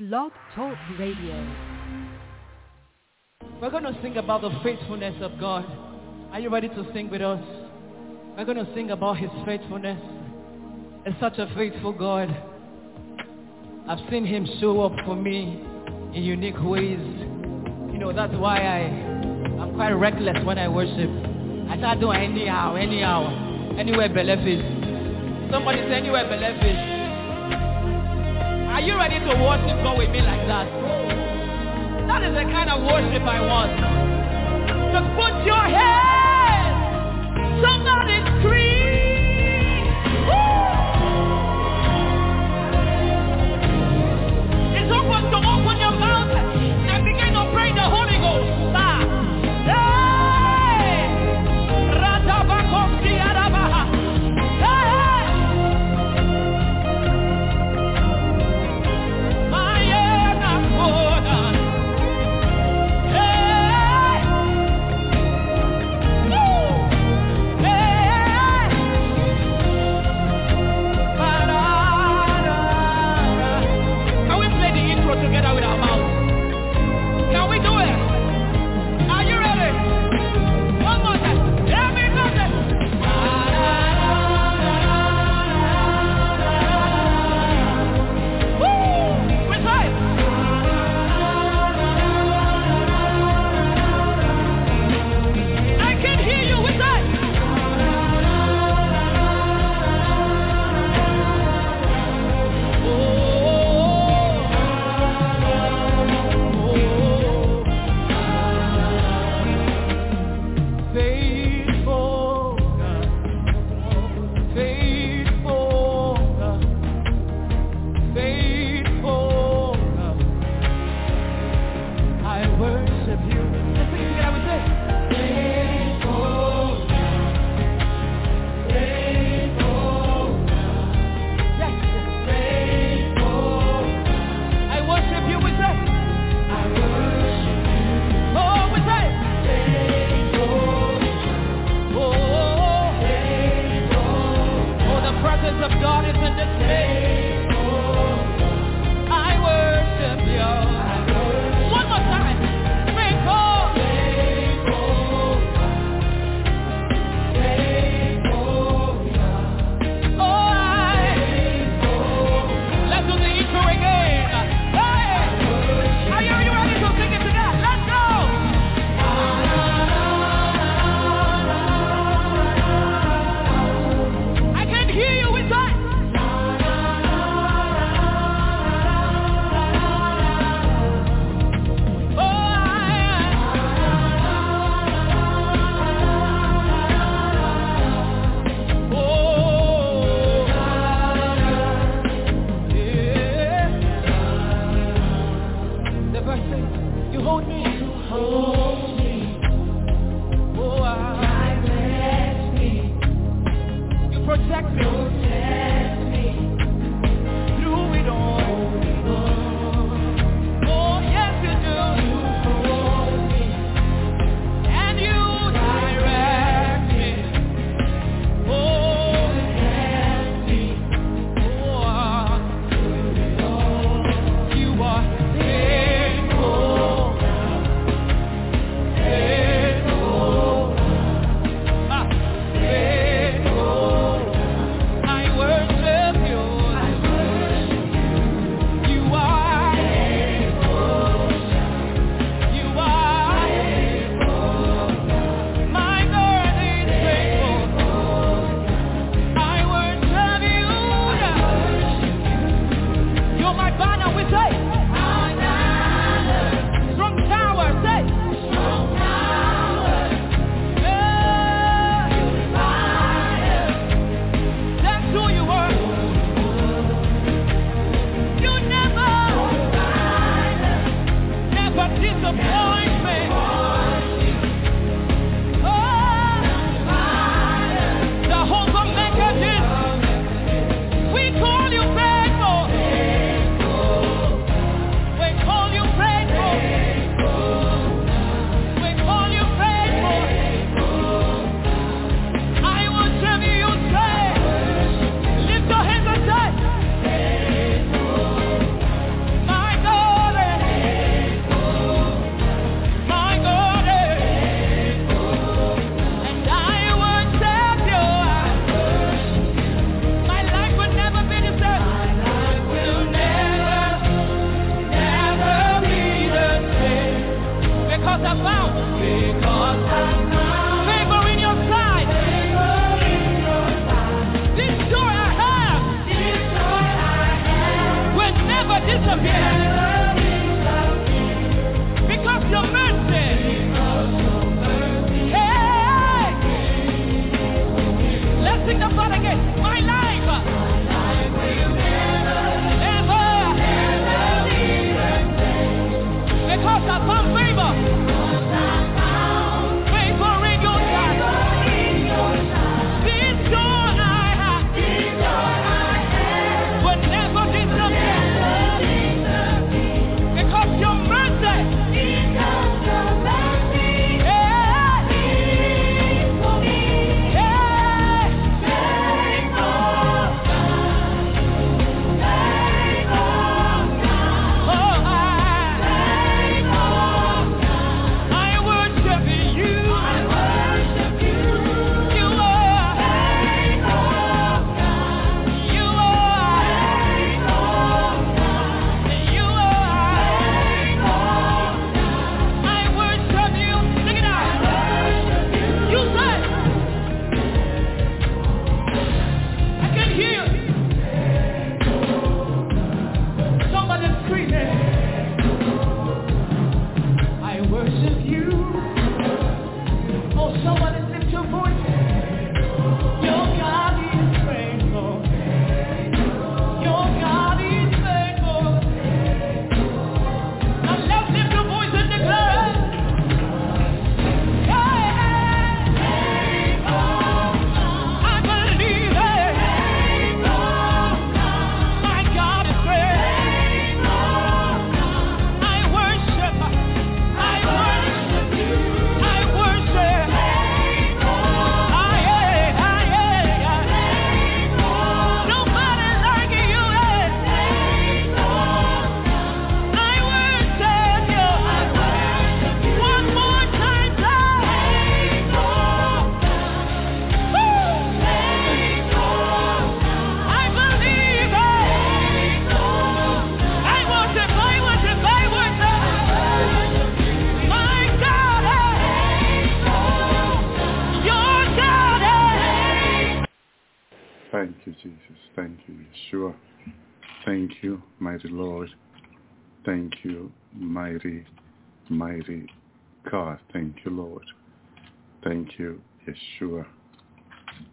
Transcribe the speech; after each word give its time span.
Blog 0.00 0.32
Talk 0.56 0.78
Radio. 0.98 1.46
We're 3.60 3.68
going 3.68 3.82
to 3.82 3.94
sing 4.00 4.16
about 4.16 4.40
the 4.40 4.48
faithfulness 4.64 5.14
of 5.20 5.38
God. 5.38 5.66
Are 6.32 6.40
you 6.40 6.48
ready 6.48 6.68
to 6.68 6.86
sing 6.94 7.10
with 7.10 7.20
us? 7.20 7.44
We're 8.34 8.46
going 8.46 8.64
to 8.64 8.74
sing 8.74 8.92
about 8.92 9.18
his 9.18 9.28
faithfulness. 9.44 10.00
It's 11.04 11.20
such 11.20 11.36
a 11.36 11.52
faithful 11.54 11.92
God. 11.92 12.34
I've 13.86 13.98
seen 14.10 14.24
him 14.24 14.48
show 14.58 14.80
up 14.80 14.92
for 15.04 15.14
me 15.14 15.62
in 16.14 16.22
unique 16.22 16.62
ways. 16.62 16.98
You 17.92 17.98
know, 17.98 18.14
that's 18.14 18.32
why 18.36 18.56
I, 18.56 18.78
I'm 19.60 19.74
quite 19.74 19.90
reckless 19.90 20.42
when 20.46 20.58
I 20.58 20.68
worship. 20.68 21.10
I 21.68 21.76
start 21.76 22.00
doing 22.00 22.18
anyhow, 22.18 22.74
anyhow, 22.74 23.76
anywhere 23.78 24.08
benefits. 24.08 24.62
Somebody 25.52 25.82
say 25.82 25.92
anywhere 25.92 26.26
benefits. 26.26 26.89
Are 28.80 28.82
you 28.82 28.96
ready 28.96 29.18
to 29.20 29.26
worship 29.44 29.76
God 29.84 29.98
with 29.98 30.08
me 30.08 30.22
like 30.22 30.40
that? 30.48 30.64
That 32.08 32.22
is 32.24 32.32
the 32.32 32.48
kind 32.48 32.70
of 32.70 32.80
worship 32.80 33.22
I 33.28 33.38
want. 33.44 33.76
Just 34.88 35.08
put 35.20 35.44
your 35.44 35.68
hands. 35.68 37.60
Somebody 37.60 38.40
scream. 38.40 38.69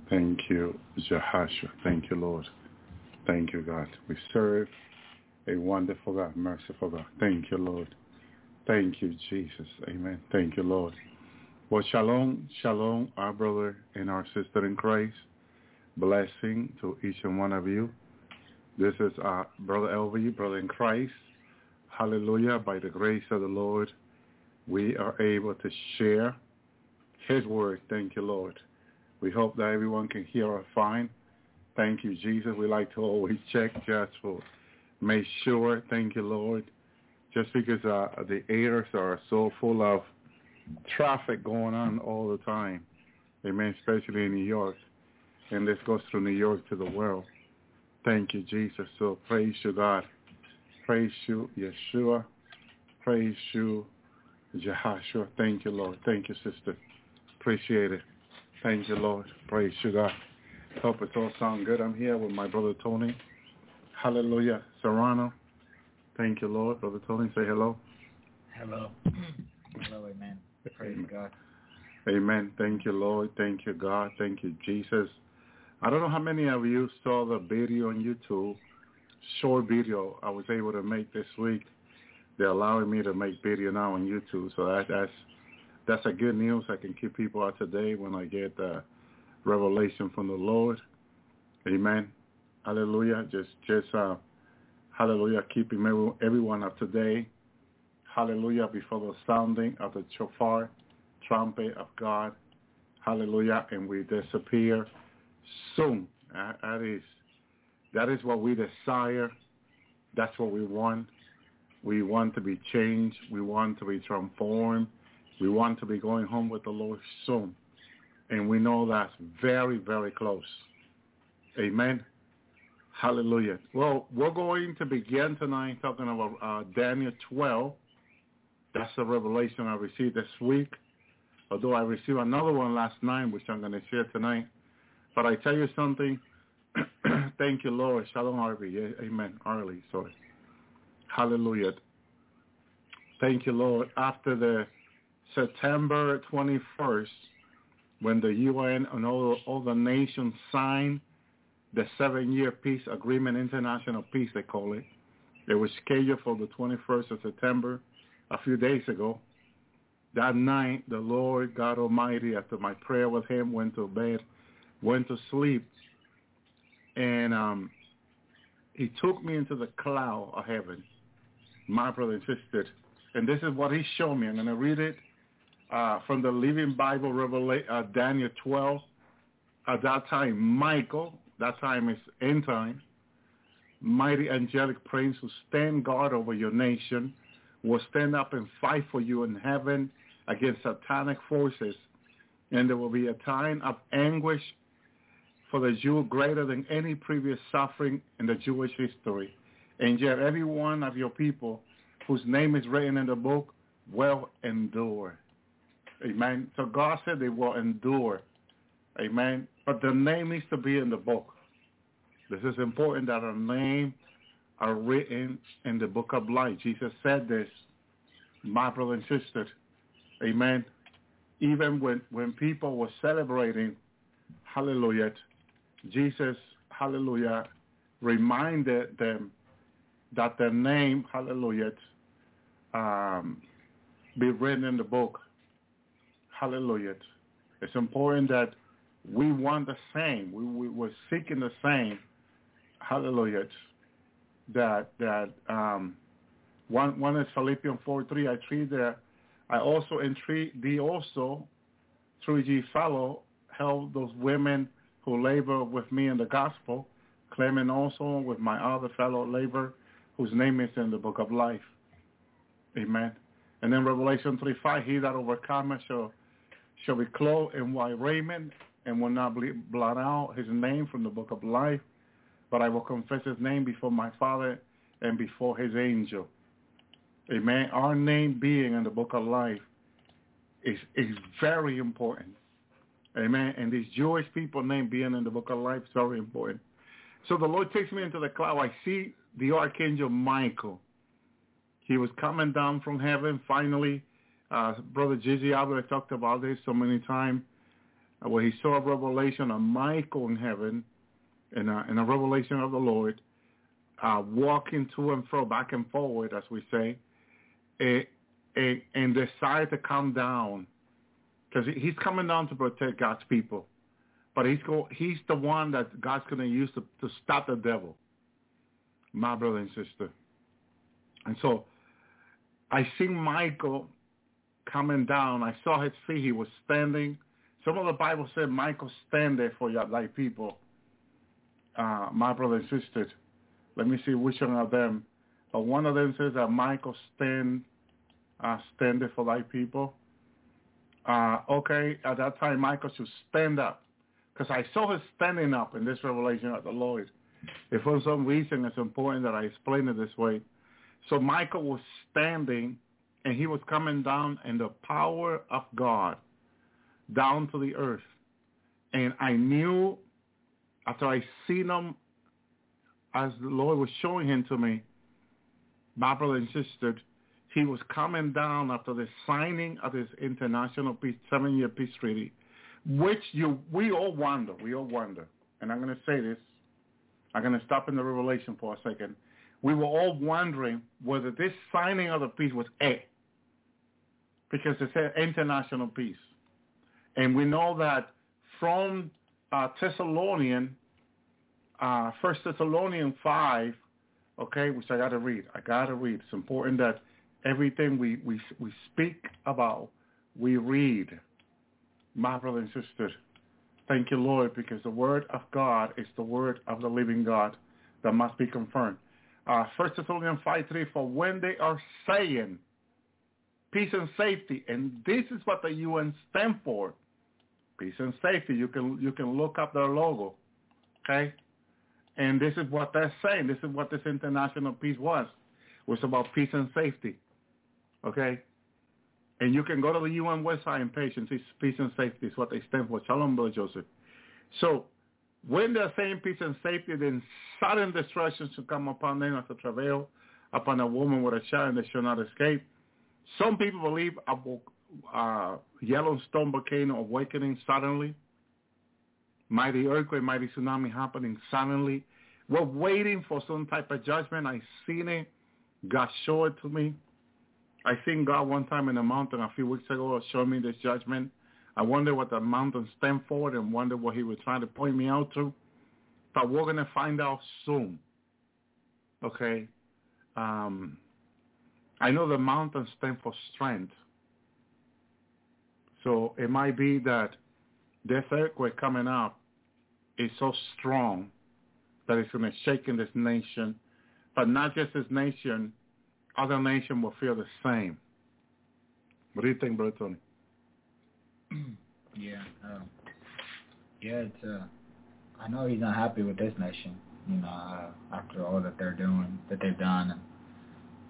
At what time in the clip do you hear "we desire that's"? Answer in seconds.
108.41-110.37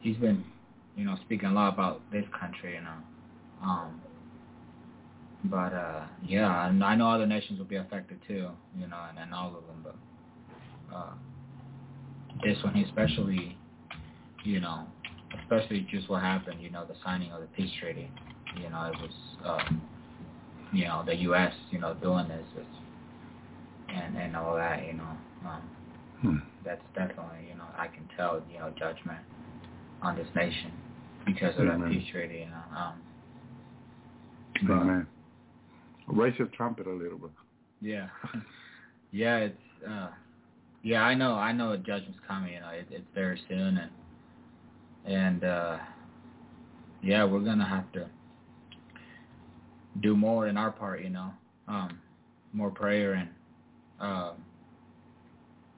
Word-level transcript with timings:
he's 0.01 0.17
been, 0.17 0.43
you 0.97 1.05
know, 1.05 1.15
speaking 1.25 1.47
a 1.47 1.53
lot 1.53 1.73
about 1.73 2.01
this 2.11 2.25
country, 2.37 2.73
you 2.73 2.81
know, 2.81 2.97
um, 3.63 4.01
but 5.45 5.71
uh, 5.71 6.07
yeah, 6.25 6.47
I 6.47 6.95
know 6.95 7.09
other 7.09 7.27
nations 7.27 7.59
will 7.59 7.67
be 7.67 7.75
affected 7.75 8.19
too, 8.27 8.49
you 8.77 8.87
know, 8.87 8.99
and, 9.09 9.19
and 9.19 9.33
all 9.33 9.55
of 9.55 9.65
them, 9.67 9.83
but 9.83 10.95
uh, 10.95 11.13
this 12.43 12.57
one 12.63 12.75
especially, 12.77 13.55
you 14.43 14.59
know, 14.59 14.85
especially 15.43 15.87
just 15.91 16.09
what 16.09 16.23
happened, 16.23 16.61
you 16.61 16.71
know, 16.71 16.83
the 16.85 16.95
signing 17.05 17.31
of 17.31 17.41
the 17.41 17.47
peace 17.47 17.71
treaty, 17.79 18.09
you 18.59 18.69
know, 18.69 18.91
it 18.91 18.99
was, 18.99 19.11
uh, 19.45 19.69
you 20.73 20.85
know, 20.85 21.03
the 21.05 21.15
U.S., 21.15 21.53
you 21.69 21.79
know, 21.79 21.93
doing 21.93 22.27
this, 22.27 22.45
and 23.89 24.17
and 24.17 24.35
all 24.35 24.55
that, 24.55 24.85
you 24.85 24.93
know, 24.93 25.17
um, 25.45 25.61
hmm. 26.21 26.37
that's 26.65 26.81
definitely, 26.95 27.47
you 27.49 27.55
know, 27.55 27.65
I 27.77 27.85
can 27.87 28.09
tell, 28.17 28.41
you 28.51 28.57
know, 28.57 28.73
judgment 28.77 29.19
on 30.01 30.15
this 30.15 30.27
nation 30.35 30.71
because 31.27 31.53
of 31.55 31.67
Amen. 31.67 31.81
that 31.81 31.91
peace 31.91 32.07
treaty, 32.11 32.39
you 32.39 32.45
know. 32.45 32.77
Um, 32.77 33.01
Amen. 34.69 35.07
Raise 36.07 36.33
your 36.39 36.47
trumpet 36.47 36.87
a 36.87 36.91
little 36.91 37.17
bit. 37.17 37.31
Yeah, 37.81 38.07
yeah, 39.11 39.37
it's 39.37 39.57
uh, 39.87 40.07
yeah. 40.81 41.01
I 41.03 41.13
know, 41.13 41.33
I 41.33 41.51
know, 41.51 41.73
a 41.73 41.77
judgment's 41.77 42.19
coming. 42.27 42.53
You 42.53 42.61
know, 42.61 42.69
it, 42.69 42.87
it's 42.89 43.05
very 43.13 43.39
soon, 43.47 43.77
and 43.77 43.91
and 45.05 45.43
uh, 45.43 45.77
yeah, 47.03 47.23
we're 47.25 47.41
gonna 47.41 47.67
have 47.67 47.91
to 47.91 48.07
do 50.01 50.15
more 50.15 50.47
in 50.47 50.57
our 50.57 50.71
part. 50.71 51.03
You 51.03 51.09
know, 51.09 51.31
um, 51.67 51.99
more 52.53 52.71
prayer 52.71 53.13
and 53.13 53.29
um, 53.99 54.31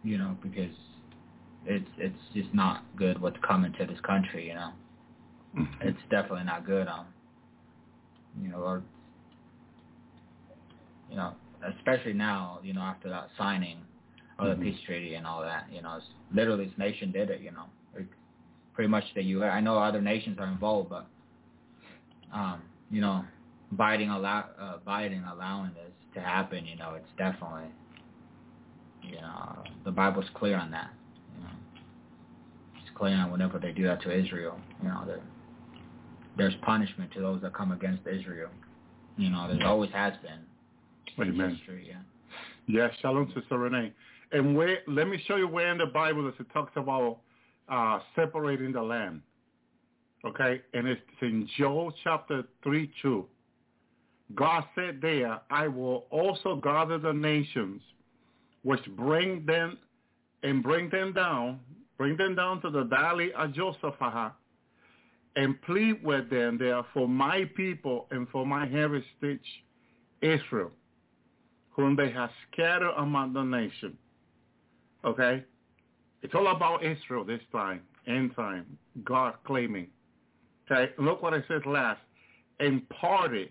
you 0.03 0.17
know 0.17 0.37
because 0.41 0.71
it's 1.65 1.89
it's 1.97 2.15
just 2.33 2.53
not 2.53 2.83
good 2.95 3.19
what's 3.19 3.37
coming 3.45 3.73
to 3.73 3.85
this 3.85 3.99
country. 4.05 4.47
You 4.47 4.53
know. 4.53 4.71
It's 5.81 5.99
definitely 6.09 6.45
not 6.45 6.65
good. 6.65 6.87
Um, 6.87 7.05
you 8.41 8.49
know, 8.49 8.63
our 8.63 8.81
you 11.09 11.15
know, 11.15 11.33
especially 11.77 12.13
now, 12.13 12.59
you 12.63 12.73
know, 12.73 12.81
after 12.81 13.09
that 13.09 13.29
signing 13.37 13.77
of 14.37 14.47
the 14.47 14.53
mm-hmm. 14.53 14.63
peace 14.63 14.79
treaty 14.85 15.15
and 15.15 15.25
all 15.25 15.41
that, 15.41 15.65
you 15.71 15.81
know, 15.81 15.95
it's, 15.97 16.05
literally 16.33 16.65
this 16.65 16.77
nation 16.77 17.11
did 17.11 17.29
it, 17.29 17.41
you 17.41 17.51
know, 17.51 17.65
like, 17.95 18.07
pretty 18.73 18.87
much 18.87 19.03
the 19.15 19.23
U.S. 19.23 19.51
I 19.53 19.59
know 19.59 19.77
other 19.77 20.01
nations 20.01 20.37
are 20.39 20.47
involved, 20.47 20.89
but, 20.89 21.07
um, 22.33 22.61
you 22.91 23.01
know, 23.01 23.25
Biden 23.75 24.15
allow 24.15 24.45
uh, 24.59 24.77
Biden 24.87 25.31
allowing 25.31 25.71
this 25.73 25.91
to 26.15 26.21
happen, 26.21 26.65
you 26.65 26.75
know, 26.75 26.93
it's 26.95 27.09
definitely, 27.17 27.69
you 29.03 29.15
know, 29.15 29.63
the 29.85 29.91
Bible's 29.91 30.25
clear 30.33 30.57
on 30.57 30.71
that. 30.71 30.89
You 31.37 31.43
know, 31.43 31.49
it's 32.77 32.97
clear 32.97 33.15
on 33.15 33.31
whenever 33.31 33.59
they 33.59 33.71
do 33.71 33.83
that 33.85 34.01
to 34.03 34.17
Israel, 34.17 34.59
you 34.81 34.87
know, 34.87 35.03
that 35.07 35.21
there's 36.39 36.55
punishment 36.61 37.11
to 37.11 37.19
those 37.19 37.41
that 37.41 37.53
come 37.53 37.73
against 37.73 38.07
Israel. 38.07 38.49
You 39.17 39.29
know, 39.29 39.53
there 39.53 39.67
always 39.67 39.91
has 39.91 40.13
been. 40.23 41.27
Amen. 41.27 41.55
History, 41.55 41.85
yeah. 41.89 41.97
Yes, 42.65 42.91
shalom, 43.01 43.31
Sister 43.35 43.57
Renee. 43.57 43.91
And 44.31 44.55
where, 44.55 44.79
let 44.87 45.09
me 45.09 45.21
show 45.27 45.35
you 45.35 45.47
where 45.47 45.71
in 45.71 45.77
the 45.77 45.87
Bible 45.87 46.23
that 46.23 46.39
it 46.39 46.47
talks 46.53 46.71
about 46.77 47.17
uh, 47.67 47.99
separating 48.15 48.71
the 48.71 48.81
land. 48.81 49.21
Okay, 50.25 50.61
and 50.73 50.87
it's 50.87 51.01
in 51.21 51.49
Joel 51.57 51.93
chapter 52.03 52.43
3, 52.63 52.89
2. 53.01 53.25
God 54.35 54.63
said 54.75 54.99
there, 55.01 55.41
I 55.49 55.67
will 55.67 56.05
also 56.09 56.55
gather 56.55 56.97
the 56.97 57.13
nations 57.13 57.81
which 58.63 58.85
bring 58.95 59.45
them 59.45 59.77
and 60.43 60.61
bring 60.63 60.89
them 60.89 61.11
down, 61.13 61.59
bring 61.97 62.15
them 62.15 62.35
down 62.35 62.61
to 62.61 62.69
the 62.69 62.83
valley 62.83 63.33
of 63.33 63.51
Josaphat 63.51 64.33
and 65.39 65.61
plead 65.61 66.03
with 66.03 66.29
them 66.29 66.57
there 66.57 66.83
for 66.93 67.07
my 67.07 67.45
people 67.55 68.07
and 68.11 68.27
for 68.27 68.45
my 68.45 68.67
heritage 68.67 69.63
Israel 70.21 70.71
whom 71.69 71.95
they 71.95 72.11
have 72.11 72.29
scattered 72.51 72.93
among 72.97 73.31
the 73.31 73.41
nation. 73.41 73.97
Okay? 75.05 75.45
It's 76.21 76.35
all 76.35 76.47
about 76.47 76.83
Israel 76.83 77.23
this 77.23 77.39
time, 77.53 77.79
end 78.05 78.35
time, 78.35 78.65
God 79.05 79.35
claiming. 79.45 79.87
Okay? 80.69 80.91
Look 80.97 81.23
what 81.23 81.33
it 81.33 81.45
says 81.47 81.61
last. 81.65 82.01
Imparted 82.59 83.47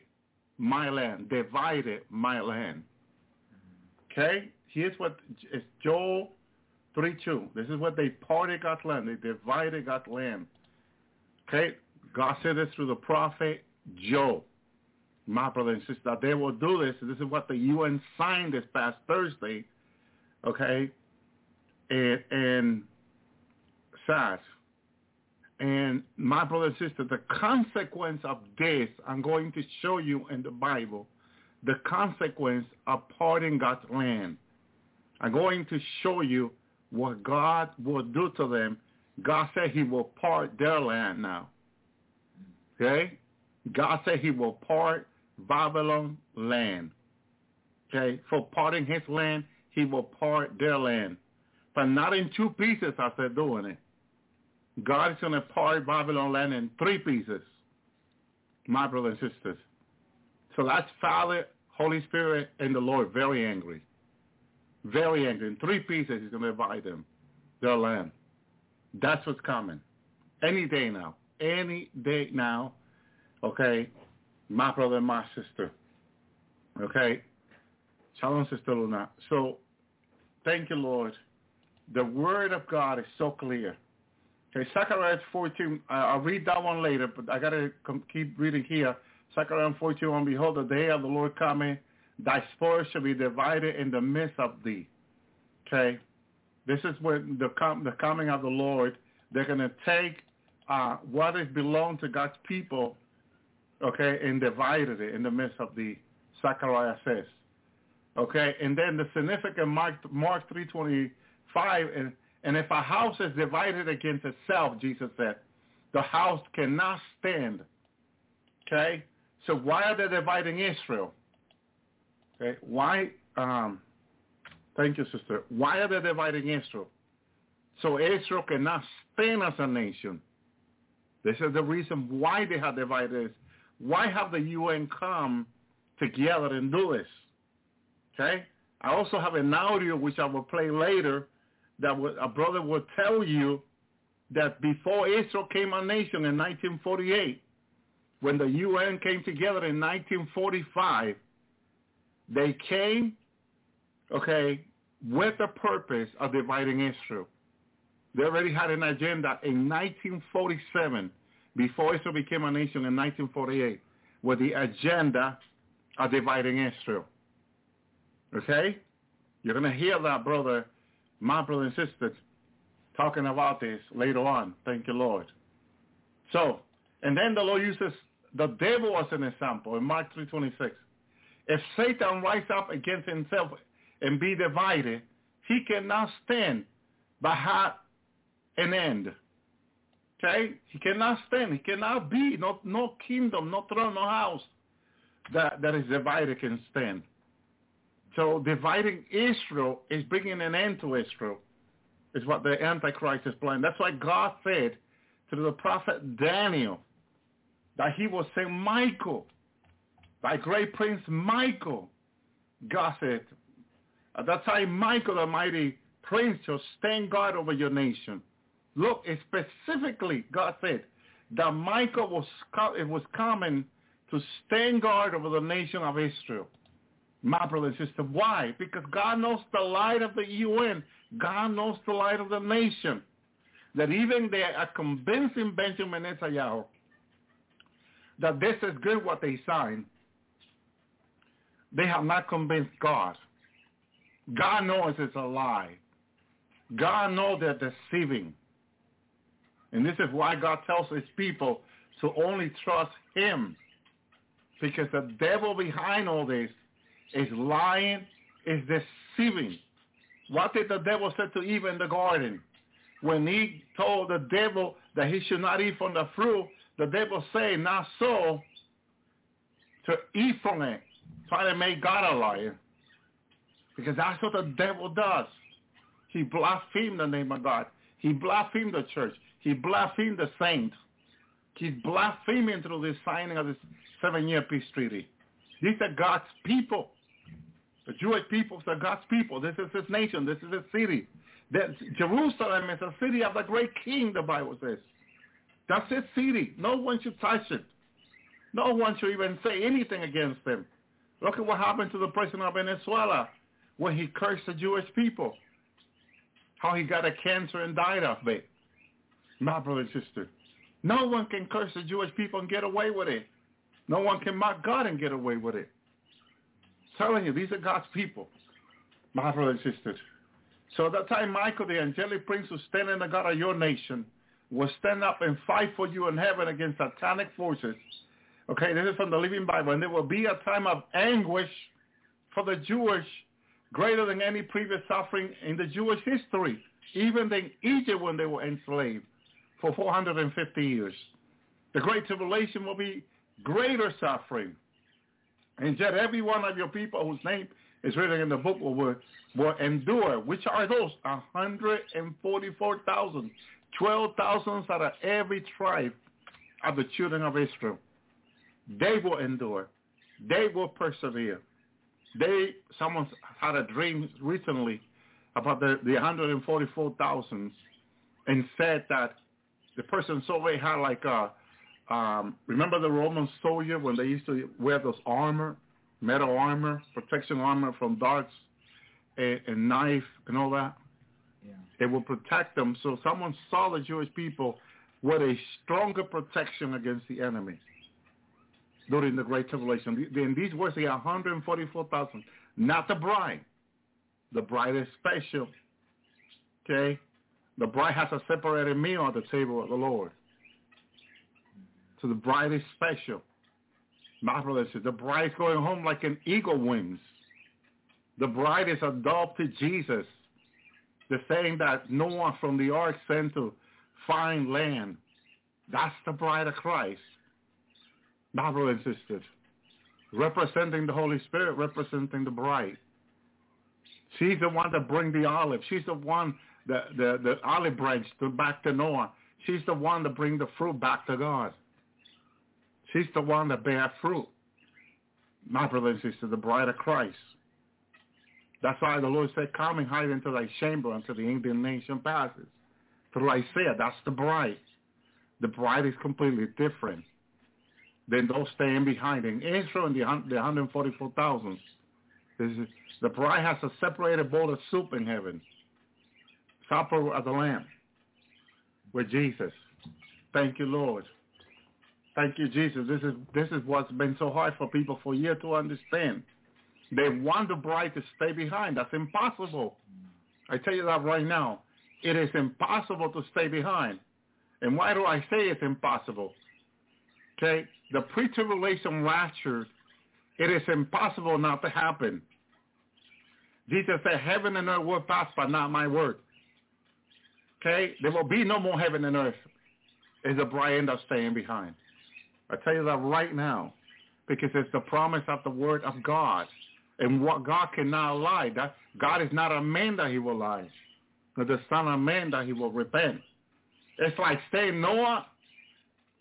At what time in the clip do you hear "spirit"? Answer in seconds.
62.04-62.50, 421.24-421.56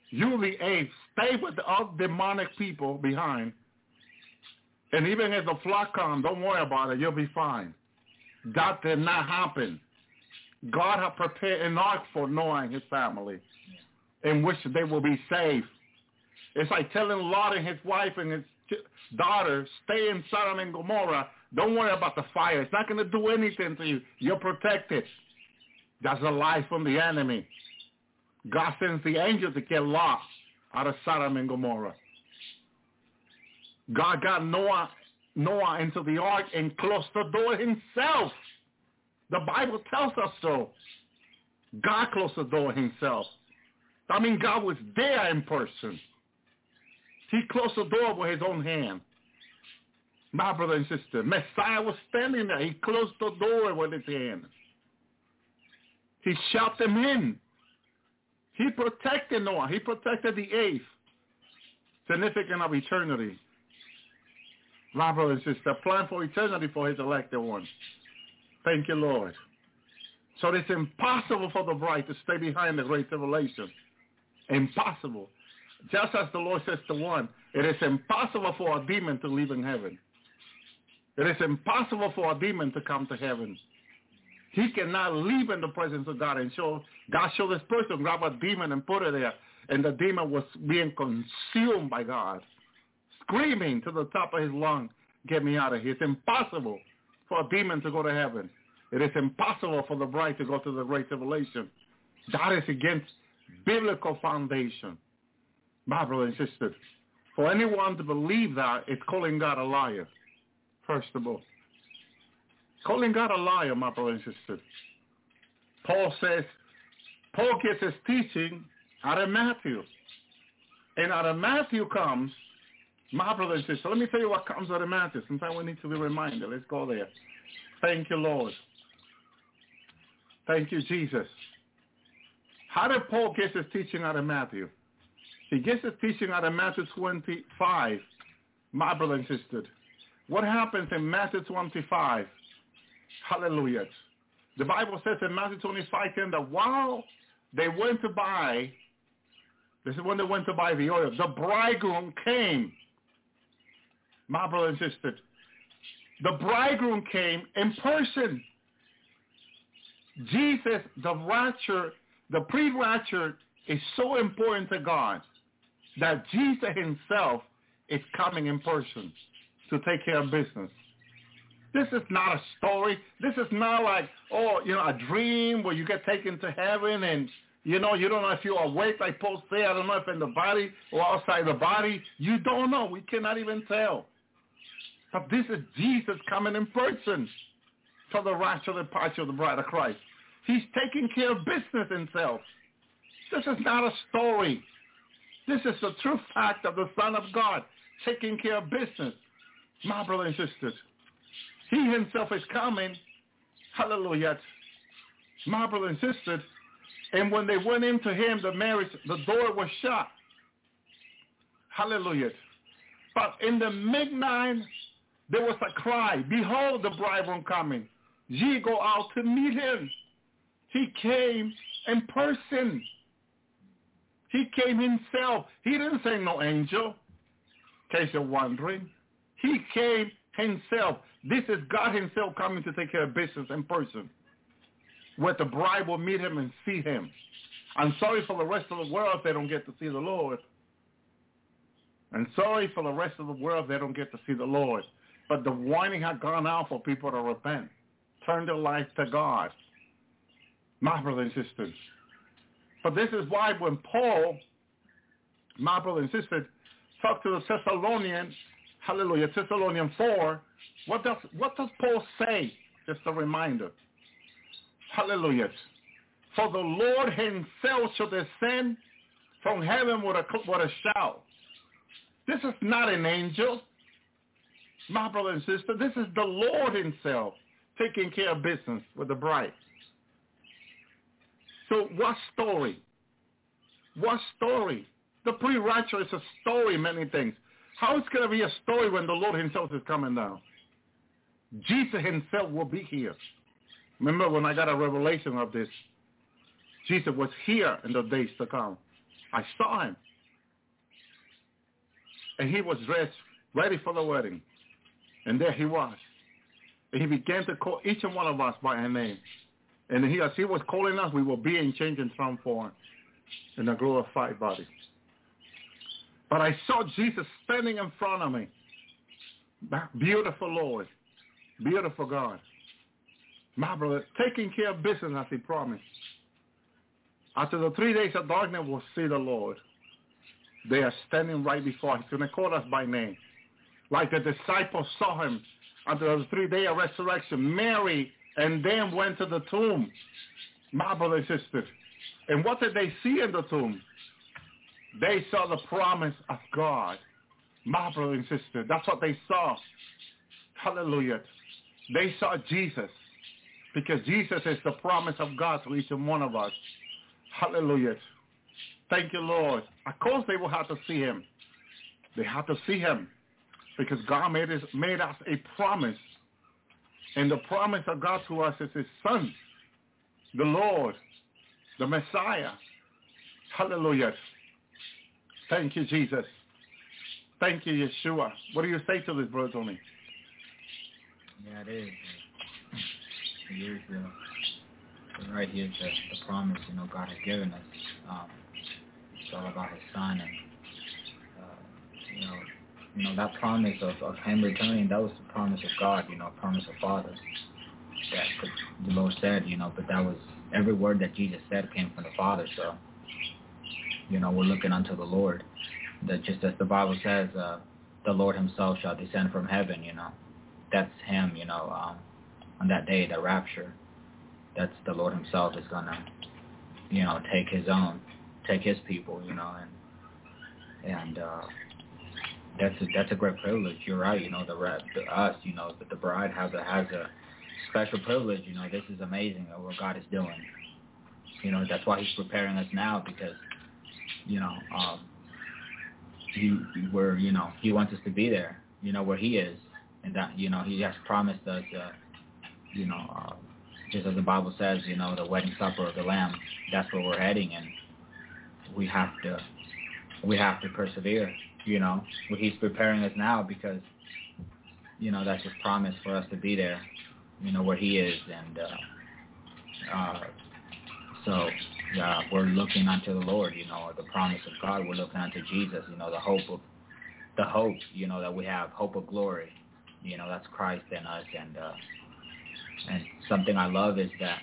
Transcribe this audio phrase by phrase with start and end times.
[0.10, 3.53] you the eighth, stay with all demonic people behind.
[4.93, 6.99] And even if the flock comes, don't worry about it.
[6.99, 7.73] You'll be fine.
[8.56, 9.80] That did not happen.
[10.71, 13.39] God had prepared an ark for Noah and his family
[14.23, 15.63] in which they will be safe.
[16.56, 18.43] It's like telling Lot and his wife and his
[19.15, 21.27] daughter, stay in Sodom and Gomorrah.
[21.56, 22.62] Don't worry about the fire.
[22.62, 24.01] It's not going to do anything to you.
[24.19, 25.03] You're protected.
[26.01, 27.47] That's a lie from the enemy.
[28.49, 30.19] God sends the angels to get Lot
[30.77, 31.95] out of Sodom and Gomorrah.
[33.93, 34.89] God got Noah,
[35.35, 38.31] Noah into the ark and closed the door himself.
[39.31, 40.69] The Bible tells us so.
[41.83, 43.25] God closed the door himself.
[44.09, 45.99] I mean, God was there in person.
[47.31, 49.01] He closed the door with his own hand.
[50.31, 52.59] My brother and sister, Messiah was standing there.
[52.59, 54.43] He closed the door with his hand.
[56.21, 57.37] He shut them in.
[58.57, 59.67] He protected Noah.
[59.69, 60.81] He protected the eighth.
[62.09, 63.37] Significant of eternity.
[64.93, 67.67] My brother and sister, plan for eternity for his elected ones.
[68.63, 69.33] Thank you, Lord.
[70.41, 73.69] So it's impossible for the bride to stay behind the great tribulation.
[74.49, 75.29] Impossible.
[75.91, 79.51] Just as the Lord says to one, it is impossible for a demon to live
[79.51, 79.97] in heaven.
[81.17, 83.57] It is impossible for a demon to come to heaven.
[84.51, 88.23] He cannot live in the presence of God and show God show this person, grab
[88.23, 89.33] a demon and put it there.
[89.69, 92.41] And the demon was being consumed by God,
[93.21, 94.89] screaming to the top of his lung,
[95.27, 95.91] get me out of here.
[95.91, 96.79] It's impossible
[97.27, 98.49] for a demon to go to heaven.
[98.91, 101.69] It is impossible for the bride to go to the great tribulation.
[102.31, 103.07] That is against
[103.65, 104.97] biblical foundation
[105.88, 106.75] my brother and sister,
[107.36, 110.07] for anyone to believe that, it's calling God a liar,
[110.86, 111.41] first of all.
[112.88, 114.62] Calling God a liar, my brother and sister.
[115.86, 116.45] Paul says,
[117.34, 118.63] Paul gets his teaching
[119.04, 119.84] out of Matthew.
[120.95, 122.32] And out of Matthew comes,
[123.12, 125.21] my brother and sister, let me tell you what comes out of Matthew.
[125.28, 126.50] Sometimes we need to be reminded.
[126.50, 127.10] Let's go there.
[127.82, 128.54] Thank you, Lord.
[130.47, 131.28] Thank you, Jesus.
[132.69, 134.69] How did Paul get his teaching out of Matthew?
[135.50, 138.00] He gets his teaching out of Matthew 25,
[138.71, 139.67] my brother and.
[140.28, 142.28] What happens in Matthew 25?
[143.27, 143.85] Hallelujah.
[144.57, 147.03] The Bible says in Matthew 25 10 that while
[147.53, 148.71] they went to buy,
[149.85, 152.71] this is when they went to buy the oil, the bridegroom came.
[154.27, 155.15] My brother and sister.
[156.23, 158.43] The bridegroom came in person.
[160.25, 161.93] Jesus, the rapture,
[162.31, 165.21] the pre-rapture is so important to God
[165.99, 167.43] that Jesus himself
[167.89, 169.11] is coming in person
[169.69, 170.69] to take care of business.
[171.73, 172.97] This is not a story.
[173.21, 177.03] This is not like, oh, you know, a dream where you get taken to heaven
[177.03, 177.30] and,
[177.63, 179.62] you know, you don't know if you're awake, like Paul said.
[179.62, 182.01] I don't know if in the body or outside the body.
[182.17, 182.86] You don't know.
[182.86, 184.06] We cannot even tell.
[185.12, 187.30] But this is Jesus coming in person
[188.12, 189.97] for the rapture departure of the bride of Christ.
[190.45, 192.41] He's taking care of business himself.
[193.32, 194.63] This is not a story.
[195.47, 197.63] This is the true fact of the Son of God
[198.06, 199.13] taking care of business.
[199.84, 200.73] My brothers and sisters,
[201.69, 202.95] he himself is coming.
[203.75, 204.38] Hallelujah.
[205.45, 206.41] My brothers and
[207.13, 210.08] and when they went into him, the marriage, the door was shut.
[211.69, 212.32] Hallelujah.
[213.15, 214.62] But in the midnight,
[215.30, 217.88] there was a cry, behold the bridegroom coming.
[218.27, 219.89] Ye go out to meet him.
[220.69, 221.53] He came
[221.88, 222.84] in person.
[224.30, 225.45] He came himself.
[225.63, 226.95] He didn't say no angel,
[227.91, 228.89] in case you're wondering.
[229.41, 230.97] He came himself.
[231.28, 234.10] This is God himself coming to take care of business in person.
[235.17, 237.10] Where the bride will meet him and see him.
[237.76, 239.97] I'm sorry for the rest of the world if they don't get to see the
[239.97, 240.39] Lord.
[242.13, 244.45] And sorry for the rest of the world if they don't get to see the
[244.45, 244.84] Lord.
[245.28, 247.67] But the warning had gone out for people to repent.
[248.26, 249.52] Turn their life to God.
[250.80, 251.73] My brothers and sisters.
[252.84, 254.38] But this is why when Paul,
[255.58, 256.47] my brother and sister,
[257.02, 258.34] talked to the Thessalonians,
[258.79, 260.41] hallelujah, Thessalonians 4,
[260.87, 262.53] what does, what does Paul say?
[262.85, 263.71] Just a reminder.
[264.93, 265.49] Hallelujah.
[266.35, 268.77] For the Lord himself shall descend
[269.43, 271.23] from heaven with a, with a shout.
[272.27, 273.61] This is not an angel.
[274.89, 277.33] My brother and sister, this is the Lord himself
[277.77, 279.53] taking care of business with the bride.
[281.69, 282.81] So what story?
[283.99, 284.87] What story?
[285.25, 287.33] The pre-rapture is a story, many things.
[287.77, 290.41] How is going to be a story when the Lord himself is coming down?
[291.67, 293.15] Jesus himself will be here.
[293.99, 295.67] Remember when I got a revelation of this?
[296.87, 298.77] Jesus was here in the days to come.
[299.31, 299.95] I saw him.
[302.39, 303.13] And he was dressed,
[303.53, 304.41] ready for the wedding.
[305.27, 305.95] And there he was.
[306.93, 309.17] And he began to call each and one of us by our name.
[309.91, 312.73] And he, as he was calling us, we were being changed and transformed
[313.57, 314.67] in a glorified body.
[316.29, 318.47] But I saw Jesus standing in front of me.
[319.97, 320.87] Beautiful Lord.
[321.63, 322.39] Beautiful God.
[323.55, 325.81] My brother, taking care of business as he promised.
[327.35, 329.57] After the three days of darkness, we'll see the Lord.
[330.69, 332.03] They are standing right before us.
[332.03, 333.15] He's going to call us by name.
[333.89, 335.41] Like the disciples saw him
[335.87, 337.55] after the three-day of resurrection.
[337.55, 339.89] Mary and them went to the tomb.
[340.73, 341.67] My brother and sisters.
[342.27, 343.81] And what did they see in the tomb?
[344.99, 346.97] They saw the promise of God.
[347.65, 348.65] My brother and sister.
[348.67, 349.57] That's what they saw.
[350.55, 351.21] Hallelujah.
[351.93, 352.89] They saw Jesus.
[353.75, 356.51] Because Jesus is the promise of God to each and one of us.
[357.38, 357.95] Hallelujah.
[358.89, 359.63] Thank you, Lord.
[359.86, 361.23] Of course they will have to see him.
[362.15, 363.07] They have to see him.
[363.77, 365.97] Because God made us, made us a promise
[367.17, 369.33] and the promise of God to us is his son,
[370.36, 370.93] the Lord,
[371.79, 372.51] the Messiah.
[373.57, 374.13] Hallelujah.
[375.49, 376.25] Thank you, Jesus.
[377.39, 378.31] Thank you, Yeshua.
[378.53, 379.79] What do you say to this, Brother Tony?
[381.45, 381.89] Yeah, it is.
[383.49, 387.62] Is uh, right here, the, the promise, you know, God has given us.
[388.10, 388.25] Um,
[389.13, 390.29] it's all about his son and,
[391.39, 391.55] uh,
[392.13, 392.36] you know,
[392.95, 396.17] you know, that promise of, of him returning, that was the promise of God, you
[396.17, 397.15] know, promise of Father.
[398.12, 400.17] That the Lord said, you know, but that was,
[400.53, 402.73] every word that Jesus said came from the Father, so,
[404.09, 405.43] you know, we're looking unto the Lord.
[406.07, 407.59] That just as the Bible says, uh,
[408.05, 410.09] the Lord himself shall descend from heaven, you know.
[410.71, 411.97] That's him, you know, um,
[412.62, 413.73] on that day, the rapture.
[414.55, 415.97] That's the Lord himself is going to,
[416.89, 418.01] you know, take his own,
[418.47, 419.55] take his people, you know,
[420.83, 421.41] and, and, uh,
[422.60, 423.77] that's a, that's a great privilege.
[423.85, 424.19] You're right.
[424.21, 424.55] You know, the,
[424.95, 427.08] the us, you know, the bride has a has a
[427.69, 428.41] special privilege.
[428.45, 430.41] You know, this is amazing what God is doing.
[431.43, 433.35] You know, that's why He's preparing us now because,
[434.28, 435.00] you know, um,
[436.34, 436.50] he
[436.92, 438.60] where you know He wants us to be there.
[438.82, 439.58] You know where He is,
[440.04, 441.63] and that you know He has promised us.
[441.75, 441.92] Uh,
[442.73, 443.34] you know, uh,
[443.92, 446.40] just as the Bible says, you know, the wedding supper of the Lamb.
[446.71, 447.67] That's where we're heading, and
[448.75, 449.42] we have to
[450.23, 451.34] we have to persevere
[451.67, 452.02] you know,
[452.38, 453.82] he's preparing us now because,
[455.00, 456.82] you know, that's his promise for us to be there,
[457.44, 458.17] you know, where he is.
[458.34, 460.23] And uh, uh,
[461.25, 461.50] so
[462.02, 464.88] uh, we're looking unto the Lord, you know, the promise of God.
[464.88, 466.60] We're looking unto Jesus, you know, the hope of,
[467.38, 469.52] the hope, you know, that we have, hope of glory.
[470.02, 471.25] You know, that's Christ in us.
[471.40, 471.73] And, uh,
[472.90, 474.40] and something I love is that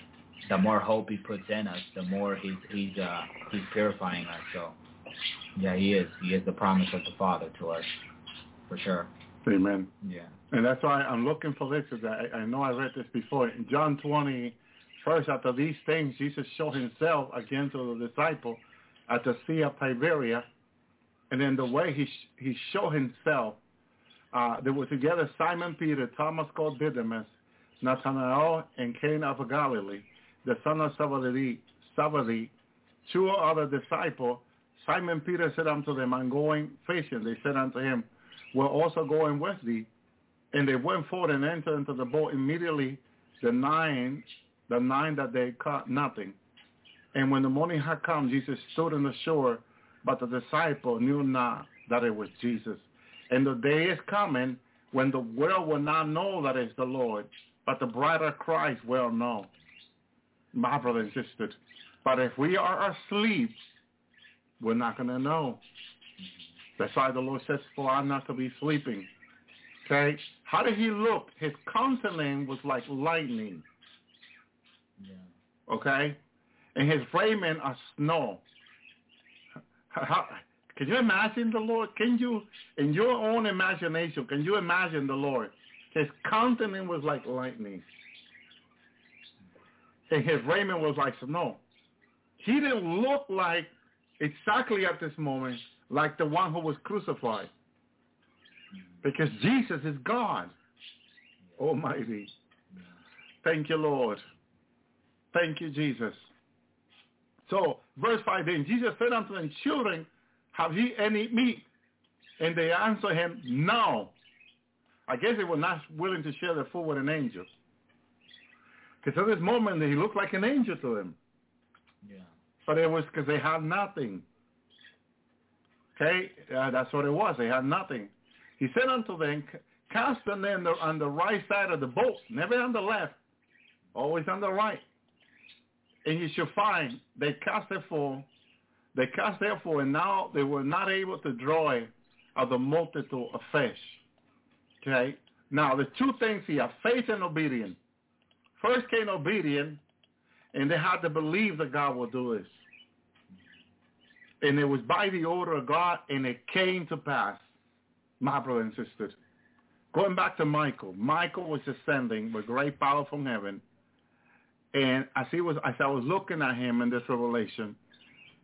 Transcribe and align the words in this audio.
the 0.49 0.57
more 0.57 0.79
hope 0.79 1.09
he 1.09 1.17
puts 1.17 1.43
in 1.49 1.67
us, 1.67 1.79
the 1.95 2.03
more 2.03 2.35
he's, 2.35 2.57
he's, 2.71 2.97
uh, 2.97 3.21
he's 3.51 3.61
purifying 3.73 4.25
us. 4.25 4.41
So, 4.53 4.69
yeah, 5.59 5.75
he 5.75 5.93
is. 5.93 6.07
He 6.21 6.33
is 6.33 6.45
the 6.45 6.51
promise 6.51 6.89
of 6.93 7.03
the 7.05 7.11
Father 7.17 7.49
to 7.59 7.69
us, 7.69 7.83
for 8.67 8.77
sure. 8.77 9.07
Amen. 9.47 9.87
Yeah. 10.07 10.21
And 10.51 10.65
that's 10.65 10.81
why 10.83 11.01
I'm 11.01 11.25
looking 11.25 11.53
for 11.57 11.69
this 11.69 11.83
because 11.89 12.05
I, 12.05 12.37
I 12.37 12.45
know 12.45 12.61
I 12.61 12.71
read 12.71 12.91
this 12.95 13.05
before. 13.13 13.49
In 13.49 13.67
John 13.69 13.97
20, 13.97 14.53
First, 15.05 15.29
after 15.29 15.53
these 15.53 15.75
things, 15.85 16.15
Jesus 16.17 16.45
showed 16.57 16.73
himself 16.73 17.29
again 17.35 17.69
to 17.71 17.95
the 17.95 18.07
disciple 18.07 18.57
at 19.07 19.23
the 19.23 19.37
Sea 19.45 19.61
of 19.61 19.77
Tiberias. 19.79 20.43
And 21.31 21.39
then 21.39 21.55
the 21.55 21.65
way 21.65 21.93
he, 21.93 22.07
he 22.37 22.57
showed 22.73 22.89
himself, 22.89 23.53
uh, 24.33 24.57
there 24.61 24.73
were 24.73 24.87
together 24.87 25.29
Simon 25.37 25.75
Peter, 25.75 26.09
Thomas 26.17 26.47
called 26.55 26.79
Didymus, 26.79 27.27
Nathanael, 27.81 28.65
and 28.77 28.99
Cana 28.99 29.27
of 29.27 29.47
Galilee, 29.47 30.01
the 30.45 30.57
son 30.63 30.81
of 30.81 30.91
Zebedee, 30.97 31.59
Zebedee, 31.95 32.49
two 33.13 33.29
other 33.29 33.67
disciples. 33.67 34.39
Simon 34.87 35.21
Peter 35.21 35.53
said 35.55 35.67
unto 35.67 35.95
them, 35.95 36.13
I'm 36.13 36.29
going 36.29 36.71
fishing. 36.87 37.23
They 37.23 37.37
said 37.43 37.55
unto 37.55 37.79
him, 37.79 38.03
We're 38.53 38.67
also 38.67 39.05
going 39.05 39.39
with 39.39 39.57
thee. 39.63 39.85
And 40.53 40.67
they 40.67 40.75
went 40.75 41.07
forth 41.07 41.31
and 41.31 41.43
entered 41.43 41.77
into 41.77 41.93
the 41.93 42.05
boat 42.05 42.33
immediately. 42.33 42.97
The 43.41 43.51
nine, 43.51 44.23
the 44.69 44.79
nine 44.79 45.15
that 45.15 45.33
they 45.33 45.51
caught 45.51 45.89
nothing. 45.89 46.33
And 47.13 47.31
when 47.31 47.43
the 47.43 47.49
morning 47.49 47.79
had 47.79 48.03
come, 48.03 48.29
Jesus 48.29 48.59
stood 48.73 48.93
on 48.93 49.03
the 49.03 49.13
shore, 49.23 49.59
but 50.03 50.19
the 50.19 50.27
disciple 50.27 50.99
knew 50.99 51.23
not 51.23 51.65
that 51.89 52.03
it 52.03 52.15
was 52.15 52.29
Jesus. 52.41 52.77
And 53.31 53.45
the 53.45 53.55
day 53.55 53.85
is 53.85 53.99
coming 54.07 54.57
when 54.91 55.11
the 55.11 55.19
world 55.19 55.67
will 55.67 55.79
not 55.79 56.09
know 56.09 56.41
that 56.43 56.55
it's 56.55 56.75
the 56.77 56.83
Lord, 56.83 57.25
but 57.65 57.79
the 57.79 57.85
bride 57.85 58.21
of 58.21 58.37
Christ 58.37 58.83
will 58.85 59.11
know. 59.11 59.45
My 60.53 60.77
brother 60.77 60.99
and 60.99 61.11
sister. 61.13 61.51
But 62.03 62.19
if 62.19 62.37
we 62.37 62.55
are 62.55 62.95
asleep, 62.95 63.49
we're 64.61 64.73
not 64.73 64.97
going 64.97 65.09
to 65.09 65.19
know. 65.19 65.59
That's 66.77 66.95
why 66.95 67.11
the 67.11 67.19
Lord 67.19 67.41
says 67.47 67.59
for 67.75 67.89
I'm 67.89 68.07
not 68.07 68.27
to 68.27 68.33
be 68.33 68.51
sleeping. 68.59 69.05
Okay? 69.85 70.17
How 70.43 70.63
did 70.63 70.77
he 70.77 70.89
look? 70.89 71.27
His 71.39 71.51
countenance 71.71 72.47
was 72.47 72.59
like 72.63 72.83
lightning. 72.89 73.63
Yeah. 75.03 75.73
Okay? 75.73 76.15
And 76.75 76.91
his 76.91 77.01
raiment 77.13 77.59
as 77.63 77.75
snow. 77.97 78.39
How, 79.89 80.27
can 80.75 80.87
you 80.89 80.97
imagine 80.97 81.51
the 81.51 81.59
Lord? 81.59 81.95
Can 81.95 82.17
you, 82.17 82.41
in 82.77 82.93
your 82.93 83.11
own 83.11 83.45
imagination, 83.45 84.25
can 84.25 84.43
you 84.43 84.57
imagine 84.57 85.07
the 85.07 85.13
Lord? 85.13 85.51
His 85.93 86.07
countenance 86.29 86.87
was 86.89 87.01
like 87.03 87.25
lightning. 87.25 87.81
And 90.11 90.23
his 90.23 90.39
raiment 90.45 90.81
was 90.81 90.95
like 90.97 91.13
snow. 91.23 91.57
He 92.37 92.59
didn't 92.59 93.01
look 93.01 93.25
like, 93.29 93.65
exactly 94.19 94.85
at 94.85 94.99
this 94.99 95.13
moment, 95.17 95.59
like 95.89 96.17
the 96.17 96.25
one 96.25 96.51
who 96.53 96.59
was 96.59 96.75
crucified. 96.83 97.49
Because 99.03 99.29
Jesus 99.41 99.79
is 99.85 99.95
God. 100.03 100.49
Almighty. 101.59 102.27
Thank 103.43 103.69
you, 103.69 103.77
Lord. 103.77 104.17
Thank 105.35 105.59
you, 105.59 105.69
Jesus. 105.69 106.13
So, 107.49 107.77
verse 107.97 108.21
5 108.25 108.45
then, 108.45 108.65
Jesus 108.67 108.89
said 108.97 109.11
unto 109.11 109.35
them, 109.35 109.51
Children, 109.63 110.07
have 110.53 110.73
ye 110.73 110.93
any 110.97 111.27
meat? 111.27 111.61
And 112.39 112.55
they 112.55 112.71
answered 112.71 113.15
him, 113.15 113.41
No. 113.45 114.09
I 115.07 115.17
guess 115.17 115.33
they 115.37 115.43
were 115.43 115.57
not 115.57 115.81
willing 115.95 116.23
to 116.23 116.31
share 116.39 116.55
their 116.55 116.65
food 116.71 116.85
with 116.87 116.97
an 116.97 117.09
angel. 117.09 117.45
Because 119.03 119.21
at 119.21 119.27
this 119.27 119.43
moment, 119.43 119.83
he 119.83 119.89
looked 119.89 120.15
like 120.15 120.33
an 120.33 120.43
angel 120.43 120.77
to 120.77 120.95
them. 120.95 121.13
Yeah. 122.09 122.21
But 122.65 122.79
it 122.79 122.89
was 122.89 123.03
because 123.05 123.27
they 123.27 123.37
had 123.37 123.61
nothing. 123.63 124.23
Okay? 125.95 126.31
Uh, 126.55 126.71
that's 126.71 126.91
what 126.91 127.05
it 127.05 127.11
was. 127.11 127.35
They 127.37 127.47
had 127.47 127.65
nothing. 127.65 128.07
He 128.57 128.67
said 128.73 128.89
unto 128.89 129.17
them, 129.17 129.43
cast 129.91 130.21
the 130.25 130.35
net 130.35 130.55
on 130.55 130.63
the, 130.63 130.69
on 130.81 130.99
the 130.99 131.09
right 131.09 131.43
side 131.47 131.71
of 131.71 131.81
the 131.81 131.87
boat, 131.87 132.15
never 132.29 132.55
on 132.55 132.73
the 132.73 132.81
left, 132.81 133.13
always 133.93 134.25
on 134.27 134.41
the 134.41 134.51
right. 134.51 134.79
And 136.05 136.19
you 136.19 136.29
shall 136.35 136.49
find 136.53 136.99
they 137.19 137.33
cast 137.43 137.69
therefore, 137.69 138.23
they 138.95 139.07
cast 139.07 139.39
therefore, 139.39 139.81
and 139.81 139.91
now 139.91 140.29
they 140.33 140.43
were 140.43 140.63
not 140.63 140.89
able 140.89 141.17
to 141.19 141.33
draw 141.33 141.71
it 141.71 141.89
of 142.35 142.49
the 142.49 142.57
multitude 142.57 143.27
of 143.33 143.39
fish. 143.51 143.77
Okay? 144.81 145.15
Now, 145.51 145.75
the 145.75 145.87
two 145.97 146.11
things 146.19 146.43
here, 146.47 146.69
faith 146.83 147.05
and 147.09 147.23
obedience. 147.23 147.75
First 148.61 148.89
came 148.89 149.09
obedience, 149.09 149.77
and 150.53 150.69
they 150.69 150.77
had 150.77 150.97
to 151.01 151.09
believe 151.09 151.57
that 151.57 151.71
God 151.71 151.95
will 151.95 152.07
do 152.07 152.37
this. 152.37 152.47
And 154.41 154.59
it 154.59 154.65
was 154.65 154.81
by 154.81 155.09
the 155.09 155.25
order 155.25 155.53
of 155.53 155.65
God, 155.65 155.99
and 156.09 156.25
it 156.25 156.45
came 156.47 156.85
to 156.87 156.97
pass, 156.97 157.37
my 158.19 158.39
brother 158.39 158.61
and 158.61 158.71
sisters. 158.71 159.13
Going 159.93 160.15
back 160.15 160.37
to 160.37 160.45
Michael, 160.45 160.93
Michael 160.93 161.47
was 161.47 161.61
ascending 161.67 162.33
with 162.33 162.47
great 162.47 162.79
power 162.79 163.05
from 163.09 163.25
heaven. 163.25 163.61
And 164.75 165.07
as 165.15 165.25
he 165.31 165.39
was, 165.39 165.55
as 165.63 165.73
I 165.79 165.87
was 165.87 166.03
looking 166.03 166.41
at 166.41 166.57
him 166.57 166.81
in 166.81 166.89
this 166.89 167.01
revelation, 167.07 167.77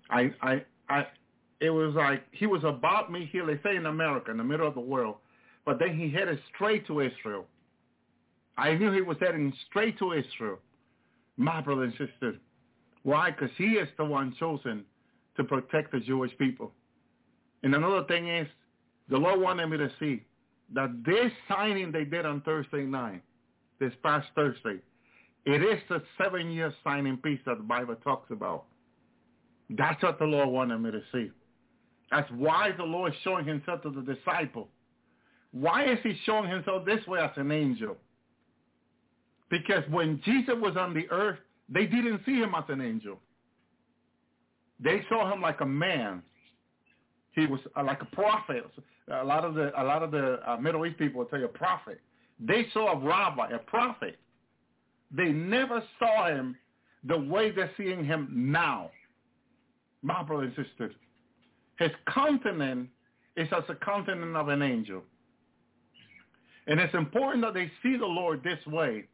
I, 0.09 0.31
I, 0.41 0.63
I, 0.89 1.07
it 1.59 1.69
was 1.69 1.93
like 1.93 2.23
he 2.31 2.47
was 2.47 2.63
about 2.63 3.11
me 3.11 3.29
here. 3.29 3.45
They 3.45 3.59
say 3.61 3.75
in 3.75 3.85
America, 3.85 4.31
in 4.31 4.37
the 4.37 4.43
middle 4.43 4.65
of 4.65 4.73
the 4.73 4.79
world, 4.79 5.17
but 5.65 5.77
then 5.77 5.93
he 5.95 6.09
headed 6.09 6.39
straight 6.55 6.87
to 6.87 7.01
Israel. 7.01 7.45
I 8.57 8.75
knew 8.75 8.93
he 8.93 9.01
was 9.01 9.17
heading 9.19 9.51
straight 9.69 9.99
to 9.99 10.13
Israel, 10.13 10.59
my 11.35 11.59
brother 11.59 11.83
and 11.83 11.91
sister. 11.93 12.37
Why? 13.03 13.31
Because 13.31 13.49
he 13.57 13.71
is 13.71 13.89
the 13.97 14.05
one 14.05 14.33
chosen 14.39 14.85
to 15.35 15.43
protect 15.43 15.91
the 15.91 15.99
Jewish 15.99 16.31
people. 16.37 16.71
And 17.63 17.75
another 17.75 18.05
thing 18.05 18.29
is, 18.29 18.47
the 19.09 19.17
Lord 19.17 19.41
wanted 19.41 19.67
me 19.67 19.77
to 19.77 19.91
see 19.99 20.23
that 20.73 21.03
this 21.05 21.31
signing 21.49 21.91
they 21.91 22.05
did 22.05 22.25
on 22.25 22.39
Thursday 22.41 22.83
night, 22.83 23.21
this 23.79 23.91
past 24.01 24.27
Thursday, 24.33 24.79
it 25.45 25.63
is 25.63 25.79
the 25.89 26.01
seven-year 26.21 26.73
signing 26.83 27.17
piece 27.17 27.39
that 27.45 27.57
the 27.57 27.63
Bible 27.63 27.95
talks 28.03 28.29
about. 28.31 28.65
That's 29.69 30.01
what 30.03 30.19
the 30.19 30.25
Lord 30.25 30.49
wanted 30.49 30.79
me 30.79 30.91
to 30.91 31.01
see. 31.11 31.31
That's 32.11 32.29
why 32.31 32.71
the 32.77 32.83
Lord 32.83 33.13
is 33.13 33.19
showing 33.23 33.45
himself 33.45 33.81
to 33.83 33.89
the 33.89 34.01
disciple. 34.01 34.67
Why 35.51 35.85
is 35.85 35.99
he 36.03 36.15
showing 36.25 36.49
himself 36.49 36.85
this 36.85 37.05
way 37.07 37.19
as 37.19 37.31
an 37.37 37.51
angel? 37.51 37.97
Because 39.49 39.83
when 39.89 40.21
Jesus 40.23 40.55
was 40.57 40.77
on 40.77 40.93
the 40.93 41.09
earth, 41.09 41.39
they 41.69 41.85
didn't 41.85 42.21
see 42.25 42.35
him 42.35 42.53
as 42.55 42.63
an 42.69 42.81
angel. 42.81 43.19
They 44.79 45.03
saw 45.09 45.31
him 45.31 45.41
like 45.41 45.61
a 45.61 45.65
man. 45.65 46.21
He 47.33 47.45
was 47.45 47.59
uh, 47.77 47.83
like 47.83 48.01
a 48.01 48.15
prophet. 48.15 48.65
A 49.11 49.23
lot 49.23 49.45
of 49.45 49.53
the 49.55 49.71
a 49.79 49.83
lot 49.83 50.03
of 50.03 50.11
the 50.11 50.39
uh, 50.49 50.57
Middle 50.57 50.85
East 50.85 50.97
people 50.97 51.19
will 51.19 51.25
tell 51.27 51.39
you 51.39 51.45
a 51.45 51.49
prophet. 51.49 52.01
They 52.39 52.65
saw 52.73 52.93
a 52.93 52.99
rabbi, 52.99 53.49
a 53.49 53.59
prophet. 53.59 54.17
They 55.15 55.31
never 55.31 55.83
saw 55.99 56.27
him 56.27 56.55
the 57.03 57.17
way 57.17 57.51
they're 57.51 57.71
seeing 57.77 58.05
him 58.05 58.29
now. 58.31 58.91
My 60.01 60.23
brother 60.23 60.43
and 60.43 60.91
his 61.77 61.91
countenance 62.13 62.89
is 63.35 63.47
as 63.51 63.63
a 63.69 63.75
countenance 63.75 64.35
of 64.35 64.49
an 64.49 64.61
angel. 64.61 65.03
And 66.67 66.79
it's 66.79 66.93
important 66.93 67.43
that 67.43 67.53
they 67.53 67.71
see 67.81 67.97
the 67.97 68.05
Lord 68.05 68.43
this 68.43 68.63
way 68.67 69.07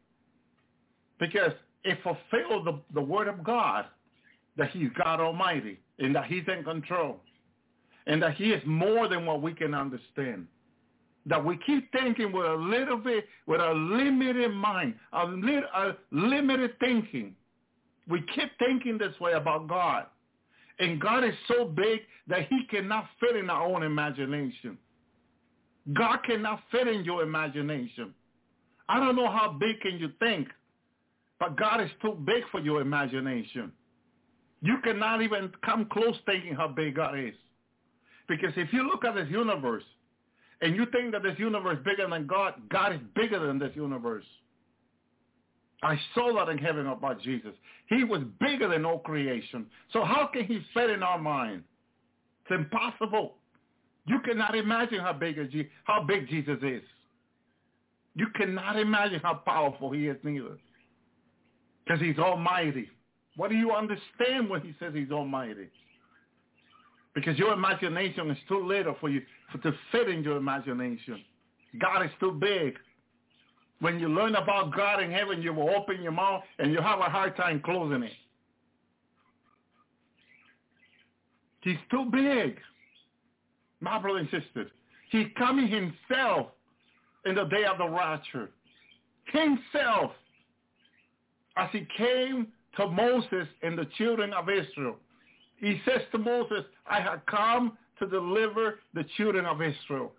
because 1.18 1.52
it 1.84 1.98
fulfills 2.02 2.64
the, 2.64 2.78
the 2.94 3.00
word 3.00 3.28
of 3.28 3.42
God 3.42 3.86
that 4.56 4.70
he's 4.70 4.90
God 5.02 5.20
Almighty 5.20 5.78
and 5.98 6.14
that 6.14 6.26
he's 6.26 6.44
in 6.46 6.62
control 6.62 7.20
and 8.06 8.22
that 8.22 8.34
he 8.34 8.52
is 8.52 8.62
more 8.66 9.08
than 9.08 9.24
what 9.24 9.40
we 9.40 9.54
can 9.54 9.74
understand. 9.74 10.46
That 11.28 11.44
we 11.44 11.58
keep 11.58 11.92
thinking 11.92 12.32
with 12.32 12.46
a 12.46 12.54
little 12.54 12.96
bit, 12.96 13.26
with 13.46 13.60
a 13.60 13.72
limited 13.72 14.52
mind, 14.52 14.94
a, 15.12 15.26
little, 15.26 15.68
a 15.74 15.96
limited 16.10 16.78
thinking. 16.80 17.34
We 18.08 18.22
keep 18.34 18.50
thinking 18.58 18.98
this 18.98 19.18
way 19.20 19.32
about 19.32 19.68
God. 19.68 20.06
And 20.78 21.00
God 21.00 21.24
is 21.24 21.34
so 21.46 21.64
big 21.64 22.00
that 22.28 22.46
he 22.48 22.64
cannot 22.70 23.06
fit 23.20 23.36
in 23.36 23.50
our 23.50 23.66
own 23.66 23.82
imagination. 23.82 24.78
God 25.94 26.18
cannot 26.24 26.60
fit 26.70 26.86
in 26.86 27.04
your 27.04 27.22
imagination. 27.22 28.14
I 28.88 29.00
don't 29.00 29.16
know 29.16 29.30
how 29.30 29.56
big 29.58 29.80
can 29.80 29.98
you 29.98 30.10
think, 30.18 30.48
but 31.38 31.56
God 31.56 31.80
is 31.80 31.90
too 32.00 32.16
big 32.24 32.44
for 32.50 32.60
your 32.60 32.80
imagination. 32.80 33.72
You 34.60 34.78
cannot 34.82 35.22
even 35.22 35.52
come 35.64 35.86
close 35.86 36.16
thinking 36.26 36.54
how 36.54 36.68
big 36.68 36.96
God 36.96 37.18
is. 37.18 37.34
Because 38.28 38.52
if 38.56 38.72
you 38.72 38.86
look 38.86 39.04
at 39.04 39.14
this 39.14 39.28
universe 39.30 39.84
and 40.60 40.74
you 40.74 40.86
think 40.86 41.12
that 41.12 41.22
this 41.22 41.38
universe 41.38 41.78
is 41.78 41.84
bigger 41.84 42.08
than 42.08 42.26
God, 42.26 42.54
God 42.68 42.92
is 42.94 43.00
bigger 43.14 43.38
than 43.46 43.58
this 43.58 43.70
universe. 43.74 44.24
I 45.82 45.96
saw 46.14 46.34
that 46.34 46.48
in 46.50 46.58
heaven 46.58 46.88
about 46.88 47.22
Jesus. 47.22 47.52
He 47.88 48.02
was 48.02 48.22
bigger 48.40 48.68
than 48.68 48.84
all 48.84 48.98
creation. 48.98 49.66
So 49.92 50.04
how 50.04 50.28
can 50.32 50.44
he 50.44 50.60
fit 50.74 50.90
in 50.90 51.02
our 51.02 51.18
mind? 51.18 51.62
It's 52.44 52.54
impossible. 52.58 53.34
You 54.06 54.18
cannot 54.20 54.56
imagine 54.56 54.98
how 55.00 55.12
big, 55.12 55.36
how 55.84 56.02
big 56.02 56.28
Jesus 56.28 56.58
is. 56.62 56.82
You 58.16 58.26
cannot 58.34 58.76
imagine 58.78 59.20
how 59.22 59.34
powerful 59.34 59.92
he 59.92 60.08
is 60.08 60.16
neither. 60.24 60.58
Because 61.84 62.00
he's 62.00 62.18
almighty. 62.18 62.88
What 63.36 63.50
do 63.50 63.56
you 63.56 63.70
understand 63.70 64.50
when 64.50 64.62
he 64.62 64.74
says 64.80 64.92
he's 64.94 65.12
almighty? 65.12 65.68
Because 67.18 67.36
your 67.36 67.52
imagination 67.52 68.30
is 68.30 68.38
too 68.46 68.64
little 68.64 68.94
for 69.00 69.08
you 69.08 69.22
for, 69.50 69.58
to 69.58 69.72
fit 69.90 70.08
in 70.08 70.22
your 70.22 70.36
imagination. 70.36 71.20
God 71.80 72.04
is 72.04 72.12
too 72.20 72.30
big. 72.30 72.76
When 73.80 73.98
you 73.98 74.08
learn 74.08 74.36
about 74.36 74.72
God 74.74 75.02
in 75.02 75.10
heaven, 75.10 75.42
you 75.42 75.52
will 75.52 75.68
open 75.70 76.00
your 76.00 76.12
mouth 76.12 76.44
and 76.60 76.72
you 76.72 76.80
have 76.80 77.00
a 77.00 77.10
hard 77.10 77.36
time 77.36 77.60
closing 77.60 78.04
it. 78.04 78.12
He's 81.62 81.78
too 81.90 82.04
big. 82.12 82.58
My 83.80 83.98
brother 83.98 84.18
and 84.18 84.28
sisters, 84.30 84.70
he's 85.10 85.26
coming 85.36 85.66
himself 85.66 86.48
in 87.26 87.34
the 87.34 87.44
day 87.44 87.64
of 87.64 87.78
the 87.78 87.88
rapture. 87.88 88.50
Himself. 89.32 90.12
As 91.56 91.68
he 91.72 91.84
came 91.96 92.46
to 92.76 92.86
Moses 92.86 93.48
and 93.62 93.76
the 93.76 93.88
children 93.96 94.32
of 94.32 94.48
Israel. 94.48 94.96
He 95.60 95.80
says 95.84 96.02
to 96.12 96.18
Moses, 96.18 96.64
I 96.88 97.00
have 97.00 97.20
come 97.26 97.76
to 97.98 98.06
deliver 98.06 98.78
the 98.94 99.04
children 99.16 99.44
of 99.44 99.60
Israel. 99.60 100.12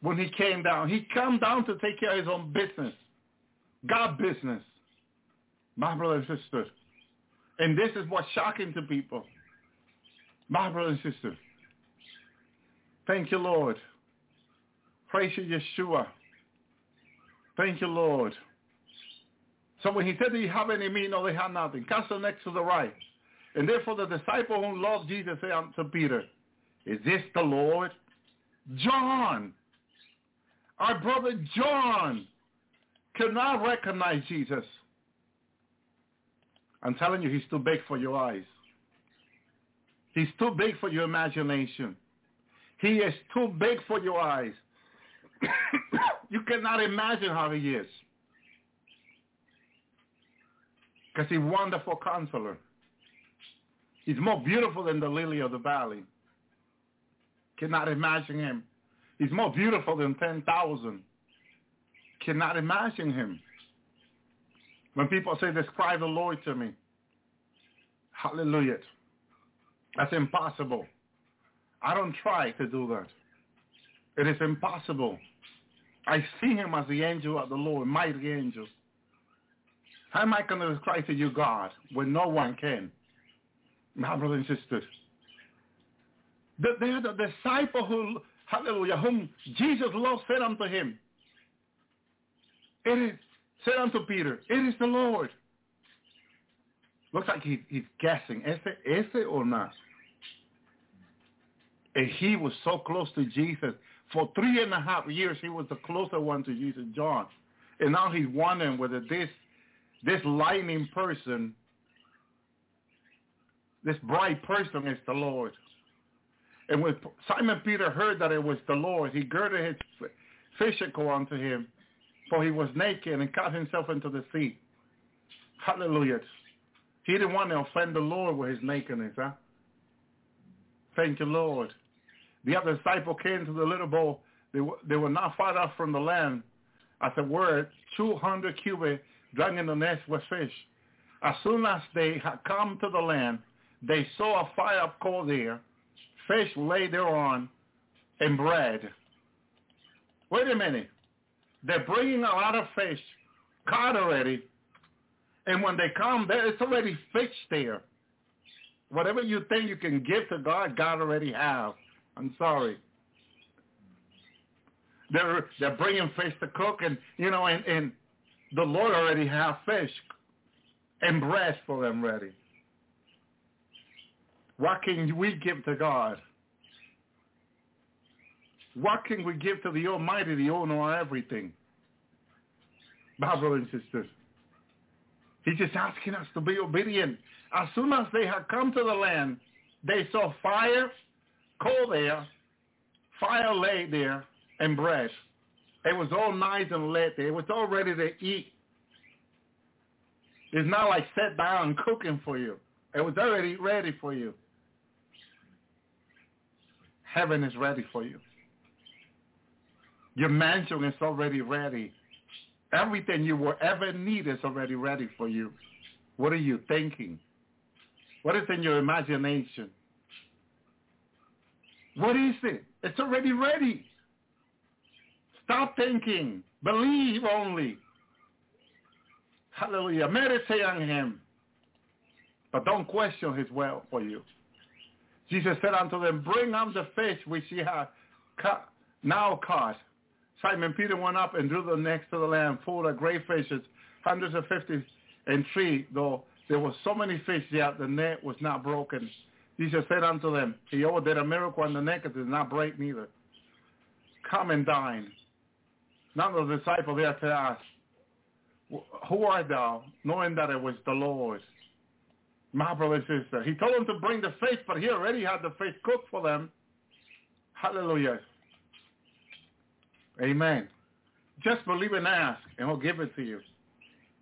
When 0.00 0.16
he 0.16 0.28
came 0.30 0.62
down, 0.62 0.88
he 0.88 1.06
came 1.12 1.38
down 1.38 1.66
to 1.66 1.76
take 1.78 1.98
care 1.98 2.12
of 2.12 2.18
his 2.18 2.28
own 2.28 2.52
business. 2.52 2.94
God 3.86 4.18
business. 4.18 4.62
My 5.76 5.96
brother 5.96 6.16
and 6.16 6.38
sister. 6.38 6.66
And 7.58 7.76
this 7.76 7.90
is 7.96 8.08
what's 8.08 8.28
shocking 8.34 8.72
to 8.74 8.82
people. 8.82 9.24
My 10.48 10.70
brother 10.70 10.90
and 10.90 11.00
sister. 11.02 11.36
Thank 13.06 13.32
you, 13.32 13.38
Lord. 13.38 13.76
Praise 15.08 15.32
you, 15.36 15.58
Yeshua. 15.78 16.06
Thank 17.56 17.80
you, 17.80 17.88
Lord. 17.88 18.34
So 19.82 19.90
when 19.92 20.06
he 20.06 20.14
said, 20.18 20.32
do 20.32 20.38
you 20.38 20.48
have 20.48 20.70
any 20.70 20.88
meat? 20.88 21.10
No, 21.10 21.24
they 21.24 21.34
had 21.34 21.48
nothing. 21.48 21.84
Cast 21.88 22.08
the 22.08 22.18
next 22.18 22.44
to 22.44 22.52
the 22.52 22.62
right. 22.62 22.94
And 23.58 23.68
therefore 23.68 23.96
the 23.96 24.06
disciple 24.06 24.62
who 24.62 24.80
loved 24.80 25.08
Jesus 25.08 25.36
said 25.40 25.50
unto 25.50 25.82
Peter, 25.82 26.22
is 26.86 27.00
this 27.04 27.20
the 27.34 27.40
Lord? 27.40 27.90
John, 28.76 29.52
our 30.78 31.00
brother 31.00 31.32
John, 31.56 32.28
could 33.16 33.34
not 33.34 33.66
recognize 33.66 34.22
Jesus. 34.28 34.62
I'm 36.84 36.94
telling 36.94 37.20
you, 37.20 37.30
he's 37.30 37.42
too 37.50 37.58
big 37.58 37.80
for 37.88 37.98
your 37.98 38.16
eyes. 38.16 38.44
He's 40.12 40.28
too 40.38 40.52
big 40.52 40.78
for 40.78 40.88
your 40.88 41.02
imagination. 41.02 41.96
He 42.80 42.98
is 42.98 43.14
too 43.34 43.48
big 43.58 43.78
for 43.88 43.98
your 43.98 44.20
eyes. 44.20 44.52
you 46.30 46.42
cannot 46.42 46.80
imagine 46.80 47.30
how 47.30 47.50
he 47.50 47.74
is. 47.74 47.88
Because 51.12 51.28
he's 51.28 51.40
wonderful 51.40 51.98
counselor. 52.04 52.56
He's 54.08 54.16
more 54.18 54.40
beautiful 54.40 54.84
than 54.84 55.00
the 55.00 55.08
lily 55.08 55.40
of 55.40 55.50
the 55.50 55.58
valley. 55.58 56.02
Cannot 57.58 57.88
imagine 57.88 58.38
him. 58.38 58.64
He's 59.18 59.30
more 59.30 59.52
beautiful 59.52 59.98
than 59.98 60.14
10,000. 60.14 61.02
Cannot 62.24 62.56
imagine 62.56 63.12
him. 63.12 63.38
When 64.94 65.08
people 65.08 65.36
say, 65.38 65.52
describe 65.52 66.00
the 66.00 66.06
Lord 66.06 66.42
to 66.44 66.54
me. 66.54 66.70
Hallelujah. 68.12 68.78
That's 69.98 70.14
impossible. 70.14 70.86
I 71.82 71.92
don't 71.92 72.14
try 72.22 72.52
to 72.52 72.66
do 72.66 72.88
that. 72.88 73.08
It 74.22 74.26
is 74.26 74.40
impossible. 74.40 75.18
I 76.06 76.24
see 76.40 76.54
him 76.54 76.72
as 76.74 76.88
the 76.88 77.02
angel 77.02 77.38
of 77.38 77.50
the 77.50 77.56
Lord, 77.56 77.86
mighty 77.86 78.32
angel. 78.32 78.66
How 80.08 80.22
am 80.22 80.32
I 80.32 80.40
going 80.48 80.62
to 80.62 80.72
describe 80.74 81.06
to 81.08 81.12
you 81.12 81.30
God 81.30 81.72
when 81.92 82.10
no 82.10 82.26
one 82.26 82.56
can? 82.58 82.90
My 83.98 84.16
brothers 84.16 84.46
and 84.48 84.58
sisters. 84.58 84.84
They 86.60 86.86
are 86.86 87.02
the 87.02 87.12
disciple 87.12 87.84
who, 87.84 88.20
hallelujah, 88.46 88.96
whom 88.96 89.28
Jesus 89.56 89.88
loved 89.92 90.22
said 90.28 90.40
unto 90.40 90.64
him, 90.64 90.98
it 92.84 93.12
is, 93.12 93.18
said 93.64 93.74
unto 93.74 94.06
Peter, 94.06 94.40
it 94.48 94.68
is 94.68 94.74
the 94.78 94.86
Lord. 94.86 95.30
Looks 97.12 97.28
like 97.28 97.42
he, 97.42 97.64
he's 97.68 97.84
guessing, 98.00 98.42
ese, 98.46 98.74
ese 98.86 99.24
or 99.28 99.44
not? 99.44 99.72
And 101.94 102.08
he 102.18 102.36
was 102.36 102.52
so 102.64 102.78
close 102.78 103.08
to 103.16 103.24
Jesus. 103.26 103.74
For 104.12 104.30
three 104.34 104.62
and 104.62 104.72
a 104.72 104.80
half 104.80 105.08
years, 105.08 105.36
he 105.42 105.48
was 105.48 105.66
the 105.68 105.76
closer 105.76 106.20
one 106.20 106.44
to 106.44 106.54
Jesus, 106.54 106.84
John. 106.94 107.26
And 107.80 107.92
now 107.92 108.10
he's 108.10 108.28
wondering 108.32 108.78
whether 108.78 109.00
this 109.00 109.28
this 110.04 110.20
lightning 110.24 110.88
person, 110.94 111.54
this 113.88 113.96
bright 114.02 114.42
person 114.42 114.86
is 114.86 114.98
the 115.06 115.12
Lord. 115.12 115.52
And 116.68 116.82
when 116.82 116.96
Simon 117.26 117.60
Peter 117.64 117.90
heard 117.90 118.18
that 118.20 118.32
it 118.32 118.42
was 118.42 118.58
the 118.66 118.74
Lord, 118.74 119.12
he 119.12 119.22
girded 119.22 119.76
his 120.00 120.10
fishicle 120.58 121.08
unto 121.08 121.36
him, 121.36 121.66
for 122.28 122.44
he 122.44 122.50
was 122.50 122.68
naked 122.74 123.18
and 123.18 123.32
cast 123.32 123.54
himself 123.54 123.88
into 123.88 124.10
the 124.10 124.24
sea. 124.32 124.58
Hallelujah. 125.64 126.20
He 127.04 127.12
didn't 127.14 127.32
want 127.32 127.50
to 127.50 127.60
offend 127.60 127.96
the 127.96 128.00
Lord 128.00 128.36
with 128.36 128.50
his 128.50 128.58
nakedness, 128.62 129.14
huh? 129.16 129.30
Thank 130.94 131.20
you, 131.20 131.26
Lord. 131.26 131.72
The 132.44 132.56
other 132.56 132.76
disciple 132.76 133.14
came 133.14 133.46
to 133.46 133.52
the 133.52 133.64
little 133.64 133.86
boat. 133.86 134.20
They 134.52 134.60
were, 134.60 134.76
they 134.86 134.96
were 134.96 135.08
not 135.08 135.36
far 135.36 135.56
off 135.56 135.72
from 135.76 135.92
the 135.92 136.00
land. 136.00 136.42
As 137.00 137.12
it 137.16 137.26
word, 137.26 137.68
200 137.96 138.60
cubits 138.62 139.02
dragging 139.34 139.66
the 139.66 139.74
nets 139.74 140.02
with 140.08 140.22
fish. 140.28 140.52
As 141.22 141.34
soon 141.42 141.64
as 141.64 141.80
they 141.94 142.20
had 142.22 142.38
come 142.44 142.78
to 142.80 142.90
the 142.90 142.98
land, 142.98 143.38
they 143.82 144.06
saw 144.16 144.42
a 144.42 144.50
fire 144.56 144.80
of 144.80 144.90
coal 145.00 145.24
there, 145.24 145.60
fish 146.26 146.50
lay 146.56 146.88
thereon, 146.88 147.48
and 148.20 148.36
bread. 148.36 148.88
Wait 150.30 150.48
a 150.48 150.54
minute. 150.54 150.88
They're 151.62 151.84
bringing 151.84 152.24
a 152.24 152.28
lot 152.28 152.54
of 152.54 152.66
fish, 152.74 153.00
caught 153.68 153.96
already, 153.96 154.42
and 155.46 155.62
when 155.62 155.76
they 155.76 155.90
come, 155.96 156.26
there 156.28 156.46
it's 156.46 156.60
already 156.60 156.96
fish 157.12 157.32
there. 157.50 157.82
Whatever 158.90 159.22
you 159.22 159.44
think 159.48 159.68
you 159.68 159.76
can 159.76 160.02
give 160.02 160.28
to 160.30 160.38
God, 160.38 160.76
God 160.76 161.00
already 161.00 161.32
have. 161.32 161.74
I'm 162.16 162.34
sorry. 162.38 162.76
They're 165.10 165.46
they're 165.58 165.76
bringing 165.76 166.10
fish 166.16 166.34
to 166.40 166.48
cook, 166.48 166.80
and 166.82 166.98
you 167.16 167.30
know, 167.30 167.46
and, 167.46 167.64
and 167.64 167.92
the 168.54 168.62
Lord 168.62 168.94
already 168.94 169.26
have 169.26 169.58
fish 169.64 169.90
and 171.00 171.20
bread 171.20 171.58
for 171.66 171.82
them 171.82 172.04
ready. 172.04 172.32
What 174.58 174.82
can 174.82 175.16
we 175.16 175.36
give 175.36 175.64
to 175.64 175.76
God? 175.76 176.18
What 178.74 179.04
can 179.04 179.24
we 179.24 179.34
give 179.34 179.62
to 179.62 179.72
the 179.72 179.86
Almighty, 179.88 180.34
the 180.34 180.50
owner 180.50 180.92
of 180.92 181.06
everything? 181.06 181.52
Brothers 183.18 183.66
and 183.72 183.82
sisters. 183.82 184.06
He's 185.44 185.58
just 185.58 185.74
asking 185.74 186.14
us 186.14 186.26
to 186.34 186.40
be 186.40 186.58
obedient. 186.58 187.18
As 187.54 187.68
soon 187.74 187.92
as 187.92 188.06
they 188.12 188.26
had 188.26 188.46
come 188.48 188.72
to 188.72 188.84
the 188.84 188.94
land, 188.94 189.38
they 189.84 190.08
saw 190.12 190.32
fire, 190.42 190.90
coal 191.60 191.88
there, 191.90 192.26
fire 193.18 193.54
lay 193.54 193.88
there, 193.90 194.24
and 194.60 194.76
bread. 194.76 195.10
It 195.84 195.96
was 195.96 196.08
all 196.12 196.32
nice 196.32 196.66
and 196.70 196.92
lit. 196.92 197.14
There. 197.16 197.28
It 197.28 197.34
was 197.34 197.44
all 197.48 197.66
ready 197.66 197.94
to 197.94 198.24
eat. 198.24 198.52
It's 200.52 200.68
not 200.68 200.88
like 200.88 201.06
set 201.14 201.36
down 201.36 201.76
cooking 201.84 202.20
for 202.24 202.38
you. 202.38 202.58
It 202.94 203.00
was 203.00 203.16
already 203.16 203.56
ready 203.56 203.96
for 204.00 204.12
you. 204.12 204.34
Heaven 207.12 207.42
is 207.42 207.56
ready 207.56 207.84
for 207.92 208.04
you. 208.04 208.18
Your 210.14 210.28
mansion 210.28 210.84
is 210.84 210.94
already 211.00 211.40
ready. 211.40 211.92
Everything 212.72 213.22
you 213.24 213.36
will 213.36 213.54
ever 213.60 213.92
need 213.92 214.26
is 214.26 214.38
already 214.44 214.74
ready 214.74 215.08
for 215.16 215.28
you. 215.28 215.52
What 216.16 216.32
are 216.32 216.36
you 216.36 216.60
thinking? 216.68 217.18
What 218.22 218.36
is 218.36 218.42
in 218.48 218.62
your 218.62 218.78
imagination? 218.78 219.70
What 221.96 222.16
is 222.16 222.34
it? 222.42 222.64
It's 222.82 222.98
already 222.98 223.32
ready. 223.32 223.84
Stop 225.44 225.76
thinking. 225.76 226.42
Believe 226.62 227.22
only. 227.24 227.78
Hallelujah. 229.50 230.08
Meditate 230.08 230.62
on 230.62 230.86
him. 230.86 231.20
But 232.52 232.64
don't 232.64 232.86
question 232.86 233.34
his 233.34 233.50
will 233.50 233.82
for 233.90 234.02
you. 234.02 234.22
Jesus 235.30 235.56
said 235.60 235.74
unto 235.74 236.02
them, 236.02 236.22
bring 236.22 236.54
up 236.54 236.72
the 236.72 236.86
fish 236.94 237.18
which 237.26 237.44
ye 237.50 237.58
have 237.58 237.88
ca- 238.40 238.64
now 239.02 239.38
caught. 239.46 239.76
Simon 240.40 240.72
Peter 240.72 240.96
went 240.96 241.16
up 241.16 241.34
and 241.34 241.48
drew 241.48 241.64
the 241.64 241.76
next 241.76 242.10
to 242.10 242.18
the 242.18 242.26
land 242.26 242.58
full 242.64 242.86
of 242.86 242.96
great 242.96 243.26
fishes, 243.26 243.60
hundreds 244.04 244.34
of 244.34 244.46
fifty 244.46 244.84
and 245.26 245.44
three, 245.52 245.86
though 245.92 246.24
there 246.48 246.58
were 246.58 246.72
so 246.84 246.94
many 246.94 247.20
fish 247.26 247.44
yet 247.50 247.78
the 247.78 247.86
net 247.86 248.22
was 248.22 248.36
not 248.40 248.62
broken. 248.62 249.08
Jesus 249.58 249.84
said 249.88 250.04
unto 250.04 250.32
them, 250.32 250.54
He 250.70 250.78
did 250.78 251.18
a 251.18 251.24
miracle 251.24 251.64
and 251.64 251.74
the 251.74 251.80
net 251.80 252.02
did 252.02 252.16
not 252.28 252.48
break 252.48 252.78
neither. 252.78 253.08
Come 254.30 254.50
and 254.50 254.64
dine. 254.64 255.10
None 256.14 256.34
of 256.34 256.48
the 256.48 256.56
disciples 256.56 256.96
there 256.96 257.12
to 257.14 257.26
ask, 257.26 257.60
who 259.08 259.24
art 259.24 259.48
thou? 259.48 259.82
Knowing 260.04 260.34
that 260.34 260.50
it 260.50 260.60
was 260.60 260.74
the 260.84 260.92
Lord. 260.92 261.40
My 262.52 262.74
brother 262.74 262.94
and 262.94 263.04
sister. 263.24 263.42
He 263.42 263.54
told 263.54 263.74
them 263.74 263.86
to 263.86 264.00
bring 264.00 264.20
the 264.20 264.34
fish, 264.40 264.58
but 264.66 264.78
he 264.78 264.88
already 264.88 265.24
had 265.24 265.42
the 265.42 265.50
fish 265.58 265.74
cooked 265.82 266.08
for 266.10 266.22
them. 266.22 266.50
Hallelujah. 267.52 268.20
Amen. 270.22 270.68
Just 271.42 271.64
believe 271.66 271.92
and 271.92 272.06
ask, 272.06 272.40
and 272.58 272.68
he'll 272.68 272.76
give 272.76 273.00
it 273.00 273.14
to 273.16 273.22
you. 273.22 273.40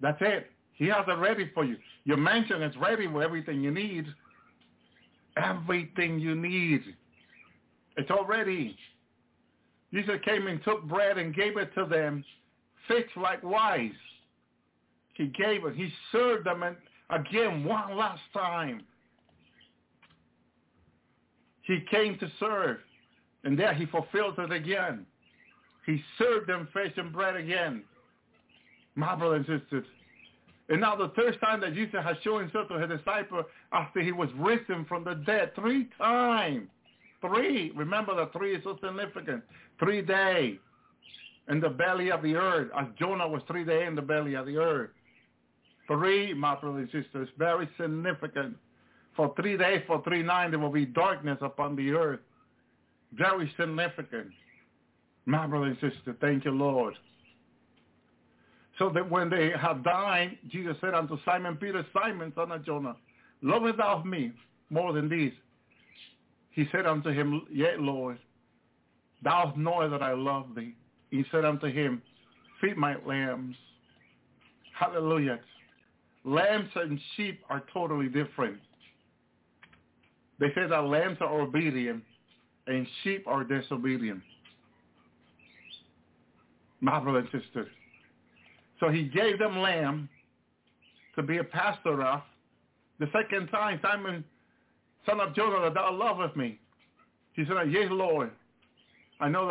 That's 0.01 0.19
it. 0.21 0.51
He 0.75 0.87
has 0.87 1.05
it 1.09 1.19
ready 1.19 1.51
for 1.55 1.65
you. 1.65 1.77
Your 2.05 2.19
mansion 2.19 2.63
is 2.63 2.75
ready 2.77 3.07
with 3.07 3.23
everything 3.23 3.63
you 3.63 3.71
need. 3.71 4.07
Everything 5.37 6.19
you 6.19 6.35
need. 6.35 6.83
It's 7.97 8.11
already. 8.11 8.77
Jesus 9.93 10.17
came 10.25 10.47
and 10.47 10.63
took 10.65 10.83
bread 10.85 11.17
and 11.17 11.35
gave 11.35 11.57
it 11.57 11.75
to 11.75 11.87
them, 11.87 12.25
fixed 12.89 13.17
likewise. 13.17 13.93
He 15.15 15.29
gave 15.29 15.65
it. 15.65 15.75
He 15.75 15.89
served 16.13 16.47
them 16.47 16.63
again 17.11 17.65
one 17.65 17.97
last 17.97 18.23
time. 18.33 18.83
He 21.63 21.81
came 21.91 22.19
to 22.19 22.31
serve, 22.39 22.79
and 23.45 23.59
there 23.59 23.75
he 23.75 23.87
fulfilled 23.87 24.39
it 24.39 24.53
again. 24.53 25.05
He 25.85 26.03
served 26.19 26.49
them 26.49 26.69
fish 26.73 26.93
and 26.97 27.13
bread 27.13 27.37
again. 27.37 27.83
My 28.95 29.15
brothers 29.15 29.47
and 29.49 29.61
sisters. 29.61 29.87
And 30.69 30.81
now 30.81 30.97
the 30.97 31.13
third 31.17 31.39
time 31.41 31.61
that 31.61 31.75
Jesus 31.75 32.01
has 32.03 32.17
shown 32.25 32.41
himself 32.41 32.69
to 32.69 32.79
his 32.79 32.99
disciple 32.99 33.45
after 33.73 34.01
he 34.01 34.11
was 34.11 34.29
risen 34.37 34.85
from 34.87 35.05
the 35.05 35.15
dead. 35.15 35.53
Three 35.55 35.89
times. 35.97 36.69
Three. 37.21 37.73
Remember 37.77 38.17
that 38.17 38.33
three 38.33 38.55
is 38.55 38.65
so 38.65 38.79
significant. 38.83 39.43
Three 39.79 40.03
days 40.03 40.59
in 41.49 41.61
the 41.61 41.69
belly 41.69 42.11
of 42.11 42.23
the 42.23 42.35
earth, 42.35 42.71
as 42.77 42.87
Jonah 42.99 43.29
was 43.29 43.43
three 43.47 43.65
days 43.65 43.87
in 43.87 43.95
the 43.95 44.03
belly 44.03 44.35
of 44.35 44.47
the 44.47 44.57
earth. 44.57 44.91
Three, 45.87 46.35
my 46.35 46.57
brothers 46.57 46.89
and 46.93 47.05
sisters, 47.05 47.29
very 47.39 47.69
significant. 47.81 48.57
For 49.15 49.33
three 49.41 49.57
days, 49.57 49.83
for 49.87 50.03
three 50.03 50.23
nights, 50.23 50.51
there 50.51 50.59
will 50.59 50.71
be 50.71 50.85
darkness 50.87 51.39
upon 51.41 51.77
the 51.77 51.93
earth. 51.93 52.21
Very 53.13 53.51
significant. 53.59 54.29
My 55.25 55.47
brother 55.47 55.67
and 55.67 55.77
sister, 55.77 56.17
thank 56.21 56.45
you, 56.45 56.51
Lord. 56.51 56.95
So 58.79 58.91
that 58.91 59.11
when 59.11 59.31
they 59.31 59.51
had 59.59 59.83
died, 59.83 60.39
Jesus 60.49 60.77
said 60.81 60.95
unto 60.95 61.17
Simon 61.25 61.57
Peter, 61.57 61.85
Simon, 61.95 62.33
son 62.35 62.53
of 62.53 62.65
Jonah, 62.65 62.97
lovest 63.43 63.79
thou 63.79 64.03
me 64.03 64.33
more 64.71 64.93
than 64.93 65.09
these? 65.09 65.33
He 66.51 66.67
said 66.73 66.87
unto 66.87 67.11
him, 67.11 67.43
Yea, 67.51 67.77
Lord, 67.79 68.19
thou 69.23 69.55
knowest 69.57 69.93
that 69.93 70.03
I 70.03 70.13
love 70.13 70.55
thee. 70.55 70.75
He 71.11 71.25
said 71.31 71.45
unto 71.45 71.67
him, 71.67 72.03
Feed 72.61 72.77
my 72.77 72.97
lambs. 73.05 73.57
Hallelujah. 74.79 75.41
Lambs 76.27 76.69
and 76.75 77.01
sheep 77.17 77.41
are 77.49 77.63
totally 77.73 78.09
different. 78.09 78.59
They 80.39 80.49
say 80.55 80.67
that 80.69 80.85
lambs 80.85 81.19
are 81.21 81.41
obedient 81.41 82.03
and 82.67 82.87
sheep 83.03 83.27
are 83.27 83.45
disobedient 83.45 84.23
my 86.81 87.01
brother 87.01 87.19
and 87.19 87.29
sister. 87.43 87.69
So 88.81 88.89
he 88.91 89.05
gave 89.05 89.39
them 89.39 89.59
lamb 89.59 90.09
to 91.15 91.23
be 91.23 91.39
a 91.39 91.45
pastor 91.45 92.03
of. 92.03 92.21
The 92.99 93.09
second 93.13 93.49
time, 93.49 93.81
Simon, 93.83 94.25
son 95.05 95.21
of 95.21 95.35
Jonah, 95.35 95.63
that 95.63 95.75
thou 95.75 95.93
lovest 95.93 96.37
me. 96.37 96.59
He 97.35 97.45
said, 97.47 97.71
Yes, 97.71 97.89
Lord. 97.91 98.31
I 99.21 99.29
know 99.29 99.49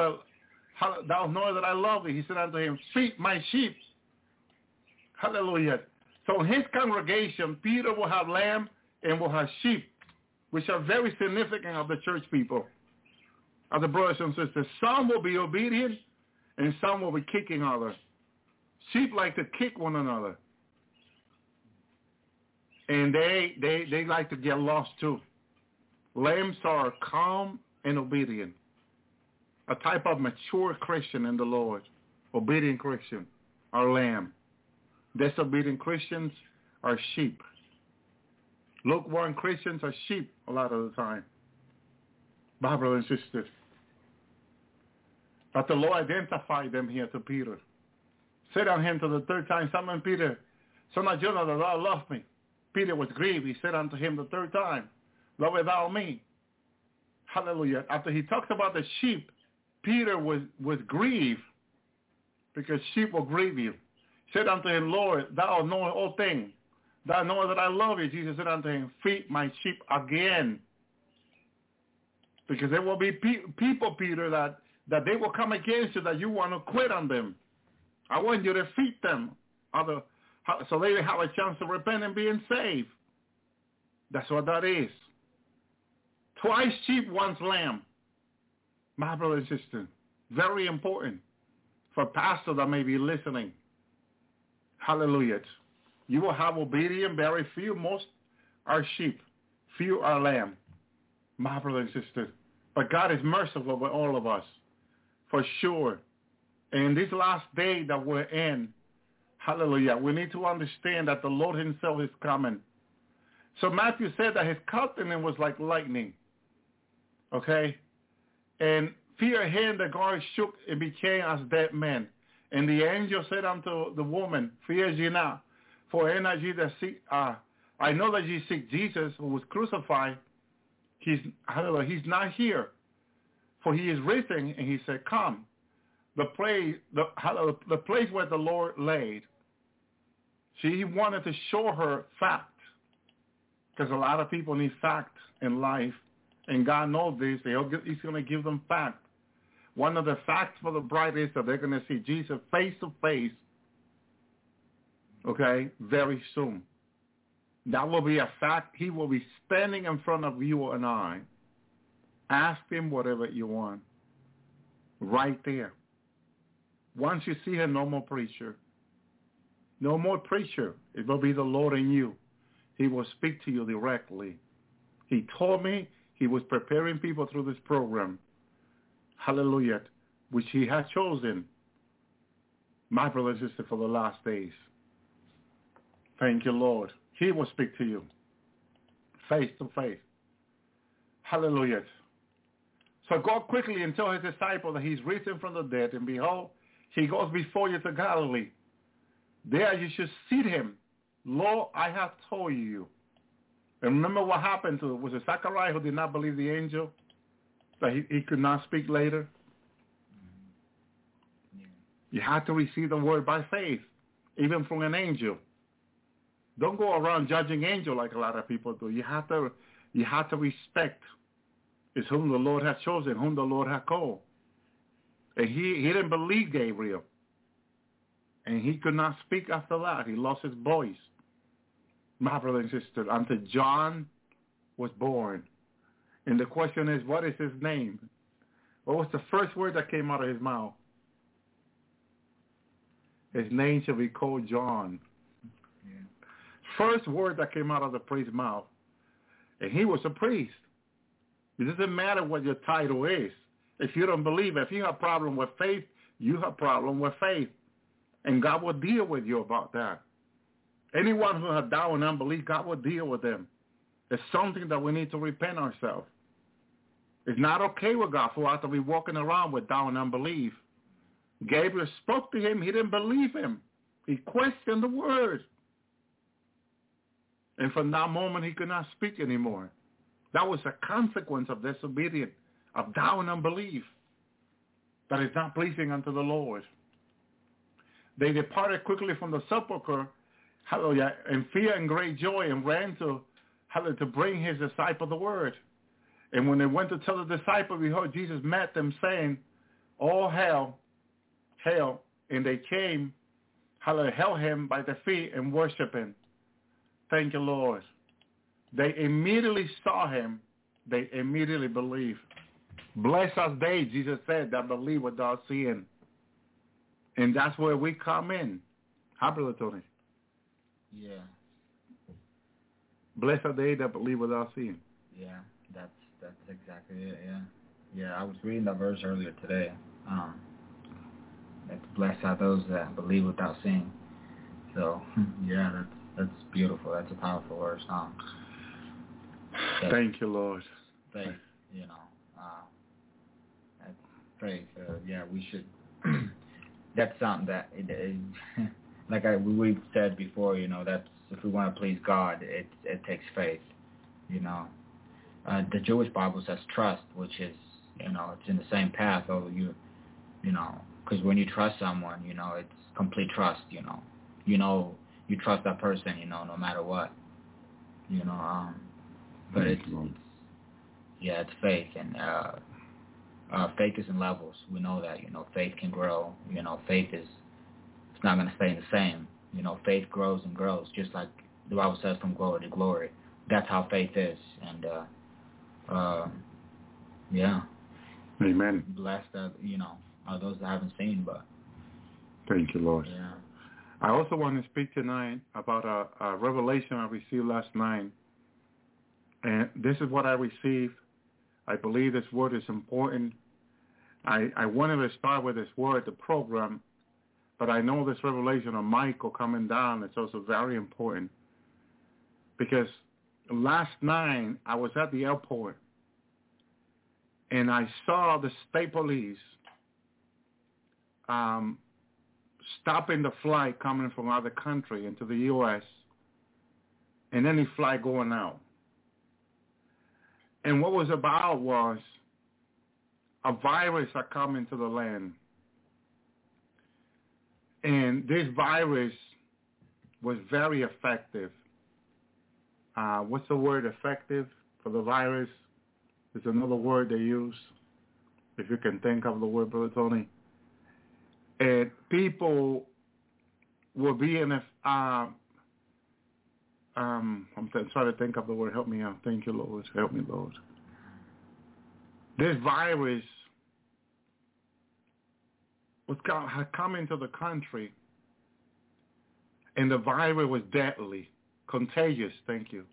that 0.81 1.07
thou 1.07 1.27
knowest 1.27 1.55
that 1.55 1.65
I 1.65 1.73
love 1.73 2.05
thee. 2.05 2.13
He 2.13 2.23
said 2.27 2.37
unto 2.37 2.57
him, 2.57 2.77
Feed 2.93 3.13
my 3.19 3.43
sheep. 3.51 3.75
Hallelujah. 5.19 5.79
So 6.27 6.41
in 6.41 6.47
his 6.47 6.63
congregation, 6.73 7.57
Peter 7.61 7.93
will 7.93 8.09
have 8.09 8.27
lamb 8.27 8.69
and 9.03 9.19
will 9.19 9.29
have 9.29 9.47
sheep, 9.61 9.87
which 10.51 10.69
are 10.69 10.79
very 10.79 11.15
significant 11.21 11.75
of 11.75 11.87
the 11.87 11.97
church 12.03 12.23
people, 12.31 12.65
of 13.71 13.81
the 13.81 13.87
brothers 13.87 14.17
and 14.19 14.35
sisters. 14.35 14.65
Some 14.83 15.07
will 15.07 15.21
be 15.21 15.37
obedient 15.37 15.97
and 16.57 16.73
some 16.81 17.01
will 17.01 17.11
be 17.11 17.23
kicking 17.31 17.61
others. 17.61 17.95
Sheep 18.93 19.13
like 19.13 19.35
to 19.35 19.45
kick 19.57 19.77
one 19.77 19.95
another. 19.95 20.37
And 22.87 23.13
they, 23.13 23.55
they, 23.61 23.85
they 23.89 24.05
like 24.05 24.29
to 24.29 24.35
get 24.35 24.59
lost 24.59 24.91
too. 24.99 25.19
Lambs 26.13 26.55
are 26.63 26.93
calm 27.01 27.59
and 27.83 27.97
obedient. 27.97 28.53
A 29.67 29.75
type 29.75 30.05
of 30.05 30.19
mature 30.19 30.75
Christian 30.75 31.25
in 31.25 31.35
the 31.35 31.43
Lord. 31.43 31.81
Obedient 32.33 32.79
Christian 32.79 33.25
are 33.73 33.91
lamb. 33.91 34.31
Disobedient 35.17 35.79
Christians 35.79 36.31
are 36.83 36.99
sheep. 37.15 37.41
Lukewarm 38.83 39.33
Christians 39.33 39.81
are 39.83 39.93
sheep 40.07 40.31
a 40.47 40.51
lot 40.51 40.71
of 40.71 40.83
the 40.83 40.95
time. 40.95 41.23
My 42.59 42.75
and 42.75 43.03
sisters. 43.03 43.47
But 45.53 45.67
the 45.67 45.73
Lord 45.73 46.03
identified 46.03 46.71
them 46.71 46.87
here 46.87 47.07
to 47.07 47.19
Peter. 47.19 47.57
Said 48.53 48.67
on 48.67 48.83
him 48.83 48.99
to 48.99 49.07
the 49.07 49.21
third 49.21 49.47
time, 49.47 49.69
Simon 49.71 50.01
Peter, 50.01 50.39
son 50.93 51.07
of 51.07 51.19
Jonah, 51.19 51.45
thou 51.45 51.81
love 51.81 52.09
me. 52.09 52.23
Peter 52.73 52.95
was 52.95 53.09
grieved. 53.13 53.45
He 53.45 53.55
said 53.61 53.73
unto 53.73 53.95
him 53.95 54.15
the 54.15 54.25
third 54.25 54.51
time, 54.51 54.89
Lovest 55.37 55.65
thou 55.65 55.87
me? 55.87 56.21
Hallelujah. 57.25 57.85
After 57.89 58.11
he 58.11 58.21
talked 58.23 58.51
about 58.51 58.73
the 58.73 58.83
sheep, 59.01 59.31
Peter 59.81 60.17
was, 60.17 60.41
was 60.61 60.79
grieved 60.87 61.41
because 62.53 62.79
sheep 62.93 63.13
will 63.13 63.23
grieve 63.23 63.57
you. 63.57 63.73
Said 64.33 64.47
unto 64.47 64.69
him, 64.69 64.91
Lord, 64.91 65.27
thou 65.35 65.61
knowest 65.61 65.95
all 65.95 66.13
things. 66.17 66.49
Thou 67.05 67.23
knowest 67.23 67.49
that 67.49 67.59
I 67.59 67.67
love 67.67 67.99
you. 67.99 68.09
Jesus 68.09 68.35
said 68.37 68.47
unto 68.47 68.69
him, 68.69 68.91
feed 69.03 69.25
my 69.29 69.51
sheep 69.61 69.81
again. 69.91 70.59
Because 72.47 72.69
there 72.71 72.81
will 72.81 72.97
be 72.97 73.11
pe- 73.11 73.45
people, 73.57 73.91
Peter, 73.91 74.29
that 74.29 74.59
that 74.87 75.03
they 75.05 75.15
will 75.15 75.31
come 75.31 75.51
against 75.51 75.95
you 75.95 76.01
that 76.01 76.19
you 76.19 76.29
want 76.29 76.53
to 76.53 76.59
quit 76.59 76.91
on 76.91 77.07
them. 77.07 77.35
I 78.09 78.21
want 78.21 78.43
you 78.43 78.53
to 78.53 78.67
feed 78.75 78.95
them 79.01 79.31
other, 79.73 80.01
so 80.69 80.77
they 80.79 80.93
have 81.01 81.19
a 81.19 81.27
chance 81.35 81.57
to 81.59 81.65
repent 81.65 82.03
and 82.03 82.13
being 82.13 82.41
saved. 82.47 82.87
That's 84.11 84.29
what 84.29 84.45
that 84.45 84.63
is. 84.63 84.89
Twice 86.41 86.71
sheep, 86.85 87.09
once 87.09 87.39
lamb. 87.41 87.81
My 88.97 89.15
brother 89.15 89.37
and 89.37 89.47
sister, 89.47 89.87
very 90.31 90.67
important 90.67 91.19
for 91.93 92.05
pastors 92.05 92.57
that 92.57 92.67
may 92.67 92.83
be 92.83 92.97
listening. 92.97 93.51
Hallelujah. 94.85 95.39
You 96.07 96.21
will 96.21 96.33
have 96.33 96.57
obedient, 96.57 97.15
very 97.15 97.45
few. 97.55 97.73
Most 97.73 98.05
are 98.67 98.85
sheep. 98.97 99.19
Few 99.79 99.99
are 99.99 100.21
lamb. 100.21 100.53
My 101.39 101.57
brother 101.57 101.79
and 101.79 101.89
sister. 101.89 102.33
But 102.75 102.91
God 102.91 103.11
is 103.11 103.17
merciful 103.23 103.77
with 103.77 103.91
all 103.91 104.15
of 104.15 104.27
us 104.27 104.43
for 105.31 105.43
sure. 105.59 105.99
And 106.71 106.95
this 106.95 107.11
last 107.11 107.45
day 107.55 107.83
that 107.83 108.05
we're 108.05 108.23
in, 108.23 108.69
hallelujah, 109.37 109.97
we 109.97 110.11
need 110.11 110.31
to 110.33 110.45
understand 110.45 111.07
that 111.07 111.23
the 111.23 111.29
Lord 111.29 111.57
himself 111.57 111.99
is 112.01 112.09
coming. 112.21 112.59
So 113.61 113.71
Matthew 113.71 114.11
said 114.17 114.35
that 114.35 114.45
his 114.45 114.57
countenance 114.69 115.23
was 115.23 115.35
like 115.39 115.59
lightning. 115.59 116.13
Okay? 117.33 117.75
And 118.59 118.91
fear 119.19 119.49
him 119.49 119.79
the 119.79 119.87
guard 119.87 120.21
shook 120.35 120.53
and 120.69 120.79
became 120.79 121.21
as 121.21 121.39
dead 121.49 121.73
men. 121.73 122.07
And 122.55 122.69
the 122.69 122.85
angel 122.89 123.21
said 123.29 123.43
unto 123.43 123.93
the 123.95 124.03
woman, 124.03 124.49
Fear 124.65 124.91
ye 124.91 125.09
not, 125.09 125.43
for 125.91 126.09
in 126.09 126.23
ye 126.41 126.53
that 126.53 126.71
seek, 126.79 127.01
uh, 127.11 127.35
I 127.81 127.91
know 127.91 128.09
that 128.13 128.25
ye 128.25 128.41
seek 128.47 128.71
Jesus 128.71 129.11
who 129.17 129.27
was 129.27 129.43
crucified. 129.49 130.17
He's, 130.99 131.19
hallelujah, 131.49 131.85
he's 131.85 132.07
not 132.07 132.31
here. 132.31 132.69
For 133.61 133.75
he 133.75 133.89
is 133.89 133.99
risen, 133.99 134.55
and 134.57 134.67
he 134.67 134.79
said, 134.85 135.03
come. 135.03 135.43
The 136.15 136.25
place, 136.25 136.75
the, 136.93 137.07
the 137.67 137.75
place 137.75 138.09
where 138.13 138.25
the 138.25 138.37
Lord 138.37 138.75
laid. 138.77 139.23
She 140.61 140.85
wanted 140.85 141.25
to 141.25 141.33
show 141.51 141.73
her 141.73 142.05
fact. 142.21 142.53
Because 143.75 143.91
a 143.91 143.95
lot 143.95 144.21
of 144.21 144.31
people 144.31 144.55
need 144.55 144.71
fact 144.81 145.17
in 145.41 145.59
life. 145.59 145.93
And 146.47 146.65
God 146.65 146.89
knows 146.89 147.19
this. 147.19 147.41
He's 147.43 147.97
going 148.01 148.15
to 148.15 148.21
give 148.21 148.45
them 148.45 148.61
fact. 148.69 149.04
One 149.75 149.97
of 149.97 150.05
the 150.05 150.17
facts 150.25 150.57
for 150.61 150.71
the 150.71 150.79
bride 150.79 151.17
is 151.17 151.29
that 151.35 151.45
they're 151.45 151.57
going 151.57 151.71
to 151.71 151.83
see 151.87 151.99
Jesus 151.99 152.39
face 152.51 152.73
to 152.79 152.91
face, 153.01 153.31
okay, 155.27 155.69
very 155.79 156.21
soon. 156.33 156.61
That 157.65 157.87
will 157.89 158.01
be 158.01 158.19
a 158.19 158.29
fact. 158.39 158.75
He 158.77 158.89
will 158.89 159.07
be 159.07 159.23
standing 159.45 159.85
in 159.85 159.99
front 159.99 160.23
of 160.23 160.41
you 160.41 160.71
and 160.71 160.85
I. 160.85 161.19
Ask 162.29 162.61
him 162.69 162.89
whatever 162.89 163.25
you 163.25 163.47
want. 163.47 163.81
Right 164.99 165.39
there. 165.43 165.73
Once 166.97 167.23
you 167.25 167.35
see 167.43 167.55
him, 167.55 167.73
no 167.73 167.85
more 167.85 168.01
preacher. 168.01 168.55
No 169.81 169.97
more 169.97 170.17
preacher. 170.17 170.75
It 170.93 171.05
will 171.07 171.17
be 171.17 171.33
the 171.33 171.41
Lord 171.41 171.77
in 171.77 171.91
you. 171.91 172.15
He 172.77 172.87
will 172.87 173.05
speak 173.17 173.43
to 173.45 173.51
you 173.51 173.65
directly. 173.65 174.37
He 175.07 175.25
told 175.37 175.63
me 175.63 175.87
he 176.13 176.27
was 176.27 176.43
preparing 176.49 176.97
people 176.97 177.27
through 177.31 177.45
this 177.45 177.61
program. 177.65 178.19
Hallelujah. 179.17 179.81
Which 180.31 180.45
he 180.51 180.65
has 180.67 180.85
chosen. 180.93 181.45
My 182.89 183.09
brother 183.09 183.31
and 183.31 183.39
sister 183.39 183.65
for 183.67 183.77
the 183.77 183.87
last 183.87 184.23
days. 184.23 184.51
Thank 186.19 186.45
you, 186.45 186.51
Lord. 186.51 186.91
He 187.13 187.31
will 187.31 187.47
speak 187.47 187.77
to 187.77 187.85
you 187.85 188.03
face 189.29 189.51
to 189.59 189.69
face. 189.75 189.99
Hallelujah. 191.23 191.83
So 193.09 193.19
go 193.19 193.39
quickly 193.39 193.83
and 193.83 193.95
tell 193.95 194.11
his 194.11 194.21
disciples 194.21 194.75
that 194.75 194.83
he's 194.83 195.01
risen 195.03 195.39
from 195.39 195.53
the 195.53 195.63
dead, 195.63 195.93
and 195.93 196.05
behold, 196.05 196.49
He 196.91 197.07
goes 197.07 197.31
before 197.31 197.69
you 197.69 197.79
to 197.79 197.91
Galilee. 197.91 198.49
There 199.43 199.73
you 199.73 199.89
should 199.95 200.09
seat 200.29 200.45
him. 200.45 200.73
Lord, 201.25 201.69
I 201.75 201.89
have 201.89 202.11
told 202.29 202.53
you. 202.53 202.87
And 203.81 203.95
remember 203.95 204.23
what 204.23 204.41
happened 204.41 204.79
to 204.79 204.95
was 204.95 205.13
it 205.13 205.23
Zachariah 205.25 205.73
who 205.73 205.79
did 205.79 205.93
not 205.93 206.13
believe 206.13 206.37
the 206.37 206.49
angel? 206.49 206.91
That 207.81 207.93
he, 207.93 208.03
he 208.09 208.21
could 208.21 208.39
not 208.39 208.63
speak 208.63 208.89
later? 208.89 209.27
You 212.11 212.21
have 212.21 212.45
to 212.45 212.53
receive 212.53 212.89
the 212.89 212.97
word 212.97 213.25
by 213.25 213.43
faith, 213.51 213.81
even 214.37 214.63
from 214.65 214.81
an 214.81 214.95
angel. 214.95 215.37
Don't 216.57 216.77
go 216.77 216.95
around 216.95 217.27
judging 217.27 217.63
angel 217.63 217.95
like 217.95 218.13
a 218.13 218.19
lot 218.19 218.37
of 218.37 218.47
people 218.47 218.73
do. 218.73 218.89
You 218.89 219.03
have 219.03 219.27
to 219.27 219.51
you 219.91 220.05
have 220.05 220.29
to 220.29 220.37
respect 220.37 221.03
is 221.95 222.05
whom 222.09 222.29
the 222.29 222.37
Lord 222.37 222.63
has 222.63 222.75
chosen, 222.83 223.15
whom 223.15 223.35
the 223.35 223.41
Lord 223.41 223.69
has 223.69 223.81
called. 223.87 224.19
And 225.37 225.47
he, 225.47 225.75
he 225.77 225.87
didn't 225.87 226.09
believe 226.09 226.51
Gabriel. 226.51 227.03
And 228.45 228.61
he 228.61 228.77
could 228.77 228.93
not 228.93 229.15
speak 229.25 229.49
after 229.49 229.77
that. 229.79 230.07
He 230.07 230.15
lost 230.15 230.41
his 230.43 230.53
voice. 230.63 230.95
My 232.19 232.37
brother 232.39 232.59
and 232.59 232.69
sister, 232.69 233.05
until 233.09 233.37
John 233.51 234.05
was 234.77 234.91
born. 234.97 235.43
And 236.25 236.39
the 236.39 236.45
question 236.45 236.89
is, 236.89 237.05
what 237.05 237.23
is 237.23 237.33
his 237.37 237.51
name? 237.61 237.99
What 238.85 238.97
was 238.97 239.07
the 239.11 239.21
first 239.31 239.55
word 239.55 239.75
that 239.75 239.89
came 239.91 240.09
out 240.09 240.23
of 240.23 240.29
his 240.29 240.41
mouth? 240.41 240.73
His 243.33 243.51
name 243.51 243.83
shall 243.85 243.95
be 243.95 244.07
called 244.07 244.47
John. 244.47 244.99
Yeah. 245.85 246.01
First 246.77 247.07
word 247.07 247.37
that 247.37 247.53
came 247.53 247.69
out 247.69 247.83
of 247.83 247.91
the 247.91 247.99
priest's 247.99 248.33
mouth. 248.33 248.63
And 249.59 249.71
he 249.71 249.85
was 249.85 249.99
a 250.05 250.09
priest. 250.09 250.53
It 251.59 251.65
doesn't 251.65 251.93
matter 251.93 252.23
what 252.23 252.43
your 252.43 252.55
title 252.55 253.05
is. 253.05 253.31
If 253.79 253.95
you 253.95 254.05
don't 254.05 254.23
believe, 254.23 254.57
if 254.57 254.71
you 254.71 254.83
have 254.83 254.95
a 254.95 254.97
problem 254.97 255.35
with 255.35 255.49
faith, 255.57 255.83
you 256.19 256.35
have 256.35 256.43
a 256.43 256.51
problem 256.51 256.99
with 256.99 257.13
faith. 257.19 257.49
And 258.23 258.41
God 258.41 258.63
will 258.63 258.73
deal 258.73 259.05
with 259.05 259.25
you 259.25 259.39
about 259.39 259.73
that. 259.73 260.01
Anyone 260.97 261.41
who 261.41 261.51
has 261.51 261.69
doubt 261.69 261.93
and 261.93 262.03
unbelief, 262.03 262.45
God 262.45 262.65
will 262.65 262.77
deal 262.77 263.05
with 263.07 263.21
them. 263.21 263.47
It's 264.11 264.21
something 264.31 264.67
that 264.69 264.81
we 264.81 264.91
need 264.91 265.11
to 265.11 265.17
repent 265.17 265.57
ourselves. 265.57 266.07
It's 267.27 267.39
not 267.39 267.61
okay 267.61 267.95
with 267.95 268.11
God 268.11 268.31
for 268.35 268.47
us 268.49 268.61
to 268.61 268.67
be 268.67 268.79
walking 268.79 269.17
around 269.17 269.51
with 269.51 269.67
doubt 269.67 269.89
and 269.89 269.97
unbelief. 269.97 270.53
Gabriel 271.47 271.87
spoke 272.03 272.31
to 272.31 272.39
him. 272.39 272.61
He 272.61 272.71
didn't 272.71 272.91
believe 272.91 273.33
him. 273.33 273.61
He 274.05 274.17
questioned 274.17 274.83
the 274.83 274.87
word. 274.87 275.43
And 277.57 277.71
from 277.71 277.89
that 277.91 278.09
moment, 278.09 278.45
he 278.45 278.51
could 278.51 278.67
not 278.67 278.85
speak 278.95 279.19
anymore. 279.19 279.69
That 280.33 280.47
was 280.47 280.59
a 280.65 280.73
consequence 280.85 281.47
of 281.49 281.63
disobedience, 281.63 282.33
of 282.75 282.93
doubt 282.93 283.21
and 283.21 283.29
unbelief. 283.29 283.83
That 285.09 285.21
is 285.21 285.29
not 285.33 285.55
pleasing 285.55 285.91
unto 285.91 286.13
the 286.13 286.21
Lord. 286.21 286.63
They 288.17 288.31
departed 288.31 288.83
quickly 288.83 289.13
from 289.17 289.31
the 289.31 289.41
sepulchre, 289.49 290.07
hallelujah, 290.63 291.13
in 291.31 291.45
fear 291.53 291.73
and 291.73 291.87
great 291.87 292.17
joy 292.17 292.49
and 292.49 292.65
ran 292.65 292.95
to, 292.97 293.21
hallelujah, 293.67 293.97
to 293.97 294.05
bring 294.05 294.43
his 294.43 294.57
disciple 294.59 295.07
the 295.07 295.15
word. 295.15 295.53
And 296.33 296.49
when 296.49 296.59
they 296.59 296.65
went 296.65 296.89
to 296.89 296.97
tell 296.99 297.23
the 297.23 297.37
disciple, 297.37 297.77
behold, 297.77 298.13
Jesus 298.13 298.39
met 298.43 298.73
them 298.73 298.93
saying, 299.01 299.37
all 299.99 300.29
hail, 300.29 300.77
hail. 301.63 302.01
And 302.29 302.45
they 302.45 302.59
came, 302.69 303.13
hallelujah, 303.79 304.11
held 304.11 304.39
him 304.39 304.67
by 304.67 304.81
the 304.81 304.97
feet 305.05 305.31
and 305.35 305.53
worshiped 305.53 305.95
him. 305.95 306.15
Thank 307.09 307.33
you, 307.33 307.39
Lord. 307.39 307.83
They 308.73 308.93
immediately 308.97 309.69
saw 309.83 310.09
him. 310.09 310.41
They 310.89 311.09
immediately 311.13 311.67
believed. 311.67 312.19
Bless 312.97 313.35
us 313.37 313.51
they, 313.59 313.85
Jesus 313.85 314.19
said, 314.25 314.51
that 314.51 314.67
believe 314.67 315.01
without 315.01 315.43
seeing. 315.47 315.85
And 317.17 317.35
that's 317.35 317.57
where 317.57 317.77
we 317.77 317.93
come 317.93 318.31
in. 318.31 318.59
Brother 319.19 319.53
Tony? 319.57 319.81
Yeah. 320.97 321.13
Bless 323.17 323.39
are 323.45 323.53
they 323.53 323.75
that 323.75 323.93
believe 323.93 324.19
without 324.19 324.51
seeing. 324.55 324.77
Yeah. 325.17 325.39
That's 325.73 325.89
that's 326.25 326.59
exactly 326.59 327.03
it. 327.03 327.19
Yeah. 327.25 327.39
Yeah. 327.95 328.15
I 328.15 328.23
was 328.23 328.35
reading 328.43 328.65
that 328.65 328.77
verse 328.77 328.99
earlier 329.03 329.31
today. 329.41 329.71
Um, 330.09 330.35
that's 331.67 331.85
blessed 331.95 332.23
are 332.23 332.35
those 332.35 332.63
that 332.69 332.95
believe 332.95 333.25
without 333.25 333.55
seeing. 333.63 333.91
So 334.73 335.01
yeah, 335.45 335.71
that's 335.73 335.87
that's 336.17 336.43
beautiful. 336.53 336.91
That's 336.91 337.11
a 337.11 337.15
powerful 337.15 337.57
verse. 337.57 337.81
Um, 337.89 338.15
Thank 339.89 340.21
you, 340.21 340.27
Lord. 340.27 340.63
faith, 341.13 341.27
you 341.73 341.81
You 341.81 341.87
know, 341.87 341.93
uh, 342.39 342.63
that's 343.79 343.93
faith. 344.39 344.67
Uh, 344.77 344.93
yeah, 345.05 345.23
we 345.31 345.45
should. 345.51 345.65
that's 346.95 347.17
something 347.19 347.47
that, 347.47 347.69
it, 347.73 347.89
it, 347.89 348.15
like 349.09 349.25
I 349.25 349.37
we've 349.37 349.81
said 349.93 350.17
before, 350.17 350.57
you 350.57 350.67
know, 350.67 350.83
that's 350.83 351.07
if 351.31 351.43
we 351.43 351.49
want 351.49 351.73
to 351.73 351.79
please 351.79 351.99
God, 352.05 352.41
it 352.41 352.67
it 352.83 353.03
takes 353.05 353.23
faith. 353.33 353.61
You 354.29 354.39
know, 354.39 354.65
uh, 355.47 355.63
the 355.71 355.79
Jewish 355.79 356.11
Bible 356.13 356.43
says 356.45 356.59
trust, 356.73 357.03
which 357.15 357.39
is 357.39 357.55
you 357.99 358.11
know 358.11 358.33
it's 358.39 358.49
in 358.49 358.57
the 358.57 358.65
same 358.71 358.91
path. 358.91 359.25
Although 359.29 359.47
you, 359.47 359.73
you 360.43 360.51
know, 360.51 360.75
because 361.03 361.23
when 361.23 361.37
you 361.37 361.45
trust 361.45 361.79
someone, 361.79 362.23
you 362.25 362.33
know, 362.33 362.53
it's 362.57 362.69
complete 362.95 363.29
trust. 363.29 363.61
You 363.69 363.81
know, 363.81 364.01
you 364.45 364.57
know, 364.57 364.95
you 365.27 365.37
trust 365.37 365.63
that 365.65 365.79
person. 365.79 366.17
You 366.19 366.25
know, 366.25 366.43
no 366.43 366.57
matter 366.57 366.83
what. 366.83 367.11
You 368.09 368.23
know, 368.23 368.33
um, 368.33 368.75
but 369.53 369.65
it's, 369.65 369.81
it's 369.87 370.13
yeah, 371.19 371.41
it's 371.41 371.49
faith 371.61 371.87
and 371.95 372.15
uh, 372.17 372.51
uh, 373.53 373.67
faith 373.77 373.95
is 373.97 374.05
in 374.09 374.19
levels. 374.19 374.55
We 374.71 374.79
know 374.79 375.01
that. 375.01 375.23
You 375.23 375.31
know, 375.31 375.47
faith 375.53 375.73
can 375.79 375.89
grow. 375.89 376.33
You 376.51 376.61
know, 376.61 376.79
faith 376.87 377.09
is 377.13 377.27
it's 378.13 378.23
not 378.23 378.35
going 378.35 378.47
to 378.47 378.55
stay 378.55 378.75
the 378.75 378.85
same. 378.95 379.27
You 379.53 379.63
know, 379.63 379.79
faith 379.85 380.07
grows 380.09 380.41
and 380.43 380.53
grows, 380.53 380.87
just 380.95 381.13
like 381.13 381.29
the 381.69 381.75
Bible 381.75 381.97
says, 382.01 382.17
from 382.19 382.33
glory 382.33 382.61
to 382.61 382.67
glory. 382.67 383.09
That's 383.49 383.67
how 383.69 383.87
faith 383.89 384.11
is, 384.15 384.37
and 384.67 384.85
uh, 384.85 385.03
uh, 385.89 386.27
yeah, 387.31 387.61
Amen. 388.41 388.83
blessed 388.89 389.27
that 389.33 389.53
you 389.61 389.77
know 389.77 389.91
are 390.27 390.39
those 390.39 390.57
that 390.61 390.67
haven't 390.67 390.93
seen, 390.97 391.23
but 391.25 391.43
Thank 392.47 392.73
you, 392.73 392.81
Lord. 392.81 393.07
yeah, 393.07 393.31
I 394.01 394.09
also 394.09 394.35
want 394.35 394.61
to 394.61 394.69
speak 394.69 394.93
tonight 394.93 395.39
about 395.55 395.85
a, 395.85 396.23
a 396.23 396.35
revelation 396.37 396.97
I 396.97 397.07
received 397.07 397.45
last 397.45 397.69
night. 397.73 398.11
And 399.43 399.69
this 399.75 399.95
is 400.01 400.09
what 400.09 400.25
I 400.25 400.33
received. 400.33 400.93
I 401.67 401.75
believe 401.75 402.13
this 402.13 402.31
word 402.31 402.53
is 402.53 402.63
important. 402.67 403.33
I, 404.25 404.51
I 404.55 404.65
wanted 404.65 405.07
to 405.07 405.15
start 405.17 405.43
with 405.43 405.55
this 405.55 405.67
word, 405.77 406.03
the 406.05 406.11
program, 406.11 406.81
but 407.59 407.69
I 407.69 407.81
know 407.81 408.05
this 408.05 408.17
revelation 408.23 408.75
of 408.75 408.83
Michael 408.83 409.29
coming 409.29 409.67
down 409.67 410.03
is 410.03 410.11
also 410.17 410.43
very 410.47 410.75
important. 410.75 411.31
Because 412.57 412.87
last 413.51 413.91
night 414.01 414.55
I 414.65 414.75
was 414.75 414.91
at 414.95 415.11
the 415.11 415.25
airport 415.25 415.77
and 417.51 417.69
I 417.71 417.87
saw 418.05 418.37
the 418.37 418.51
state 418.69 418.91
police 418.91 419.37
um, 421.29 421.77
stopping 422.81 423.21
the 423.21 423.31
flight 423.41 423.79
coming 423.79 424.11
from 424.15 424.29
other 424.29 424.49
country 424.49 425.05
into 425.05 425.25
the 425.25 425.35
U.S. 425.35 425.83
and 427.31 427.45
any 427.45 427.67
flight 427.75 428.01
going 428.01 428.31
out. 428.31 428.59
And 430.63 430.81
what 430.81 430.93
was 430.93 431.09
about 431.09 431.61
was 431.61 431.99
a 433.43 433.53
virus 433.53 434.09
that 434.15 434.31
come 434.31 434.55
into 434.55 434.75
the 434.75 434.87
land. 434.87 435.33
And 437.83 438.27
this 438.27 438.47
virus 438.55 439.13
was 440.23 440.37
very 440.49 440.81
effective. 440.81 441.51
Uh, 442.95 443.19
what's 443.19 443.47
the 443.47 443.55
word 443.55 443.85
effective 443.85 444.47
for 444.81 444.89
the 444.89 445.01
virus? 445.01 445.49
There's 446.33 446.45
another 446.45 446.75
word 446.75 447.09
they 447.09 447.15
use. 447.15 447.55
If 448.57 448.69
you 448.69 448.77
can 448.77 448.99
think 448.99 449.25
of 449.25 449.39
the 449.39 449.45
word, 449.45 449.69
Brother 449.69 449.91
Tony. 449.93 450.27
And 451.59 451.91
people 452.09 452.85
will 453.95 454.13
be 454.13 454.39
in 454.39 454.51
a 454.51 454.63
um 454.83 455.35
um 456.95 457.47
I'm 457.57 457.69
trying 457.69 458.11
to 458.11 458.17
think 458.17 458.37
of 458.37 458.47
the 458.47 458.53
word. 458.53 458.73
Help 458.73 458.87
me 458.87 459.01
out. 459.01 459.17
Thank 459.23 459.45
you 459.45 459.53
Lord. 459.53 459.85
Help 459.93 460.11
me 460.11 460.21
Lord. 460.27 460.53
This 462.37 462.57
virus 462.63 463.23
was 466.07 466.17
come, 466.25 466.47
had 466.47 466.71
come 466.73 466.95
into 466.95 467.15
the 467.17 467.29
country 467.29 467.93
and 469.77 469.89
the 469.89 469.97
virus 469.97 470.47
was 470.47 470.61
deadly 470.71 471.29
contagious 471.67 472.33
thank 472.47 472.71
you 472.71 472.83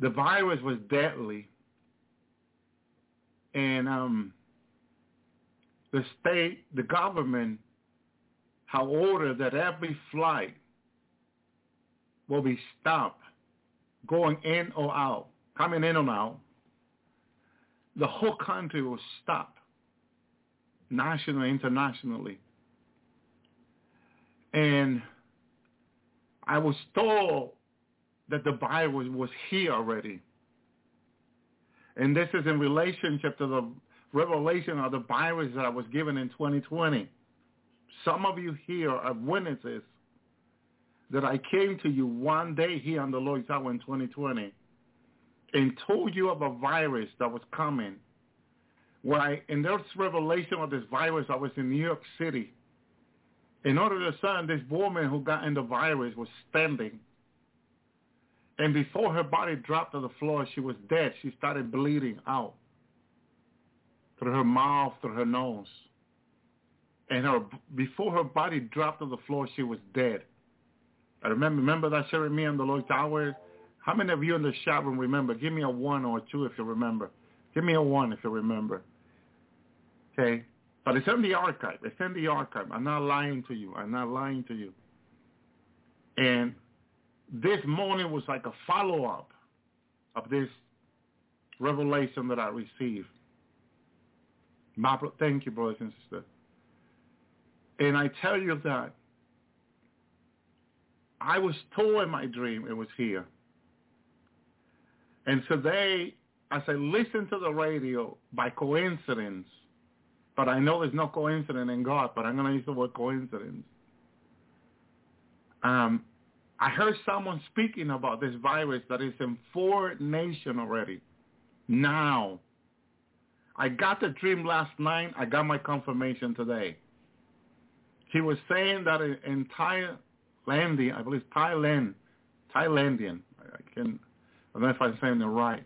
the 0.00 0.10
virus 0.10 0.60
was 0.62 0.78
deadly 0.90 1.48
and 3.54 3.88
um 3.88 4.32
the 5.92 6.04
state, 6.20 6.64
the 6.74 6.82
government 6.82 7.58
have 8.66 8.88
ordered 8.88 9.38
that 9.38 9.54
every 9.54 9.96
flight 10.10 10.54
will 12.28 12.42
be 12.42 12.58
stopped 12.80 13.22
going 14.06 14.36
in 14.44 14.72
or 14.76 14.94
out, 14.94 15.28
coming 15.56 15.84
in 15.84 15.96
or 15.96 16.10
out. 16.10 16.38
The 17.96 18.06
whole 18.06 18.36
country 18.36 18.82
will 18.82 18.98
stop. 19.22 19.54
nationally, 20.90 21.50
internationally. 21.50 22.38
And 24.52 25.02
I 26.46 26.58
was 26.58 26.76
told 26.94 27.52
that 28.28 28.44
the 28.44 28.52
virus 28.52 29.08
was 29.10 29.30
here 29.50 29.72
already. 29.72 30.20
And 31.96 32.14
this 32.14 32.28
is 32.34 32.46
in 32.46 32.58
relationship 32.58 33.38
to 33.38 33.46
the 33.46 33.68
revelation 34.12 34.78
of 34.78 34.92
the 34.92 35.00
virus 35.00 35.52
that 35.56 35.64
I 35.64 35.68
was 35.68 35.86
given 35.92 36.16
in 36.16 36.28
2020. 36.30 37.08
Some 38.04 38.26
of 38.26 38.38
you 38.38 38.56
here 38.66 38.90
are 38.90 39.14
witnesses 39.14 39.82
that 41.10 41.24
I 41.24 41.38
came 41.50 41.78
to 41.82 41.88
you 41.88 42.06
one 42.06 42.54
day 42.54 42.78
here 42.78 43.00
on 43.00 43.10
the 43.10 43.18
Lord's 43.18 43.48
Hour 43.48 43.70
in 43.70 43.78
2020 43.78 44.52
and 45.54 45.78
told 45.86 46.14
you 46.14 46.28
of 46.30 46.42
a 46.42 46.50
virus 46.58 47.08
that 47.18 47.30
was 47.30 47.42
coming. 47.52 47.96
I, 49.10 49.40
in 49.48 49.62
this 49.62 49.80
revelation 49.96 50.58
of 50.58 50.70
this 50.70 50.82
virus, 50.90 51.26
I 51.28 51.36
was 51.36 51.52
in 51.56 51.70
New 51.70 51.82
York 51.82 52.02
City. 52.18 52.52
In 53.66 53.78
order 53.78 53.98
to 53.98 54.16
sudden, 54.20 54.46
this 54.46 54.60
woman 54.70 55.10
who 55.10 55.20
got 55.20 55.42
in 55.42 55.52
the 55.52 55.60
virus 55.60 56.14
was 56.16 56.28
standing. 56.48 57.00
And 58.60 58.72
before 58.72 59.12
her 59.12 59.24
body 59.24 59.56
dropped 59.56 59.90
to 59.92 60.00
the 60.00 60.08
floor, 60.20 60.46
she 60.54 60.60
was 60.60 60.76
dead. 60.88 61.12
She 61.20 61.34
started 61.36 61.72
bleeding 61.72 62.20
out 62.28 62.54
through 64.20 64.32
her 64.32 64.44
mouth, 64.44 64.92
through 65.00 65.14
her 65.14 65.26
nose. 65.26 65.66
And 67.10 67.26
her, 67.26 67.40
before 67.74 68.12
her 68.12 68.22
body 68.22 68.60
dropped 68.60 69.00
to 69.00 69.06
the 69.06 69.18
floor, 69.26 69.48
she 69.56 69.64
was 69.64 69.80
dead. 69.92 70.22
I 71.24 71.28
remember, 71.28 71.60
remember 71.60 71.90
that 71.90 72.06
sharing 72.08 72.36
me 72.36 72.46
on 72.46 72.56
the 72.56 72.62
Lord's 72.62 72.88
Hour? 72.88 73.36
How 73.78 73.94
many 73.94 74.12
of 74.12 74.22
you 74.22 74.36
in 74.36 74.42
the 74.42 74.52
chat 74.64 74.84
room 74.84 74.96
remember? 74.96 75.34
Give 75.34 75.52
me 75.52 75.62
a 75.62 75.68
one 75.68 76.04
or 76.04 76.18
a 76.18 76.22
two 76.30 76.44
if 76.44 76.52
you 76.56 76.62
remember. 76.62 77.10
Give 77.52 77.64
me 77.64 77.74
a 77.74 77.82
one 77.82 78.12
if 78.12 78.20
you 78.22 78.30
remember. 78.30 78.82
Okay? 80.16 80.44
But 80.86 80.96
it's 80.96 81.08
in 81.08 81.20
the 81.20 81.34
archive. 81.34 81.78
It's 81.82 82.00
in 82.00 82.14
the 82.14 82.28
archive. 82.28 82.70
I'm 82.70 82.84
not 82.84 83.02
lying 83.02 83.42
to 83.48 83.54
you. 83.54 83.74
I'm 83.74 83.90
not 83.90 84.06
lying 84.08 84.44
to 84.44 84.54
you. 84.54 84.72
And 86.16 86.54
this 87.32 87.58
morning 87.66 88.12
was 88.12 88.22
like 88.28 88.46
a 88.46 88.52
follow-up 88.68 89.32
of 90.14 90.30
this 90.30 90.48
revelation 91.58 92.28
that 92.28 92.38
I 92.38 92.50
received. 92.50 93.08
My, 94.76 94.96
thank 95.18 95.44
you, 95.44 95.50
brothers 95.50 95.78
and 95.80 95.92
sisters. 96.02 96.24
And 97.80 97.96
I 97.96 98.08
tell 98.22 98.40
you 98.40 98.60
that 98.62 98.92
I 101.20 101.38
was 101.38 101.56
told 101.74 102.00
in 102.00 102.10
my 102.10 102.26
dream 102.26 102.64
it 102.70 102.74
was 102.74 102.88
here. 102.96 103.26
And 105.26 105.42
today, 105.48 106.14
as 106.52 106.62
I 106.68 106.72
listen 106.72 107.26
to 107.30 107.40
the 107.40 107.50
radio 107.50 108.16
by 108.32 108.50
coincidence, 108.50 109.48
but 110.36 110.48
I 110.48 110.58
know 110.58 110.80
there's 110.80 110.94
no 110.94 111.08
coincidence 111.08 111.70
in 111.70 111.82
God, 111.82 112.10
but 112.14 112.26
I'm 112.26 112.36
going 112.36 112.48
to 112.48 112.54
use 112.54 112.66
the 112.66 112.72
word 112.72 112.92
coincidence. 112.92 113.64
Um, 115.62 116.04
I 116.60 116.68
heard 116.68 116.94
someone 117.04 117.40
speaking 117.50 117.90
about 117.90 118.20
this 118.20 118.34
virus 118.42 118.82
that 118.88 119.02
is 119.02 119.14
in 119.20 119.36
four 119.52 119.94
nations 119.98 120.58
already. 120.58 121.00
Now, 121.68 122.38
I 123.56 123.68
got 123.68 124.00
the 124.00 124.08
dream 124.08 124.44
last 124.44 124.78
night. 124.78 125.12
I 125.18 125.24
got 125.24 125.46
my 125.46 125.58
confirmation 125.58 126.34
today. 126.34 126.76
He 128.12 128.20
was 128.20 128.36
saying 128.48 128.84
that 128.84 129.00
in 129.00 129.46
Thailand, 129.58 129.98
I 130.48 131.02
believe 131.02 131.22
Thailand, 131.34 131.94
Thailandian, 132.54 133.20
I 133.40 133.74
can, 133.74 133.98
I 134.54 134.58
don't 134.58 134.62
know 134.62 134.68
if 134.68 134.80
I'm 134.80 134.98
saying 135.00 135.20
it 135.20 135.24
right. 135.24 135.64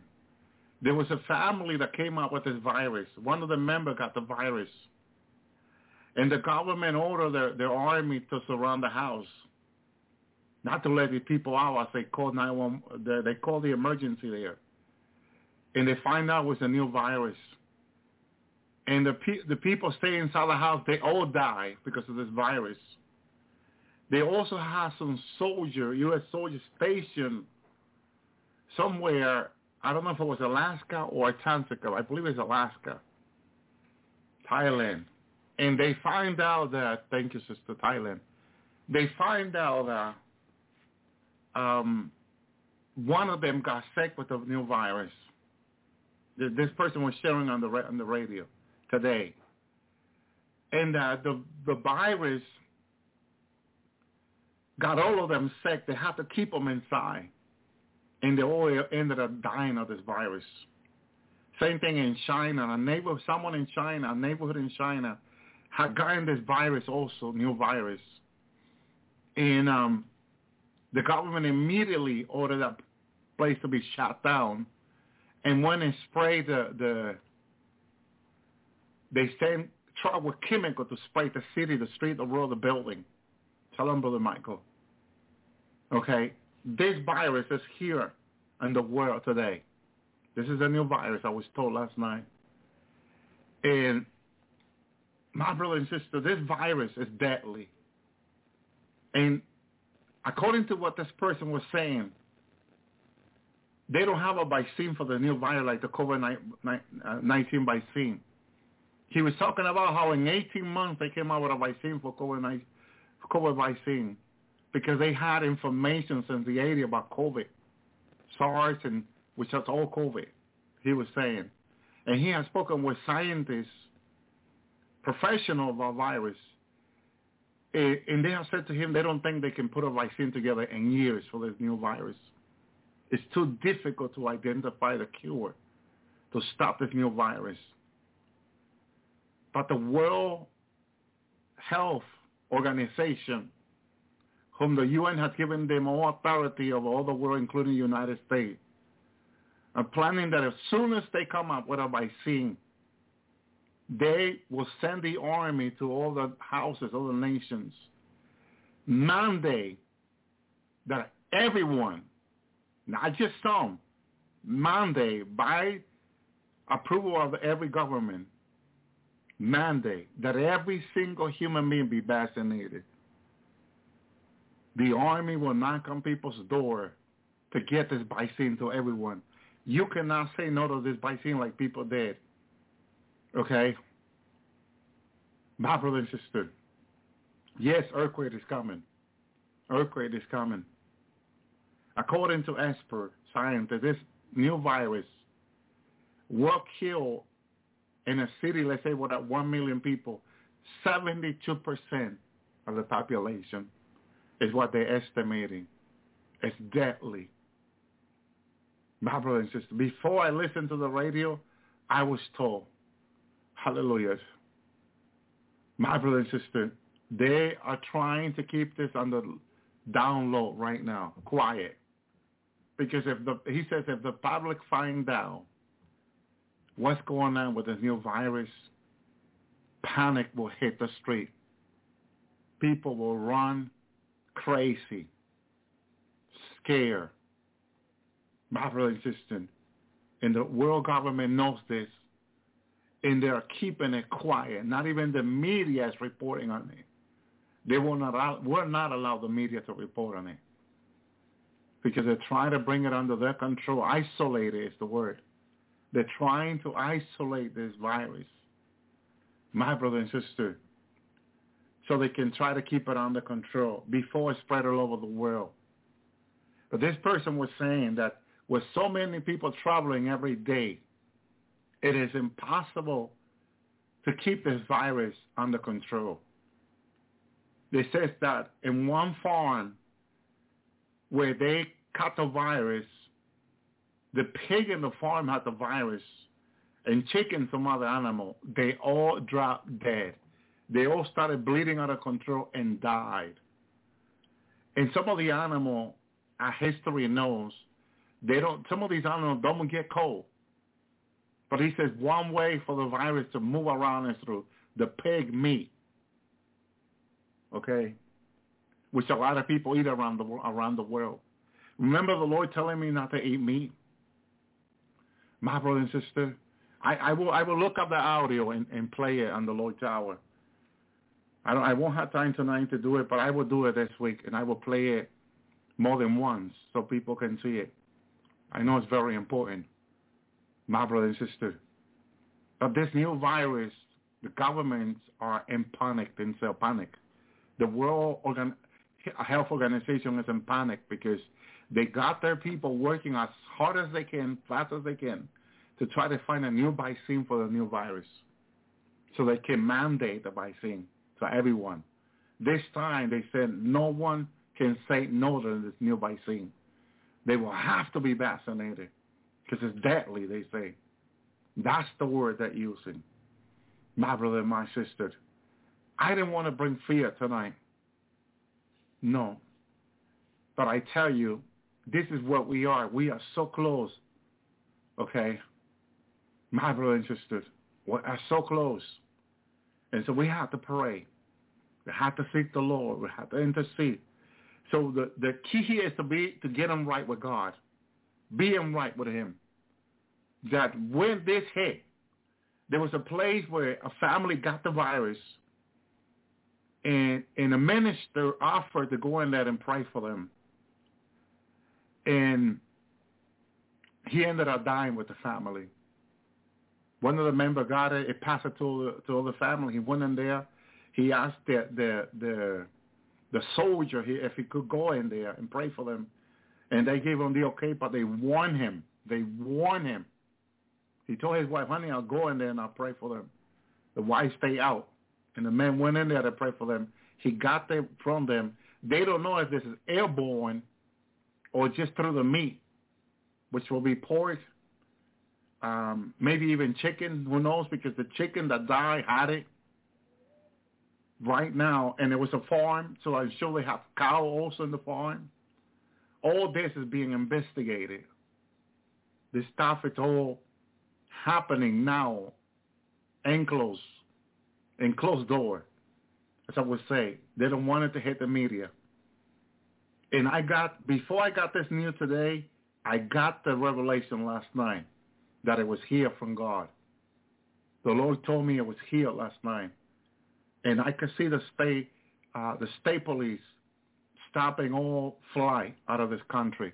There 0.82 0.94
was 0.94 1.10
a 1.10 1.18
family 1.28 1.76
that 1.76 1.94
came 1.94 2.18
up 2.18 2.32
with 2.32 2.44
this 2.44 2.56
virus. 2.62 3.08
One 3.22 3.42
of 3.42 3.48
the 3.48 3.56
members 3.56 3.98
got 3.98 4.14
the 4.14 4.22
virus. 4.22 4.68
And 6.16 6.32
the 6.32 6.38
government 6.38 6.96
ordered 6.96 7.30
their, 7.32 7.52
their 7.54 7.72
army 7.72 8.20
to 8.30 8.40
surround 8.46 8.82
the 8.82 8.88
house. 8.88 9.26
Not 10.64 10.82
to 10.82 10.88
let 10.88 11.10
the 11.10 11.18
people 11.20 11.56
out 11.56 11.80
as 11.80 11.88
they 11.92 12.02
called 12.04 12.34
911. 12.34 13.24
They 13.24 13.34
called 13.34 13.62
the 13.62 13.72
emergency 13.72 14.30
there. 14.30 14.56
And 15.74 15.86
they 15.86 15.94
find 16.02 16.30
out 16.30 16.44
it 16.44 16.48
was 16.48 16.58
a 16.60 16.68
new 16.68 16.90
virus. 16.90 17.36
And 18.86 19.06
the, 19.06 19.12
pe- 19.12 19.46
the 19.48 19.56
people 19.56 19.94
stay 19.98 20.18
inside 20.18 20.48
the 20.48 20.56
house, 20.56 20.82
they 20.86 20.98
all 20.98 21.26
die 21.26 21.76
because 21.84 22.02
of 22.08 22.16
this 22.16 22.28
virus. 22.34 22.76
They 24.10 24.22
also 24.22 24.56
have 24.56 24.92
some 24.98 25.22
soldier, 25.38 25.94
U.S. 25.94 26.22
soldiers 26.32 26.60
stationed 26.76 27.44
somewhere. 28.76 29.50
I 29.82 29.92
don't 29.92 30.04
know 30.04 30.10
if 30.10 30.20
it 30.20 30.24
was 30.24 30.40
Alaska 30.40 31.02
or 31.02 31.32
Tanzania. 31.32 31.94
I 31.96 32.02
believe 32.02 32.26
it's 32.26 32.38
Alaska, 32.38 33.00
Thailand. 34.50 35.04
And 35.58 35.78
they 35.78 35.96
find 36.02 36.40
out 36.40 36.72
that, 36.72 37.04
thank 37.10 37.34
you, 37.34 37.40
Sister 37.40 37.74
Thailand. 37.82 38.20
They 38.88 39.10
find 39.16 39.54
out 39.56 40.16
that 41.54 41.60
um, 41.60 42.10
one 42.94 43.30
of 43.30 43.40
them 43.40 43.62
got 43.62 43.84
sick 43.94 44.16
with 44.18 44.28
the 44.28 44.38
new 44.46 44.66
virus. 44.66 45.12
This 46.36 46.70
person 46.76 47.02
was 47.02 47.14
sharing 47.20 47.48
on 47.48 47.60
the 47.60 47.68
on 47.68 47.98
the 47.98 48.04
radio 48.04 48.46
today. 48.90 49.34
And 50.72 50.96
uh, 50.96 51.16
the, 51.22 51.42
the 51.66 51.74
virus 51.74 52.42
got 54.80 54.98
all 54.98 55.22
of 55.22 55.28
them 55.28 55.50
sick. 55.62 55.86
They 55.86 55.94
had 55.94 56.12
to 56.12 56.24
keep 56.24 56.50
them 56.50 56.68
inside. 56.68 57.28
And 58.22 58.36
they 58.36 58.42
all 58.42 58.68
ended 58.92 59.18
up 59.18 59.42
dying 59.42 59.78
of 59.78 59.88
this 59.88 60.00
virus. 60.06 60.44
Same 61.60 61.78
thing 61.78 61.96
in 61.98 62.16
China. 62.26 62.68
A 62.70 62.78
neighbor, 62.78 63.18
someone 63.26 63.54
in 63.54 63.66
China, 63.74 64.12
a 64.12 64.14
neighborhood 64.14 64.56
in 64.56 64.70
China, 64.76 65.18
had 65.70 65.94
gotten 65.94 66.26
this 66.26 66.38
virus 66.46 66.84
also, 66.88 67.32
new 67.32 67.54
virus. 67.56 68.00
And 69.36 69.68
um, 69.68 70.04
the 70.92 71.02
government 71.02 71.46
immediately 71.46 72.26
ordered 72.28 72.58
that 72.58 72.76
place 73.38 73.56
to 73.62 73.68
be 73.68 73.82
shut 73.96 74.22
down 74.22 74.66
and 75.44 75.62
went 75.62 75.82
and 75.82 75.94
sprayed 76.10 76.46
the, 76.46 76.74
the 76.78 77.16
they 79.12 79.30
send 79.40 79.68
truck 80.00 80.22
with 80.22 80.34
chemical 80.46 80.84
to 80.84 80.96
spray 81.08 81.28
the 81.28 81.42
city, 81.54 81.76
the 81.76 81.88
street, 81.96 82.16
the 82.16 82.26
road, 82.26 82.50
the 82.50 82.56
building. 82.56 83.04
Tell 83.76 83.86
them, 83.86 84.00
Brother 84.00 84.20
Michael. 84.20 84.60
Okay? 85.92 86.32
This 86.64 86.96
virus 87.06 87.46
is 87.50 87.60
here 87.78 88.12
in 88.62 88.72
the 88.72 88.82
world 88.82 89.22
today. 89.24 89.62
This 90.36 90.46
is 90.46 90.60
a 90.60 90.68
new 90.68 90.84
virus 90.84 91.22
I 91.24 91.30
was 91.30 91.44
told 91.56 91.72
last 91.72 91.96
night. 91.96 92.24
And 93.64 94.04
my 95.32 95.54
brother 95.54 95.76
and 95.76 95.88
sister, 95.88 96.20
this 96.20 96.38
virus 96.46 96.90
is 96.96 97.08
deadly. 97.18 97.68
And 99.14 99.42
according 100.24 100.66
to 100.68 100.76
what 100.76 100.96
this 100.96 101.08
person 101.18 101.50
was 101.50 101.62
saying, 101.72 102.10
they 103.88 104.04
don't 104.04 104.20
have 104.20 104.36
a 104.36 104.44
vaccine 104.44 104.94
for 104.94 105.04
the 105.04 105.18
new 105.18 105.36
virus 105.38 105.64
like 105.66 105.82
the 105.82 105.88
COVID-19 105.88 107.66
vaccine. 107.66 108.20
He 109.08 109.22
was 109.22 109.34
talking 109.38 109.66
about 109.66 109.94
how 109.94 110.12
in 110.12 110.28
18 110.28 110.64
months 110.64 111.00
they 111.00 111.08
came 111.08 111.32
out 111.32 111.42
with 111.42 111.50
a 111.50 111.56
vaccine 111.56 111.98
for 112.00 112.14
COVID-19. 112.14 112.60
COVID 113.30 113.56
vaccine 113.56 114.16
because 114.72 114.98
they 114.98 115.12
had 115.12 115.42
information 115.42 116.24
since 116.28 116.46
the 116.46 116.58
80s 116.58 116.84
about 116.84 117.10
COVID, 117.10 117.46
SARS, 118.38 118.78
and 118.84 119.04
which 119.34 119.52
is 119.52 119.62
all 119.68 119.90
COVID, 119.90 120.26
he 120.82 120.92
was 120.92 121.06
saying. 121.14 121.50
And 122.06 122.20
he 122.20 122.28
has 122.30 122.46
spoken 122.46 122.82
with 122.82 122.96
scientists, 123.06 123.66
professional 125.02 125.70
about 125.70 125.94
virus, 125.94 126.36
and 127.72 128.24
they 128.24 128.30
have 128.30 128.46
said 128.50 128.66
to 128.66 128.72
him 128.72 128.92
they 128.92 129.02
don't 129.02 129.22
think 129.22 129.42
they 129.42 129.50
can 129.50 129.68
put 129.68 129.84
a 129.84 129.90
vaccine 129.90 130.32
together 130.32 130.64
in 130.64 130.90
years 130.90 131.24
for 131.30 131.40
this 131.40 131.54
new 131.60 131.76
virus. 131.76 132.16
It's 133.10 133.22
too 133.34 133.56
difficult 133.62 134.14
to 134.14 134.28
identify 134.28 134.96
the 134.96 135.06
cure 135.20 135.54
to 136.32 136.40
stop 136.54 136.78
this 136.78 136.90
new 136.94 137.10
virus. 137.10 137.58
But 139.52 139.68
the 139.68 139.76
World 139.76 140.46
Health 141.56 142.04
Organization, 142.52 143.50
whom 144.60 144.76
the 144.76 144.82
UN 144.82 145.16
has 145.16 145.30
given 145.38 145.66
them 145.66 145.88
all 145.88 146.10
authority 146.10 146.70
of 146.70 146.84
all 146.84 147.02
the 147.02 147.12
world, 147.12 147.38
including 147.38 147.72
the 147.72 147.78
United 147.78 148.18
States, 148.26 148.58
are 149.74 149.84
planning 149.84 150.30
that 150.30 150.44
as 150.44 150.52
soon 150.70 150.92
as 150.92 151.02
they 151.14 151.24
come 151.24 151.50
up 151.50 151.66
with 151.66 151.80
a 151.80 151.88
vaccine, 151.88 152.56
they 153.88 154.36
will 154.50 154.66
send 154.82 155.02
the 155.02 155.16
army 155.16 155.70
to 155.78 155.90
all 155.90 156.12
the 156.12 156.30
houses, 156.40 156.90
all 156.92 157.06
the 157.06 157.14
nations, 157.14 157.72
mandate 158.86 159.78
that 160.86 161.10
everyone, 161.32 162.02
not 162.86 163.16
just 163.16 163.32
some, 163.42 163.78
mandate 164.44 165.36
by 165.36 165.78
approval 166.68 167.20
of 167.20 167.34
every 167.36 167.68
government, 167.68 168.26
mandate 169.38 170.08
that 170.20 170.36
every 170.36 170.84
single 170.92 171.28
human 171.28 171.70
being 171.70 171.88
be 171.88 172.00
vaccinated. 172.00 172.82
The 174.76 174.92
army 174.92 175.36
will 175.36 175.54
knock 175.54 175.88
on 175.88 176.02
people's 176.02 176.36
door 176.48 176.92
to 177.52 177.60
get 177.60 177.90
this 177.90 178.02
vaccine 178.08 178.56
to 178.58 178.72
everyone. 178.72 179.22
You 179.66 179.86
cannot 179.86 180.30
say 180.36 180.48
no 180.48 180.68
to 180.68 180.80
this 180.80 180.96
vaccine 181.02 181.38
like 181.38 181.56
people 181.56 181.84
did. 181.84 182.16
Okay? 183.36 183.76
My 185.58 185.76
brother 185.76 185.98
and 185.98 186.08
sister, 186.08 186.50
yes, 187.58 187.84
earthquake 187.94 188.32
is 188.32 188.40
coming. 188.48 188.82
Earthquake 189.68 190.14
is 190.14 190.22
coming. 190.30 190.64
According 191.96 192.44
to 192.44 192.58
expert 192.58 193.12
scientists, 193.32 193.82
this 193.82 193.96
new 194.34 194.56
virus 194.58 195.04
will 196.30 196.62
kill 196.78 197.24
in 198.06 198.20
a 198.20 198.28
city, 198.40 198.64
let's 198.64 198.82
say 198.82 198.94
with 198.94 199.12
1 199.12 199.50
million 199.50 199.80
people, 199.80 200.22
72% 200.84 201.36
of 202.66 202.76
the 202.76 202.82
population 202.82 203.66
is 204.40 204.52
what 204.54 204.72
they're 204.72 204.96
estimating. 204.96 205.66
It's 206.42 206.56
deadly. 206.72 207.28
My 209.00 209.18
brother 209.18 209.40
and 209.40 209.48
sister, 209.52 209.74
before 209.76 210.22
I 210.22 210.30
listened 210.30 210.68
to 210.70 210.76
the 210.76 210.88
radio, 210.88 211.40
I 211.88 212.02
was 212.02 212.20
told, 212.36 212.64
hallelujah, 213.54 214.16
my 215.78 215.98
brother 215.98 216.18
and 216.18 216.28
sister, 216.30 216.72
they 217.10 217.54
are 217.62 217.80
trying 217.90 218.34
to 218.34 218.42
keep 218.42 218.76
this 218.76 218.90
on 218.94 219.10
the 219.10 219.22
down 219.92 220.30
low 220.30 220.52
right 220.52 220.84
now, 220.84 221.14
quiet. 221.24 221.76
Because 222.76 223.02
if 223.06 223.24
the 223.24 223.38
he 223.50 223.62
says 223.68 223.84
if 223.88 224.02
the 224.02 224.12
public 224.12 224.58
find 224.68 225.08
out 225.10 225.42
what's 226.76 227.00
going 227.06 227.36
on 227.36 227.54
with 227.54 227.66
this 227.66 227.76
new 227.82 228.00
virus, 228.00 228.48
panic 229.82 230.28
will 230.34 230.50
hit 230.60 230.78
the 230.78 230.88
street. 231.00 231.30
People 232.60 232.96
will 232.96 233.18
run 233.18 233.70
crazy, 234.44 235.06
scared. 236.62 237.10
My 238.50 238.68
brother 238.68 238.98
and 240.22 240.34
the 240.34 240.44
world 240.44 240.86
government 240.86 241.32
knows 241.32 241.58
this, 241.68 241.88
and 243.04 243.22
they're 243.22 243.44
keeping 243.60 243.94
it 243.94 244.10
quiet. 244.10 244.66
Not 244.66 244.86
even 244.86 245.12
the 245.12 245.22
media 245.22 245.88
is 245.88 245.94
reporting 246.00 246.50
on 246.50 246.70
it. 246.76 246.84
They 247.66 247.78
will 247.78 247.96
not 247.96 248.14
allow, 248.14 248.40
will 248.44 248.66
not 248.66 248.92
allow 248.92 249.18
the 249.18 249.28
media 249.28 249.60
to 249.62 249.72
report 249.72 250.16
on 250.16 250.26
it 250.26 250.38
because 251.82 252.04
they're 252.04 252.18
trying 252.28 252.50
to 252.50 252.58
bring 252.58 252.84
it 252.84 252.92
under 252.92 253.16
their 253.16 253.34
control. 253.34 253.82
Isolate 253.82 254.54
it 254.54 254.66
is 254.66 254.72
the 254.78 254.86
word. 254.86 255.22
They're 255.92 256.06
trying 256.18 256.60
to 256.60 256.74
isolate 256.74 257.54
this 257.54 257.72
virus, 257.80 258.26
my 259.52 259.74
brother 259.74 259.98
and 259.98 260.10
sister, 260.10 260.58
so 261.90 261.98
they 261.98 262.08
can 262.08 262.30
try 262.30 262.54
to 262.54 262.62
keep 262.62 262.88
it 262.88 262.96
under 262.96 263.20
control 263.20 263.82
before 263.90 264.30
it 264.30 264.38
spread 264.44 264.64
all 264.64 264.78
over 264.78 264.96
the 264.96 265.12
world. 265.12 265.48
But 266.70 266.80
this 266.80 266.94
person 267.02 267.36
was 267.36 267.48
saying 267.58 267.96
that 267.96 268.18
with 268.46 268.62
so 268.76 268.88
many 268.88 269.18
people 269.18 269.52
traveling 269.60 270.08
every 270.08 270.36
day, 270.36 270.78
it 271.82 271.96
is 271.96 272.10
impossible 272.14 273.10
to 274.04 274.12
keep 274.12 274.44
this 274.44 274.60
virus 274.68 275.16
under 275.36 275.58
control. 275.58 276.20
They 277.72 277.82
says 277.92 278.10
that 278.20 278.52
in 278.62 278.86
one 278.86 279.16
farm 279.20 279.74
where 281.08 281.34
they 281.34 281.72
caught 281.96 282.14
the 282.14 282.26
virus, 282.26 282.86
the 284.14 284.28
pig 284.48 284.70
in 284.70 284.80
the 284.80 284.92
farm 285.00 285.26
had 285.26 285.44
the 285.44 285.50
virus, 285.50 286.02
and 286.86 287.04
chicken, 287.08 287.48
some 287.50 287.66
other 287.66 287.86
animal, 287.86 288.36
they 288.56 288.76
all 288.80 289.18
dropped 289.18 289.76
dead. 289.80 290.14
They 290.72 290.86
all 290.86 291.06
started 291.10 291.44
bleeding 291.44 291.78
out 291.78 291.90
of 291.90 292.00
control 292.00 292.48
and 292.54 292.80
died. 292.80 293.34
And 294.76 294.90
some 294.94 295.08
of 295.08 295.18
the 295.18 295.30
animal, 295.30 295.96
our 296.38 296.52
history 296.52 297.08
knows, 297.08 297.52
they 298.22 298.38
don't. 298.38 298.64
Some 298.68 298.82
of 298.82 298.90
these 298.90 299.04
animals 299.04 299.40
don't 299.42 299.68
get 299.68 299.90
cold. 299.90 300.24
But 301.48 301.60
he 301.60 301.72
says 301.76 301.90
one 301.98 302.32
way 302.32 302.62
for 302.64 302.76
the 302.76 302.86
virus 302.88 303.26
to 303.32 303.40
move 303.40 303.66
around 303.66 304.08
is 304.10 304.16
through 304.24 304.44
the 304.76 304.86
pig 304.86 305.34
meat. 305.34 305.72
Okay, 307.54 307.94
which 308.92 309.10
a 309.10 309.16
lot 309.16 309.36
of 309.36 309.48
people 309.48 309.76
eat 309.78 309.86
around 309.86 310.18
the 310.18 310.24
around 310.24 310.76
the 310.76 310.82
world. 310.82 311.18
Remember 311.78 312.16
the 312.16 312.24
Lord 312.24 312.52
telling 312.52 312.78
me 312.78 312.90
not 312.90 313.10
to 313.10 313.16
eat 313.16 313.40
meat. 313.40 313.72
My 315.40 315.58
brother 315.58 315.80
and 315.80 315.90
sister, 315.90 316.36
I, 316.82 316.96
I 316.96 317.12
will 317.14 317.30
I 317.30 317.42
will 317.42 317.58
look 317.58 317.78
up 317.78 317.88
the 317.88 317.96
audio 317.96 318.50
and, 318.50 318.66
and 318.70 318.92
play 318.92 319.20
it 319.20 319.30
on 319.30 319.46
the 319.46 319.52
Lord's 319.52 319.82
hour. 319.82 320.18
I 321.44 321.54
don't 321.54 321.62
I 321.62 321.72
won't 321.72 321.94
have 321.94 322.12
time 322.12 322.34
tonight 322.34 322.70
to 322.70 322.78
do 322.78 322.96
it, 322.98 323.08
but 323.08 323.18
I 323.18 323.30
will 323.30 323.44
do 323.44 323.66
it 323.66 323.74
this 323.74 323.90
week 323.98 324.20
and 324.26 324.36
I 324.36 324.42
will 324.42 324.56
play 324.56 324.88
it 324.88 325.10
more 325.78 325.98
than 325.98 326.16
once 326.16 326.52
so 326.72 326.82
people 326.82 327.16
can 327.16 327.38
see 327.42 327.56
it. 327.56 327.72
I 328.52 328.62
know 328.62 328.76
it's 328.76 328.88
very 328.90 329.14
important 329.14 329.64
my 330.70 330.86
brother 330.86 331.06
and 331.06 331.16
sister. 331.28 331.58
But 332.60 332.74
this 332.74 332.88
new 332.94 333.18
virus, 333.18 333.72
the 334.22 334.28
governments 334.30 335.00
are 335.20 335.44
in 335.48 335.64
panic, 335.78 336.10
self 336.38 336.60
panic. 336.60 336.94
The 337.58 337.66
World 337.66 338.20
Organ- 338.22 338.54
Health 339.18 339.48
Organization 339.50 340.18
is 340.18 340.26
in 340.28 340.42
panic 340.42 340.80
because 340.88 341.18
they 341.70 341.86
got 341.86 342.22
their 342.22 342.36
people 342.36 342.78
working 342.78 343.16
as 343.16 343.28
hard 343.56 343.76
as 343.76 343.92
they 343.92 344.04
can, 344.04 344.38
fast 344.48 344.72
as 344.72 344.84
they 344.84 344.94
can, 344.94 345.28
to 345.78 345.86
try 345.86 346.06
to 346.06 346.20
find 346.26 346.44
a 346.44 346.50
new 346.50 346.70
vaccine 346.70 347.24
for 347.26 347.44
the 347.44 347.50
new 347.50 347.68
virus, 347.68 348.06
so 349.16 349.24
they 349.24 349.38
can 349.38 349.66
mandate 349.66 350.22
the 350.24 350.30
vaccine 350.30 350.86
to 351.20 351.32
everyone. 351.32 351.82
This 352.40 352.62
time 352.74 353.10
they 353.10 353.24
said 353.32 353.62
no 353.62 353.86
one 353.86 354.28
can 354.56 354.76
say 354.88 355.08
no 355.10 355.40
to 355.40 355.60
this 355.62 355.72
new 355.80 355.96
vaccine. 355.96 356.52
They 357.26 357.36
will 357.36 357.52
have 357.52 357.92
to 357.92 358.00
be 358.00 358.14
vaccinated 358.14 358.88
because 359.44 359.66
it's 359.68 359.80
deadly, 359.82 360.26
they 360.26 360.44
say. 360.52 360.74
That's 361.56 361.88
the 361.98 362.06
word 362.06 362.36
they're 362.38 362.52
using. 362.52 363.02
My 363.96 364.16
brother 364.16 364.38
and 364.38 364.48
my 364.48 364.66
sister. 364.74 365.12
I 365.98 366.14
didn't 366.14 366.30
want 366.30 366.46
to 366.46 366.50
bring 366.50 366.78
fear 366.86 367.10
tonight. 367.18 367.52
No. 369.02 369.36
But 370.56 370.68
I 370.68 370.82
tell 370.94 371.10
you, 371.10 371.40
this 371.86 372.06
is 372.10 372.22
what 372.22 372.46
we 372.46 372.66
are. 372.66 372.88
We 372.88 373.10
are 373.10 373.20
so 373.34 373.46
close. 373.46 373.90
Okay? 374.98 375.38
My 376.50 376.72
brother 376.72 376.94
and 376.94 377.06
sister, 377.06 377.42
we 377.86 377.94
are 377.94 378.18
so 378.28 378.42
close. 378.42 378.82
And 379.92 380.04
so 380.06 380.12
we 380.12 380.26
have 380.26 380.50
to 380.52 380.58
pray. 380.58 381.06
We 381.86 381.92
have 381.92 382.16
to 382.16 382.26
seek 382.32 382.52
the 382.52 382.60
Lord. 382.60 383.00
We 383.00 383.08
have 383.16 383.30
to 383.30 383.38
intercede. 383.38 383.98
So 384.70 384.92
the, 384.94 385.10
the 385.18 385.38
key 385.50 385.62
here 385.62 385.86
is 385.86 385.92
to 385.96 386.02
be 386.02 386.38
to 386.42 386.48
get 386.48 386.68
them 386.68 386.86
right 386.86 387.06
with 387.06 387.20
God. 387.20 387.54
Being 388.36 388.72
right 388.72 388.96
with 388.96 389.08
him 389.08 389.34
that 390.50 390.72
when 390.90 391.22
this 391.26 391.42
hit, 391.54 391.82
there 392.68 392.80
was 392.80 392.90
a 392.94 392.98
place 392.98 393.44
where 393.50 393.72
a 393.84 393.90
family 393.98 394.36
got 394.36 394.62
the 394.62 394.70
virus 394.70 395.18
and, 396.84 397.22
and 397.36 397.52
a 397.52 397.58
minister 397.58 398.34
offered 398.40 398.90
to 398.90 398.96
go 398.96 399.20
in 399.20 399.30
there 399.30 399.46
and 399.46 399.58
pray 399.58 399.84
for 399.92 400.00
them. 400.00 400.30
And 402.06 402.58
he 404.08 404.24
ended 404.24 404.48
up 404.48 404.64
dying 404.64 404.94
with 404.94 405.08
the 405.08 405.14
family. 405.22 405.64
One 407.00 407.18
of 407.18 407.26
the 407.26 407.32
members 407.32 407.68
got 407.68 407.92
it. 407.92 408.08
It 408.08 408.20
passed 408.20 408.46
it 408.46 408.56
to 408.58 409.02
to 409.06 409.12
all 409.14 409.22
the 409.22 409.32
family. 409.34 409.72
He 409.72 409.78
went 409.78 410.02
in 410.02 410.14
there. 410.14 410.46
He 410.92 411.12
asked 411.12 411.38
the 411.46 411.68
the 411.74 412.08
the, 412.18 412.66
the 413.32 413.42
soldier 413.56 414.04
if 414.06 414.32
he 414.36 414.44
could 414.44 414.68
go 414.68 414.92
in 414.92 415.08
there 415.08 415.32
and 415.32 415.50
pray 415.50 415.70
for 415.70 415.84
them, 415.84 416.06
and 416.70 416.86
they 416.86 416.98
gave 416.98 417.20
him 417.20 417.32
the 417.32 417.44
okay. 417.44 417.72
But 417.72 417.92
they 417.92 418.04
warned 418.04 418.56
him. 418.56 418.82
They 419.06 419.22
warned 419.38 419.86
him 419.86 420.04
he 421.10 421.16
told 421.16 421.38
his 421.38 421.48
wife, 421.48 421.66
honey, 421.66 421.90
I'll 421.90 422.02
go 422.02 422.28
in 422.28 422.38
there 422.38 422.50
and 422.50 422.60
I'll 422.60 422.68
pray 422.68 422.92
for 423.00 423.08
them. 423.08 423.28
The 423.96 424.02
wife 424.02 424.30
stayed 424.38 424.60
out. 424.60 424.86
And 425.34 425.44
the 425.44 425.50
men 425.50 425.76
went 425.76 425.96
in 425.96 426.06
there 426.06 426.22
to 426.22 426.30
pray 426.30 426.52
for 426.56 426.68
them. 426.68 426.86
He 427.18 427.32
got 427.32 427.68
them 427.68 427.88
from 428.00 428.26
them. 428.26 428.56
They 428.84 429.04
don't 429.04 429.20
know 429.20 429.38
if 429.38 429.50
this 429.50 429.64
is 429.64 429.74
airborne 429.88 430.62
or 431.52 431.68
just 431.68 431.96
through 431.96 432.14
the 432.14 432.22
meat, 432.22 432.60
which 433.50 433.72
will 433.72 433.80
be 433.80 433.96
pork, 433.96 434.38
um, 435.62 436.14
maybe 436.20 436.46
even 436.46 436.76
chicken. 436.80 437.26
Who 437.28 437.40
knows? 437.40 437.66
Because 437.72 437.96
the 437.96 438.06
chicken 438.16 438.46
that 438.46 438.68
died 438.68 439.04
had 439.08 439.30
it 439.30 439.46
right 441.24 441.54
now, 441.54 441.96
and 441.98 442.12
it 442.12 442.16
was 442.16 442.30
a 442.32 442.40
farm, 442.48 442.96
so 443.04 443.14
I'm 443.14 443.32
sure 443.38 443.58
they 443.58 443.66
have 443.66 443.80
cow 443.96 444.24
also 444.24 444.64
in 444.64 444.70
the 444.70 444.78
farm. 444.78 445.30
All 446.22 446.52
this 446.52 446.70
is 446.76 446.84
being 446.86 447.12
investigated. 447.12 448.04
This 449.32 449.44
stuff 449.54 449.84
is 449.84 449.92
all 449.98 450.40
happening 451.08 451.84
now 451.84 452.32
enclosed, 453.24 453.80
in 454.78 454.94
closed 454.94 455.28
door, 455.28 455.64
as 456.48 456.54
I 456.56 456.62
would 456.62 456.80
say. 456.88 457.18
They 457.36 457.48
don't 457.48 457.66
want 457.66 457.84
it 457.84 457.92
to 457.92 458.00
hit 458.00 458.18
the 458.18 458.26
media. 458.26 458.70
And 460.12 460.26
I 460.26 460.42
got, 460.42 460.86
before 460.86 461.22
I 461.22 461.30
got 461.30 461.52
this 461.52 461.66
news 461.70 461.94
today, 461.98 462.44
I 462.84 462.98
got 462.98 463.44
the 463.44 463.54
revelation 463.54 464.26
last 464.26 464.48
night 464.54 464.84
that 465.44 465.58
it 465.58 465.66
was 465.66 465.78
here 465.88 466.10
from 466.18 466.34
God. 466.34 466.68
The 467.84 467.92
Lord 467.92 468.24
told 468.24 468.46
me 468.46 468.58
it 468.58 468.66
was 468.66 468.76
here 468.90 469.10
last 469.10 469.36
night. 469.42 469.70
And 470.64 470.80
I 470.80 470.92
could 470.92 471.10
see 471.16 471.28
the 471.28 471.40
state, 471.54 471.90
uh, 472.34 472.56
the 472.56 472.68
state 472.80 473.04
police 473.04 473.40
stopping 474.30 474.72
all 474.72 475.18
flight 475.34 475.74
out 475.88 476.00
of 476.00 476.10
this 476.10 476.20
country. 476.30 476.72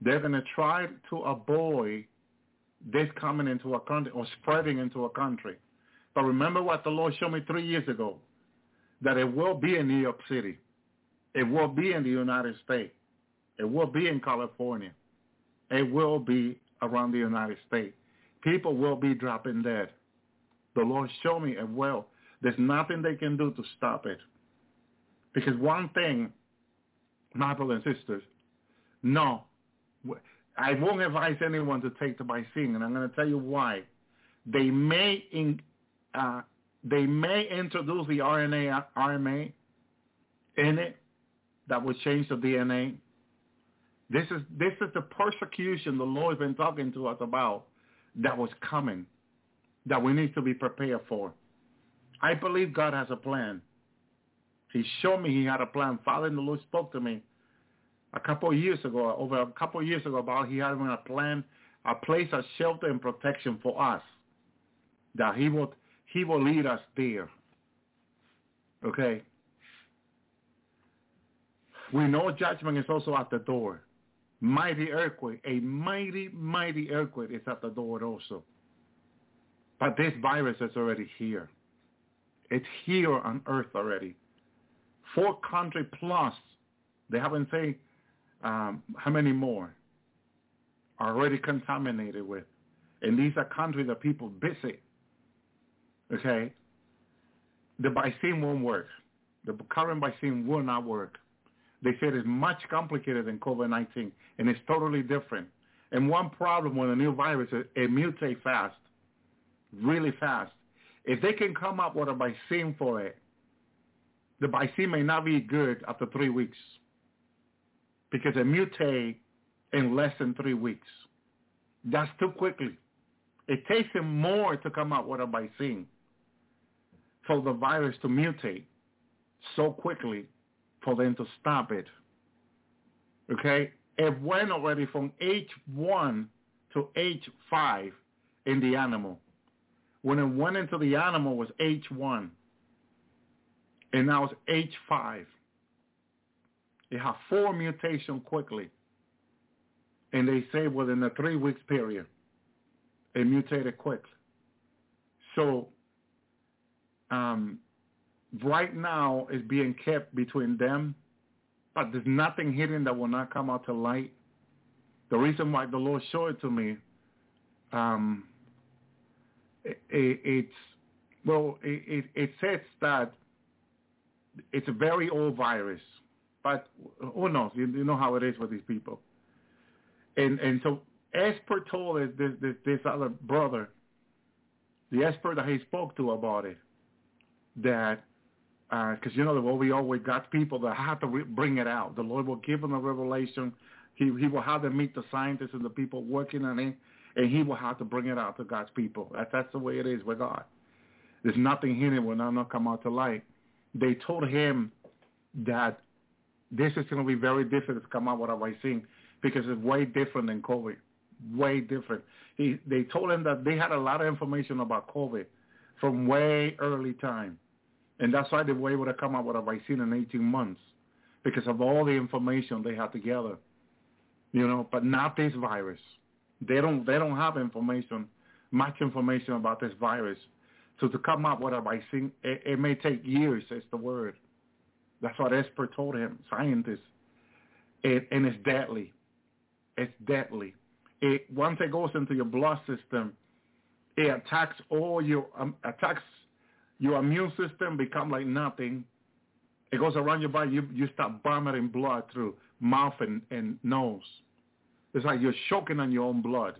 They're 0.00 0.20
going 0.20 0.32
to 0.32 0.42
try 0.54 0.86
to 1.10 1.16
avoid 1.18 2.04
this 2.92 3.08
coming 3.20 3.46
into 3.46 3.74
a 3.74 3.80
country 3.80 4.12
or 4.12 4.26
spreading 4.40 4.78
into 4.78 5.04
a 5.04 5.10
country. 5.10 5.56
But 6.14 6.24
remember 6.24 6.62
what 6.62 6.84
the 6.84 6.90
Lord 6.90 7.14
showed 7.20 7.32
me 7.32 7.40
three 7.46 7.66
years 7.66 7.86
ago, 7.88 8.16
that 9.02 9.16
it 9.18 9.24
will 9.24 9.54
be 9.54 9.76
in 9.76 9.88
New 9.88 10.00
York 10.00 10.20
City. 10.28 10.58
It 11.34 11.44
will 11.44 11.68
be 11.68 11.92
in 11.92 12.02
the 12.02 12.08
United 12.08 12.54
States. 12.64 12.92
It 13.58 13.70
will 13.70 13.86
be 13.86 14.08
in 14.08 14.20
California. 14.20 14.92
It 15.70 15.90
will 15.90 16.18
be 16.18 16.58
around 16.82 17.12
the 17.12 17.18
United 17.18 17.58
States. 17.68 17.94
People 18.42 18.76
will 18.76 18.96
be 18.96 19.14
dropping 19.14 19.62
dead. 19.62 19.90
The 20.74 20.82
Lord 20.82 21.10
showed 21.22 21.40
me 21.40 21.52
it 21.52 21.68
will. 21.68 22.06
There's 22.42 22.58
nothing 22.58 23.02
they 23.02 23.16
can 23.16 23.36
do 23.36 23.52
to 23.52 23.62
stop 23.76 24.06
it. 24.06 24.18
Because 25.32 25.56
one 25.58 25.90
thing, 25.90 26.32
my 27.34 27.54
brothers 27.54 27.82
and 27.84 27.96
sisters, 27.96 28.22
no, 29.02 29.44
I 30.56 30.74
won't 30.74 31.00
advise 31.00 31.36
anyone 31.44 31.80
to 31.82 31.90
take 32.00 32.18
the 32.18 32.24
vaccine, 32.24 32.74
and 32.74 32.84
I'm 32.84 32.92
going 32.92 33.08
to 33.08 33.14
tell 33.14 33.28
you 33.28 33.38
why. 33.38 33.82
They 34.46 34.70
may 34.70 35.24
in, 35.32 35.60
uh, 36.14 36.42
they 36.82 37.06
may 37.06 37.46
introduce 37.50 38.06
the 38.08 38.18
RNA 38.18 38.84
RNA 38.96 39.52
in 40.56 40.78
it 40.78 40.96
that 41.68 41.82
will 41.82 41.94
change 41.94 42.28
the 42.28 42.36
DNA. 42.36 42.96
This 44.08 44.24
is 44.30 44.42
this 44.58 44.72
is 44.80 44.88
the 44.92 45.02
persecution 45.02 45.98
the 45.98 46.04
Lord's 46.04 46.38
been 46.38 46.54
talking 46.54 46.92
to 46.94 47.06
us 47.06 47.18
about 47.20 47.66
that 48.16 48.36
was 48.36 48.50
coming, 48.68 49.06
that 49.86 50.02
we 50.02 50.12
need 50.12 50.34
to 50.34 50.42
be 50.42 50.52
prepared 50.52 51.00
for. 51.08 51.32
I 52.22 52.34
believe 52.34 52.72
God 52.74 52.92
has 52.92 53.08
a 53.10 53.16
plan. 53.16 53.62
He 54.72 54.84
showed 55.00 55.18
me 55.18 55.30
he 55.30 55.44
had 55.44 55.60
a 55.60 55.66
plan. 55.66 55.98
Father 56.04 56.26
in 56.26 56.36
the 56.36 56.42
Lord 56.42 56.60
spoke 56.62 56.92
to 56.92 57.00
me 57.00 57.22
a 58.12 58.20
couple 58.20 58.50
of 58.50 58.56
years 58.56 58.78
ago, 58.84 59.14
over 59.16 59.40
a 59.40 59.46
couple 59.46 59.80
of 59.80 59.86
years 59.86 60.04
ago, 60.04 60.18
about 60.18 60.48
he 60.48 60.58
having 60.58 60.88
a 60.88 60.96
plan, 60.96 61.44
a 61.84 61.94
place 61.94 62.28
of 62.32 62.44
shelter 62.58 62.88
and 62.88 63.00
protection 63.00 63.58
for 63.62 63.80
us. 63.80 64.02
That 65.14 65.36
he 65.36 65.48
will 65.48 65.74
he 66.06 66.24
will 66.24 66.42
lead 66.42 66.66
us 66.66 66.80
there. 66.96 67.28
Okay. 68.84 69.22
We 71.92 72.04
know 72.04 72.30
judgment 72.30 72.78
is 72.78 72.84
also 72.88 73.16
at 73.16 73.30
the 73.30 73.38
door. 73.38 73.82
Mighty 74.40 74.90
earthquake, 74.90 75.40
a 75.44 75.60
mighty, 75.60 76.30
mighty 76.32 76.90
earthquake 76.90 77.30
is 77.32 77.42
at 77.46 77.60
the 77.60 77.68
door 77.68 78.02
also. 78.02 78.42
But 79.78 79.96
this 79.96 80.12
virus 80.22 80.56
is 80.60 80.70
already 80.76 81.10
here. 81.18 81.50
It's 82.50 82.66
here 82.84 83.14
on 83.14 83.42
earth 83.46 83.68
already. 83.74 84.16
Four 85.14 85.38
country 85.40 85.84
plus, 85.98 86.34
they 87.08 87.18
haven't 87.18 87.48
said 87.50 87.74
um, 88.42 88.82
how 88.96 89.10
many 89.10 89.32
more 89.32 89.74
are 90.98 91.16
already 91.16 91.38
contaminated 91.38 92.26
with. 92.26 92.44
And 93.02 93.18
these 93.18 93.32
are 93.36 93.44
countries 93.44 93.86
that 93.86 94.00
people 94.00 94.30
visit. 94.40 94.80
Okay? 96.12 96.52
The 97.78 97.90
vaccine 97.90 98.42
won't 98.42 98.62
work. 98.62 98.88
The 99.46 99.54
current 99.70 100.00
vaccine 100.00 100.46
will 100.46 100.62
not 100.62 100.84
work. 100.84 101.18
They 101.82 101.92
said 101.98 102.14
it's 102.14 102.26
much 102.26 102.58
complicated 102.68 103.24
than 103.24 103.38
COVID-19, 103.38 104.10
and 104.38 104.48
it's 104.48 104.60
totally 104.66 105.02
different. 105.02 105.48
And 105.92 106.08
one 106.08 106.28
problem 106.30 106.76
with 106.76 106.90
a 106.90 106.96
new 106.96 107.14
virus 107.14 107.48
is 107.52 107.64
it 107.74 107.90
mutates 107.90 108.42
fast, 108.42 108.76
really 109.72 110.12
fast. 110.20 110.52
If 111.04 111.22
they 111.22 111.32
can 111.32 111.54
come 111.54 111.80
up 111.80 111.96
with 111.96 112.08
a 112.08 112.14
vaccine 112.14 112.74
for 112.78 113.00
it, 113.00 113.16
the 114.40 114.48
vaccine 114.48 114.90
may 114.90 115.02
not 115.02 115.24
be 115.24 115.40
good 115.40 115.84
after 115.88 116.06
three 116.06 116.28
weeks 116.28 116.56
because 118.10 118.32
it 118.36 118.46
mutates 118.46 119.16
in 119.72 119.94
less 119.94 120.12
than 120.18 120.34
three 120.34 120.54
weeks. 120.54 120.88
That's 121.84 122.10
too 122.18 122.30
quickly. 122.30 122.76
It 123.48 123.66
takes 123.66 123.92
them 123.92 124.18
more 124.18 124.56
to 124.56 124.70
come 124.70 124.92
up 124.92 125.06
with 125.06 125.20
a 125.20 125.26
vaccine 125.26 125.86
for 127.26 127.40
the 127.42 127.52
virus 127.52 127.96
to 128.02 128.08
mutate 128.08 128.64
so 129.56 129.70
quickly 129.70 130.26
for 130.84 130.94
them 130.96 131.14
to 131.16 131.26
stop 131.40 131.72
it. 131.72 131.86
Okay? 133.32 133.72
It 133.98 134.20
went 134.22 134.50
already 134.50 134.86
from 134.86 135.12
H1 135.20 136.26
to 136.74 136.88
H5 136.96 137.92
in 138.46 138.60
the 138.60 138.76
animal. 138.76 139.18
When 140.02 140.18
it 140.18 140.26
went 140.26 140.56
into 140.56 140.78
the 140.78 140.96
animal 140.96 141.36
was 141.36 141.48
H1. 141.60 142.30
And 143.92 144.06
now 144.06 144.24
it's 144.24 144.68
H5. 144.90 145.26
It 146.90 146.98
had 146.98 147.14
four 147.28 147.52
mutations 147.52 148.22
quickly. 148.24 148.70
And 150.12 150.26
they 150.26 150.44
say 150.52 150.66
within 150.68 151.02
a 151.02 151.10
three 151.10 151.36
weeks 151.36 151.60
period, 151.68 152.06
it 153.14 153.26
mutated 153.26 153.78
quickly. 153.78 154.10
So 155.34 155.68
um, 157.10 157.58
right 158.42 158.74
now 158.74 159.26
is 159.32 159.42
being 159.48 159.74
kept 159.84 160.14
between 160.14 160.56
them, 160.56 160.94
but 161.74 161.92
there's 161.92 162.06
nothing 162.06 162.52
hidden 162.52 162.84
that 162.84 162.96
will 162.96 163.08
not 163.08 163.32
come 163.32 163.50
out 163.50 163.64
to 163.66 163.72
light. 163.72 164.12
The 165.10 165.18
reason 165.18 165.52
why 165.52 165.66
the 165.66 165.76
Lord 165.76 166.02
showed 166.10 166.30
it 166.36 166.40
to 166.40 166.50
me, 166.50 166.76
um, 167.72 168.24
it, 169.64 169.80
it, 169.90 170.20
it's 170.24 170.52
well, 171.24 171.58
it, 171.62 172.04
it 172.14 172.32
says 172.40 172.60
that 172.80 173.12
it's 174.52 174.68
a 174.68 174.72
very 174.72 175.10
old 175.10 175.36
virus, 175.36 175.80
but 176.42 176.68
who 177.14 177.28
knows? 177.28 177.50
You, 177.54 177.66
you 177.66 177.84
know 177.84 177.96
how 177.96 178.14
it 178.14 178.22
is 178.22 178.38
with 178.38 178.50
these 178.50 178.62
people. 178.66 179.00
And 180.16 180.38
and 180.40 180.60
so 180.62 180.80
Esper 181.14 181.64
told 181.70 182.16
this 182.16 182.32
this 182.40 182.54
this 182.64 182.80
other 182.84 183.08
brother, 183.08 183.68
the 184.90 185.04
expert 185.04 185.36
that 185.36 185.48
he 185.48 185.58
spoke 185.60 185.96
to 185.96 186.12
about 186.12 186.44
it, 186.44 186.58
that 187.56 188.04
because 188.68 189.12
uh, 189.12 189.14
you 189.14 189.24
know 189.24 189.40
well 189.40 189.58
we 189.58 189.72
always 189.72 190.02
got 190.02 190.30
people 190.30 190.58
that 190.60 190.76
have 190.76 191.00
to 191.00 191.06
re- 191.06 191.24
bring 191.24 191.58
it 191.58 191.66
out. 191.66 191.96
The 191.96 192.02
Lord 192.02 192.26
will 192.26 192.36
give 192.36 192.60
them 192.60 192.72
a 192.72 192.78
revelation. 192.78 193.52
He 193.94 194.10
he 194.18 194.26
will 194.26 194.42
have 194.42 194.62
them 194.62 194.76
meet 194.76 194.94
the 194.94 195.04
scientists 195.10 195.50
and 195.52 195.64
the 195.64 195.70
people 195.70 196.04
working 196.04 196.44
on 196.44 196.58
it, 196.58 196.74
and 197.16 197.30
he 197.30 197.42
will 197.42 197.56
have 197.56 197.78
to 197.78 197.84
bring 197.84 198.06
it 198.06 198.18
out 198.18 198.36
to 198.38 198.44
God's 198.44 198.70
people. 198.74 199.10
That, 199.14 199.30
that's 199.32 199.50
the 199.52 199.58
way 199.58 199.78
it 199.78 199.86
is 199.86 200.02
with 200.04 200.18
God. 200.18 200.44
There's 201.22 201.36
nothing 201.36 201.78
hidden 201.78 202.04
will 202.04 202.16
not, 202.16 202.50
come 202.50 202.66
out 202.66 202.82
to 202.82 202.90
light. 202.90 203.22
They 203.74 203.94
told 204.06 204.28
him 204.28 204.72
that 205.44 205.80
this 206.50 206.72
is 206.72 206.84
going 206.88 207.02
to 207.02 207.06
be 207.06 207.14
very 207.14 207.44
difficult 207.44 207.82
to 207.82 207.88
come 207.90 208.08
out 208.08 208.18
with 208.18 208.30
a 208.30 208.36
vaccine 208.36 208.86
because 209.22 209.44
it's 209.46 209.60
way 209.60 209.84
different 209.84 210.28
than 210.28 210.42
COVID. 210.42 210.76
Way 211.34 211.60
different. 211.60 212.02
He, 212.36 212.58
they 212.66 212.84
told 212.84 213.10
him 213.10 213.22
that 213.24 213.44
they 213.44 213.56
had 213.56 213.70
a 213.70 213.78
lot 213.78 214.00
of 214.00 214.06
information 214.06 214.60
about 214.60 214.92
COVID 214.92 215.26
from 215.80 216.06
way 216.06 216.56
early 216.58 216.94
time 216.94 217.38
and 218.00 218.12
that's 218.12 218.32
why 218.32 218.42
they 218.42 218.52
were 218.52 218.72
able 218.72 218.86
to 218.86 218.94
come 218.94 219.14
up 219.14 219.26
with 219.26 219.36
a 219.36 219.42
vaccine 219.42 219.80
in 219.80 219.92
18 219.92 220.22
months 220.22 220.60
because 221.22 221.46
of 221.46 221.60
all 221.60 221.84
the 221.84 221.92
information 221.92 222.62
they 222.62 222.74
had 222.74 222.90
together. 222.92 223.36
You 224.32 224.48
know, 224.48 224.66
but 224.72 224.84
not 224.84 225.16
this 225.16 225.32
virus. 225.34 225.80
They 226.40 226.60
don't 226.60 226.86
they 226.86 226.98
don't 226.98 227.16
have 227.16 227.36
information, 227.36 228.06
much 228.50 228.76
information 228.80 229.34
about 229.34 229.60
this 229.60 229.72
virus. 229.80 230.18
So 230.80 230.88
to 230.88 230.98
come 230.98 231.26
up 231.26 231.40
with 231.40 231.52
a 231.52 231.60
vaccine, 231.60 232.10
it, 232.24 232.42
it 232.46 232.58
may 232.58 232.74
take 232.74 233.02
years. 233.04 233.44
Is 233.50 233.62
the 233.70 233.76
word. 233.76 234.16
That's 235.02 235.18
what 235.18 235.32
expert 235.32 235.74
told 235.74 235.94
him, 235.94 236.18
scientists. 236.28 236.78
It, 237.82 238.06
and 238.10 238.26
it's 238.26 238.36
deadly. 238.44 238.92
It's 239.78 239.92
deadly. 240.06 240.54
It 241.00 241.26
once 241.32 241.58
it 241.60 241.72
goes 241.72 241.90
into 241.94 242.14
your 242.14 242.26
blood 242.26 242.58
system, 242.66 243.14
it 243.96 244.08
attacks 244.08 244.56
all 244.70 245.02
your 245.02 245.26
um, 245.38 245.54
attacks 245.64 246.02
your 246.80 246.98
immune 246.98 247.30
system 247.36 247.76
become 247.76 248.10
like 248.10 248.26
nothing. 248.26 248.84
It 249.70 249.78
goes 249.78 249.92
around 249.96 250.20
your 250.20 250.30
body. 250.30 250.52
You, 250.52 250.66
you 250.72 250.88
start 250.94 251.12
vomiting 251.22 251.68
blood 251.68 252.04
through 252.12 252.34
mouth 252.58 252.94
and, 253.00 253.20
and 253.30 253.58
nose. 253.62 254.02
It's 254.94 255.04
like 255.04 255.20
you're 255.20 255.34
choking 255.48 255.80
on 255.80 255.92
your 255.92 256.04
own 256.04 256.20
blood. 256.22 256.54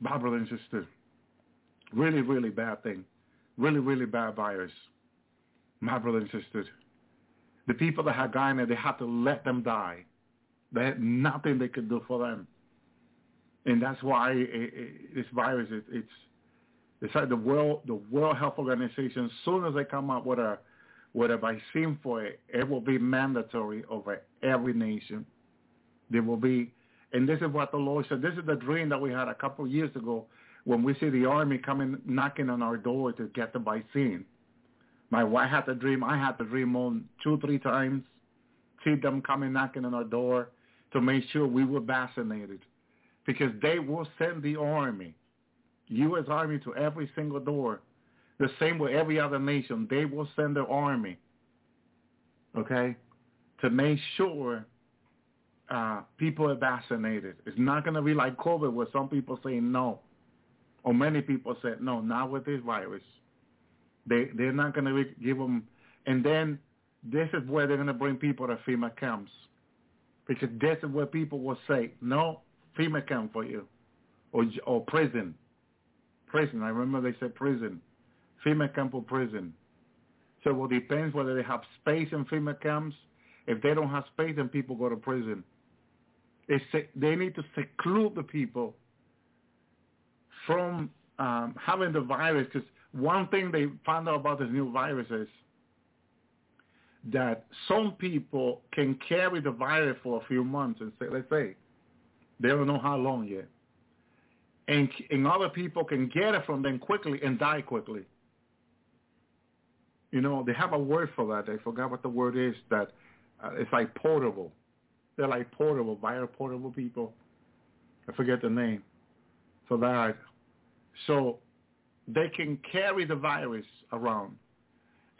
My 0.00 0.18
brother 0.18 0.36
and 0.36 0.48
sister, 0.48 0.86
really, 1.92 2.20
really 2.20 2.50
bad 2.50 2.82
thing. 2.82 3.04
Really, 3.56 3.78
really 3.78 4.06
bad 4.06 4.34
virus. 4.34 4.72
My 5.80 5.98
brother 5.98 6.18
and 6.18 6.30
sister, 6.30 6.66
the 7.66 7.74
people 7.74 8.04
that 8.04 8.14
had 8.14 8.32
gotten 8.32 8.58
it, 8.58 8.68
they 8.68 8.74
had 8.74 8.92
to 8.98 9.04
let 9.04 9.44
them 9.44 9.62
die. 9.62 10.04
They 10.72 10.84
had 10.84 11.02
nothing 11.02 11.58
they 11.58 11.68
could 11.68 11.88
do 11.88 12.02
for 12.06 12.18
them. 12.18 12.46
And 13.66 13.80
that's 13.80 14.02
why 14.02 14.32
it, 14.32 14.48
it, 14.52 15.14
this 15.14 15.26
virus, 15.32 15.68
it, 15.70 15.84
it's 15.90 16.08
it's 17.00 17.14
like 17.14 17.28
the 17.28 17.36
World 17.36 17.82
the 17.86 17.94
World 17.94 18.36
Health 18.36 18.54
Organization. 18.58 19.26
As 19.26 19.30
soon 19.44 19.64
as 19.64 19.74
they 19.74 19.84
come 19.84 20.10
up 20.10 20.26
with 20.26 20.38
a 20.38 20.58
with 21.12 21.30
a 21.30 21.36
vaccine 21.36 21.98
for 22.02 22.24
it, 22.24 22.40
it 22.48 22.68
will 22.68 22.80
be 22.80 22.98
mandatory 22.98 23.84
over 23.88 24.22
every 24.42 24.72
nation. 24.72 25.24
There 26.14 26.22
will 26.22 26.36
be, 26.36 26.70
and 27.12 27.28
this 27.28 27.40
is 27.40 27.48
what 27.48 27.72
the 27.72 27.76
Lord 27.76 28.06
said. 28.08 28.22
This 28.22 28.34
is 28.38 28.46
the 28.46 28.54
dream 28.54 28.88
that 28.90 29.00
we 29.00 29.10
had 29.10 29.26
a 29.26 29.34
couple 29.34 29.64
of 29.64 29.70
years 29.72 29.94
ago 29.96 30.26
when 30.62 30.84
we 30.84 30.94
see 31.00 31.10
the 31.10 31.24
army 31.26 31.58
coming 31.58 31.98
knocking 32.06 32.48
on 32.48 32.62
our 32.62 32.76
door 32.76 33.12
to 33.14 33.24
get 33.34 33.52
the 33.52 33.58
vaccine. 33.58 34.24
My 35.10 35.24
wife 35.24 35.50
had 35.50 35.66
the 35.66 35.74
dream. 35.74 36.04
I 36.04 36.16
had 36.16 36.38
the 36.38 36.44
dream 36.44 36.76
on 36.76 37.04
two, 37.22 37.38
three 37.40 37.58
times. 37.58 38.04
See 38.84 38.94
them 38.94 39.22
coming 39.22 39.52
knocking 39.52 39.84
on 39.84 39.92
our 39.92 40.04
door 40.04 40.50
to 40.92 41.00
make 41.00 41.24
sure 41.32 41.48
we 41.48 41.64
were 41.64 41.80
vaccinated, 41.80 42.60
because 43.26 43.50
they 43.60 43.80
will 43.80 44.06
send 44.16 44.40
the 44.44 44.54
army 44.54 45.16
U.S. 45.88 46.26
Army 46.28 46.60
to 46.60 46.76
every 46.76 47.10
single 47.16 47.40
door 47.40 47.80
the 48.38 48.48
same 48.60 48.78
with 48.78 48.92
every 48.92 49.18
other 49.18 49.40
nation. 49.40 49.88
They 49.90 50.04
will 50.04 50.28
send 50.36 50.56
their 50.56 50.70
army, 50.70 51.18
okay, 52.56 52.96
to 53.62 53.70
make 53.70 53.98
sure 54.16 54.64
uh, 55.74 56.02
people 56.18 56.48
are 56.48 56.54
vaccinated. 56.54 57.34
It's 57.46 57.58
not 57.58 57.82
going 57.84 57.94
to 57.94 58.02
be 58.02 58.14
like 58.14 58.36
COVID 58.36 58.72
where 58.72 58.86
some 58.92 59.08
people 59.08 59.40
say 59.44 59.54
no, 59.54 59.98
or 60.84 60.94
many 60.94 61.20
people 61.20 61.56
said 61.62 61.80
no, 61.80 62.00
not 62.00 62.30
with 62.30 62.44
this 62.46 62.60
virus. 62.64 63.02
They 64.06 64.28
they're 64.36 64.52
not 64.52 64.74
going 64.74 64.84
to 64.84 65.04
give 65.22 65.36
them, 65.36 65.66
and 66.06 66.24
then 66.24 66.60
this 67.02 67.28
is 67.32 67.48
where 67.48 67.66
they're 67.66 67.76
going 67.76 67.88
to 67.88 67.92
bring 67.92 68.16
people 68.16 68.46
to 68.46 68.56
FEMA 68.68 68.96
camps, 68.96 69.32
because 70.28 70.48
this 70.60 70.78
is 70.82 70.90
where 70.90 71.06
people 71.06 71.40
will 71.40 71.58
say 71.66 71.90
no 72.00 72.40
FEMA 72.78 73.06
camp 73.08 73.32
for 73.32 73.44
you, 73.44 73.66
or 74.32 74.44
or 74.66 74.80
prison, 74.82 75.34
prison. 76.28 76.62
I 76.62 76.68
remember 76.68 77.10
they 77.10 77.18
said 77.18 77.34
prison, 77.34 77.80
FEMA 78.46 78.72
camp 78.72 78.94
or 78.94 79.02
prison. 79.02 79.52
So 80.44 80.64
it 80.66 80.70
depends 80.70 81.14
whether 81.14 81.34
they 81.34 81.42
have 81.42 81.62
space 81.80 82.08
in 82.12 82.26
FEMA 82.26 82.60
camps. 82.60 82.94
If 83.46 83.60
they 83.62 83.74
don't 83.74 83.90
have 83.90 84.04
space, 84.12 84.34
then 84.36 84.48
people 84.48 84.76
go 84.76 84.88
to 84.88 84.96
prison. 84.96 85.42
They, 86.48 86.60
they 86.94 87.16
need 87.16 87.34
to 87.36 87.44
seclude 87.54 88.14
the 88.14 88.22
people 88.22 88.74
from 90.46 90.90
um, 91.18 91.54
having 91.58 91.92
the 91.92 92.00
virus 92.00 92.46
because 92.52 92.68
one 92.92 93.28
thing 93.28 93.50
they 93.50 93.66
found 93.84 94.08
out 94.08 94.16
about 94.16 94.38
this 94.38 94.48
new 94.50 94.70
virus 94.70 95.06
is 95.10 95.28
that 97.12 97.46
some 97.68 97.92
people 97.98 98.62
can 98.72 98.98
carry 99.06 99.40
the 99.40 99.50
virus 99.50 99.96
for 100.02 100.22
a 100.22 100.26
few 100.26 100.44
months 100.44 100.80
and 100.80 100.92
say, 100.98 101.06
let's 101.10 101.28
say, 101.28 101.54
they 102.40 102.48
don't 102.48 102.66
know 102.66 102.78
how 102.78 102.96
long 102.96 103.26
yet. 103.26 103.46
And, 104.68 104.88
and 105.10 105.26
other 105.26 105.48
people 105.48 105.84
can 105.84 106.08
get 106.08 106.34
it 106.34 106.46
from 106.46 106.62
them 106.62 106.78
quickly 106.78 107.20
and 107.22 107.38
die 107.38 107.60
quickly. 107.60 108.02
You 110.10 110.20
know, 110.20 110.42
they 110.46 110.54
have 110.54 110.72
a 110.72 110.78
word 110.78 111.10
for 111.14 111.26
that. 111.34 111.52
I 111.52 111.62
forgot 111.62 111.90
what 111.90 112.02
the 112.02 112.08
word 112.08 112.36
is 112.36 112.54
that 112.70 112.92
uh, 113.42 113.50
it's 113.56 113.72
like 113.72 113.94
portable. 113.94 114.52
They're 115.16 115.28
like 115.28 115.50
portable, 115.52 115.96
bioportable 115.96 116.74
people. 116.74 117.12
I 118.08 118.12
forget 118.12 118.42
the 118.42 118.50
name. 118.50 118.82
So 119.68 119.76
that, 119.78 120.16
so 121.06 121.38
they 122.06 122.28
can 122.28 122.58
carry 122.70 123.04
the 123.04 123.14
virus 123.14 123.64
around, 123.92 124.36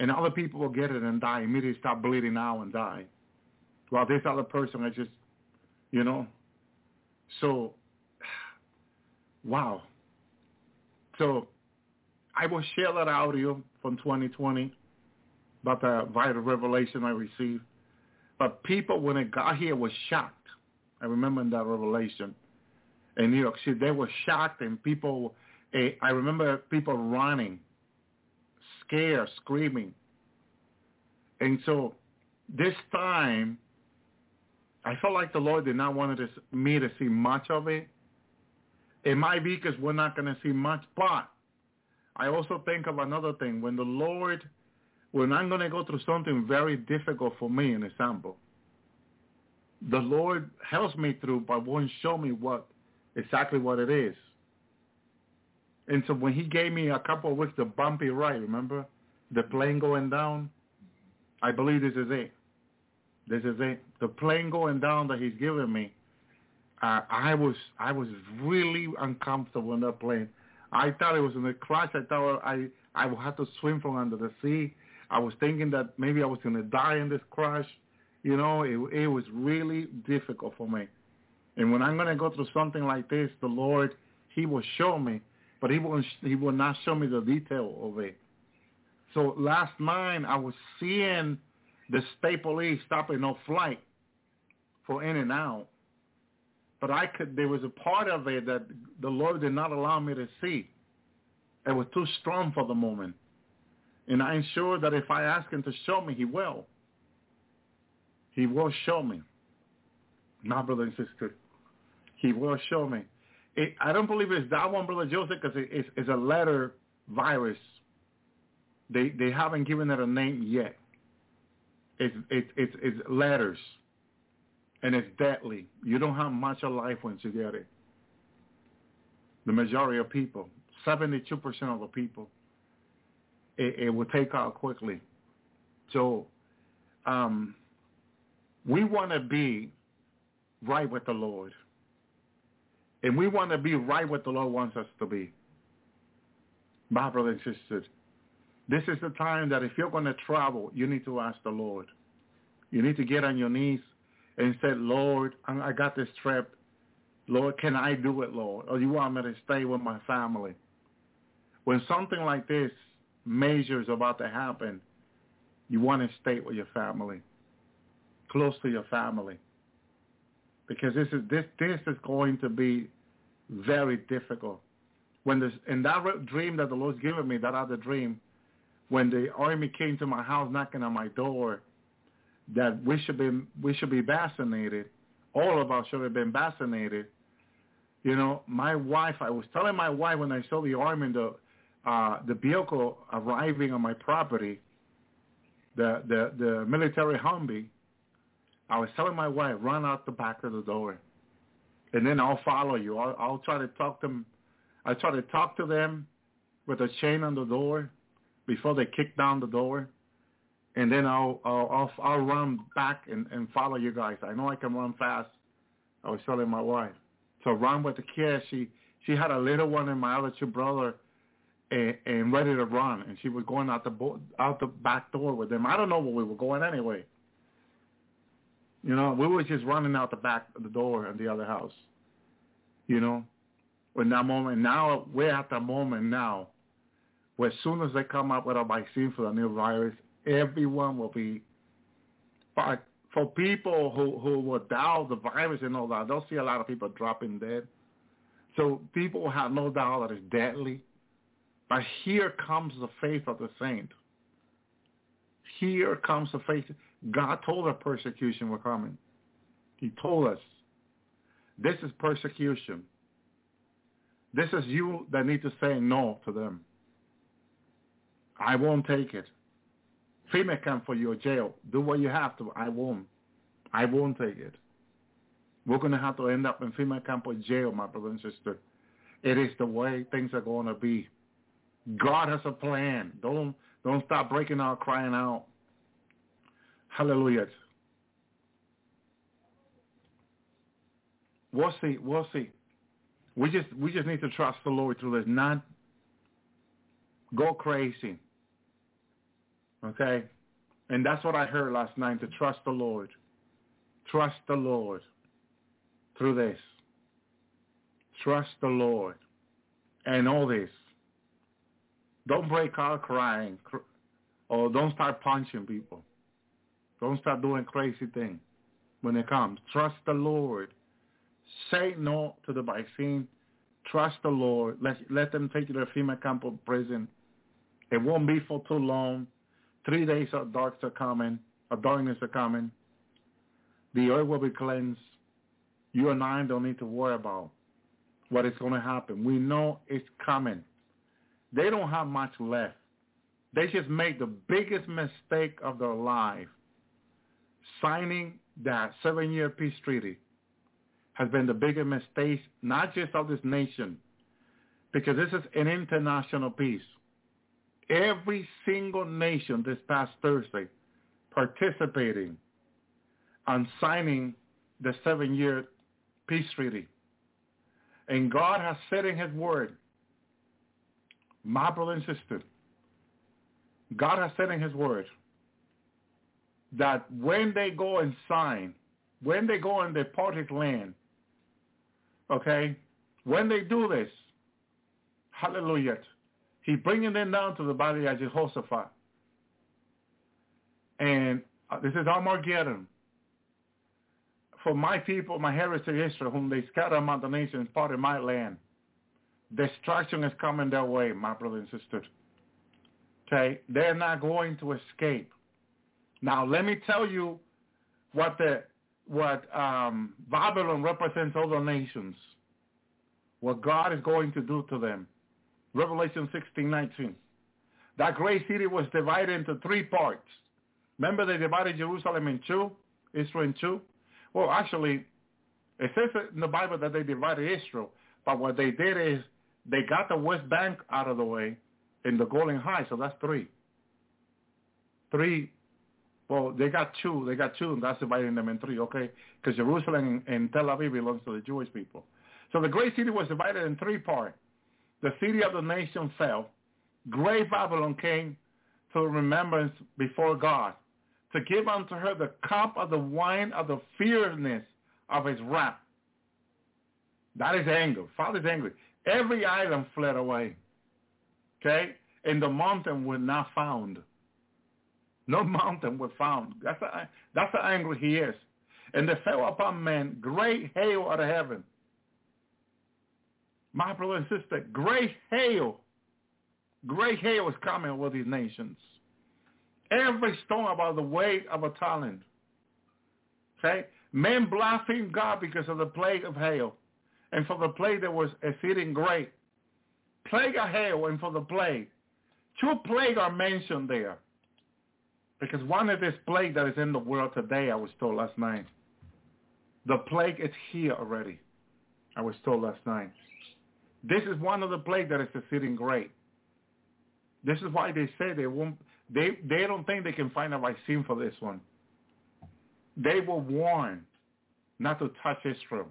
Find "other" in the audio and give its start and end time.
0.11-0.31, 4.27-4.43, 177.55-177.77, 220.17-220.33, 231.27-231.45, 411.37-411.63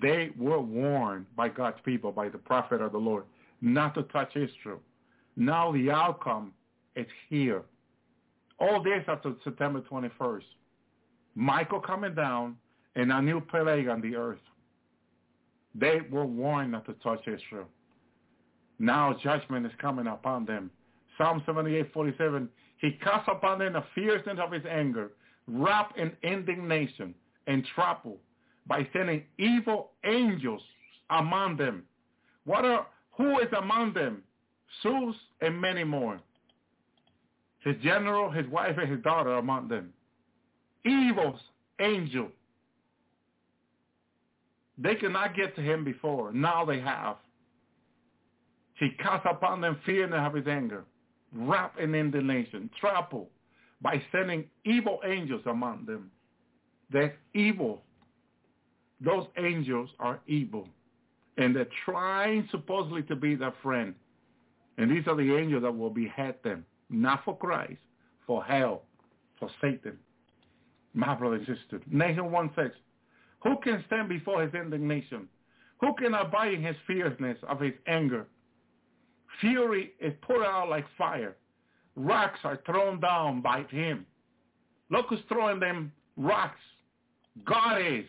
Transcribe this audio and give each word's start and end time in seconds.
They 0.00 0.30
were 0.38 0.60
warned 0.60 1.26
by 1.36 1.48
God's 1.48 1.78
people, 1.84 2.12
by 2.12 2.28
the 2.28 2.38
prophet 2.38 2.80
of 2.80 2.92
the 2.92 2.98
Lord, 2.98 3.24
not 3.60 3.94
to 3.94 4.04
touch 4.04 4.30
Israel. 4.36 4.80
Now 5.36 5.72
the 5.72 5.90
outcome 5.90 6.52
is 6.96 7.06
here. 7.28 7.62
All 8.58 8.82
this 8.82 9.02
after 9.06 9.34
September 9.44 9.80
21st. 9.80 10.44
Michael 11.34 11.80
coming 11.80 12.14
down 12.14 12.56
and 12.94 13.12
a 13.12 13.20
new 13.20 13.40
plague 13.40 13.88
on 13.88 14.00
the 14.00 14.16
earth. 14.16 14.38
They 15.74 16.00
were 16.10 16.26
warned 16.26 16.72
not 16.72 16.86
to 16.86 16.92
touch 16.94 17.26
Israel. 17.26 17.66
Now 18.78 19.16
judgment 19.22 19.66
is 19.66 19.72
coming 19.80 20.06
upon 20.06 20.44
them. 20.44 20.70
Psalm 21.18 21.42
78, 21.46 21.92
47, 21.92 22.48
he 22.78 22.92
casts 23.02 23.28
upon 23.30 23.58
them 23.58 23.74
the 23.74 23.84
fierceness 23.94 24.38
of 24.42 24.52
his 24.52 24.64
anger, 24.68 25.12
wrapped 25.46 25.98
in 25.98 26.12
indignation 26.22 27.14
and 27.46 27.64
trouble 27.74 28.18
by 28.66 28.86
sending 28.92 29.24
evil 29.38 29.90
angels 30.04 30.62
among 31.10 31.56
them. 31.56 31.82
What 32.44 32.64
are, 32.64 32.86
who 33.12 33.38
is 33.40 33.48
among 33.56 33.94
them? 33.94 34.22
Zeus 34.82 35.16
and 35.40 35.60
many 35.60 35.84
more. 35.84 36.20
His 37.60 37.76
general, 37.82 38.30
his 38.30 38.46
wife, 38.48 38.76
and 38.78 38.90
his 38.90 39.02
daughter 39.02 39.34
among 39.34 39.68
them. 39.68 39.92
Evil's 40.84 41.40
angel. 41.80 42.28
They 44.78 44.96
could 44.96 45.12
not 45.12 45.36
get 45.36 45.54
to 45.56 45.62
him 45.62 45.84
before. 45.84 46.32
Now 46.32 46.64
they 46.64 46.80
have. 46.80 47.16
He 48.78 48.90
casts 48.98 49.26
upon 49.30 49.60
them 49.60 49.78
fear 49.86 50.04
and 50.04 50.14
of 50.14 50.34
his 50.34 50.46
anger, 50.48 50.84
wrath 51.32 51.72
and 51.78 51.94
indignation, 51.94 52.68
trouble 52.80 53.28
by 53.80 54.02
sending 54.10 54.44
evil 54.64 55.00
angels 55.04 55.42
among 55.46 55.86
them. 55.86 56.10
They're 56.90 57.16
evil. 57.34 57.82
Those 59.04 59.26
angels 59.38 59.90
are 59.98 60.20
evil. 60.26 60.68
And 61.38 61.56
they're 61.56 61.68
trying 61.84 62.46
supposedly 62.50 63.02
to 63.04 63.16
be 63.16 63.34
their 63.34 63.54
friend. 63.62 63.94
And 64.78 64.90
these 64.90 65.06
are 65.06 65.16
the 65.16 65.36
angels 65.36 65.62
that 65.62 65.76
will 65.76 65.90
behead 65.90 66.36
them, 66.44 66.64
not 66.90 67.24
for 67.24 67.36
Christ, 67.36 67.80
for 68.26 68.44
hell, 68.44 68.82
for 69.38 69.50
Satan. 69.60 69.98
My 70.94 71.14
brother 71.14 71.36
and 71.36 71.46
sister. 71.46 71.80
Nahum 71.90 72.30
1 72.30 72.50
6. 72.54 72.74
Who 73.44 73.56
can 73.62 73.82
stand 73.86 74.08
before 74.08 74.42
his 74.42 74.54
indignation? 74.54 75.28
Who 75.80 75.94
can 75.94 76.14
abide 76.14 76.54
in 76.54 76.62
his 76.62 76.76
fierceness 76.86 77.38
of 77.48 77.60
his 77.60 77.72
anger? 77.86 78.26
Fury 79.40 79.92
is 80.00 80.12
poured 80.22 80.44
out 80.44 80.68
like 80.68 80.84
fire. 80.96 81.36
Rocks 81.96 82.38
are 82.44 82.60
thrown 82.64 83.00
down 83.00 83.40
by 83.40 83.64
him. 83.70 84.06
Who's 84.88 85.20
throwing 85.28 85.58
them 85.58 85.92
rocks. 86.16 86.60
God 87.44 87.80
is. 87.80 88.04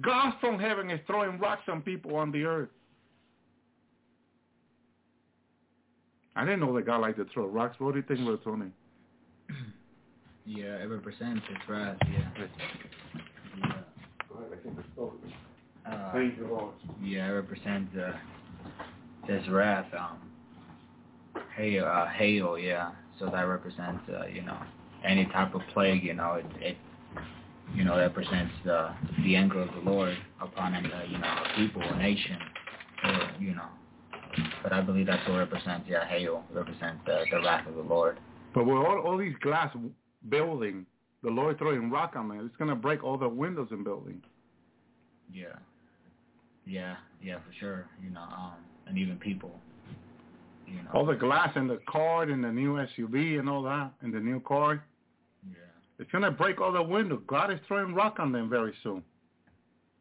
God 0.00 0.32
from 0.40 0.58
heaven 0.58 0.90
is 0.90 1.00
throwing 1.06 1.38
rocks 1.38 1.62
on 1.68 1.82
people 1.82 2.16
on 2.16 2.32
the 2.32 2.44
earth. 2.44 2.70
I 6.34 6.44
didn't 6.44 6.60
know 6.60 6.74
that 6.74 6.86
God 6.86 7.02
liked 7.02 7.18
to 7.18 7.26
throw 7.32 7.46
rocks. 7.46 7.76
What 7.78 7.92
do 7.92 7.98
you 7.98 8.04
think 8.06 8.20
about 8.20 8.42
Tony? 8.44 8.70
Yeah, 10.44 10.82
it 10.82 10.86
represents 10.90 11.40
his 11.46 11.56
wrath, 11.68 11.96
yeah. 12.10 12.30
yeah. 13.60 13.72
Uh, 15.86 16.12
Thank 16.12 16.36
you, 16.36 16.48
Lord. 16.48 16.74
Yeah, 17.00 17.28
it 17.28 17.30
represents 17.30 17.96
uh, 17.96 18.12
his 19.26 19.48
wrath. 19.48 19.86
Um, 19.96 20.18
hail, 21.56 21.84
uh, 21.84 22.08
hail, 22.08 22.58
yeah. 22.58 22.90
So 23.20 23.26
that 23.26 23.42
represents, 23.42 24.02
uh, 24.08 24.26
you 24.26 24.42
know, 24.42 24.58
any 25.04 25.26
type 25.26 25.54
of 25.54 25.60
plague. 25.72 26.02
You 26.02 26.14
know, 26.14 26.34
it, 26.34 26.46
it 26.60 26.76
you 27.74 27.84
know, 27.84 27.96
that 27.96 28.14
represents 28.14 28.52
the 28.64 28.90
the 29.24 29.36
anger 29.36 29.62
of 29.62 29.68
the 29.74 29.90
Lord 29.90 30.16
upon 30.40 30.74
uh, 30.74 30.80
you 31.08 31.18
know 31.18 31.26
a 31.26 31.56
people, 31.56 31.82
a 31.82 31.96
nation, 31.98 32.36
or 33.04 33.30
you 33.40 33.54
know. 33.54 33.68
But 34.62 34.72
I 34.72 34.80
believe 34.80 35.06
that's 35.06 35.26
what 35.28 35.38
represents. 35.38 35.86
Yeah, 35.88 36.06
hail 36.06 36.44
represents 36.52 37.00
the 37.06 37.24
the 37.30 37.38
wrath 37.38 37.66
of 37.66 37.74
the 37.74 37.82
Lord. 37.82 38.18
But 38.54 38.66
with 38.66 38.76
all, 38.76 38.98
all 39.04 39.16
these 39.16 39.34
glass 39.40 39.74
building, 40.28 40.86
the 41.22 41.30
Lord 41.30 41.58
throwing 41.58 41.90
rock 41.90 42.14
on 42.16 42.30
it, 42.32 42.44
it's 42.44 42.56
going 42.56 42.68
to 42.68 42.76
break 42.76 43.02
all 43.02 43.16
the 43.16 43.28
windows 43.28 43.68
in 43.70 43.82
building. 43.82 44.22
Yeah. 45.32 45.46
Yeah, 46.66 46.96
yeah, 47.22 47.36
for 47.36 47.52
sure. 47.58 47.86
You 48.02 48.10
know, 48.10 48.20
um, 48.20 48.54
and 48.86 48.98
even 48.98 49.16
people. 49.16 49.50
You 50.66 50.82
know. 50.82 50.90
All 50.94 51.06
the 51.06 51.14
glass 51.14 51.50
in 51.56 51.66
the 51.66 51.80
car 51.86 52.24
and 52.24 52.44
the 52.44 52.52
new 52.52 52.74
SUV 52.74 53.38
and 53.38 53.48
all 53.48 53.62
that, 53.62 53.92
and 54.00 54.12
the 54.12 54.20
new 54.20 54.40
car. 54.40 54.84
Going 56.10 56.24
to 56.24 56.30
break 56.30 56.60
all 56.60 56.72
the 56.72 56.82
windows. 56.82 57.22
God 57.26 57.52
is 57.52 57.60
throwing 57.68 57.94
rock 57.94 58.16
on 58.18 58.32
them 58.32 58.48
very 58.48 58.72
soon. 58.82 59.02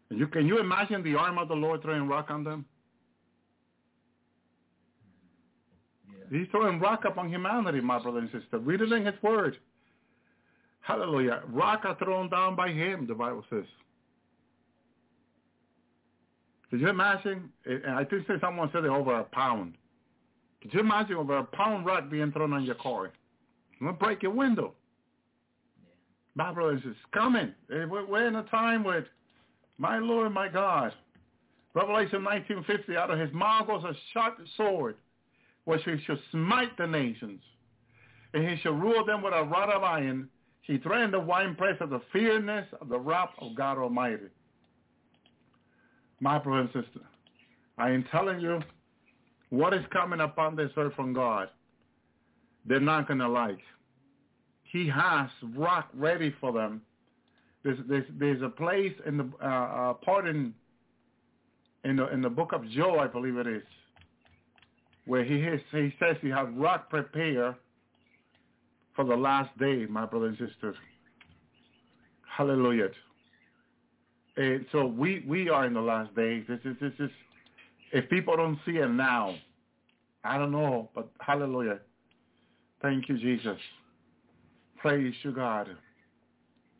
And 0.09 0.19
you 0.19 0.27
Can 0.27 0.45
you 0.45 0.59
imagine 0.59 1.03
the 1.03 1.15
arm 1.15 1.37
of 1.37 1.47
the 1.47 1.53
Lord 1.55 1.81
throwing 1.81 2.07
rock 2.07 2.27
on 2.29 2.43
them? 2.43 2.65
Yeah. 6.07 6.39
He's 6.39 6.47
throwing 6.51 6.79
rock 6.79 7.05
upon 7.05 7.29
humanity, 7.29 7.81
my 7.81 7.99
brother 7.99 8.19
and 8.19 8.29
sister. 8.31 8.59
Read 8.59 8.81
it 8.81 8.91
in 8.91 9.05
his 9.05 9.15
word. 9.21 9.57
Hallelujah. 10.81 11.43
Rock 11.47 11.81
are 11.85 11.95
thrown 11.97 12.29
down 12.29 12.55
by 12.55 12.69
him, 12.69 13.05
the 13.07 13.13
Bible 13.13 13.45
says. 13.49 13.65
Could 16.69 16.81
you 16.81 16.89
imagine? 16.89 17.49
And 17.65 17.85
I 17.85 18.05
think 18.05 18.25
someone 18.39 18.69
said 18.73 18.85
it 18.85 18.89
over 18.89 19.13
a 19.19 19.23
pound. 19.25 19.75
Could 20.61 20.73
you 20.73 20.79
imagine 20.79 21.17
over 21.17 21.37
a 21.37 21.43
pound 21.43 21.85
rock 21.85 22.09
being 22.09 22.31
thrown 22.31 22.53
on 22.53 22.63
your 22.63 22.75
car? 22.75 23.07
It's 23.07 23.15
going 23.79 23.93
to 23.93 23.99
break 23.99 24.23
your 24.23 24.31
window. 24.31 24.73
My 26.35 26.53
brothers, 26.53 26.81
it's 26.85 26.97
coming. 27.13 27.53
Eh, 27.71 27.85
We're 27.85 28.05
we're 28.05 28.27
in 28.27 28.35
a 28.35 28.43
time 28.43 28.83
with, 28.83 29.05
my 29.77 29.97
Lord, 29.99 30.33
my 30.33 30.47
God. 30.47 30.93
Revelation 31.73 32.23
1950, 32.23 32.97
out 32.97 33.11
of 33.11 33.19
his 33.19 33.31
mouth 33.33 33.67
goes 33.67 33.83
a 33.83 33.93
sharp 34.13 34.37
sword, 34.57 34.95
which 35.65 35.81
he 35.83 35.95
shall 36.05 36.19
smite 36.31 36.75
the 36.77 36.87
nations. 36.87 37.41
And 38.33 38.47
he 38.47 38.57
shall 38.57 38.73
rule 38.73 39.05
them 39.05 39.21
with 39.21 39.33
a 39.33 39.43
rod 39.43 39.69
of 39.69 39.83
iron. 39.83 40.29
He 40.61 40.77
threatened 40.77 41.13
the 41.13 41.19
winepress 41.19 41.77
of 41.81 41.89
the 41.89 42.01
fierceness 42.13 42.67
of 42.79 42.87
the 42.89 42.99
wrath 42.99 43.31
of 43.39 43.55
God 43.55 43.77
Almighty. 43.77 44.27
My 46.19 46.37
brother 46.37 46.61
and 46.61 46.69
sister, 46.69 47.05
I 47.77 47.89
am 47.89 48.05
telling 48.11 48.39
you, 48.39 48.61
what 49.49 49.73
is 49.73 49.83
coming 49.91 50.21
upon 50.21 50.55
this 50.55 50.71
earth 50.77 50.93
from 50.93 51.13
God, 51.13 51.49
they're 52.65 52.79
not 52.79 53.07
going 53.07 53.19
to 53.19 53.27
like. 53.27 53.59
He 54.71 54.87
has 54.87 55.29
rock 55.55 55.89
ready 55.93 56.33
for 56.39 56.51
them. 56.53 56.81
There's, 57.63 57.79
there's, 57.87 58.05
there's 58.17 58.41
a 58.41 58.49
place 58.49 58.93
in 59.05 59.17
the 59.17 59.29
uh, 59.43 59.47
uh, 59.47 59.93
part 59.95 60.27
in 60.27 60.53
in 61.83 61.95
the 61.95 62.11
in 62.13 62.21
the 62.21 62.29
book 62.29 62.53
of 62.53 62.67
Job, 62.69 62.99
I 62.99 63.07
believe 63.07 63.37
it 63.37 63.47
is, 63.47 63.63
where 65.05 65.23
he 65.23 65.35
is, 65.35 65.59
he 65.71 65.93
says 65.99 66.15
he 66.21 66.29
has 66.29 66.47
rock 66.55 66.89
prepared 66.89 67.55
for 68.95 69.05
the 69.05 69.15
last 69.15 69.55
day, 69.57 69.85
my 69.89 70.05
brothers 70.05 70.37
and 70.39 70.49
sisters. 70.49 70.75
Hallelujah. 72.37 72.89
And 74.37 74.65
so 74.71 74.85
we 74.85 75.23
we 75.27 75.49
are 75.49 75.65
in 75.65 75.73
the 75.73 75.81
last 75.81 76.15
days. 76.15 76.45
This 76.47 76.59
is 76.65 76.75
this 76.79 76.93
is 76.99 77.09
if 77.91 78.09
people 78.09 78.37
don't 78.37 78.59
see 78.65 78.77
it 78.77 78.87
now, 78.89 79.35
I 80.23 80.37
don't 80.37 80.51
know, 80.51 80.89
but 80.95 81.09
hallelujah. 81.19 81.79
Thank 82.81 83.09
you, 83.09 83.17
Jesus. 83.17 83.57
Praise 84.81 85.13
you, 85.21 85.31
God. 85.31 85.69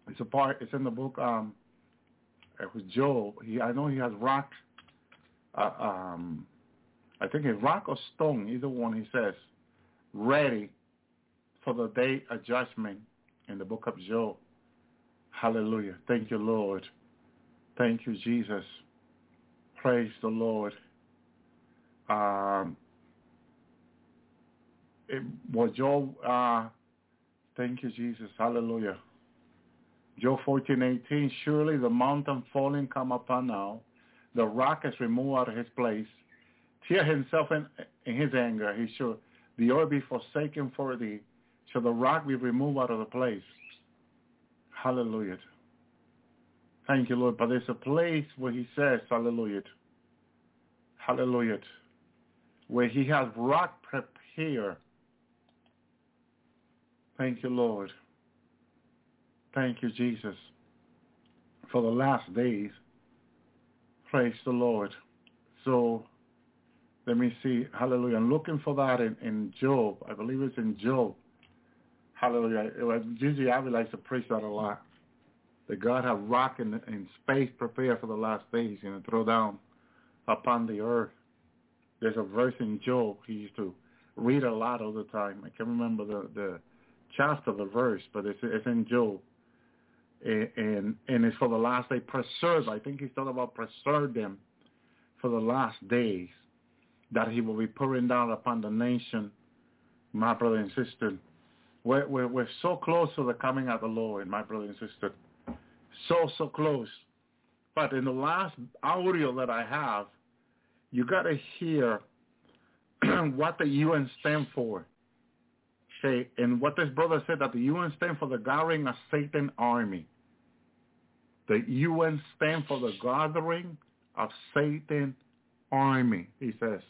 It's 0.09 0.19
a 0.19 0.25
part. 0.25 0.57
It's 0.59 0.73
in 0.73 0.83
the 0.83 0.89
book. 0.89 1.19
Um, 1.19 1.53
it 2.59 2.73
was 2.73 2.83
Job. 2.85 3.35
He, 3.45 3.61
I 3.61 3.71
know 3.71 3.87
he 3.87 3.97
has 3.97 4.11
rock. 4.19 4.49
Uh, 5.55 5.69
um, 5.79 6.47
I 7.19 7.27
think 7.27 7.45
it's 7.45 7.61
rock 7.61 7.85
or 7.87 7.97
stone. 8.15 8.49
Either 8.49 8.67
one. 8.67 8.93
He 8.93 9.07
says, 9.11 9.35
ready 10.13 10.71
for 11.63 11.75
the 11.75 11.89
day 11.89 12.23
of 12.31 12.43
judgment 12.43 12.99
in 13.47 13.59
the 13.59 13.65
book 13.65 13.85
of 13.85 13.99
Job. 13.99 14.37
Hallelujah. 15.29 15.95
Thank 16.07 16.31
you, 16.31 16.37
Lord. 16.37 16.83
Thank 17.77 18.07
you, 18.07 18.15
Jesus. 18.23 18.65
Praise 19.75 20.11
the 20.21 20.27
Lord. 20.27 20.73
Um, 22.09 22.75
it 25.07 25.21
was 25.53 25.69
Job. 25.75 26.15
Uh, 26.25 26.69
thank 27.55 27.83
you, 27.83 27.91
Jesus. 27.91 28.29
Hallelujah. 28.37 28.97
Job 30.19 30.39
14, 30.45 31.01
18, 31.09 31.31
surely 31.43 31.77
the 31.77 31.89
mountain 31.89 32.43
falling 32.53 32.87
come 32.87 33.11
upon 33.11 33.47
now. 33.47 33.81
The 34.35 34.45
rock 34.45 34.83
is 34.85 34.93
removed 34.99 35.37
out 35.37 35.49
of 35.49 35.57
his 35.57 35.67
place. 35.75 36.05
Tear 36.87 37.03
himself 37.03 37.51
in, 37.51 37.65
in 38.05 38.19
his 38.19 38.33
anger. 38.33 38.73
He 38.73 38.93
shall, 38.97 39.17
the 39.57 39.71
earth 39.71 39.89
be 39.89 40.01
forsaken 40.01 40.71
for 40.75 40.95
thee. 40.95 41.19
Shall 41.71 41.81
the 41.81 41.91
rock 41.91 42.27
be 42.27 42.35
removed 42.35 42.77
out 42.77 42.91
of 42.91 42.99
the 42.99 43.05
place. 43.05 43.41
Hallelujah. 44.71 45.37
Thank 46.87 47.09
you, 47.09 47.15
Lord. 47.15 47.37
But 47.37 47.47
there's 47.47 47.63
a 47.67 47.73
place 47.73 48.25
where 48.37 48.51
he 48.51 48.67
says, 48.75 48.99
hallelujah. 49.09 49.61
Hallelujah. 50.97 51.59
Where 52.67 52.87
he 52.87 53.05
has 53.07 53.27
rock 53.35 53.81
prepared. 53.83 54.77
Thank 57.21 57.43
you, 57.43 57.49
Lord. 57.49 57.91
Thank 59.53 59.83
you, 59.83 59.91
Jesus, 59.91 60.33
for 61.71 61.83
the 61.83 61.87
last 61.87 62.33
days. 62.33 62.71
Praise 64.09 64.33
the 64.43 64.49
Lord. 64.49 64.89
So 65.63 66.03
let 67.05 67.17
me 67.17 67.31
see, 67.43 67.67
hallelujah. 67.77 68.17
I'm 68.17 68.31
looking 68.31 68.59
for 68.65 68.73
that 68.73 69.01
in, 69.01 69.15
in 69.21 69.53
Job. 69.61 69.97
I 70.09 70.15
believe 70.15 70.41
it's 70.41 70.57
in 70.57 70.75
Job. 70.79 71.13
Hallelujah. 72.13 72.71
Usually 73.19 73.51
I 73.51 73.59
would 73.59 73.71
like 73.71 73.91
to 73.91 73.97
preach 73.97 74.27
that 74.29 74.41
a 74.41 74.47
lot. 74.47 74.81
That 75.67 75.79
God 75.79 76.03
have 76.03 76.23
rock 76.23 76.55
in, 76.57 76.73
in 76.87 77.07
space 77.21 77.51
prepared 77.55 78.01
for 78.01 78.07
the 78.07 78.15
last 78.15 78.51
days, 78.51 78.79
know, 78.81 78.99
throw 79.07 79.23
down 79.23 79.59
upon 80.27 80.65
the 80.65 80.79
earth. 80.79 81.11
There's 81.99 82.17
a 82.17 82.23
verse 82.23 82.55
in 82.59 82.81
Job 82.83 83.17
he 83.27 83.33
used 83.33 83.55
to 83.57 83.75
read 84.15 84.43
a 84.43 84.51
lot 84.51 84.81
all 84.81 84.91
the 84.91 85.03
time. 85.03 85.43
I 85.45 85.49
can't 85.49 85.69
remember 85.69 86.03
the, 86.03 86.27
the 86.33 86.59
chapter, 87.15 87.51
the 87.51 87.65
verse, 87.65 88.01
but 88.13 88.25
it's, 88.25 88.39
it's 88.43 88.65
in 88.65 88.85
Job. 88.87 89.19
And, 90.23 90.49
and, 90.55 90.95
and 91.07 91.25
it's 91.25 91.37
for 91.37 91.49
the 91.49 91.57
last 91.57 91.89
day. 91.89 91.99
Preserve. 91.99 92.69
I 92.69 92.79
think 92.79 92.99
he's 92.99 93.09
talking 93.15 93.31
about 93.31 93.55
preserve 93.55 94.13
them 94.13 94.37
for 95.19 95.29
the 95.29 95.39
last 95.39 95.87
days 95.87 96.29
that 97.11 97.29
he 97.29 97.41
will 97.41 97.57
be 97.57 97.67
pouring 97.67 98.07
down 98.07 98.31
upon 98.31 98.61
the 98.61 98.69
nation, 98.69 99.31
my 100.13 100.33
brother 100.33 100.57
and 100.57 100.69
sister. 100.69 101.13
We're, 101.83 102.07
we're, 102.07 102.27
we're 102.27 102.47
so 102.61 102.75
close 102.75 103.09
to 103.15 103.25
the 103.25 103.33
coming 103.33 103.67
of 103.67 103.81
the 103.81 103.87
Lord, 103.87 104.27
my 104.27 104.43
brother 104.43 104.65
and 104.65 104.75
sister. 104.75 105.11
So, 106.07 106.29
so 106.37 106.47
close. 106.47 106.87
But 107.75 107.93
in 107.93 108.05
the 108.05 108.11
last 108.11 108.55
audio 108.83 109.33
that 109.35 109.49
I 109.49 109.65
have, 109.65 110.07
you 110.91 111.05
got 111.05 111.23
to 111.23 111.37
hear 111.57 112.01
what 113.35 113.57
the 113.57 113.67
UN 113.67 114.09
stand 114.19 114.47
for. 114.53 114.85
Okay, 116.03 116.27
and 116.37 116.59
what 116.59 116.75
this 116.75 116.89
brother 116.89 117.21
said 117.27 117.39
that 117.39 117.53
the 117.53 117.59
UN 117.59 117.93
stand 117.97 118.17
for 118.17 118.27
the 118.27 118.37
gathering 118.37 118.87
of 118.87 118.95
Satan 119.11 119.51
army. 119.57 120.07
The 121.47 121.63
UN 121.67 122.21
stand 122.35 122.65
for 122.67 122.79
the 122.79 122.93
gathering 123.01 123.77
of 124.15 124.29
Satan 124.53 125.15
army, 125.71 126.27
he 126.39 126.53
says. 126.59 126.81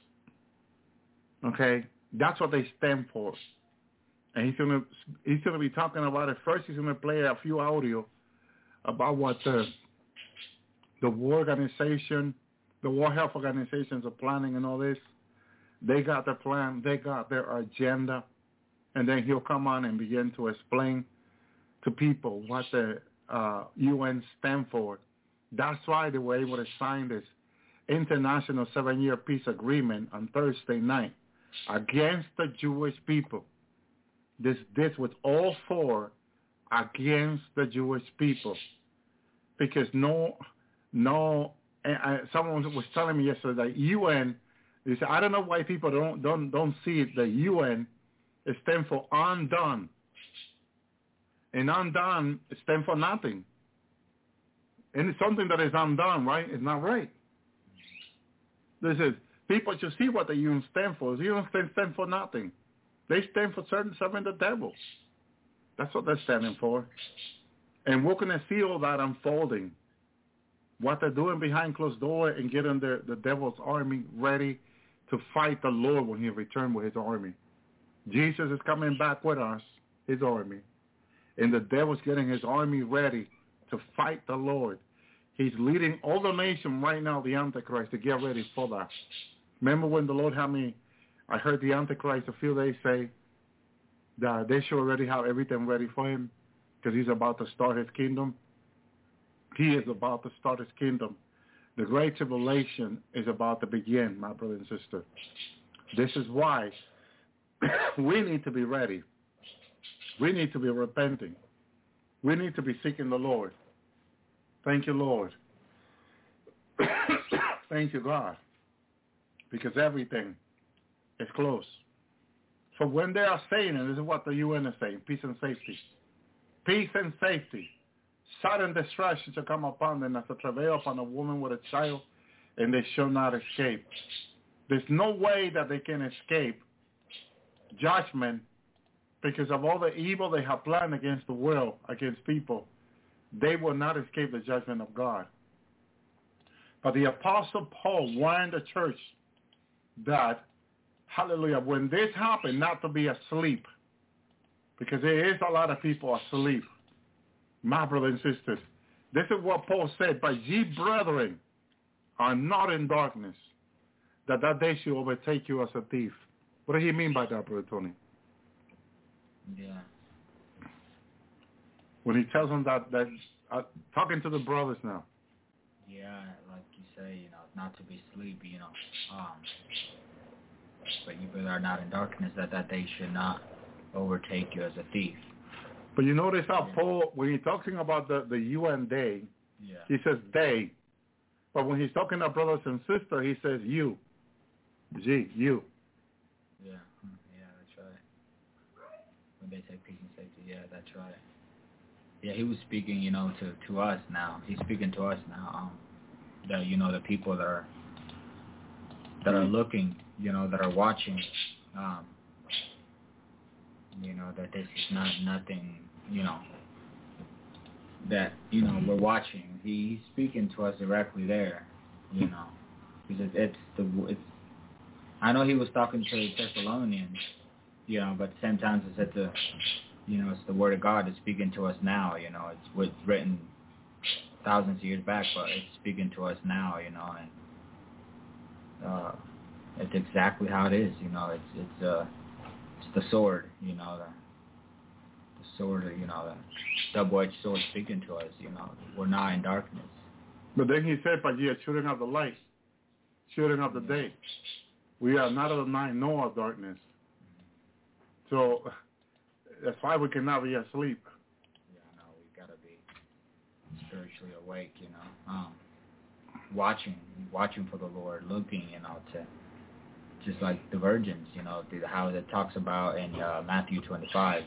Okay, 1.44 1.86
that's 2.14 2.40
what 2.40 2.52
they 2.52 2.72
stand 2.78 3.06
for. 3.12 3.34
And 4.36 4.46
he's 4.46 4.56
gonna 4.56 4.82
he's 5.26 5.42
gonna 5.44 5.60
be 5.60 5.70
talking 5.70 6.06
about 6.06 6.30
it. 6.30 6.38
First, 6.46 6.66
he's 6.68 6.78
gonna 6.78 6.96
play 6.96 7.20
a 7.22 7.38
few 7.42 7.60
audio 7.60 8.06
about 8.86 9.18
what 9.18 9.40
the 9.44 9.66
the 11.02 11.10
war 11.10 11.40
organization, 11.40 12.34
the 12.82 12.90
World 12.90 13.14
Health 13.14 13.32
Organizations 13.36 14.06
are 14.06 14.12
planning 14.12 14.56
and 14.56 14.66
all 14.66 14.78
this. 14.78 14.98
They 15.82 16.02
got 16.02 16.26
the 16.26 16.36
plan. 16.36 16.82
They 16.86 16.98
got 16.98 17.30
their 17.30 17.58
agenda, 17.58 18.24
and 18.96 19.08
then 19.08 19.24
he'll 19.24 19.40
come 19.40 19.68
on 19.68 19.86
and 19.86 19.98
begin 19.98 20.32
to 20.36 20.48
explain 20.48 21.06
to 21.84 21.92
people 21.92 22.44
what 22.48 22.66
the 22.72 23.02
uh, 23.30 23.66
UN 23.76 24.24
stand 24.40 24.66
for. 24.72 25.00
That's 25.52 25.80
why 25.86 26.10
they 26.10 26.18
were 26.18 26.38
able 26.38 26.58
to 26.58 26.66
sign 26.80 27.08
this 27.08 27.24
international 27.90 28.68
seven-year 28.74 29.18
peace 29.18 29.42
agreement 29.48 30.10
on 30.14 30.30
Thursday 30.34 30.78
night 30.78 31.14
against 31.70 32.28
the 32.38 32.48
Jewish 32.60 32.96
people. 33.06 33.44
This 34.40 34.58
this 34.76 34.92
was 34.98 35.12
all 35.24 35.56
for 35.68 36.12
against 36.72 37.44
the 37.56 37.66
Jewish 37.66 38.04
people 38.18 38.56
because 39.60 39.88
no 39.94 40.38
no 40.94 41.54
I, 41.86 42.20
someone 42.32 42.64
was 42.74 42.86
telling 42.94 43.18
me 43.18 43.26
yesterday 43.26 43.64
that 43.64 43.78
UN 43.78 44.36
they 44.86 44.94
said 44.94 45.08
I 45.10 45.20
don't 45.20 45.32
know 45.32 45.44
why 45.44 45.64
people 45.64 45.92
don't 45.92 46.22
don't 46.22 46.50
don't 46.50 46.74
see 46.84 47.02
it 47.02 47.16
the 47.16 47.28
UN 47.28 47.86
stands 48.64 48.88
for 48.88 49.06
undone 49.12 49.90
and 51.54 51.70
undone 51.70 52.40
stands 52.64 52.86
for 52.86 52.96
nothing 52.96 53.44
and 54.94 55.10
it's 55.10 55.20
something 55.20 55.48
that 55.48 55.60
is 55.60 55.72
undone 55.74 56.26
right 56.26 56.48
it's 56.50 56.64
not 56.64 56.82
right 56.82 57.10
this 58.82 58.98
is 58.98 59.14
People 59.52 59.78
should 59.78 59.92
see 59.98 60.08
what 60.08 60.28
the 60.28 60.34
UN 60.34 60.64
stand 60.72 60.96
for. 60.98 61.18
The 61.18 61.26
UN 61.26 61.46
stand, 61.50 61.70
stand 61.74 61.94
for 61.94 62.08
nothing. 62.08 62.54
They 63.10 63.28
stand 63.32 63.54
for 63.54 63.66
certain 63.70 63.94
serving 64.00 64.24
the 64.24 64.32
devil. 64.32 64.72
That's 65.78 65.94
what 65.94 66.06
they're 66.06 66.20
standing 66.24 66.56
for. 66.58 66.86
And 67.86 68.06
we're 68.06 68.16
to 68.16 68.42
see 68.48 68.64
all 68.64 68.80
that 68.80 69.02
unfolding. 69.02 69.72
What 70.80 71.02
they're 71.02 71.10
doing 71.10 71.38
behind 71.38 71.76
closed 71.76 72.00
door 72.00 72.30
and 72.30 72.50
getting 72.50 72.80
the, 72.80 73.02
the 73.06 73.18
devil's 73.18 73.60
army 73.62 74.04
ready 74.16 74.58
to 75.10 75.20
fight 75.34 75.62
the 75.62 75.68
Lord 75.68 76.08
when 76.08 76.24
he 76.24 76.30
returns 76.30 76.74
with 76.74 76.86
his 76.86 76.96
army. 76.96 77.34
Jesus 78.10 78.52
is 78.52 78.60
coming 78.66 78.98
back 78.98 79.24
with 79.24 79.38
us, 79.38 79.62
his 80.08 80.22
army. 80.22 80.58
And 81.38 81.54
the 81.54 81.60
devil's 81.60 82.00
getting 82.06 82.30
his 82.30 82.44
army 82.44 82.82
ready 82.82 83.28
to 83.70 83.80
fight 83.96 84.26
the 84.28 84.36
Lord. 84.36 84.80
He's 85.36 85.54
leading 85.58 86.00
all 86.04 86.22
the 86.22 86.32
nation 86.32 86.82
right 86.82 87.02
now, 87.02 87.22
the 87.22 87.36
Antichrist, 87.36 87.92
to 87.92 87.98
get 87.98 88.22
ready 88.22 88.46
for 88.54 88.68
that. 88.70 88.90
Remember 89.62 89.88
when 89.88 90.06
the 90.08 90.14
Lord 90.14 90.36
had 90.36 90.48
me, 90.48 90.76
I 91.30 91.38
heard 91.38 91.62
the 91.62 91.74
Antichrist 91.74 92.28
a 92.28 92.34
few 92.34 92.54
days 92.54 92.76
say 92.84 93.10
that 94.18 94.48
they 94.48 94.62
should 94.62 94.78
already 94.78 95.06
have 95.06 95.26
everything 95.26 95.66
ready 95.66 95.88
for 95.96 96.10
him 96.10 96.30
because 96.82 96.98
he's 96.98 97.08
about 97.08 97.38
to 97.38 97.46
start 97.56 97.78
his 97.78 97.88
kingdom. 97.96 98.36
He 99.56 99.76
is 99.76 99.88
about 99.88 100.24
to 100.24 100.32
start 100.40 100.60
his 100.60 100.68
kingdom. 100.78 101.16
The 101.78 101.86
great 101.86 102.18
tribulation 102.18 103.00
is 103.14 103.28
about 103.28 103.62
to 103.62 103.68
begin, 103.68 104.20
my 104.20 104.34
brother 104.34 104.56
and 104.56 104.68
sister. 104.68 105.04
This 105.96 106.12
is 106.16 106.28
why 106.30 106.72
we 107.98 108.22
need 108.22 108.44
to 108.44 108.52
be 108.52 108.64
ready. 108.64 109.04
We 110.20 110.32
need 110.32 110.54
to 110.54 110.60
be 110.60 110.70
repenting. 110.70 111.36
We 112.24 112.36
need 112.36 112.56
to 112.56 112.62
be 112.62 112.80
seeking 112.84 113.10
the 113.10 113.18
Lord. 113.18 113.52
Thank 114.64 114.86
you, 114.86 114.94
Lord. 114.94 115.34
Thank 117.70 117.94
you, 117.94 118.02
God 118.02 118.38
because 119.52 119.78
everything 119.78 120.36
is 121.20 121.28
close. 121.36 121.66
So 122.80 122.88
when 122.88 123.14
they 123.14 123.20
are 123.20 123.42
saying, 123.52 123.76
and 123.76 123.90
this 123.90 123.98
is 123.98 124.04
what 124.04 124.26
the 124.26 124.32
UN 124.32 124.66
is 124.66 124.74
saying, 124.80 125.02
peace 125.06 125.20
and 125.22 125.36
safety. 125.42 125.78
Peace 126.66 126.90
and 126.96 127.14
safety. 127.22 127.70
Sudden 128.42 128.74
destruction 128.74 129.34
shall 129.34 129.44
come 129.44 129.66
upon 129.66 130.00
them 130.00 130.16
as 130.16 130.24
a 130.30 130.36
travail 130.36 130.76
upon 130.76 130.98
a 130.98 131.04
woman 131.04 131.42
with 131.42 131.52
a 131.52 131.60
child, 131.70 132.02
and 132.58 132.74
they 132.74 132.84
shall 132.96 133.10
not 133.10 133.36
escape. 133.36 133.86
There's 134.70 134.84
no 134.90 135.12
way 135.12 135.52
that 135.54 135.70
they 135.70 135.80
can 135.80 136.02
escape 136.02 136.62
judgment 137.80 138.42
because 139.22 139.52
of 139.52 139.64
all 139.64 139.80
the 139.80 139.94
evil 139.94 140.30
they 140.30 140.44
have 140.44 140.64
planned 140.64 140.94
against 140.94 141.28
the 141.28 141.34
world, 141.34 141.76
against 141.90 142.24
people. 142.26 142.68
They 143.40 143.56
will 143.56 143.76
not 143.76 143.98
escape 143.98 144.32
the 144.32 144.40
judgment 144.40 144.82
of 144.82 144.94
God. 144.94 145.26
But 146.84 146.96
the 146.96 147.06
Apostle 147.06 147.68
Paul 147.82 148.14
warned 148.16 148.54
the 148.54 148.64
church 148.74 148.98
that, 150.06 150.46
hallelujah, 151.06 151.60
when 151.60 151.88
this 151.90 152.10
happened, 152.16 152.60
not 152.60 152.82
to 152.82 152.90
be 152.90 153.08
asleep, 153.08 153.66
because 154.80 155.02
there 155.02 155.32
is 155.32 155.40
a 155.48 155.52
lot 155.52 155.70
of 155.70 155.82
people 155.82 156.20
asleep. 156.28 156.64
My 157.62 157.86
brothers 157.86 158.20
and 158.24 158.36
sisters, 158.36 158.58
this 159.14 159.26
is 159.26 159.44
what 159.44 159.68
Paul 159.68 159.90
said, 160.00 160.20
but 160.20 160.44
ye 160.44 160.64
brethren 160.64 161.40
are 162.18 162.36
not 162.36 162.72
in 162.72 162.88
darkness, 162.88 163.36
that 164.28 164.42
that 164.42 164.60
day 164.60 164.80
should 164.84 164.98
overtake 164.98 165.48
you 165.48 165.62
as 165.62 165.70
a 165.76 165.82
thief. 165.82 166.12
What 166.72 166.80
do 166.80 166.86
he 166.86 166.94
mean 166.94 167.12
by 167.12 167.26
that, 167.26 167.46
Brother 167.48 167.68
Tony? 167.70 167.92
Yeah. 169.58 169.80
When 172.06 172.16
he 172.16 172.24
tells 172.32 172.50
them 172.50 172.64
that, 172.64 172.90
that 172.94 173.08
uh, 173.52 173.64
talking 173.94 174.22
to 174.22 174.30
the 174.30 174.40
brothers 174.40 174.78
now. 174.82 175.04
Yeah, 175.90 176.22
like 176.50 176.64
you 176.72 176.86
say, 176.96 177.16
you 177.16 177.30
know, 177.30 177.44
not 177.58 177.76
to 177.76 177.84
be 177.84 178.02
sleepy, 178.16 178.48
you 178.48 178.60
know. 178.60 178.70
Um, 179.14 179.34
but 181.06 181.22
you 181.22 181.28
really 181.36 181.50
are 181.50 181.60
not 181.60 181.82
in 181.82 181.90
darkness, 181.90 182.32
that 182.38 182.52
that 182.52 182.70
day 182.70 182.86
should 182.98 183.14
not 183.14 183.42
overtake 183.94 184.56
you 184.56 184.64
as 184.64 184.72
a 184.80 184.90
thief. 184.94 185.16
But 185.98 186.06
you 186.06 186.14
notice 186.14 186.46
how 186.48 186.68
yeah. 186.70 186.76
Paul, 186.76 187.12
when 187.16 187.34
he's 187.34 187.44
talking 187.44 187.80
about 187.80 188.08
the, 188.08 188.26
the 188.30 188.38
UN 188.38 188.86
day, 188.86 189.24
yeah. 189.62 189.76
he 189.90 189.98
says 190.06 190.20
they. 190.34 190.72
But 191.54 191.68
when 191.68 191.82
he's 191.82 191.92
talking 191.94 192.20
about 192.20 192.34
brothers 192.34 192.62
and 192.64 192.80
sisters, 192.88 193.26
he 193.26 193.36
says 193.46 193.60
you. 193.66 193.98
G, 195.04 195.28
you. 195.36 195.64
Yeah, 196.64 196.78
hmm, 197.02 197.18
yeah, 197.34 197.50
that's 197.58 197.74
right. 197.82 197.98
When 199.42 199.50
they 199.50 199.64
say 199.68 199.78
peace 199.86 199.98
and 200.00 200.10
safety, 200.16 200.44
yeah, 200.48 200.64
that's 200.72 200.88
right. 200.96 201.16
Yeah, 202.22 202.34
he 202.34 202.44
was 202.44 202.58
speaking, 202.68 203.02
you 203.02 203.12
know, 203.12 203.32
to 203.40 203.54
to 203.68 203.82
us 203.82 204.00
now. 204.12 204.42
He's 204.46 204.60
speaking 204.60 204.92
to 204.94 205.06
us 205.06 205.20
now. 205.28 205.52
Um, 205.54 205.72
that 206.50 206.66
you 206.66 206.78
know 206.78 206.92
the 206.92 207.00
people 207.00 207.36
that 207.36 207.44
are 207.44 207.66
that 209.26 209.34
are 209.34 209.46
looking, 209.46 209.96
you 210.20 210.32
know, 210.32 210.48
that 210.48 210.62
are 210.62 210.70
watching, 210.70 211.22
um, 211.78 212.06
you 214.02 214.14
know, 214.14 214.32
that 214.38 214.52
this 214.52 214.64
is 214.66 214.94
not 214.94 215.08
nothing, 215.24 215.76
you 216.10 216.24
know, 216.24 216.40
that 218.10 218.34
you 218.50 218.62
know 218.62 218.82
we're 218.88 218.96
watching. 218.96 219.60
He, 219.64 219.90
he's 219.90 220.00
speaking 220.14 220.50
to 220.56 220.66
us 220.66 220.76
directly 220.80 221.26
there, 221.26 221.66
you 222.12 222.28
know, 222.28 222.46
because 223.08 223.30
it's 223.34 223.56
the 223.78 223.88
it's. 224.08 224.20
I 225.22 225.32
know 225.32 225.46
he 225.46 225.54
was 225.54 225.70
talking 225.74 226.04
to 226.04 226.16
the 226.16 226.34
Thessalonians, 226.36 227.18
you 227.88 228.00
know, 228.00 228.16
but 228.18 228.26
at 228.26 228.30
the 228.42 228.48
same 228.48 228.58
time 228.58 228.84
it's 228.90 229.00
at 229.00 229.14
the, 229.14 229.32
you 230.08 230.22
know, 230.22 230.32
it's 230.32 230.40
the 230.48 230.54
word 230.54 230.74
of 230.74 230.82
God 230.82 231.08
that's 231.08 231.18
speaking 231.18 231.52
to 231.56 231.66
us 231.66 231.76
now. 231.82 232.16
You 232.16 232.30
know, 232.30 232.50
it's 232.52 232.68
what's 232.74 232.92
written 233.06 233.40
thousands 234.44 234.80
of 234.80 234.84
years 234.84 235.04
back, 235.04 235.26
but 235.36 235.50
it's 235.50 235.66
speaking 235.80 236.12
to 236.16 236.26
us 236.26 236.38
now, 236.46 236.78
you 236.84 236.92
know, 236.92 237.16
and 237.20 238.90
uh, 238.90 239.12
it's 239.80 239.94
exactly 239.94 240.48
how 240.48 240.68
it 240.68 240.74
is. 240.74 240.94
You 241.02 241.10
know, 241.10 241.32
it's 241.32 241.44
it's 241.56 241.84
uh 241.84 242.06
it's 242.80 242.96
the 242.96 243.04
sword. 243.12 243.50
You 243.62 243.76
know, 243.76 243.98
the 243.98 244.06
the 245.40 245.48
sword. 245.58 245.84
You 246.00 246.08
know, 246.08 246.34
the 246.34 246.36
double-edged 246.94 247.34
sword 247.44 247.60
speaking 247.72 248.02
to 248.08 248.16
us. 248.16 248.32
You 248.40 248.50
know, 248.50 248.70
we're 248.98 249.06
not 249.08 249.34
in 249.34 249.42
darkness. 249.42 249.86
But 250.58 250.68
then 250.68 250.84
he 250.84 250.98
said, 251.04 251.22
but 251.24 251.40
ye 251.40 251.48
are 251.48 251.56
children 251.56 251.88
of 251.88 252.00
the 252.00 252.06
light, 252.06 252.36
children 253.36 253.62
of 253.62 253.74
the 253.74 253.80
day. 253.80 254.14
We 255.00 255.18
are 255.18 255.32
not 255.32 255.52
of 255.52 255.66
the 255.66 255.72
night 255.72 255.96
nor 255.96 256.26
of 256.26 256.36
darkness. 256.36 256.78
So 258.32 258.62
that's 259.64 259.78
why 259.82 259.98
we 259.98 260.08
cannot 260.08 260.44
be 260.44 260.56
asleep. 260.56 261.00
Yeah, 261.72 261.82
no, 261.98 262.04
we 262.16 262.42
gotta 262.42 262.58
be 262.64 262.80
spiritually 263.86 264.32
awake. 264.44 264.74
You 264.80 264.88
know, 264.88 265.32
um, 265.32 265.54
watching, 266.56 266.96
watching 267.32 267.68
for 267.70 267.78
the 267.78 267.86
Lord, 267.86 268.24
looking. 268.28 268.68
You 268.72 268.80
know, 268.80 268.96
to 269.14 269.28
just 270.26 270.42
like 270.42 270.60
the 270.72 270.78
virgins. 270.78 271.28
You 271.34 271.44
know, 271.44 271.64
how 271.86 272.08
it 272.08 272.28
talks 272.30 272.56
about 272.56 272.98
in 272.98 273.14
uh, 273.22 273.44
Matthew 273.46 273.82
25. 273.82 274.44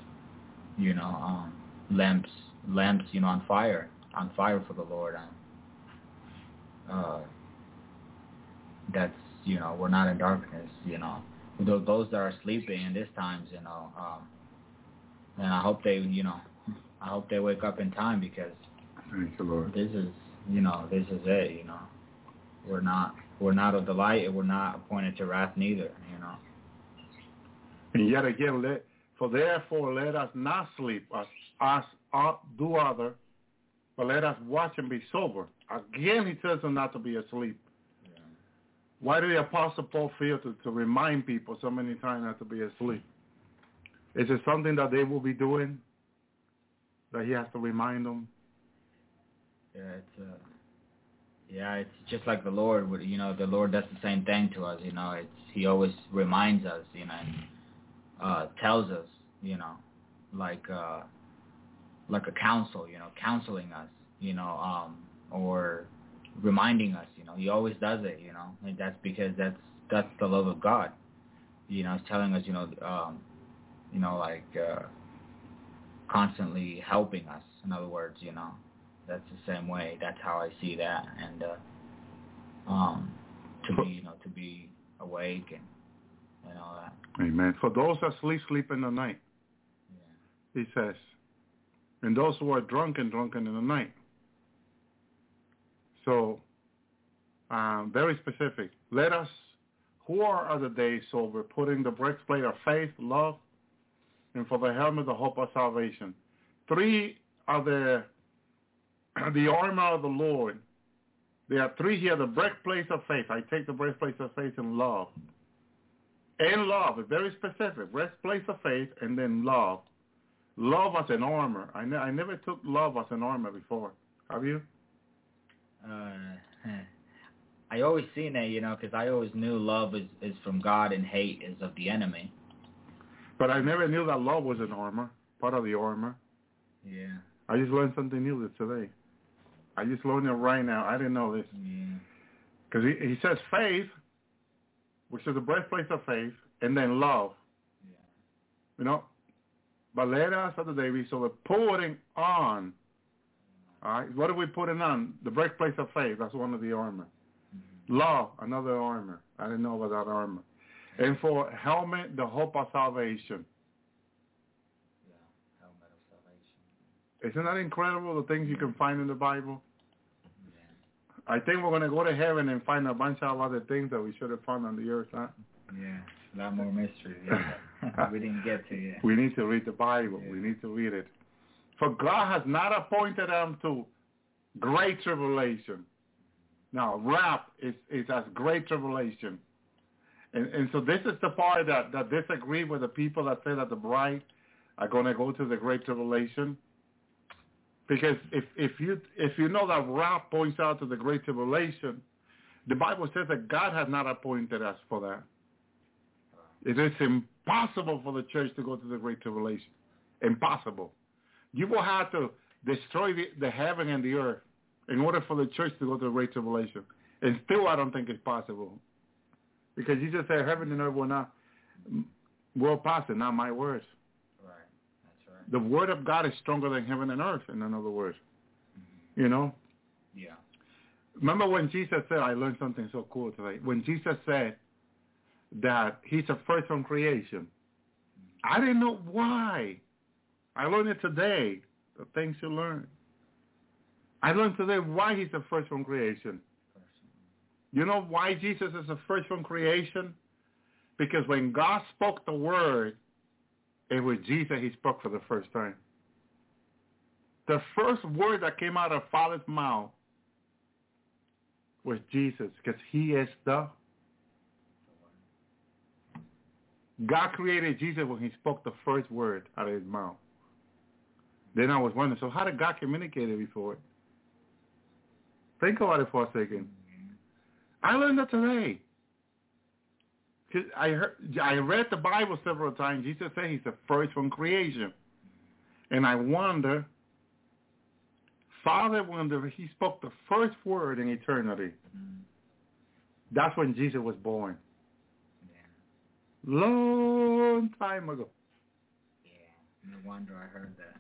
You 0.79 0.95
know, 0.95 1.03
um, 1.05 1.53
lamps, 1.91 2.31
lamps. 2.69 3.05
You 3.13 3.21
know, 3.21 3.29
on 3.29 3.45
fire, 3.47 3.91
on 4.15 4.31
fire 4.35 4.65
for 4.67 4.73
the 4.73 4.83
Lord. 4.83 5.17
Um, 5.17 5.29
uh, 6.91 7.21
that's 8.93 9.13
you 9.45 9.59
know 9.59 9.77
we're 9.79 9.89
not 9.89 10.09
in 10.09 10.19
darkness 10.19 10.69
you 10.85 10.99
know 10.99 11.19
those 11.61 11.87
those 11.87 12.11
that 12.11 12.17
are 12.19 12.35
sleeping 12.43 12.83
in 12.83 12.95
these 12.95 13.07
times 13.17 13.49
you 13.53 13.61
know 13.61 13.93
um 13.99 14.27
and 15.39 15.47
i 15.53 15.61
hope 15.61 15.83
they 15.85 15.99
you 15.99 16.23
know 16.23 16.41
i 17.01 17.07
hope 17.09 17.29
they 17.31 17.39
wake 17.39 17.63
up 17.65 17.81
in 17.81 17.91
time 17.93 18.21
because 18.21 18.51
Thank 19.11 19.39
you, 19.39 19.45
Lord. 19.45 19.73
this 19.75 19.91
is 19.93 20.09
you 20.51 20.61
know 20.61 20.87
this 20.91 21.05
is 21.11 21.21
it 21.25 21.53
you 21.53 21.65
know 21.65 21.79
we're 22.69 22.81
not 22.81 23.15
we're 23.41 23.53
not 23.53 23.75
of 23.75 23.87
the 23.87 23.93
light 23.95 24.25
and 24.25 24.35
we're 24.35 24.43
not 24.43 24.77
appointed 24.77 25.17
to 25.17 25.27
wrath 25.27 25.53
neither 25.57 25.91
you 26.13 26.19
know 26.21 26.35
And 27.95 28.11
yet 28.11 28.25
again, 28.25 28.63
let 28.63 28.85
for 29.19 29.29
therefore 29.29 29.95
let 29.95 30.17
us 30.17 30.31
not 30.35 30.69
sleep 30.77 31.07
as 31.17 31.27
as 31.61 31.85
uh, 32.13 32.35
do 32.59 32.75
other, 32.77 33.15
but 33.97 34.07
let 34.07 34.25
us 34.25 34.37
watch 34.47 34.73
and 34.79 34.89
be 34.89 35.01
sober. 35.13 35.47
Again, 35.71 36.27
he 36.27 36.35
tells 36.35 36.61
them 36.63 36.75
not 36.75 36.93
to 36.93 36.99
be 36.99 37.17
asleep. 37.17 37.59
Why 39.05 39.21
did 39.21 39.31
the 39.31 39.41
Apostle 39.41 39.85
Paul 39.85 40.11
feel 40.19 40.39
to, 40.39 40.55
to 40.65 40.71
remind 40.71 41.27
people 41.27 41.59
so 41.61 41.71
many 41.71 41.95
times 41.97 42.25
not 42.25 42.39
to 42.39 42.45
be 42.45 42.63
asleep? 42.63 43.05
Is 44.15 44.31
it 44.31 44.41
something 44.45 44.75
that 44.77 44.91
they 44.91 45.05
will 45.05 45.21
be 45.21 45.35
doing 45.35 45.79
that 47.13 47.27
he 47.27 47.33
has 47.33 47.47
to 47.53 47.59
remind 47.59 48.07
them? 48.07 48.29
yeah 49.75 49.83
it's 49.97 50.21
uh 50.21 50.37
yeah 51.51 51.75
it's 51.75 51.91
just 52.09 52.27
like 52.27 52.45
the 52.45 52.51
lord 52.51 52.89
would 52.89 53.03
you 53.03 53.19
know 53.19 53.35
the 53.35 53.47
lord 53.47 53.73
does 53.73 53.85
the 53.93 53.99
same 54.03 54.25
thing 54.25 54.51
to 54.55 54.65
us 54.65 54.81
you 54.83 54.93
know 54.93 55.13
it's 55.13 55.29
he 55.53 55.67
always 55.67 55.93
reminds 56.13 56.65
us 56.65 56.83
you 56.93 57.05
know 57.07 57.15
and, 57.21 57.35
uh 58.23 58.47
tells 58.61 58.91
us 58.91 59.07
you 59.43 59.57
know 59.57 59.73
like 60.33 60.63
uh 60.73 61.01
like 62.09 62.27
a 62.27 62.33
counsel 62.33 62.89
you 62.89 62.99
know 62.99 63.09
counseling 63.21 63.73
us 63.73 63.89
you 64.21 64.33
know 64.33 64.59
um 64.63 64.97
or 65.31 65.87
reminding 66.43 66.95
us 66.95 67.07
you 67.17 67.25
know 67.25 67.35
he 67.35 67.49
always 67.49 67.75
does 67.81 68.05
it 68.05 68.21
you 68.21 68.33
know 68.33 68.47
and 68.67 68.77
that's 68.77 68.97
because 69.03 69.33
that's 69.37 69.57
that's 69.91 70.09
the 70.21 70.27
love 70.27 70.47
of 70.47 70.61
god 70.61 70.91
you 71.69 71.83
know 71.83 71.95
it's 71.95 72.09
telling 72.09 72.35
us 72.35 72.43
you 72.47 72.53
know 72.53 72.69
um 72.83 73.21
you 73.93 74.01
know 74.01 74.17
like 74.17 74.45
uh 74.57 74.83
constantly 76.09 76.83
helping 76.87 77.27
us 77.29 77.43
in 77.65 77.73
other 77.73 77.89
words 77.89 78.17
you 78.21 78.33
know 78.33 78.51
that's 79.09 79.23
the 79.31 79.53
same 79.53 79.69
way 79.69 79.99
that's 80.01 80.19
how 80.23 80.39
i 80.39 80.49
see 80.61 80.77
that 80.77 81.07
and 81.23 81.43
uh 81.45 82.71
um 82.71 83.11
to 83.67 83.75
be 83.83 83.89
you 83.91 84.03
know 84.03 84.15
to 84.23 84.29
be 84.29 84.69
awake 85.01 85.47
and 85.53 85.63
and 86.51 86.59
all 86.59 86.77
that 86.81 86.93
Amen. 87.21 87.55
For 87.61 87.71
those 87.71 87.97
that 88.03 88.13
sleep, 88.21 88.41
sleep 88.49 88.71
in 88.73 88.81
the 88.81 88.91
night, 88.91 89.19
yeah 89.93 90.63
he 90.63 90.67
says. 90.75 90.97
And 92.03 92.17
those 92.17 92.35
who 92.39 92.51
are 92.53 92.61
drunken, 92.61 93.09
drunken 93.09 93.47
in 93.47 93.55
the 93.55 93.61
night. 93.61 93.93
So, 96.05 96.41
um, 97.51 97.91
very 97.93 98.19
specific. 98.19 98.71
Let 98.91 99.13
us, 99.13 99.29
who 100.07 100.23
are 100.23 100.47
of 100.47 100.61
the 100.61 100.69
day 100.69 101.01
sober, 101.11 101.43
putting 101.43 101.83
the 101.83 101.91
breastplate 101.91 102.45
of 102.45 102.55
faith, 102.65 102.91
love, 102.99 103.37
and 104.35 104.47
for 104.47 104.59
the 104.59 104.73
helmet, 104.73 105.07
the 105.07 105.15
hope 105.15 105.39
of 105.39 105.49
salvation. 105.55 106.15
Three 106.69 107.19
are 107.47 107.63
the, 107.63 108.05
the 109.35 109.49
armor 109.49 109.83
of 109.83 110.03
the 110.03 110.09
Lord. 110.09 110.59
There 111.49 111.63
are 111.63 111.73
three 111.77 112.01
here, 112.01 112.17
the 112.17 112.27
breastplate 112.27 112.91
of 112.91 113.03
faith. 113.07 113.27
I 113.29 113.41
take 113.41 113.67
the 113.67 113.73
breastplate 113.73 114.19
of 114.21 114.35
faith 114.35 114.55
and 114.57 114.77
love. 114.79 115.09
And 116.41 116.67
love, 116.67 116.99
it's 116.99 117.09
very 117.09 117.33
specific. 117.39 117.93
Breastplate 117.93 118.49
of 118.49 118.61
faith 118.63 118.89
and 119.01 119.17
then 119.17 119.45
love. 119.45 119.81
Love 120.57 120.95
as 120.97 121.11
an 121.11 121.23
armor. 121.23 121.69
I, 121.75 121.85
ne- 121.85 121.97
I 121.97 122.11
never 122.11 122.37
took 122.37 122.61
love 122.65 122.97
as 122.97 123.07
an 123.11 123.23
armor 123.23 123.51
before. 123.51 123.93
Have 124.31 124.45
you? 124.45 124.63
Uh, 125.85 126.71
I 127.71 127.81
always 127.81 128.05
seen 128.15 128.35
that, 128.35 128.49
you 128.49 128.61
know, 128.61 128.77
because 128.81 128.95
I 128.95 129.09
always 129.09 129.31
knew 129.35 129.59
love 129.59 129.95
is 129.95 130.07
is 130.23 130.35
from 130.45 130.61
God 130.61 130.93
and 130.93 131.05
hate 131.05 131.43
is 131.43 131.57
of 131.61 131.75
the 131.77 131.91
enemy. 131.91 132.33
But 133.39 133.51
I 133.51 133.61
never 133.61 133.89
knew 133.89 134.07
that 134.07 134.21
love 134.21 134.45
was 134.45 134.61
an 134.61 134.73
armor, 134.73 135.11
part 135.41 135.55
of 135.55 135.65
the 135.65 135.75
armor. 135.75 136.15
Yeah. 136.87 137.09
I 137.49 137.57
just 137.57 137.71
learned 137.71 137.93
something 137.97 138.23
new 138.23 138.51
today. 138.57 138.89
I 139.77 139.85
just 139.85 140.05
learned 140.05 140.27
it 140.27 140.33
right 140.33 140.65
now. 140.65 140.87
I 140.87 140.97
didn't 140.97 141.15
know 141.15 141.37
this. 141.37 141.47
Yeah. 141.53 141.85
Because 142.71 142.87
he, 142.87 143.09
he 143.09 143.19
says 143.23 143.39
faith, 143.51 143.87
which 145.11 145.27
is 145.27 145.35
the 145.35 145.41
birthplace 145.41 145.87
of 145.91 146.01
faith, 146.07 146.33
and 146.63 146.77
then 146.77 147.01
love. 147.01 147.33
Yeah. 147.85 147.97
You 148.79 148.85
know? 148.85 149.05
But 149.95 150.09
let 150.09 150.33
us 150.33 150.55
the 150.57 150.73
day 150.73 150.91
be 150.91 151.07
so 151.11 151.19
we're 151.19 151.29
putting 151.29 151.97
on. 152.17 152.73
All 153.85 153.91
right? 153.93 154.17
What 154.17 154.31
are 154.31 154.35
we 154.35 154.47
putting 154.47 154.81
on? 154.81 155.15
The 155.25 155.31
breastplate 155.31 155.79
of 155.79 155.89
faith. 155.93 156.17
That's 156.19 156.35
one 156.35 156.55
of 156.55 156.61
the 156.61 156.73
armor. 156.73 157.07
Mm-hmm. 157.55 157.99
Love, 157.99 158.31
another 158.41 158.79
armor. 158.79 159.21
I 159.39 159.45
didn't 159.45 159.63
know 159.63 159.83
about 159.83 159.91
that 159.91 160.11
armor. 160.11 160.43
And 160.99 161.19
for 161.19 161.51
helmet, 161.51 162.17
the 162.17 162.27
hope 162.27 162.57
of 162.57 162.69
salvation. 162.73 163.45
Yeah. 165.07 165.15
Helmet 165.61 165.91
of 165.91 166.01
salvation. 166.09 167.31
Isn't 167.31 167.45
that 167.45 167.59
incredible, 167.59 168.15
the 168.15 168.27
things 168.27 168.49
you 168.49 168.57
can 168.57 168.73
find 168.75 169.01
in 169.01 169.07
the 169.07 169.15
Bible? 169.15 169.61
Yeah. 170.47 171.35
I 171.35 171.41
think 171.41 171.63
we're 171.63 171.71
going 171.71 171.83
to 171.83 171.91
go 171.91 172.05
to 172.05 172.15
heaven 172.15 172.49
and 172.49 172.63
find 172.65 172.87
a 172.89 172.95
bunch 172.95 173.19
of 173.23 173.41
other 173.41 173.61
things 173.61 173.91
that 173.91 174.01
we 174.01 174.15
should 174.19 174.31
have 174.31 174.43
found 174.45 174.65
on 174.65 174.77
the 174.77 174.89
earth, 174.89 175.09
huh? 175.13 175.27
Yeah. 175.79 175.99
A 176.37 176.39
lot 176.39 176.57
more 176.57 176.73
mystery. 176.73 177.17
Yeah. 177.27 178.09
we 178.13 178.19
didn't 178.19 178.45
get 178.45 178.67
to 178.69 178.75
yet. 178.77 179.05
We 179.05 179.15
need 179.15 179.35
to 179.35 179.47
read 179.47 179.67
the 179.67 179.73
Bible. 179.73 180.23
We 180.31 180.39
need 180.39 180.61
to 180.63 180.69
read 180.69 180.93
it. 180.93 181.07
For 181.79 181.91
God 181.91 182.33
has 182.33 182.43
not 182.47 182.77
appointed 182.77 183.29
them 183.29 183.59
to 183.63 183.85
great 184.61 185.03
tribulation. 185.03 185.85
Now, 186.73 186.97
wrath 186.97 187.43
is, 187.61 187.75
is 187.91 188.07
as 188.13 188.25
great 188.35 188.67
tribulation. 188.67 189.39
And, 190.33 190.47
and 190.53 190.69
so 190.73 190.81
this 190.81 191.01
is 191.05 191.13
the 191.23 191.31
part 191.31 191.67
that, 191.67 191.93
that 191.93 192.11
disagree 192.11 192.65
with 192.65 192.81
the 192.81 192.89
people 192.89 193.25
that 193.25 193.41
say 193.45 193.55
that 193.55 193.71
the 193.71 193.77
bride 193.77 194.23
are 194.79 194.89
going 194.89 195.05
to 195.05 195.15
go 195.15 195.31
to 195.33 195.45
the 195.45 195.57
great 195.57 195.85
tribulation. 195.85 196.57
Because 197.89 198.17
if, 198.33 198.45
if 198.57 198.73
you 198.81 199.01
if 199.17 199.39
you 199.39 199.49
know 199.49 199.67
that 199.69 199.87
wrath 199.89 200.23
points 200.31 200.59
out 200.59 200.81
to 200.81 200.87
the 200.87 200.97
great 200.97 201.23
tribulation, 201.25 202.01
the 202.67 202.75
Bible 202.75 203.09
says 203.15 203.27
that 203.29 203.47
God 203.49 203.75
has 203.75 203.89
not 203.89 204.07
appointed 204.07 204.63
us 204.63 204.79
for 204.89 205.01
that. 205.03 205.23
It 206.65 206.79
is 206.79 206.93
impossible 206.99 208.01
for 208.03 208.13
the 208.15 208.23
church 208.23 208.57
to 208.57 208.63
go 208.63 208.75
to 208.77 208.87
the 208.87 208.97
great 208.97 209.21
tribulation. 209.21 209.69
Impossible. 210.23 210.93
You 211.55 211.67
will 211.67 211.83
have 211.83 212.11
to 212.13 212.31
destroy 212.67 213.15
the, 213.15 213.27
the 213.39 213.51
heaven 213.51 213.89
and 213.89 214.03
the 214.05 214.15
earth 214.15 214.41
in 214.89 215.01
order 215.01 215.23
for 215.27 215.37
the 215.37 215.47
church 215.47 215.73
to 215.79 215.87
go 215.87 215.97
to 215.97 216.07
the 216.07 216.11
great 216.11 216.33
tribulation. 216.33 216.83
And 217.23 217.41
still 217.45 217.69
I 217.69 217.77
don't 217.77 217.93
think 217.93 218.09
it's 218.09 218.23
possible. 218.25 218.79
Because 219.77 219.99
Jesus 219.99 220.25
said 220.29 220.47
heaven 220.47 220.71
and 220.73 220.81
earth 220.81 220.95
will 220.95 221.07
not 221.07 221.31
will 222.57 222.77
pass 222.77 223.05
it, 223.09 223.17
not 223.17 223.33
my 223.33 223.51
words. 223.51 223.85
Right. 224.43 224.53
That's 225.03 225.37
right. 225.37 225.53
The 225.53 225.59
word 225.59 225.91
of 225.91 226.05
God 226.05 226.27
is 226.27 226.33
stronger 226.41 226.69
than 226.69 226.87
heaven 226.87 227.11
and 227.11 227.21
earth, 227.21 227.43
in 227.49 227.63
other 227.63 227.91
words. 227.91 228.17
Mm-hmm. 228.79 229.23
You 229.23 229.29
know? 229.29 229.55
Yeah. 230.15 230.35
Remember 231.17 231.49
when 231.49 231.71
Jesus 231.71 231.99
said, 232.09 232.19
I 232.19 232.35
learned 232.35 232.57
something 232.61 232.89
so 232.93 233.07
cool 233.11 233.33
today. 233.33 233.59
When 233.65 233.85
Jesus 233.85 234.17
said 234.25 234.57
that 235.61 235.99
he's 236.05 236.27
the 236.29 236.39
first 236.47 236.69
from 236.69 236.85
creation, 236.85 237.49
mm-hmm. 237.49 238.53
I 238.53 238.61
didn't 238.61 238.81
know 238.81 239.01
why. 239.11 239.79
I 240.57 240.67
learned 240.67 240.89
it 240.89 241.01
today, 241.01 241.61
the 241.99 242.07
things 242.15 242.37
you 242.41 242.49
learn. 242.49 242.87
I 244.23 244.33
learned 244.33 244.57
today 244.57 244.79
why 244.79 245.15
he's 245.15 245.31
the 245.33 245.43
first 245.51 245.69
from 245.69 245.85
creation. 245.85 246.41
You 247.73 247.85
know 247.85 248.07
why 248.09 248.35
Jesus 248.35 248.69
is 248.81 248.87
the 248.87 248.99
first 249.09 249.27
from 249.27 249.43
creation? 249.43 250.15
Because 250.97 251.27
when 251.27 251.53
God 251.53 251.83
spoke 251.95 252.25
the 252.25 252.33
word, 252.33 252.97
it 253.91 254.01
was 254.01 254.17
Jesus 254.27 254.59
he 254.61 254.73
spoke 254.73 255.03
for 255.03 255.09
the 255.09 255.21
first 255.29 255.53
time. 255.53 255.75
The 257.49 257.61
first 257.75 258.05
word 258.05 258.43
that 258.43 258.59
came 258.59 258.77
out 258.77 258.93
of 258.93 259.03
Father's 259.11 259.47
mouth 259.47 259.91
was 261.83 261.99
Jesus 262.11 262.49
because 262.63 262.81
he 262.91 263.13
is 263.13 263.29
the 263.45 263.69
God 267.07 267.33
created 267.33 267.79
Jesus 267.79 268.05
when 268.07 268.21
he 268.21 268.31
spoke 268.41 268.63
the 268.63 268.73
first 268.85 269.11
word 269.11 269.49
out 269.59 269.67
of 269.67 269.75
his 269.75 269.83
mouth. 269.85 270.17
Then 271.55 271.71
I 271.71 271.79
was 271.79 271.93
wondering, 271.95 272.19
so 272.21 272.29
how 272.29 272.45
did 272.45 272.59
God 272.59 272.77
communicate 272.81 273.29
it 273.29 273.39
before? 273.39 273.79
Think 275.61 275.81
about 275.81 276.01
it 276.01 276.09
for 276.11 276.25
a 276.25 276.27
2nd 276.29 276.67
I 277.83 277.97
learned 277.97 278.19
that 278.19 278.31
today. 278.31 278.81
I 280.77 280.91
heard, 280.91 281.17
I 281.41 281.55
read 281.55 281.87
the 281.91 281.97
Bible 281.97 282.39
several 282.45 282.73
times. 282.73 283.05
Jesus 283.05 283.29
said 283.35 283.51
he's 283.51 283.61
the 283.65 283.75
first 283.89 284.13
from 284.13 284.31
creation. 284.31 284.93
And 285.91 286.07
I 286.07 286.15
wonder, 286.15 286.87
Father, 288.63 289.03
the, 289.03 289.53
he 289.57 289.69
spoke 289.75 290.01
the 290.01 290.13
first 290.29 290.57
word 290.65 290.99
in 290.99 291.09
eternity, 291.09 291.73
that's 293.33 293.57
when 293.57 293.75
Jesus 293.75 294.01
was 294.01 294.15
born. 294.23 294.57
Long 296.47 297.71
time 297.79 298.09
ago. 298.09 298.29
Yeah. 299.25 299.91
No 299.91 300.09
wonder 300.09 300.35
I 300.37 300.47
heard 300.47 300.75
that. 300.77 300.95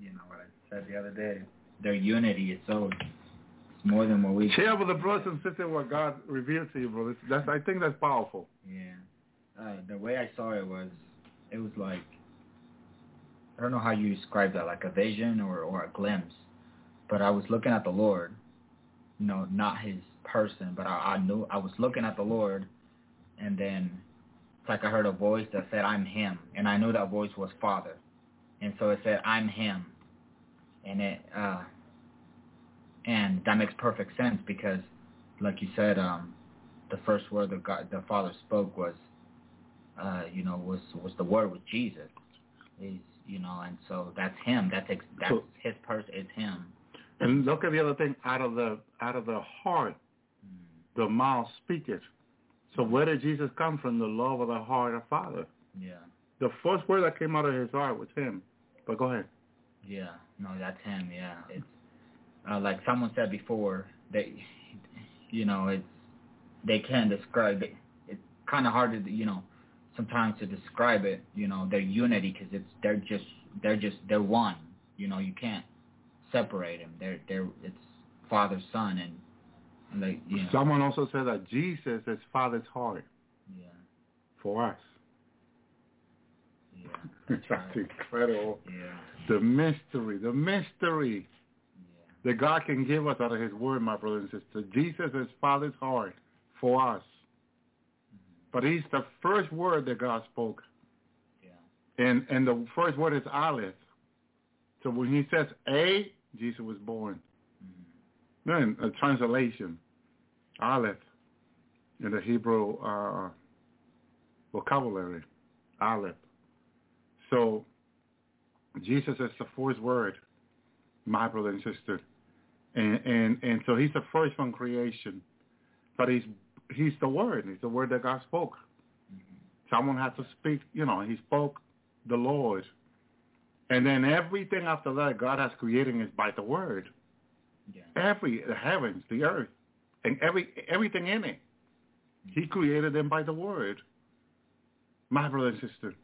You 0.00 0.10
know 0.10 0.20
what 0.28 0.38
I 0.40 0.44
said 0.70 0.86
the 0.88 0.98
other 0.98 1.10
day. 1.10 1.42
Their 1.82 1.94
unity 1.94 2.52
is 2.52 2.58
so 2.66 2.90
it's 3.80 3.84
more 3.84 4.06
than 4.06 4.22
what 4.22 4.34
we 4.34 4.50
Share 4.52 4.76
with 4.76 4.88
the 4.88 4.94
brothers 4.94 5.26
and 5.26 5.40
sisters 5.42 5.70
what 5.70 5.88
God 5.88 6.14
revealed 6.26 6.68
to 6.72 6.80
you, 6.80 6.88
brothers. 6.88 7.16
That's 7.28 7.48
I 7.48 7.58
think 7.58 7.80
that's 7.80 7.98
powerful. 8.00 8.46
Yeah. 8.68 8.92
Uh, 9.60 9.76
the 9.88 9.96
way 9.98 10.16
I 10.16 10.30
saw 10.36 10.52
it 10.52 10.66
was, 10.66 10.88
it 11.50 11.58
was 11.58 11.72
like, 11.76 12.00
I 13.58 13.62
don't 13.62 13.72
know 13.72 13.78
how 13.78 13.90
you 13.90 14.14
describe 14.14 14.54
that, 14.54 14.64
like 14.66 14.84
a 14.84 14.90
vision 14.90 15.40
or, 15.40 15.60
or 15.60 15.84
a 15.84 15.90
glimpse. 15.90 16.34
But 17.10 17.20
I 17.20 17.30
was 17.30 17.44
looking 17.50 17.72
at 17.72 17.84
the 17.84 17.90
Lord, 17.90 18.34
you 19.18 19.26
know, 19.26 19.46
not 19.50 19.78
his 19.80 19.96
person, 20.24 20.72
but 20.76 20.86
I, 20.86 21.14
I 21.14 21.18
knew 21.18 21.46
I 21.50 21.58
was 21.58 21.72
looking 21.78 22.04
at 22.04 22.16
the 22.16 22.22
Lord, 22.22 22.66
and 23.38 23.58
then 23.58 23.90
it's 24.60 24.68
like 24.68 24.84
I 24.84 24.90
heard 24.90 25.06
a 25.06 25.12
voice 25.12 25.46
that 25.52 25.66
said, 25.70 25.84
I'm 25.84 26.06
him. 26.06 26.38
And 26.54 26.68
I 26.68 26.76
knew 26.76 26.92
that 26.92 27.10
voice 27.10 27.30
was 27.36 27.50
Father. 27.60 27.96
And 28.60 28.74
so 28.78 28.90
it 28.90 29.00
said, 29.04 29.20
I'm 29.24 29.48
him. 29.48 29.86
And 30.84 31.00
it, 31.00 31.20
uh, 31.36 31.62
and 33.06 33.42
that 33.46 33.56
makes 33.56 33.72
perfect 33.78 34.16
sense 34.16 34.38
because, 34.46 34.80
like 35.40 35.62
you 35.62 35.68
said, 35.76 35.98
um, 35.98 36.34
the 36.90 36.98
first 37.06 37.30
word 37.32 37.50
that 37.50 37.62
God, 37.62 37.88
the 37.90 38.02
Father 38.08 38.32
spoke 38.46 38.76
was, 38.76 38.94
uh, 40.00 40.22
you 40.32 40.42
know, 40.44 40.56
was 40.64 40.80
was 41.02 41.12
the 41.18 41.24
word 41.24 41.50
with 41.52 41.64
Jesus. 41.70 42.08
He's, 42.78 42.98
you 43.26 43.38
know, 43.38 43.62
and 43.66 43.76
so 43.88 44.12
that's 44.16 44.34
him. 44.44 44.70
That's 44.72 44.86
ex- 44.90 45.04
that's 45.18 45.30
So- 45.30 45.44
his 45.62 45.74
person. 45.82 46.10
It's 46.14 46.30
him. 46.32 46.66
And 47.20 47.44
look 47.44 47.64
at 47.64 47.72
the 47.72 47.78
other 47.80 47.94
thing, 47.94 48.16
out 48.24 48.40
of 48.40 48.54
the 48.54 48.78
out 49.02 49.16
of 49.16 49.26
the 49.26 49.40
heart, 49.40 49.94
the 50.96 51.08
mouth 51.08 51.48
speaketh. 51.64 52.00
So 52.76 52.82
where 52.82 53.04
did 53.04 53.20
Jesus 53.20 53.50
come 53.56 53.78
from? 53.78 53.98
The 53.98 54.06
love 54.06 54.40
of 54.40 54.48
the 54.48 54.58
heart 54.58 54.94
of 54.94 55.02
Father. 55.08 55.46
Yeah. 55.78 55.94
The 56.38 56.50
first 56.62 56.88
word 56.88 57.02
that 57.02 57.18
came 57.18 57.36
out 57.36 57.44
of 57.44 57.54
his 57.54 57.70
heart 57.70 57.98
was 57.98 58.08
him. 58.16 58.42
But 58.90 58.98
go 58.98 59.04
ahead. 59.04 59.26
Yeah, 59.86 60.08
no, 60.40 60.48
that's 60.58 60.82
him. 60.82 61.12
Yeah, 61.14 61.36
it's 61.48 61.64
uh, 62.50 62.58
like 62.58 62.80
someone 62.84 63.12
said 63.14 63.30
before. 63.30 63.86
They, 64.12 64.34
you 65.30 65.44
know, 65.44 65.68
it's 65.68 65.84
they 66.66 66.80
can't 66.80 67.08
describe 67.08 67.62
it. 67.62 67.72
It's 68.08 68.20
kind 68.50 68.66
of 68.66 68.72
hard 68.72 69.04
to, 69.04 69.08
you 69.08 69.26
know, 69.26 69.44
sometimes 69.94 70.40
to 70.40 70.46
describe 70.46 71.04
it. 71.04 71.22
You 71.36 71.46
know, 71.46 71.68
their 71.70 71.78
unity 71.78 72.32
because 72.32 72.48
it's 72.52 72.68
they're 72.82 72.96
just 72.96 73.26
they're 73.62 73.76
just 73.76 73.98
they're 74.08 74.20
one. 74.20 74.56
You 74.96 75.06
know, 75.06 75.18
you 75.18 75.34
can't 75.40 75.64
separate 76.32 76.80
them. 76.80 76.92
They're 76.98 77.20
they're 77.28 77.46
it's 77.62 77.76
father 78.28 78.60
son 78.72 78.98
and, 78.98 79.12
and 79.92 80.00
like 80.00 80.20
you 80.26 80.42
know. 80.42 80.48
Someone 80.50 80.82
also 80.82 81.08
said 81.12 81.28
that 81.28 81.48
Jesus 81.48 82.02
is 82.08 82.18
Father's 82.32 82.66
heart 82.74 83.04
yeah, 83.56 83.66
for 84.42 84.64
us. 84.64 84.78
That's 87.48 87.76
incredible. 87.76 88.58
Yeah, 88.66 88.96
The 89.28 89.40
mystery, 89.40 90.18
the 90.18 90.32
mystery 90.32 91.28
yeah, 91.78 92.30
that 92.30 92.38
God 92.38 92.64
can 92.66 92.86
give 92.86 93.06
us 93.06 93.16
out 93.20 93.32
of 93.32 93.40
his 93.40 93.52
word, 93.52 93.82
my 93.82 93.96
brother 93.96 94.18
and 94.18 94.30
sister. 94.30 94.62
Jesus 94.74 95.10
is 95.14 95.28
Father's 95.40 95.74
heart 95.80 96.14
for 96.60 96.82
us. 96.96 97.02
But 98.52 98.64
he's 98.64 98.82
the 98.90 99.04
first 99.22 99.52
word 99.52 99.86
that 99.86 99.98
God 99.98 100.22
spoke. 100.32 100.62
yeah, 101.42 102.04
And 102.04 102.26
and 102.30 102.46
the 102.46 102.66
first 102.74 102.98
word 102.98 103.14
is 103.14 103.22
Aleph. 103.32 103.74
So 104.82 104.90
when 104.90 105.12
he 105.12 105.26
says 105.30 105.46
A, 105.68 106.10
Jesus 106.38 106.60
was 106.60 106.76
born. 106.78 107.20
Then 108.46 108.76
a 108.82 108.90
translation, 108.90 109.78
Aleph, 110.60 110.96
in 112.02 112.10
the 112.10 112.20
Hebrew 112.20 112.78
uh, 112.78 113.28
vocabulary, 114.52 115.22
Aleph. 115.80 116.16
So 117.30 117.64
Jesus 118.82 119.14
is 119.18 119.30
the 119.38 119.46
first 119.56 119.80
word, 119.80 120.16
my 121.06 121.28
brother 121.28 121.50
and 121.50 121.62
sister, 121.62 122.00
and 122.74 123.00
and 123.04 123.38
and 123.42 123.62
so 123.66 123.76
he's 123.76 123.92
the 123.94 124.04
first 124.12 124.34
from 124.36 124.52
creation, 124.52 125.22
but 125.96 126.08
he's 126.08 126.22
he's 126.74 126.92
the 127.00 127.08
word. 127.08 127.46
He's 127.48 127.60
the 127.60 127.68
word 127.68 127.90
that 127.90 128.02
God 128.02 128.20
spoke. 128.28 128.56
Someone 129.70 129.96
had 129.96 130.16
to 130.16 130.26
speak. 130.38 130.60
You 130.72 130.86
know, 130.86 131.00
he 131.00 131.16
spoke 131.26 131.60
the 132.06 132.16
Lord, 132.16 132.64
and 133.70 133.86
then 133.86 134.04
everything 134.04 134.64
after 134.64 134.92
that 134.94 135.18
God 135.18 135.38
has 135.38 135.52
created 135.58 136.00
is 136.00 136.08
by 136.16 136.30
the 136.34 136.42
word 136.42 136.88
yeah, 137.74 137.82
every 137.96 138.42
the 138.46 138.54
heavens, 138.54 139.02
the 139.10 139.24
earth, 139.24 139.48
and 140.04 140.18
every 140.22 140.48
everything 140.68 141.06
in 141.06 141.24
it. 141.24 141.38
He 142.26 142.46
created 142.46 142.92
them 142.92 143.08
by 143.08 143.22
the 143.22 143.32
word. 143.32 143.80
My 145.10 145.28
brother 145.28 145.48
and 145.48 145.60
sister, 145.60 145.94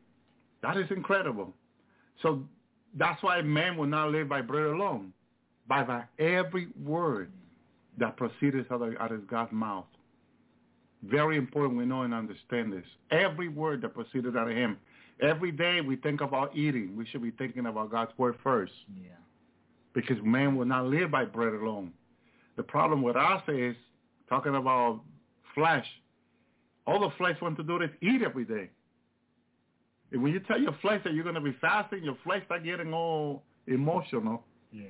that 0.66 0.76
is 0.76 0.90
incredible. 0.90 1.52
So 2.22 2.42
that's 2.94 3.22
why 3.22 3.40
man 3.42 3.76
will 3.76 3.86
not 3.86 4.10
live 4.10 4.28
by 4.28 4.42
bread 4.42 4.66
alone, 4.66 5.12
by 5.68 5.84
by 5.84 6.04
every 6.18 6.68
word 6.82 7.30
that 7.98 8.16
proceeds 8.16 8.56
out 8.70 8.82
of, 8.82 8.94
out 8.98 9.12
of 9.12 9.28
God's 9.28 9.52
mouth. 9.52 9.86
Very 11.04 11.36
important 11.36 11.78
we 11.78 11.86
know 11.86 12.02
and 12.02 12.12
understand 12.12 12.72
this. 12.72 12.84
Every 13.10 13.48
word 13.48 13.80
that 13.82 13.94
proceeded 13.94 14.36
out 14.36 14.50
of 14.50 14.56
him. 14.56 14.76
Every 15.20 15.52
day 15.52 15.80
we 15.80 15.96
think 15.96 16.20
about 16.20 16.56
eating, 16.56 16.96
we 16.96 17.06
should 17.06 17.22
be 17.22 17.30
thinking 17.30 17.66
about 17.66 17.90
God's 17.90 18.10
word 18.18 18.36
first 18.42 18.72
yeah, 19.00 19.10
because 19.94 20.16
man 20.22 20.56
will 20.56 20.66
not 20.66 20.86
live 20.86 21.10
by 21.10 21.24
bread 21.24 21.54
alone. 21.54 21.92
The 22.56 22.62
problem 22.62 23.02
with 23.02 23.16
us 23.16 23.42
is 23.48 23.76
talking 24.28 24.56
about 24.56 25.00
flesh. 25.54 25.86
All 26.86 27.00
the 27.00 27.10
flesh 27.16 27.36
wants 27.40 27.56
to 27.58 27.62
do 27.62 27.80
is 27.80 27.90
eat 28.02 28.22
every 28.22 28.44
day. 28.44 28.68
And 30.12 30.22
when 30.22 30.32
you 30.32 30.40
tell 30.40 30.60
your 30.60 30.76
flesh 30.80 31.00
that 31.04 31.14
you're 31.14 31.24
going 31.24 31.34
to 31.34 31.40
be 31.40 31.56
fasting, 31.60 32.04
your 32.04 32.16
flesh 32.24 32.44
start 32.44 32.64
getting 32.64 32.92
all 32.92 33.42
emotional, 33.66 34.44
yeah, 34.72 34.84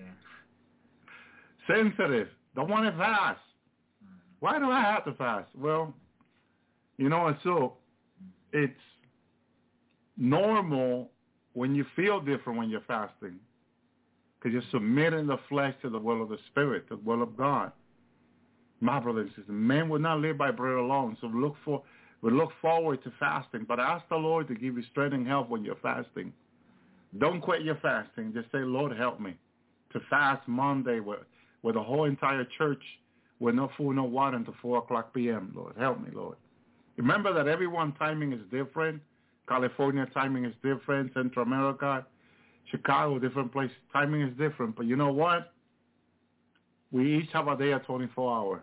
sensitive, 1.67 2.29
don't 2.55 2.69
want 2.69 2.85
to 2.87 2.97
fast. 2.99 3.41
Mm-hmm. 4.05 4.15
Why 4.41 4.59
do 4.59 4.71
I 4.71 4.81
have 4.81 5.05
to 5.07 5.13
fast? 5.15 5.49
Well, 5.57 5.95
you 6.99 7.09
know, 7.09 7.27
and 7.27 7.37
so 7.43 7.75
it's 8.53 8.73
normal 10.17 11.11
when 11.53 11.75
you 11.75 11.85
feel 11.95 12.21
different 12.21 12.59
when 12.59 12.71
you're 12.71 12.83
fasting 12.83 13.37
because 14.39 14.53
you're 14.53 14.71
submitting 14.71 15.27
the 15.27 15.39
flesh 15.49 15.75
to 15.83 15.91
the 15.91 15.99
will 15.99 16.23
of 16.23 16.29
the 16.29 16.39
Spirit, 16.51 16.89
the 16.89 16.97
will 16.97 17.23
of 17.23 17.37
God. 17.37 17.73
My 18.81 19.01
brothers 19.01 19.29
and 19.29 19.31
sisters, 19.31 19.47
men 19.49 19.89
will 19.89 19.99
not 19.99 20.21
live 20.21 20.37
by 20.37 20.51
bread 20.51 20.77
alone. 20.77 21.17
So 21.21 21.29
look 21.29 21.57
for, 21.65 21.83
we 22.23 22.31
look 22.31 22.51
forward 22.61 23.03
to 23.05 23.13
fasting, 23.19 23.65
but 23.69 23.79
ask 23.79 24.09
the 24.09 24.17
Lord 24.17 24.49
to 24.49 24.55
give 24.55 24.77
you 24.77 24.83
strength 24.91 25.15
and 25.15 25.27
help 25.27 25.49
when 25.49 25.65
you're 25.65 25.77
fasting. 25.77 26.33
Don't 27.19 27.41
quit 27.41 27.63
your 27.63 27.77
fasting. 27.77 28.33
Just 28.35 28.51
say, 28.53 28.59
Lord, 28.59 28.97
help 28.97 29.21
me 29.21 29.35
to 29.93 30.01
fast 30.11 30.47
Monday 30.49 31.01
with, 31.01 31.21
with 31.63 31.75
the 31.75 31.83
whole 31.83 32.05
entire 32.05 32.47
church 32.59 32.83
with 33.39 33.55
no 33.55 33.71
food, 33.77 33.97
no 33.97 34.05
water 34.05 34.37
until 34.37 34.55
4 34.63 34.79
o'clock 34.79 35.15
p.m. 35.15 35.53
Lord, 35.55 35.75
help 35.79 36.01
me, 36.01 36.11
Lord. 36.13 36.37
Remember 36.97 37.33
that 37.35 37.47
everyone 37.47 37.93
timing 37.93 38.33
is 38.33 38.41
different. 38.51 39.01
California 39.49 40.07
timing 40.15 40.45
is 40.45 40.55
different. 40.63 41.13
Central 41.13 41.45
America, 41.45 42.07
Chicago, 42.71 43.19
different 43.19 43.53
place. 43.53 43.71
Timing 43.93 44.23
is 44.23 44.37
different. 44.39 44.75
But 44.75 44.87
you 44.87 44.97
know 44.97 45.13
what? 45.13 45.53
We 46.91 47.19
each 47.19 47.31
have 47.33 47.49
a 47.49 47.57
day 47.57 47.73
of 47.73 47.85
24 47.85 48.37
hours. 48.37 48.63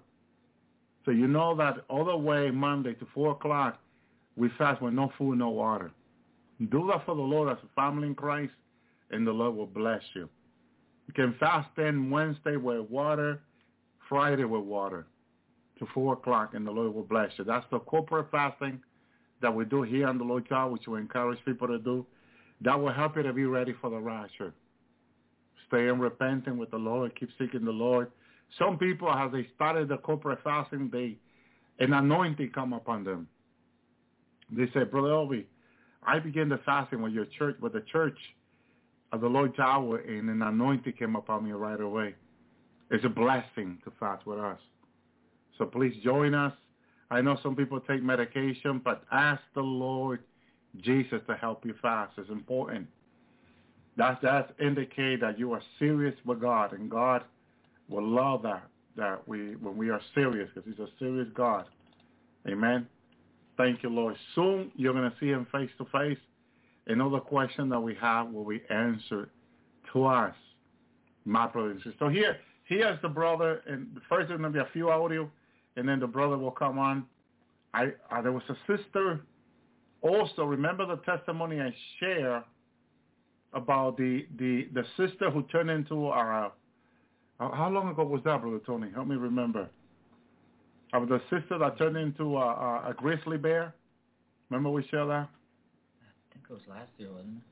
So 1.06 1.12
you 1.12 1.28
know 1.28 1.56
that 1.56 1.86
the 1.90 2.18
way 2.18 2.50
Monday 2.52 2.94
to 2.94 3.08
4 3.14 3.32
o'clock, 3.32 3.80
we 4.36 4.50
fast 4.58 4.82
with 4.82 4.94
no 4.94 5.12
food, 5.18 5.38
no 5.38 5.50
water. 5.50 5.92
Do 6.70 6.88
that 6.92 7.06
for 7.06 7.16
the 7.16 7.22
Lord 7.22 7.52
as 7.52 7.58
a 7.64 7.82
family 7.82 8.08
in 8.08 8.16
Christ, 8.16 8.54
and 9.12 9.28
the 9.28 9.32
Lord 9.32 9.56
will 9.56 9.68
bless 9.68 10.02
you. 10.16 10.30
You 11.08 11.14
can 11.14 11.36
fast 11.40 11.68
then 11.76 12.10
Wednesday 12.10 12.56
with 12.56 12.90
water, 12.90 13.42
Friday 14.08 14.46
with 14.46 14.64
water 14.64 15.06
to 15.80 15.88
4 15.94 16.14
o'clock, 16.14 16.54
and 16.54 16.66
the 16.66 16.72
Lord 16.72 16.94
will 16.94 17.04
bless 17.04 17.32
you. 17.38 17.44
That's 17.44 17.66
the 17.72 17.80
corporate 17.80 18.32
fasting 18.32 18.80
that 19.42 19.54
we 19.54 19.66
do 19.66 19.82
here 19.82 20.08
on 20.08 20.18
the 20.18 20.24
Lord's 20.24 20.52
Hour, 20.52 20.72
which 20.72 20.88
we 20.88 21.00
encourage 21.00 21.44
people 21.44 21.68
to 21.68 21.80
do. 21.80 22.06
That 22.62 22.80
will 22.80 22.94
help 22.94 23.18
you 23.18 23.24
to 23.24 23.34
be 23.34 23.46
ready 23.46 23.74
for 23.82 23.90
the 23.90 24.00
rapture. 24.00 24.54
Stay 25.68 25.88
in 25.90 26.00
repenting 26.00 26.58
with 26.58 26.72
the 26.72 26.78
Lord. 26.78 27.14
Keep 27.20 27.30
seeking 27.38 27.66
the 27.66 27.72
Lord. 27.72 28.10
Some 28.60 28.78
people, 28.78 29.10
as 29.10 29.32
they 29.32 29.48
started 29.56 29.88
the 29.88 29.98
corporate 29.98 30.40
fasting, 30.44 30.90
they 30.92 31.18
an 31.80 31.94
anointing 31.94 32.52
come 32.54 32.74
upon 32.74 33.04
them. 33.04 33.28
They 34.52 34.66
say, 34.74 34.84
Brother 34.84 35.10
Elvi, 35.10 35.46
I 36.06 36.20
began 36.20 36.50
the 36.50 36.60
fasting 36.66 37.02
with 37.02 37.14
your 37.14 37.26
church, 37.38 37.56
with 37.60 37.74
the 37.74 37.84
church 37.92 38.18
of 39.12 39.22
the 39.22 39.28
Lord 39.28 39.54
Yahweh, 39.58 40.02
and 40.08 40.30
an 40.30 40.42
anointing 40.42 40.94
came 40.94 41.16
upon 41.16 41.46
me 41.46 41.52
right 41.52 41.80
away. 41.80 42.16
It's 42.92 43.06
a 43.06 43.10
blessing 43.10 43.80
to 43.86 43.92
fast 44.00 44.26
with 44.28 44.40
us. 44.40 44.60
So 45.58 45.66
please 45.66 45.94
join 46.04 46.34
us. 46.34 46.54
I 47.10 47.22
know 47.22 47.38
some 47.42 47.56
people 47.56 47.80
take 47.80 48.04
medication, 48.04 48.82
but 48.84 49.04
ask 49.12 49.42
the 49.56 49.62
Lord 49.62 50.20
Jesus 50.82 51.22
to 51.28 51.36
help 51.36 51.66
you 51.66 51.76
fast. 51.82 52.14
It's 52.18 52.30
important. 52.30 52.88
That's 53.96 54.20
that's 54.24 54.52
indicate 54.60 55.22
that 55.22 55.38
you 55.38 55.54
are 55.54 55.62
serious 55.78 56.16
with 56.26 56.42
God, 56.42 56.74
and 56.74 56.90
God 56.90 57.24
will 57.90 58.08
love 58.08 58.44
that 58.44 58.64
that 58.96 59.28
we 59.28 59.56
when 59.56 59.76
we 59.76 59.90
are 59.90 60.02
serious, 60.14 60.50
because 60.54 60.70
He's 60.70 60.80
a 60.80 60.90
serious 61.00 61.28
God. 61.36 61.66
Amen. 62.48 62.88
Thank 63.58 63.84
you, 63.84 63.90
Lord. 63.90 64.16
Soon 64.36 64.72
you're 64.76 64.94
going 64.94 65.10
to 65.10 65.16
see 65.20 65.28
Him 65.28 65.48
face 65.52 65.70
to 65.78 65.86
face. 65.86 66.18
Another 66.88 67.20
question 67.20 67.70
that 67.70 67.80
we 67.80 67.96
have 67.96 68.30
will 68.30 68.46
be 68.46 68.62
answered 68.70 69.30
to 69.94 70.06
us, 70.06 70.36
my 71.24 71.48
brothers 71.48 71.74
and 71.74 71.80
sisters. 71.80 71.96
So 72.00 72.10
here, 72.10 72.38
here's 72.66 73.02
the 73.02 73.08
brother, 73.08 73.62
and 73.68 73.88
first 74.10 74.28
there's 74.28 74.40
going 74.40 74.42
to 74.42 74.50
be 74.50 74.60
a 74.60 74.72
few 74.74 74.90
audio, 74.90 75.30
and 75.78 75.88
then 75.88 76.00
the 76.00 76.08
brother 76.08 76.38
will 76.38 76.52
come 76.52 76.78
on. 76.78 77.06
I, 77.74 77.94
I 78.12 78.22
there 78.22 78.32
was 78.32 78.44
a 78.50 78.58
sister. 78.68 79.22
Also, 80.02 80.44
remember 80.44 80.86
the 80.86 80.98
testimony 80.98 81.62
I 81.62 81.74
share 82.00 82.44
about 83.54 83.96
the 83.98 84.26
the 84.38 84.68
the 84.74 84.84
sister 84.98 85.32
who 85.32 85.44
turned 85.44 85.70
into 85.70 86.10
a. 86.10 86.52
How 87.40 87.70
long 87.70 87.90
ago 87.90 88.04
was 88.04 88.22
that, 88.26 88.42
brother 88.42 88.60
Tony? 88.66 88.90
Help 88.94 89.08
me 89.08 89.16
remember. 89.16 89.70
Of 90.94 91.10
the 91.10 91.20
sister 91.30 91.58
that 91.58 91.78
turned 91.78 91.98
into 91.98 92.38
a, 92.38 92.40
a, 92.40 92.90
a 92.90 92.94
grizzly 92.96 93.38
bear. 93.38 93.74
Remember 94.50 94.70
we 94.70 94.86
shared 94.92 95.10
that? 95.10 95.28
I 95.28 96.34
think 96.34 96.46
it 96.50 96.54
was 96.54 96.62
last 96.70 96.92
year, 96.98 97.12
wasn't 97.12 97.38
it? 97.38 97.44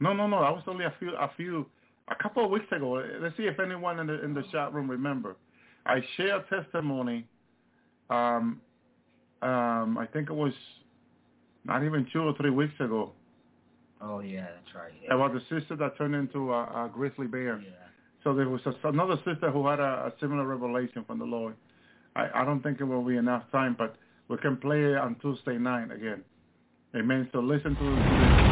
No, 0.00 0.12
no, 0.12 0.26
no. 0.26 0.40
That 0.40 0.52
was 0.52 0.62
only 0.66 0.84
a 0.84 0.94
few, 0.98 1.10
a 1.10 1.30
few, 1.36 1.66
a 2.08 2.14
couple 2.20 2.44
of 2.44 2.50
weeks 2.50 2.66
ago. 2.72 3.02
Let's 3.20 3.36
see 3.36 3.44
if 3.44 3.60
anyone 3.60 4.00
in 4.00 4.06
the 4.08 4.24
in 4.24 4.34
the 4.34 4.42
chat 4.50 4.72
room 4.72 4.90
remember. 4.90 5.36
I 5.86 6.00
shared 6.16 6.48
testimony. 6.48 7.26
Um, 8.10 8.60
um, 9.42 9.98
I 9.98 10.06
think 10.12 10.30
it 10.30 10.34
was 10.34 10.52
not 11.64 11.84
even 11.84 12.06
two 12.12 12.20
or 12.20 12.34
three 12.36 12.50
weeks 12.50 12.74
ago. 12.80 13.12
Oh 14.00 14.20
yeah, 14.20 14.46
that's 14.54 14.74
right. 14.74 14.92
Yeah. 15.02 15.14
About 15.14 15.32
the 15.34 15.40
sister 15.48 15.76
that 15.76 15.96
turned 15.96 16.14
into 16.14 16.52
a, 16.52 16.62
a 16.62 16.90
grizzly 16.92 17.26
bear. 17.26 17.60
Yeah. 17.60 17.70
So 18.24 18.34
there 18.34 18.48
was 18.48 18.60
a, 18.66 18.88
another 18.88 19.16
sister 19.24 19.50
who 19.50 19.66
had 19.66 19.80
a, 19.80 19.82
a 20.06 20.12
similar 20.20 20.46
revelation 20.46 21.04
from 21.06 21.18
the 21.18 21.24
Lord. 21.24 21.54
I, 22.16 22.28
I 22.34 22.44
don't 22.44 22.62
think 22.62 22.80
it 22.80 22.84
will 22.84 23.04
be 23.04 23.16
enough 23.16 23.44
time, 23.52 23.76
but 23.78 23.96
we 24.28 24.36
can 24.38 24.56
play 24.56 24.82
it 24.82 24.96
on 24.96 25.16
Tuesday 25.16 25.58
night 25.58 25.90
again. 25.90 26.22
Amen. 26.96 27.28
So 27.32 27.40
listen 27.40 27.76
to 27.76 27.96
this. 27.96 28.47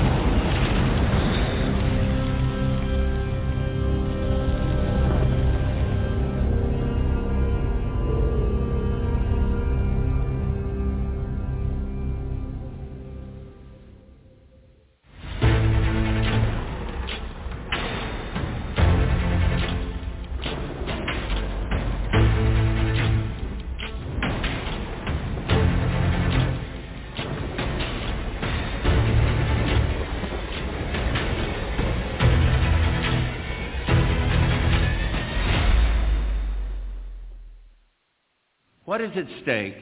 Is 39.06 39.16
at 39.16 39.42
stake 39.42 39.76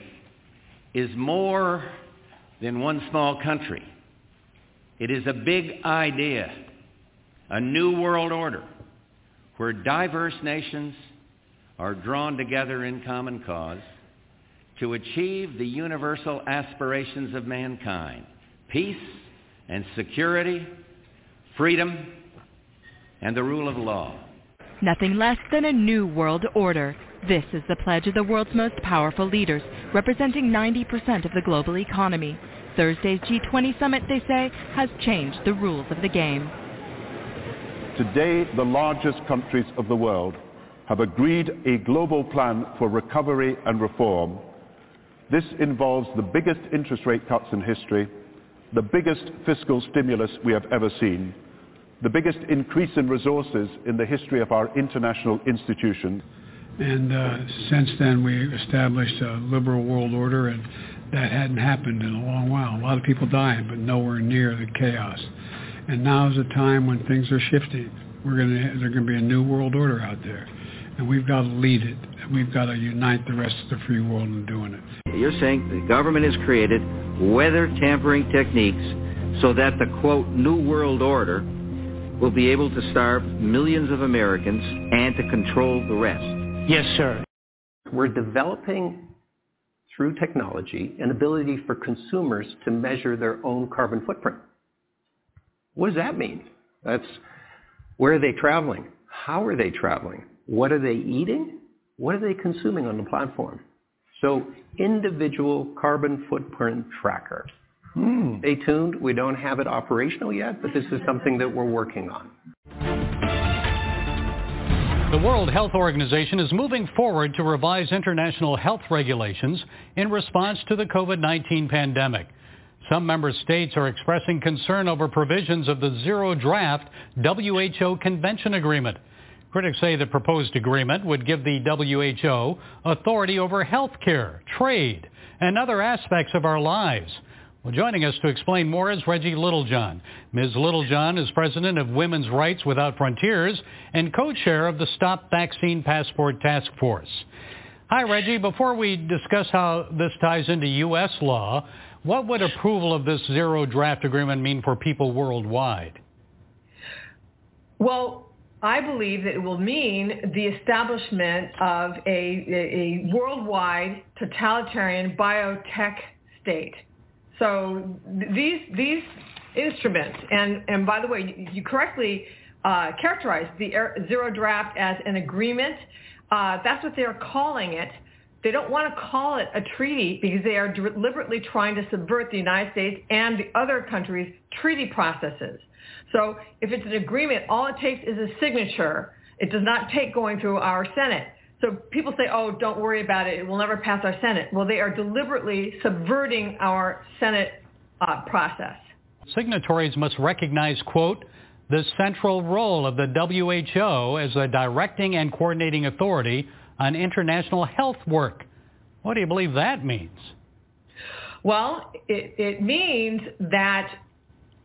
is 0.93 1.11
more 1.17 1.85
than 2.61 2.81
one 2.81 3.03
small 3.11 3.43
country. 3.43 3.83
It 4.99 5.11
is 5.11 5.27
a 5.27 5.33
big 5.33 5.83
idea, 5.85 6.55
a 7.51 7.61
new 7.61 8.01
world 8.01 8.33
order 8.33 8.65
where 9.57 9.73
diverse 9.73 10.35
nations 10.43 10.95
are 11.79 11.95
drawn 11.95 12.37
together 12.37 12.85
in 12.85 13.03
common 13.03 13.43
cause 13.45 13.81
to 14.81 14.95
achieve 14.95 15.59
the 15.59 15.67
universal 15.67 16.43
aspirations 16.47 17.35
of 17.35 17.47
mankind, 17.47 18.27
peace 18.69 18.97
and 19.69 19.85
security, 19.97 20.67
freedom, 21.57 22.13
and 23.21 23.37
the 23.37 23.43
rule 23.43 23.69
of 23.69 23.77
law. 23.77 24.19
Nothing 24.83 25.15
less 25.15 25.39
than 25.51 25.65
a 25.65 25.73
new 25.73 26.07
world 26.07 26.45
order. 26.55 26.97
This 27.29 27.45
is 27.55 27.63
the 27.69 27.77
pledge 27.77 28.07
of 28.07 28.13
the 28.13 28.23
world's 28.23 28.55
most 28.55 28.77
powerful 28.83 29.27
leaders, 29.27 29.63
representing 29.95 30.51
90% 30.51 31.25
of 31.25 31.33
the 31.33 31.41
global 31.41 31.79
economy. 31.79 32.39
Thursday's 32.77 33.21
G20 33.21 33.79
summit, 33.79 34.03
they 34.09 34.23
say, 34.29 34.51
has 34.75 34.91
changed 35.01 35.39
the 35.47 35.55
rules 35.55 35.87
of 35.91 36.03
the 36.03 36.09
game. 36.09 36.51
Today, 37.97 38.47
the 38.57 38.65
largest 38.65 39.27
countries 39.27 39.65
of 39.79 39.89
the 39.89 39.97
world 39.97 40.35
have 40.87 41.01
agreed 41.01 41.51
a 41.65 41.79
global 41.79 42.25
plan 42.25 42.67
for 42.79 42.91
recovery 42.91 43.57
and 43.65 43.81
reform. 43.81 44.39
This 45.31 45.45
involves 45.61 46.09
the 46.17 46.23
biggest 46.23 46.61
interest 46.75 47.07
rate 47.07 47.27
cuts 47.27 47.47
in 47.53 47.63
history, 47.63 48.07
the 48.75 48.83
biggest 48.83 49.25
fiscal 49.47 49.83
stimulus 49.93 50.31
we 50.45 50.53
have 50.53 50.67
ever 50.71 50.91
seen, 51.01 51.35
the 52.03 52.11
biggest 52.11 52.39
increase 52.51 52.91
in 52.97 53.09
resources 53.09 53.71
in 53.87 53.97
the 53.97 54.05
history 54.05 54.43
of 54.43 54.53
our 54.53 54.77
international 54.77 55.41
institutions. 55.47 56.23
And 56.79 57.13
uh, 57.13 57.39
since 57.71 57.89
then, 57.99 58.25
we 58.25 58.53
established 58.63 59.21
a 59.23 59.35
liberal 59.35 59.85
world 59.85 60.13
order, 60.13 60.49
and 60.49 60.63
that 61.13 61.31
hadn't 61.31 61.57
happened 61.57 62.03
in 62.03 62.15
a 62.15 62.27
long 62.27 62.51
while. 62.51 62.77
A 62.77 62.83
lot 62.83 62.99
of 62.99 63.05
people 63.05 63.29
dying, 63.29 63.67
but 63.69 63.79
nowhere 63.79 64.19
near 64.19 64.57
the 64.57 64.67
chaos. 64.79 65.21
And 65.87 66.03
now 66.03 66.29
is 66.31 66.39
a 66.39 66.55
time 66.55 66.87
when 66.87 67.05
things 67.07 67.31
are 67.31 67.41
shifting. 67.41 67.91
We're 68.25 68.37
going 68.37 68.49
to 68.49 68.79
there's 68.81 68.93
going 68.95 69.07
to 69.07 69.13
be 69.13 69.17
a 69.17 69.21
new 69.21 69.43
world 69.43 69.75
order 69.75 70.01
out 70.01 70.19
there, 70.25 70.49
and 70.99 71.09
we've 71.09 71.27
got 71.29 71.43
to 71.43 71.49
lead 71.49 71.83
it. 71.83 71.97
We've 72.33 72.53
got 72.53 72.67
to 72.67 72.75
unite 72.75 73.27
the 73.27 73.35
rest 73.35 73.55
of 73.65 73.79
the 73.79 73.85
free 73.87 74.01
world 74.01 74.29
in 74.29 74.47
doing 74.47 74.75
it. 74.75 75.17
You're 75.17 75.39
saying 75.41 75.69
the 75.69 75.87
government 75.87 76.25
has 76.25 76.35
created 76.45 76.81
weather 77.21 77.69
tampering 77.81 78.31
techniques 78.33 79.43
so 79.43 79.53
that 79.53 79.79
the 79.79 79.87
quote 80.01 80.27
new 80.29 80.61
world 80.69 81.03
order 81.03 81.41
will 82.21 82.31
be 82.31 82.49
able 82.49 82.71
to 82.71 82.91
starve 82.91 83.23
millions 83.25 83.93
of 83.93 84.03
Americans 84.03 84.63
and 84.93 85.15
to 85.17 85.23
control 85.31 85.87
the 85.87 85.95
rest. 85.95 86.44
Yes, 86.67 86.87
sir. 86.97 87.23
We're 87.93 88.09
developing 88.09 89.09
through 89.95 90.15
technology 90.15 90.97
an 90.99 91.11
ability 91.11 91.59
for 91.67 91.75
consumers 91.75 92.47
to 92.65 92.71
measure 92.71 93.17
their 93.17 93.39
own 93.45 93.69
carbon 93.69 94.03
footprint. 94.07 94.39
What 95.75 95.89
does 95.89 95.97
that 95.97 96.17
mean? 96.17 96.45
That's 96.83 97.05
where 97.99 98.15
are 98.15 98.19
they 98.19 98.33
traveling? 98.33 98.87
How 99.11 99.45
are 99.47 99.57
they 99.57 99.71
traveling? 99.71 100.25
What 100.47 100.73
are 100.73 100.79
they 100.79 100.95
eating? 100.95 101.59
What 101.99 102.15
are 102.15 102.21
they 102.21 102.35
consuming 102.41 102.87
on 102.87 102.97
the 102.97 103.05
platform? 103.05 103.61
So 104.23 104.47
individual 104.79 105.67
carbon 105.79 106.27
footprint 106.31 106.87
tracker. 107.03 107.47
Hmm. 107.93 108.39
Stay 108.39 108.55
tuned. 108.57 108.97
We 108.97 109.13
don't 109.13 109.37
have 109.37 109.61
it 109.61 109.67
operational 109.67 110.33
yet, 110.33 110.63
but 110.63 110.73
this 110.73 110.85
is 110.87 111.01
something 111.07 111.37
that 111.39 111.55
we're 111.55 111.65
working 111.65 112.09
on. 112.09 112.31
The 115.15 115.21
World 115.21 115.49
Health 115.49 115.75
Organization 115.75 116.41
is 116.41 116.51
moving 116.51 116.89
forward 116.97 117.35
to 117.35 117.45
revise 117.45 117.93
international 117.93 118.57
health 118.57 118.81
regulations 118.91 119.63
in 119.95 120.11
response 120.11 120.59
to 120.67 120.75
the 120.75 120.87
COVID-19 120.87 121.71
pandemic. 121.71 122.27
Some 122.91 123.07
member 123.07 123.33
states 123.45 123.75
are 123.77 123.87
expressing 123.87 124.41
concern 124.41 124.89
over 124.89 125.07
provisions 125.07 125.69
of 125.69 125.79
the 125.79 125.97
zero 126.03 126.35
draft 126.35 126.89
WHO 127.15 127.99
Convention 128.03 128.55
Agreement. 128.55 128.99
Critics 129.53 129.79
say 129.81 129.95
the 129.95 130.05
proposed 130.05 130.57
agreement 130.57 131.07
would 131.07 131.25
give 131.25 131.45
the 131.45 131.61
WHO 131.61 132.59
authority 132.85 133.39
over 133.39 133.63
health 133.63 133.93
care, 134.05 134.43
trade, 134.59 135.09
and 135.41 135.57
other 135.57 135.81
aspects 135.81 136.33
of 136.35 136.45
our 136.45 136.59
lives. 136.59 137.13
Well, 137.65 137.73
joining 137.73 138.05
us 138.05 138.15
to 138.21 138.29
explain 138.29 138.69
more 138.69 138.93
is 138.93 139.07
Reggie 139.07 139.35
Littlejohn. 139.35 140.03
Ms. 140.35 140.51
Littlejohn 140.55 141.17
is 141.17 141.31
president 141.31 141.79
of 141.79 141.89
Women's 141.89 142.29
Rights 142.29 142.63
Without 142.67 142.99
Frontiers 142.99 143.59
and 143.95 144.13
co-chair 144.13 144.69
of 144.69 144.77
the 144.77 144.87
Stop 144.97 145.31
Vaccine 145.31 145.83
Passport 145.83 146.43
Task 146.43 146.71
Force. 146.79 147.09
Hi, 147.89 148.03
Reggie. 148.03 148.37
Before 148.37 148.75
we 148.75 148.97
discuss 148.99 149.47
how 149.51 149.89
this 149.97 150.13
ties 150.21 150.47
into 150.51 150.67
U.S. 150.67 151.11
law, 151.23 151.67
what 152.03 152.27
would 152.27 152.43
approval 152.43 152.93
of 152.93 153.07
this 153.07 153.23
zero 153.29 153.65
draft 153.65 154.05
agreement 154.05 154.43
mean 154.43 154.61
for 154.61 154.77
people 154.77 155.13
worldwide? 155.13 155.99
Well, 157.79 158.29
I 158.63 158.83
believe 158.83 159.25
that 159.25 159.37
it 159.37 159.43
will 159.43 159.57
mean 159.57 160.33
the 160.35 160.45
establishment 160.49 161.49
of 161.63 161.93
a, 162.05 162.11
a, 162.47 163.09
a 163.09 163.11
worldwide 163.15 164.03
totalitarian 164.19 165.17
biotech 165.17 165.97
state. 166.43 166.75
So 167.39 167.99
these 168.35 168.61
these 168.77 169.03
instrument. 169.57 170.15
And, 170.31 170.63
and 170.69 170.87
by 170.87 171.01
the 171.01 171.07
way, 171.07 171.49
you, 171.53 171.63
correctly 171.63 172.25
uh, 172.65 172.93
characterized 173.01 173.51
the 173.59 173.73
zero 174.09 174.31
draft 174.31 174.77
as 174.79 174.97
an 175.07 175.17
agreement. 175.17 175.77
Uh, 176.31 176.59
that's 176.65 176.83
what 176.83 176.95
they're 176.97 177.19
calling 177.33 177.75
it. 177.75 177.91
They 178.43 178.51
don't 178.51 178.71
want 178.71 178.95
to 178.95 179.01
call 179.01 179.39
it 179.39 179.49
a 179.55 179.61
treaty 179.77 180.19
because 180.21 180.45
they 180.45 180.57
are 180.57 180.73
deliberately 180.73 181.41
trying 181.41 181.75
to 181.77 181.87
subvert 181.91 182.31
the 182.31 182.37
United 182.37 182.73
States 182.73 183.01
and 183.11 183.39
the 183.39 183.59
other 183.59 183.87
countries' 183.89 184.35
treaty 184.61 184.87
processes. 184.87 185.61
So 186.13 186.37
if 186.61 186.71
it's 186.71 186.85
an 186.85 186.93
agreement, 186.93 187.45
all 187.49 187.67
it 187.67 187.77
takes 187.81 188.07
is 188.07 188.19
a 188.19 188.29
signature. 188.41 189.15
It 189.39 189.51
does 189.51 189.63
not 189.63 189.91
take 189.95 190.13
going 190.13 190.41
through 190.41 190.59
our 190.59 190.87
Senate. 190.95 191.29
So 191.65 191.73
people 191.91 192.13
say, 192.19 192.25
oh, 192.31 192.51
don't 192.51 192.79
worry 192.79 193.01
about 193.01 193.27
it. 193.27 193.39
It 193.39 193.47
will 193.47 193.57
never 193.57 193.79
pass 193.79 194.05
our 194.05 194.15
Senate. 194.21 194.49
Well, 194.53 194.67
they 194.67 194.81
are 194.81 194.95
deliberately 194.95 195.75
subverting 195.83 196.59
our 196.61 197.07
Senate 197.19 197.63
uh, 198.03 198.21
process. 198.27 198.77
Signatories 199.35 199.97
must 199.97 200.19
recognize, 200.19 200.77
quote, 200.87 201.25
the 201.71 201.83
central 201.97 202.43
role 202.43 202.87
of 202.87 202.97
the 202.97 203.07
WHO 203.07 204.19
as 204.19 204.37
a 204.37 204.47
directing 204.47 205.17
and 205.17 205.33
coordinating 205.33 205.87
authority 205.87 206.47
on 206.79 206.95
international 206.95 207.65
health 207.65 207.97
work. 208.07 208.45
What 209.01 209.15
do 209.15 209.21
you 209.21 209.27
believe 209.27 209.55
that 209.55 209.83
means? 209.83 210.19
Well, 211.45 211.93
it, 212.09 212.35
it 212.37 212.63
means 212.63 213.23
that 213.41 213.91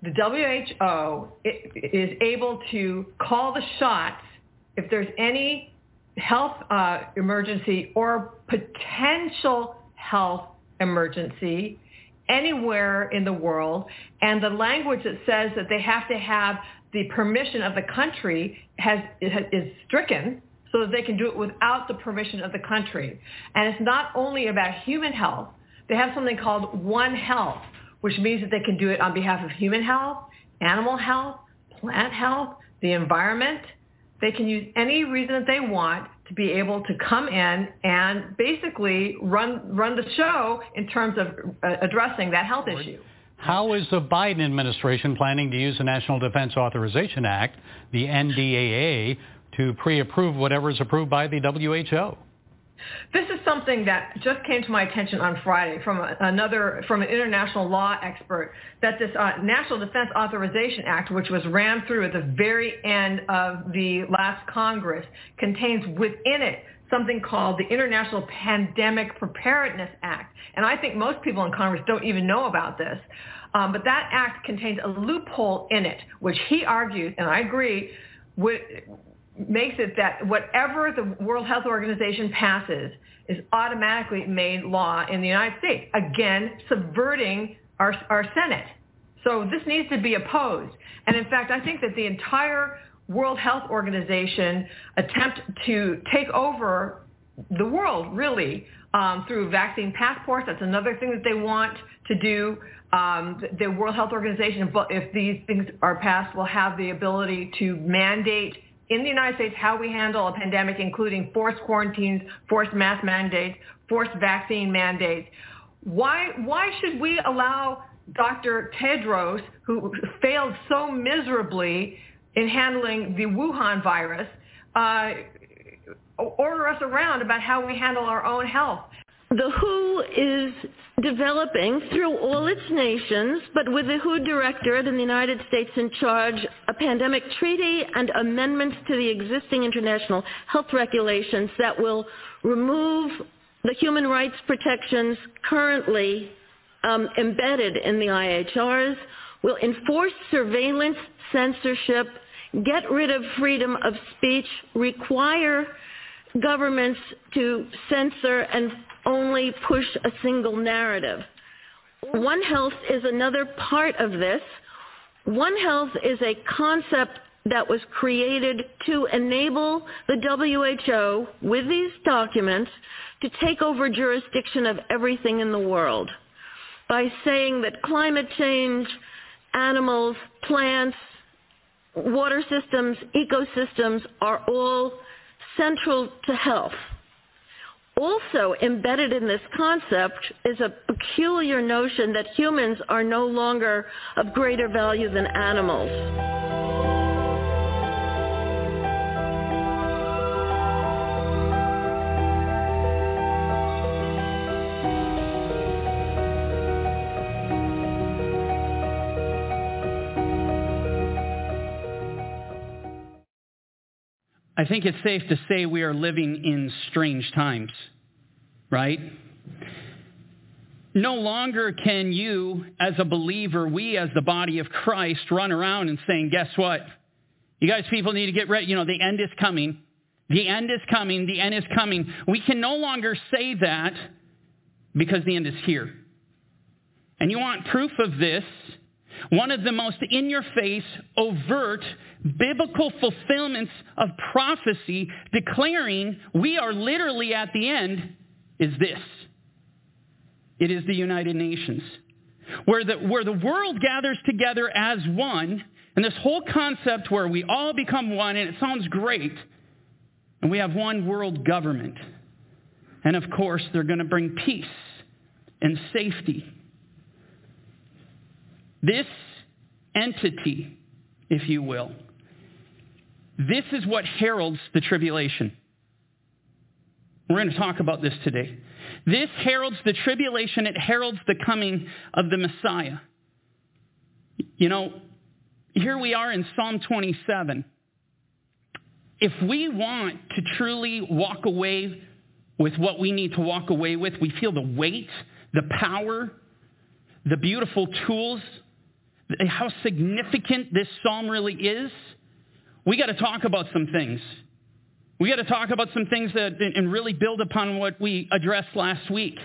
the 0.04 0.12
WHO 0.12 1.32
is 1.76 2.10
able 2.20 2.60
to 2.72 3.06
call 3.22 3.54
the 3.54 3.62
shots 3.80 4.22
if 4.76 4.90
there's 4.90 5.08
any 5.18 5.74
health 6.18 6.57
uh, 6.69 7.02
emergency 7.15 7.91
or 7.95 8.34
potential 8.48 9.76
health 9.95 10.48
emergency 10.80 11.80
anywhere 12.27 13.10
in 13.10 13.26
the 13.26 13.34
world. 13.34 13.86
And 14.22 14.41
the 14.44 14.49
language 14.49 15.03
that 15.03 15.18
says 15.26 15.52
that 15.56 15.68
they 15.69 15.81
have 15.81 16.07
to 16.10 16.18
have 16.18 16.57
the 16.94 17.06
permission 17.15 17.61
of 17.61 17.76
the 17.76 17.84
country 17.94 18.57
has, 18.77 18.99
is 19.22 19.72
stricken 19.88 20.41
so 20.72 20.81
that 20.81 20.91
they 20.91 21.02
can 21.02 21.18
do 21.18 21.27
it 21.27 21.36
without 21.36 21.88
the 21.88 21.95
permission 21.95 22.41
of 22.41 22.52
the 22.52 22.60
country. 22.60 23.19
And 23.56 23.68
it's 23.73 23.81
not 23.81 24.11
only 24.15 24.48
about 24.48 24.81
human 24.84 25.14
health. 25.14 25.49
They 25.88 25.95
have 25.95 26.11
something 26.14 26.38
called 26.38 26.84
One 26.84 27.15
Health, 27.15 27.61
which 28.02 28.18
means 28.19 28.41
that 28.41 28.52
they 28.52 28.60
can 28.64 28.77
do 28.77 28.90
it 28.90 29.02
on 29.02 29.14
behalf 29.14 29.44
of 29.44 29.52
human 29.52 29.84
health, 29.84 30.18
animal 30.61 30.98
health, 30.98 31.38
plant 31.80 32.14
health, 32.14 32.56
the 32.81 32.91
environment. 32.94 33.61
They 34.22 34.32
can 34.32 34.48
use 34.48 34.68
any 34.76 35.04
reason 35.04 35.36
that 35.36 35.48
they 35.48 35.60
want 35.60 36.08
to 36.28 36.34
be 36.34 36.52
able 36.52 36.84
to 36.84 36.94
come 37.08 37.28
in 37.28 37.68
and 37.84 38.38
basically 38.38 39.16
run 39.22 39.76
run 39.76 39.96
the 39.96 40.04
show 40.16 40.62
in 40.76 40.88
terms 40.88 41.18
of 41.18 41.28
uh, 41.64 41.78
addressing 41.82 42.32
that 42.32 42.46
health 42.46 42.68
issue. 42.68 43.00
How 43.38 43.74
is 43.74 43.86
the 43.90 44.02
Biden 44.02 44.44
administration 44.44 45.16
planning 45.16 45.50
to 45.52 45.58
use 45.58 45.78
the 45.78 45.86
National 45.86 46.20
Defense 46.20 46.58
Authorization 46.58 47.24
Act, 47.24 47.58
the 47.94 48.06
NDAA, 48.06 49.18
to 49.56 49.74
pre-approve 49.76 50.36
whatever 50.36 50.70
is 50.70 50.80
approved 50.82 51.10
by 51.10 51.28
the 51.28 51.40
WHO? 51.40 52.18
This 53.14 53.26
is 53.26 53.39
something 53.45 53.85
that 53.85 54.14
just 54.22 54.43
came 54.45 54.64
to 54.64 54.72
my 54.72 54.84
attention 54.84 55.19
on 55.19 55.39
Friday 55.43 55.81
from 55.84 55.99
another, 56.19 56.84
from 56.88 57.01
an 57.01 57.10
international 57.10 57.68
law 57.68 57.97
expert, 58.01 58.53
that 58.81 58.99
this 58.99 59.10
uh, 59.18 59.34
National 59.43 59.80
Defense 59.80 60.10
Authorization 60.15 60.84
Act, 60.88 61.11
which 61.11 61.30
was 61.30 61.45
rammed 61.47 61.84
through 61.88 62.06
at 62.06 62.14
the 62.14 62.34
very 62.38 62.73
end 62.84 63.22
of 63.30 63.72
the 63.73 64.03
last 64.10 64.45
Congress, 64.47 65.06
contains 65.38 65.85
within 65.97 66.41
it 66.41 66.64
something 66.89 67.22
called 67.22 67.60
the 67.60 67.73
International 67.73 68.27
Pandemic 68.43 69.18
Preparedness 69.19 69.89
Act. 70.01 70.35
And 70.56 70.65
I 70.65 70.76
think 70.77 70.95
most 70.95 71.22
people 71.22 71.45
in 71.45 71.51
Congress 71.51 71.84
don't 71.88 72.03
even 72.03 72.26
know 72.26 72.45
about 72.45 72.77
this. 72.77 72.97
Um, 73.53 73.72
but 73.72 73.84
that 73.84 74.10
act 74.11 74.45
contains 74.45 74.80
a 74.84 74.88
loophole 74.88 75.68
in 75.72 75.85
it, 75.85 75.99
which 76.19 76.38
he 76.49 76.65
argues, 76.65 77.14
and 77.18 77.27
I 77.27 77.39
agree, 77.39 77.91
would, 78.38 78.61
makes 79.48 79.76
it 79.80 79.95
that 79.98 80.26
whatever 80.28 80.91
the 80.95 81.24
World 81.24 81.48
Health 81.48 81.66
Organization 81.66 82.32
passes 82.32 82.91
is 83.28 83.38
automatically 83.53 84.26
made 84.26 84.64
law 84.64 85.06
in 85.10 85.22
the 85.22 85.28
United 85.28 85.60
States, 85.60 85.90
again, 85.94 86.52
subverting 86.68 87.56
our, 87.80 87.94
our 88.10 88.26
Senate. 88.34 88.66
So 89.24 89.48
this 89.52 89.61
needs 89.68 89.90
to 89.90 89.99
be 89.99 90.16
opposed. 90.16 90.76
And 91.07 91.16
in 91.16 91.26
fact, 91.26 91.52
I 91.52 91.60
think 91.64 91.82
that 91.82 91.95
the 91.95 92.06
entire 92.06 92.80
World 93.07 93.40
Health 93.40 93.70
Organization 93.70 94.68
attempt 94.98 95.41
to 95.66 96.02
take 96.14 96.30
over 96.30 97.02
the 97.57 97.66
world, 97.66 98.16
really, 98.16 98.66
um, 98.94 99.26
through 99.28 99.49
vaccine 99.49 99.94
passports. 99.98 100.45
That's 100.48 100.61
another 100.61 100.98
thing 100.98 101.11
that 101.11 101.24
they 101.24 101.34
want 101.34 101.78
to 102.07 102.16
do. 102.16 102.57
Um, 102.91 103.41
the 103.60 103.68
World 103.68 103.95
Health 103.95 104.11
Organization, 104.11 104.72
if 104.90 105.14
these 105.14 105.41
things 105.48 105.66
are 105.82 105.98
passed, 105.98 106.36
will 106.36 106.45
have 106.45 106.78
the 106.78 106.90
ability 106.90 107.52
to 107.60 107.76
mandate 107.78 108.57
in 108.90 109.03
the 109.03 109.10
United 109.10 109.36
States 109.36 109.56
how 109.57 109.78
we 109.78 109.90
handle 109.91 110.28
a 110.28 110.34
pandemic, 110.34 110.78
including 110.80 111.32
forced 111.34 111.61
quarantines, 111.61 112.22
forced 112.48 112.74
mask 112.74 113.03
mandates, 113.03 113.57
forced 113.88 114.11
vaccine 114.20 114.72
mandates. 114.72 115.28
Why, 115.84 116.30
why 116.44 116.72
should 116.80 116.99
we 116.99 117.20
allow 117.26 117.84
Dr. 118.16 118.72
Tedros, 118.80 119.41
who 119.61 119.94
failed 120.22 120.53
so 120.68 120.91
miserably 120.91 121.98
in 122.36 122.48
handling 122.48 123.16
the 123.16 123.26
Wuhan 123.26 123.84
virus, 123.84 124.28
uh, 124.76 125.14
order 126.18 126.68
us 126.68 126.82
around 126.82 127.22
about 127.22 127.41
how 127.41 127.66
we 127.66 127.78
handle 127.78 128.03
our 128.03 128.26
own 128.26 128.45
health? 128.45 128.82
The 129.31 129.51
WHO 129.61 130.03
is 130.18 130.53
developing 131.03 131.81
through 131.91 132.18
all 132.18 132.47
its 132.47 132.61
nations, 132.72 133.43
but 133.53 133.72
with 133.72 133.85
the 133.85 133.99
WHO 133.99 134.26
director 134.26 134.77
in 134.77 134.95
the 134.95 135.01
United 135.01 135.39
States 135.47 135.69
in 135.76 135.91
charge, 135.99 136.47
a 136.68 136.73
pandemic 136.73 137.22
treaty 137.38 137.84
and 137.93 138.10
amendments 138.10 138.77
to 138.88 138.95
the 138.95 139.07
existing 139.07 139.64
international 139.64 140.23
health 140.47 140.65
regulations 140.73 141.51
that 141.60 141.80
will 141.80 142.07
remove 142.43 143.11
the 143.64 143.76
human 143.80 144.07
rights 144.07 144.34
protections 144.47 145.15
currently 145.47 146.31
um, 146.84 147.07
embedded 147.19 147.77
in 147.77 147.99
the 147.99 148.07
IHRs, 148.07 148.95
will 149.43 149.57
enforce 149.57 150.14
surveillance, 150.31 150.97
censorship, 151.31 152.07
get 152.65 152.89
rid 152.89 153.11
of 153.11 153.22
freedom 153.38 153.77
of 153.84 153.93
speech, 154.18 154.47
require 154.73 155.68
governments 156.41 156.99
to 157.35 157.68
censor 157.89 158.39
and 158.39 158.72
only 159.06 159.54
push 159.68 159.86
a 160.04 160.12
single 160.22 160.56
narrative. 160.56 161.20
One 162.12 162.42
Health 162.42 162.74
is 162.90 163.04
another 163.04 163.46
part 163.46 163.96
of 163.98 164.12
this. 164.12 164.42
One 165.26 165.56
Health 165.58 165.90
is 166.04 166.20
a 166.22 166.36
concept 166.58 167.20
that 167.46 167.68
was 167.68 167.82
created 167.92 168.66
to 168.86 169.08
enable 169.12 169.86
the 170.08 170.18
WHO 170.22 171.28
with 171.48 171.68
these 171.68 171.92
documents 172.06 172.72
to 173.22 173.30
take 173.42 173.62
over 173.62 173.90
jurisdiction 173.90 174.66
of 174.66 174.80
everything 174.90 175.40
in 175.40 175.52
the 175.52 175.60
world 175.60 176.10
by 176.88 177.08
saying 177.24 177.62
that 177.62 177.82
climate 177.84 178.28
change, 178.38 178.88
animals, 179.54 180.16
plants, 180.44 180.98
water 181.96 182.44
systems, 182.50 182.98
ecosystems 183.16 184.02
are 184.22 184.44
all 184.48 184.94
central 185.58 186.10
to 186.26 186.36
health. 186.36 186.74
Also 188.00 188.56
embedded 188.62 189.12
in 189.12 189.28
this 189.28 189.42
concept 189.58 190.32
is 190.46 190.58
a 190.62 190.74
peculiar 190.88 191.62
notion 191.62 192.14
that 192.14 192.28
humans 192.28 192.78
are 192.88 193.04
no 193.04 193.26
longer 193.26 193.88
of 194.16 194.34
greater 194.34 194.70
value 194.70 195.12
than 195.12 195.28
animals. 195.28 196.78
I 214.60 214.65
think 214.65 214.84
it's 214.84 215.02
safe 215.06 215.22
to 215.30 215.40
say 215.48 215.65
we 215.65 215.84
are 215.84 215.94
living 215.94 216.44
in 216.44 216.69
strange 216.90 217.31
times, 217.31 217.72
right? 218.69 218.99
No 220.94 221.15
longer 221.15 221.72
can 221.72 222.11
you, 222.11 222.65
as 222.77 222.91
a 222.98 223.06
believer, 223.06 223.69
we 223.69 223.95
as 223.95 224.10
the 224.14 224.22
body 224.22 224.60
of 224.60 224.68
Christ, 224.68 225.22
run 225.31 225.53
around 225.53 225.88
and 225.88 225.98
saying, 226.06 226.31
guess 226.34 226.49
what? 226.57 226.81
You 227.61 227.69
guys, 227.69 227.86
people 227.90 228.11
need 228.11 228.26
to 228.26 228.34
get 228.34 228.49
ready. 228.49 228.65
You 228.65 228.76
know, 228.76 228.84
the 228.84 228.99
end 228.99 229.22
is 229.22 229.30
coming. 229.40 229.77
The 230.27 230.45
end 230.45 230.69
is 230.69 230.81
coming. 230.91 231.26
The 231.26 231.40
end 231.40 231.56
is 231.56 231.64
coming. 231.73 232.14
We 232.27 232.41
can 232.41 232.60
no 232.60 232.76
longer 232.76 233.15
say 233.34 233.56
that 233.61 233.94
because 234.94 235.23
the 235.23 235.38
end 235.38 235.48
is 235.48 235.53
here. 235.64 235.90
And 237.22 237.31
you 237.31 237.40
want 237.40 237.65
proof 237.68 237.91
of 237.98 238.18
this? 238.18 238.44
One 239.30 239.52
of 239.52 239.64
the 239.64 239.72
most 239.72 239.98
in 240.10 240.30
your 240.30 240.44
face, 240.56 240.84
overt, 241.18 241.84
biblical 242.38 242.91
fulfillments 243.00 243.72
of 243.98 244.10
prophecy 244.32 245.10
declaring 245.34 246.18
we 246.34 246.58
are 246.58 246.74
literally 246.74 247.34
at 247.34 247.52
the 247.54 247.70
end 247.70 248.16
is 248.60 248.74
this. 248.80 249.00
It 250.60 250.72
is 250.72 250.84
the 250.86 250.96
United 250.96 251.36
Nations. 251.36 251.84
where 252.66 252.84
the, 252.84 252.96
where 252.96 253.24
the 253.24 253.34
world 253.34 253.80
gathers 253.82 254.18
together 254.26 254.70
as 254.70 255.00
one, 255.10 255.64
and 255.96 256.06
this 256.06 256.14
whole 256.22 256.41
concept 256.52 257.12
where 257.12 257.28
we 257.28 257.44
all 257.44 257.74
become 257.74 258.16
one, 258.16 258.36
and 258.36 258.50
it 258.50 258.56
sounds 258.60 258.88
great, 258.88 259.34
and 260.41 260.50
we 260.50 260.58
have 260.58 260.74
one 260.74 261.06
world 261.08 261.46
government. 261.46 261.96
And 263.04 263.16
of 263.16 263.24
course, 263.36 263.64
they're 263.74 263.84
going 263.84 264.00
to 264.00 264.06
bring 264.06 264.36
peace 264.46 264.66
and 265.62 265.80
safety. 265.94 266.46
This 268.81 269.06
entity, 269.95 270.77
if 271.30 271.47
you 271.49 271.61
will, 271.61 271.91
this 273.38 273.64
is 273.72 273.85
what 273.85 274.06
heralds 274.06 274.60
the 274.73 274.81
tribulation. 274.81 275.56
We're 277.30 277.38
going 277.38 277.51
to 277.51 277.57
talk 277.57 277.80
about 277.80 278.01
this 278.01 278.14
today. 278.23 278.57
This 279.06 279.30
heralds 279.43 279.77
the 279.85 279.93
tribulation, 279.93 280.65
it 280.65 280.77
heralds 280.77 281.19
the 281.27 281.35
coming 281.45 281.88
of 282.14 282.30
the 282.30 282.38
Messiah. 282.38 282.97
You 284.57 284.69
know, 284.69 284.93
here 285.73 285.97
we 285.97 286.14
are 286.14 286.31
in 286.31 286.45
Psalm 286.56 286.80
27. 286.85 287.64
If 289.19 289.31
we 289.47 289.69
want 289.69 290.15
to 290.35 290.41
truly 290.57 291.01
walk 291.01 291.45
away 291.45 292.01
with 292.57 292.76
what 292.77 292.99
we 292.99 293.11
need 293.11 293.34
to 293.34 293.41
walk 293.41 293.69
away 293.69 293.95
with, 293.95 294.14
we 294.22 294.31
feel 294.39 294.51
the 294.51 294.61
weight, 294.61 295.10
the 295.53 295.64
power, 295.80 296.31
the 297.26 297.38
beautiful 297.38 297.88
tools, 298.07 298.41
how 299.47 299.69
significant 299.84 300.73
this 300.73 300.88
psalm 301.03 301.30
really 301.30 301.53
is, 301.53 301.91
we 302.85 302.97
got 302.97 303.07
to 303.07 303.14
talk 303.14 303.43
about 303.43 303.68
some 303.72 303.88
things. 303.88 304.19
We 305.19 305.30
got 305.30 305.35
to 305.35 305.43
talk 305.43 305.69
about 305.69 305.89
some 305.93 306.06
things 306.06 306.31
that 306.34 306.53
and 306.60 306.91
really 306.91 307.14
build 307.14 307.41
upon 307.41 307.77
what 307.77 307.99
we 307.99 308.27
addressed 308.31 308.76
last 308.76 309.11
week. 309.11 309.38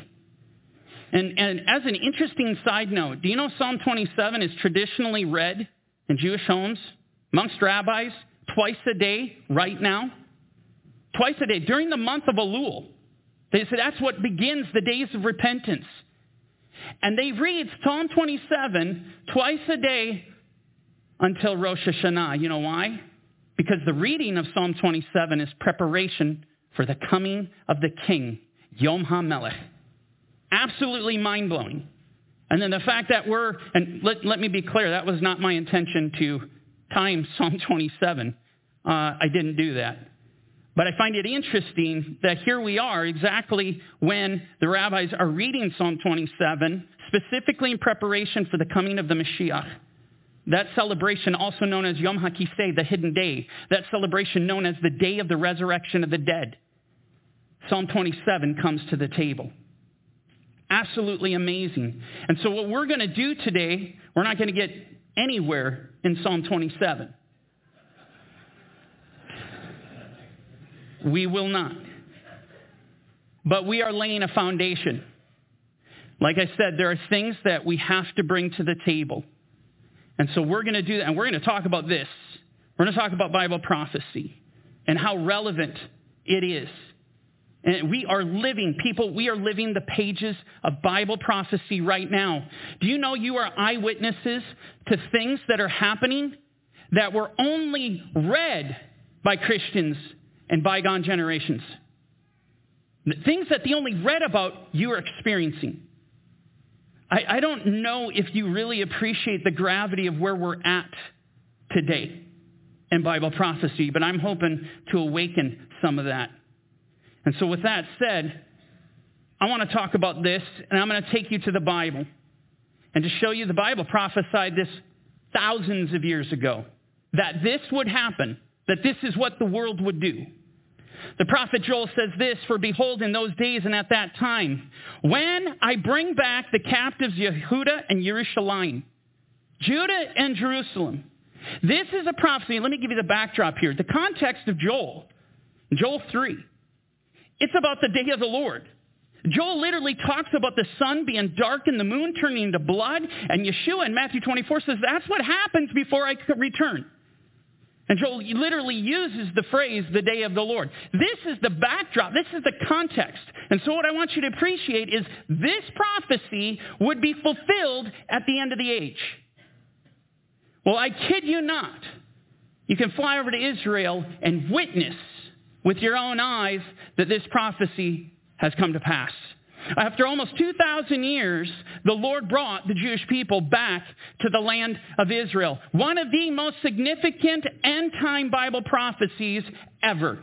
And, 1.12 1.38
and 1.38 1.60
as 1.68 1.82
an 1.84 1.94
interesting 1.94 2.56
side 2.64 2.90
note, 2.90 3.22
do 3.22 3.28
you 3.28 3.36
know 3.36 3.48
Psalm 3.58 3.78
27 3.84 4.42
is 4.42 4.50
traditionally 4.60 5.24
read 5.24 5.68
in 6.08 6.18
Jewish 6.18 6.44
homes 6.46 6.78
amongst 7.32 7.60
rabbis 7.60 8.12
twice 8.54 8.76
a 8.90 8.94
day 8.94 9.36
right 9.48 9.80
now? 9.80 10.10
Twice 11.16 11.34
a 11.40 11.46
day 11.46 11.60
during 11.60 11.90
the 11.90 11.96
month 11.96 12.24
of 12.28 12.36
Elul. 12.36 12.86
They 13.52 13.64
say 13.64 13.76
that's 13.76 14.00
what 14.00 14.22
begins 14.22 14.66
the 14.74 14.80
days 14.80 15.06
of 15.14 15.24
repentance. 15.24 15.84
And 17.02 17.18
they 17.18 17.32
read 17.32 17.68
Psalm 17.82 18.08
27 18.08 19.12
twice 19.32 19.58
a 19.68 19.76
day 19.76 20.24
until 21.20 21.56
Rosh 21.56 21.86
Hashanah. 21.86 22.40
You 22.40 22.48
know 22.48 22.58
why? 22.58 23.00
Because 23.56 23.78
the 23.86 23.94
reading 23.94 24.36
of 24.36 24.46
Psalm 24.54 24.74
27 24.80 25.40
is 25.40 25.48
preparation 25.60 26.44
for 26.76 26.84
the 26.84 26.96
coming 27.08 27.48
of 27.68 27.80
the 27.80 27.90
King, 28.06 28.40
Yom 28.76 29.04
HaMelech. 29.04 29.56
Absolutely 30.50 31.18
mind-blowing. 31.18 31.88
And 32.50 32.60
then 32.60 32.70
the 32.70 32.80
fact 32.80 33.08
that 33.08 33.26
we're, 33.26 33.54
and 33.74 34.02
let, 34.02 34.24
let 34.24 34.38
me 34.38 34.48
be 34.48 34.62
clear, 34.62 34.90
that 34.90 35.06
was 35.06 35.22
not 35.22 35.40
my 35.40 35.52
intention 35.52 36.12
to 36.18 36.40
time 36.92 37.26
Psalm 37.38 37.58
27. 37.66 38.36
Uh, 38.84 38.88
I 38.90 39.26
didn't 39.32 39.56
do 39.56 39.74
that. 39.74 39.98
But 40.76 40.88
I 40.88 40.96
find 40.98 41.14
it 41.14 41.24
interesting 41.24 42.18
that 42.22 42.38
here 42.38 42.60
we 42.60 42.78
are 42.78 43.06
exactly 43.06 43.80
when 44.00 44.42
the 44.60 44.68
rabbis 44.68 45.10
are 45.16 45.28
reading 45.28 45.72
Psalm 45.78 45.98
27, 46.02 46.88
specifically 47.08 47.70
in 47.70 47.78
preparation 47.78 48.46
for 48.50 48.56
the 48.58 48.64
coming 48.64 48.98
of 48.98 49.06
the 49.06 49.14
Mashiach. 49.14 49.68
That 50.48 50.66
celebration, 50.74 51.34
also 51.34 51.64
known 51.64 51.84
as 51.84 51.96
Yom 51.98 52.18
HaKisei, 52.18 52.74
the 52.74 52.82
hidden 52.82 53.14
day, 53.14 53.46
that 53.70 53.84
celebration 53.90 54.46
known 54.46 54.66
as 54.66 54.74
the 54.82 54.90
day 54.90 55.20
of 55.20 55.28
the 55.28 55.36
resurrection 55.36 56.04
of 56.04 56.10
the 56.10 56.18
dead. 56.18 56.56
Psalm 57.70 57.86
27 57.86 58.58
comes 58.60 58.80
to 58.90 58.96
the 58.96 59.08
table. 59.08 59.50
Absolutely 60.68 61.34
amazing. 61.34 62.02
And 62.28 62.36
so 62.42 62.50
what 62.50 62.68
we're 62.68 62.86
going 62.86 63.00
to 63.00 63.06
do 63.06 63.36
today, 63.36 63.96
we're 64.14 64.24
not 64.24 64.38
going 64.38 64.52
to 64.52 64.54
get 64.54 64.70
anywhere 65.16 65.90
in 66.02 66.18
Psalm 66.22 66.42
27. 66.42 67.14
We 71.04 71.26
will 71.26 71.48
not. 71.48 71.72
But 73.44 73.66
we 73.66 73.82
are 73.82 73.92
laying 73.92 74.22
a 74.22 74.28
foundation. 74.28 75.04
Like 76.20 76.38
I 76.38 76.46
said, 76.56 76.78
there 76.78 76.90
are 76.90 77.00
things 77.10 77.36
that 77.44 77.66
we 77.66 77.76
have 77.76 78.06
to 78.16 78.24
bring 78.24 78.50
to 78.52 78.64
the 78.64 78.76
table. 78.86 79.24
And 80.18 80.28
so 80.34 80.42
we're 80.42 80.62
going 80.62 80.74
to 80.74 80.82
do 80.82 80.98
that, 80.98 81.08
and 81.08 81.16
we're 81.16 81.28
going 81.28 81.40
to 81.40 81.44
talk 81.44 81.66
about 81.66 81.88
this. 81.88 82.08
We're 82.78 82.86
going 82.86 82.94
to 82.94 83.00
talk 83.00 83.12
about 83.12 83.32
Bible 83.32 83.58
prophecy 83.58 84.40
and 84.86 84.98
how 84.98 85.16
relevant 85.16 85.74
it 86.24 86.44
is. 86.44 86.68
And 87.64 87.90
we 87.90 88.06
are 88.06 88.22
living, 88.22 88.76
people, 88.82 89.12
we 89.12 89.28
are 89.28 89.36
living 89.36 89.72
the 89.72 89.80
pages 89.80 90.36
of 90.62 90.82
Bible 90.82 91.16
prophecy 91.16 91.80
right 91.80 92.10
now. 92.10 92.46
Do 92.80 92.86
you 92.86 92.98
know 92.98 93.14
you 93.14 93.36
are 93.36 93.50
eyewitnesses 93.56 94.42
to 94.88 94.96
things 95.10 95.40
that 95.48 95.60
are 95.60 95.68
happening 95.68 96.34
that 96.92 97.12
were 97.12 97.30
only 97.38 98.02
read 98.14 98.76
by 99.24 99.36
Christians 99.36 99.96
and 100.48 100.62
bygone 100.62 101.02
generations? 101.02 101.62
Things 103.24 103.48
that 103.50 103.62
they 103.64 103.74
only 103.74 103.94
read 103.94 104.22
about, 104.22 104.52
you 104.72 104.92
are 104.92 104.98
experiencing. 104.98 105.82
I, 107.10 107.36
I 107.36 107.40
don't 107.40 107.82
know 107.82 108.10
if 108.10 108.34
you 108.34 108.50
really 108.50 108.80
appreciate 108.80 109.44
the 109.44 109.50
gravity 109.50 110.06
of 110.06 110.18
where 110.18 110.34
we're 110.34 110.60
at 110.62 110.90
today 111.70 112.22
in 112.90 113.02
Bible 113.02 113.30
prophecy, 113.30 113.90
but 113.90 114.02
I'm 114.02 114.18
hoping 114.18 114.68
to 114.92 114.98
awaken 114.98 115.68
some 115.82 115.98
of 115.98 116.06
that. 116.06 116.30
And 117.26 117.34
so 117.38 117.46
with 117.46 117.62
that 117.62 117.84
said, 117.98 118.44
I 119.40 119.48
want 119.48 119.68
to 119.68 119.74
talk 119.74 119.94
about 119.94 120.22
this, 120.22 120.42
and 120.70 120.80
I'm 120.80 120.88
going 120.88 121.02
to 121.02 121.10
take 121.10 121.30
you 121.30 121.38
to 121.40 121.52
the 121.52 121.60
Bible. 121.60 122.06
And 122.94 123.04
to 123.04 123.10
show 123.20 123.32
you 123.32 123.46
the 123.46 123.54
Bible 123.54 123.84
prophesied 123.84 124.54
this 124.56 124.68
thousands 125.34 125.92
of 125.92 126.04
years 126.04 126.30
ago, 126.32 126.64
that 127.12 127.42
this 127.42 127.60
would 127.72 127.88
happen, 127.88 128.38
that 128.68 128.78
this 128.82 128.96
is 129.02 129.16
what 129.16 129.38
the 129.38 129.44
world 129.44 129.80
would 129.80 130.00
do. 130.00 130.26
The 131.18 131.26
prophet 131.26 131.62
Joel 131.62 131.88
says 131.94 132.10
this, 132.18 132.38
For 132.46 132.58
behold, 132.58 133.02
in 133.02 133.12
those 133.12 133.34
days 133.36 133.62
and 133.64 133.74
at 133.74 133.90
that 133.90 134.16
time, 134.16 134.70
when 135.02 135.56
I 135.60 135.76
bring 135.76 136.14
back 136.14 136.46
the 136.50 136.60
captives 136.60 137.14
Yehuda 137.14 137.82
and 137.88 138.02
Yerushalayim, 138.02 138.84
Judah 139.60 140.04
and 140.16 140.36
Jerusalem. 140.36 141.04
This 141.62 141.86
is 141.92 142.06
a 142.06 142.12
prophecy. 142.12 142.60
Let 142.60 142.70
me 142.70 142.78
give 142.78 142.90
you 142.90 142.96
the 142.96 143.02
backdrop 143.02 143.58
here. 143.58 143.74
The 143.74 143.84
context 143.84 144.48
of 144.48 144.58
Joel, 144.58 145.06
Joel 145.72 146.02
3, 146.10 146.36
it's 147.40 147.52
about 147.56 147.78
the 147.80 147.88
day 147.88 148.10
of 148.12 148.20
the 148.20 148.26
Lord. 148.26 148.68
Joel 149.28 149.60
literally 149.60 149.94
talks 149.94 150.30
about 150.36 150.54
the 150.54 150.66
sun 150.78 151.06
being 151.06 151.34
dark 151.36 151.62
and 151.66 151.80
the 151.80 151.84
moon 151.84 152.14
turning 152.14 152.42
into 152.44 152.58
blood. 152.58 153.02
And 153.28 153.46
Yeshua 153.46 153.86
in 153.86 153.94
Matthew 153.94 154.20
24 154.20 154.60
says, 154.60 154.76
that's 154.82 155.08
what 155.08 155.22
happens 155.22 155.70
before 155.74 156.06
I 156.06 156.16
return. 156.36 156.84
And 157.88 157.98
Joel 157.98 158.22
literally 158.22 158.76
uses 158.76 159.28
the 159.34 159.42
phrase, 159.50 159.84
the 159.92 160.00
day 160.00 160.22
of 160.22 160.34
the 160.34 160.40
Lord. 160.40 160.70
This 160.92 161.18
is 161.26 161.38
the 161.42 161.50
backdrop. 161.50 162.14
This 162.14 162.26
is 162.34 162.42
the 162.42 162.52
context. 162.66 163.22
And 163.50 163.60
so 163.64 163.74
what 163.74 163.84
I 163.84 163.92
want 163.92 164.12
you 164.12 164.22
to 164.22 164.28
appreciate 164.28 164.88
is 164.88 165.04
this 165.28 165.64
prophecy 165.76 166.58
would 166.80 167.02
be 167.02 167.12
fulfilled 167.12 167.90
at 168.08 168.22
the 168.26 168.40
end 168.40 168.52
of 168.52 168.58
the 168.58 168.70
age. 168.70 169.00
Well, 170.64 170.76
I 170.76 170.88
kid 170.88 171.24
you 171.24 171.42
not. 171.42 171.78
You 172.66 172.76
can 172.76 172.90
fly 172.92 173.18
over 173.18 173.30
to 173.30 173.36
Israel 173.36 174.02
and 174.22 174.50
witness 174.50 174.96
with 175.62 175.76
your 175.78 175.96
own 175.96 176.20
eyes 176.20 176.60
that 176.96 177.08
this 177.10 177.22
prophecy 177.30 178.14
has 178.36 178.54
come 178.58 178.72
to 178.72 178.80
pass. 178.80 179.12
After 179.76 180.06
almost 180.06 180.36
2,000 180.36 181.04
years, 181.04 181.50
the 181.84 181.92
Lord 181.92 182.28
brought 182.28 182.66
the 182.66 182.74
Jewish 182.74 183.06
people 183.08 183.40
back 183.40 183.82
to 184.20 184.28
the 184.28 184.40
land 184.40 184.78
of 184.98 185.10
Israel. 185.10 185.58
One 185.72 185.98
of 185.98 186.10
the 186.10 186.30
most 186.30 186.56
significant 186.62 187.46
end-time 187.62 188.30
Bible 188.30 188.62
prophecies 188.62 189.42
ever. 189.82 190.22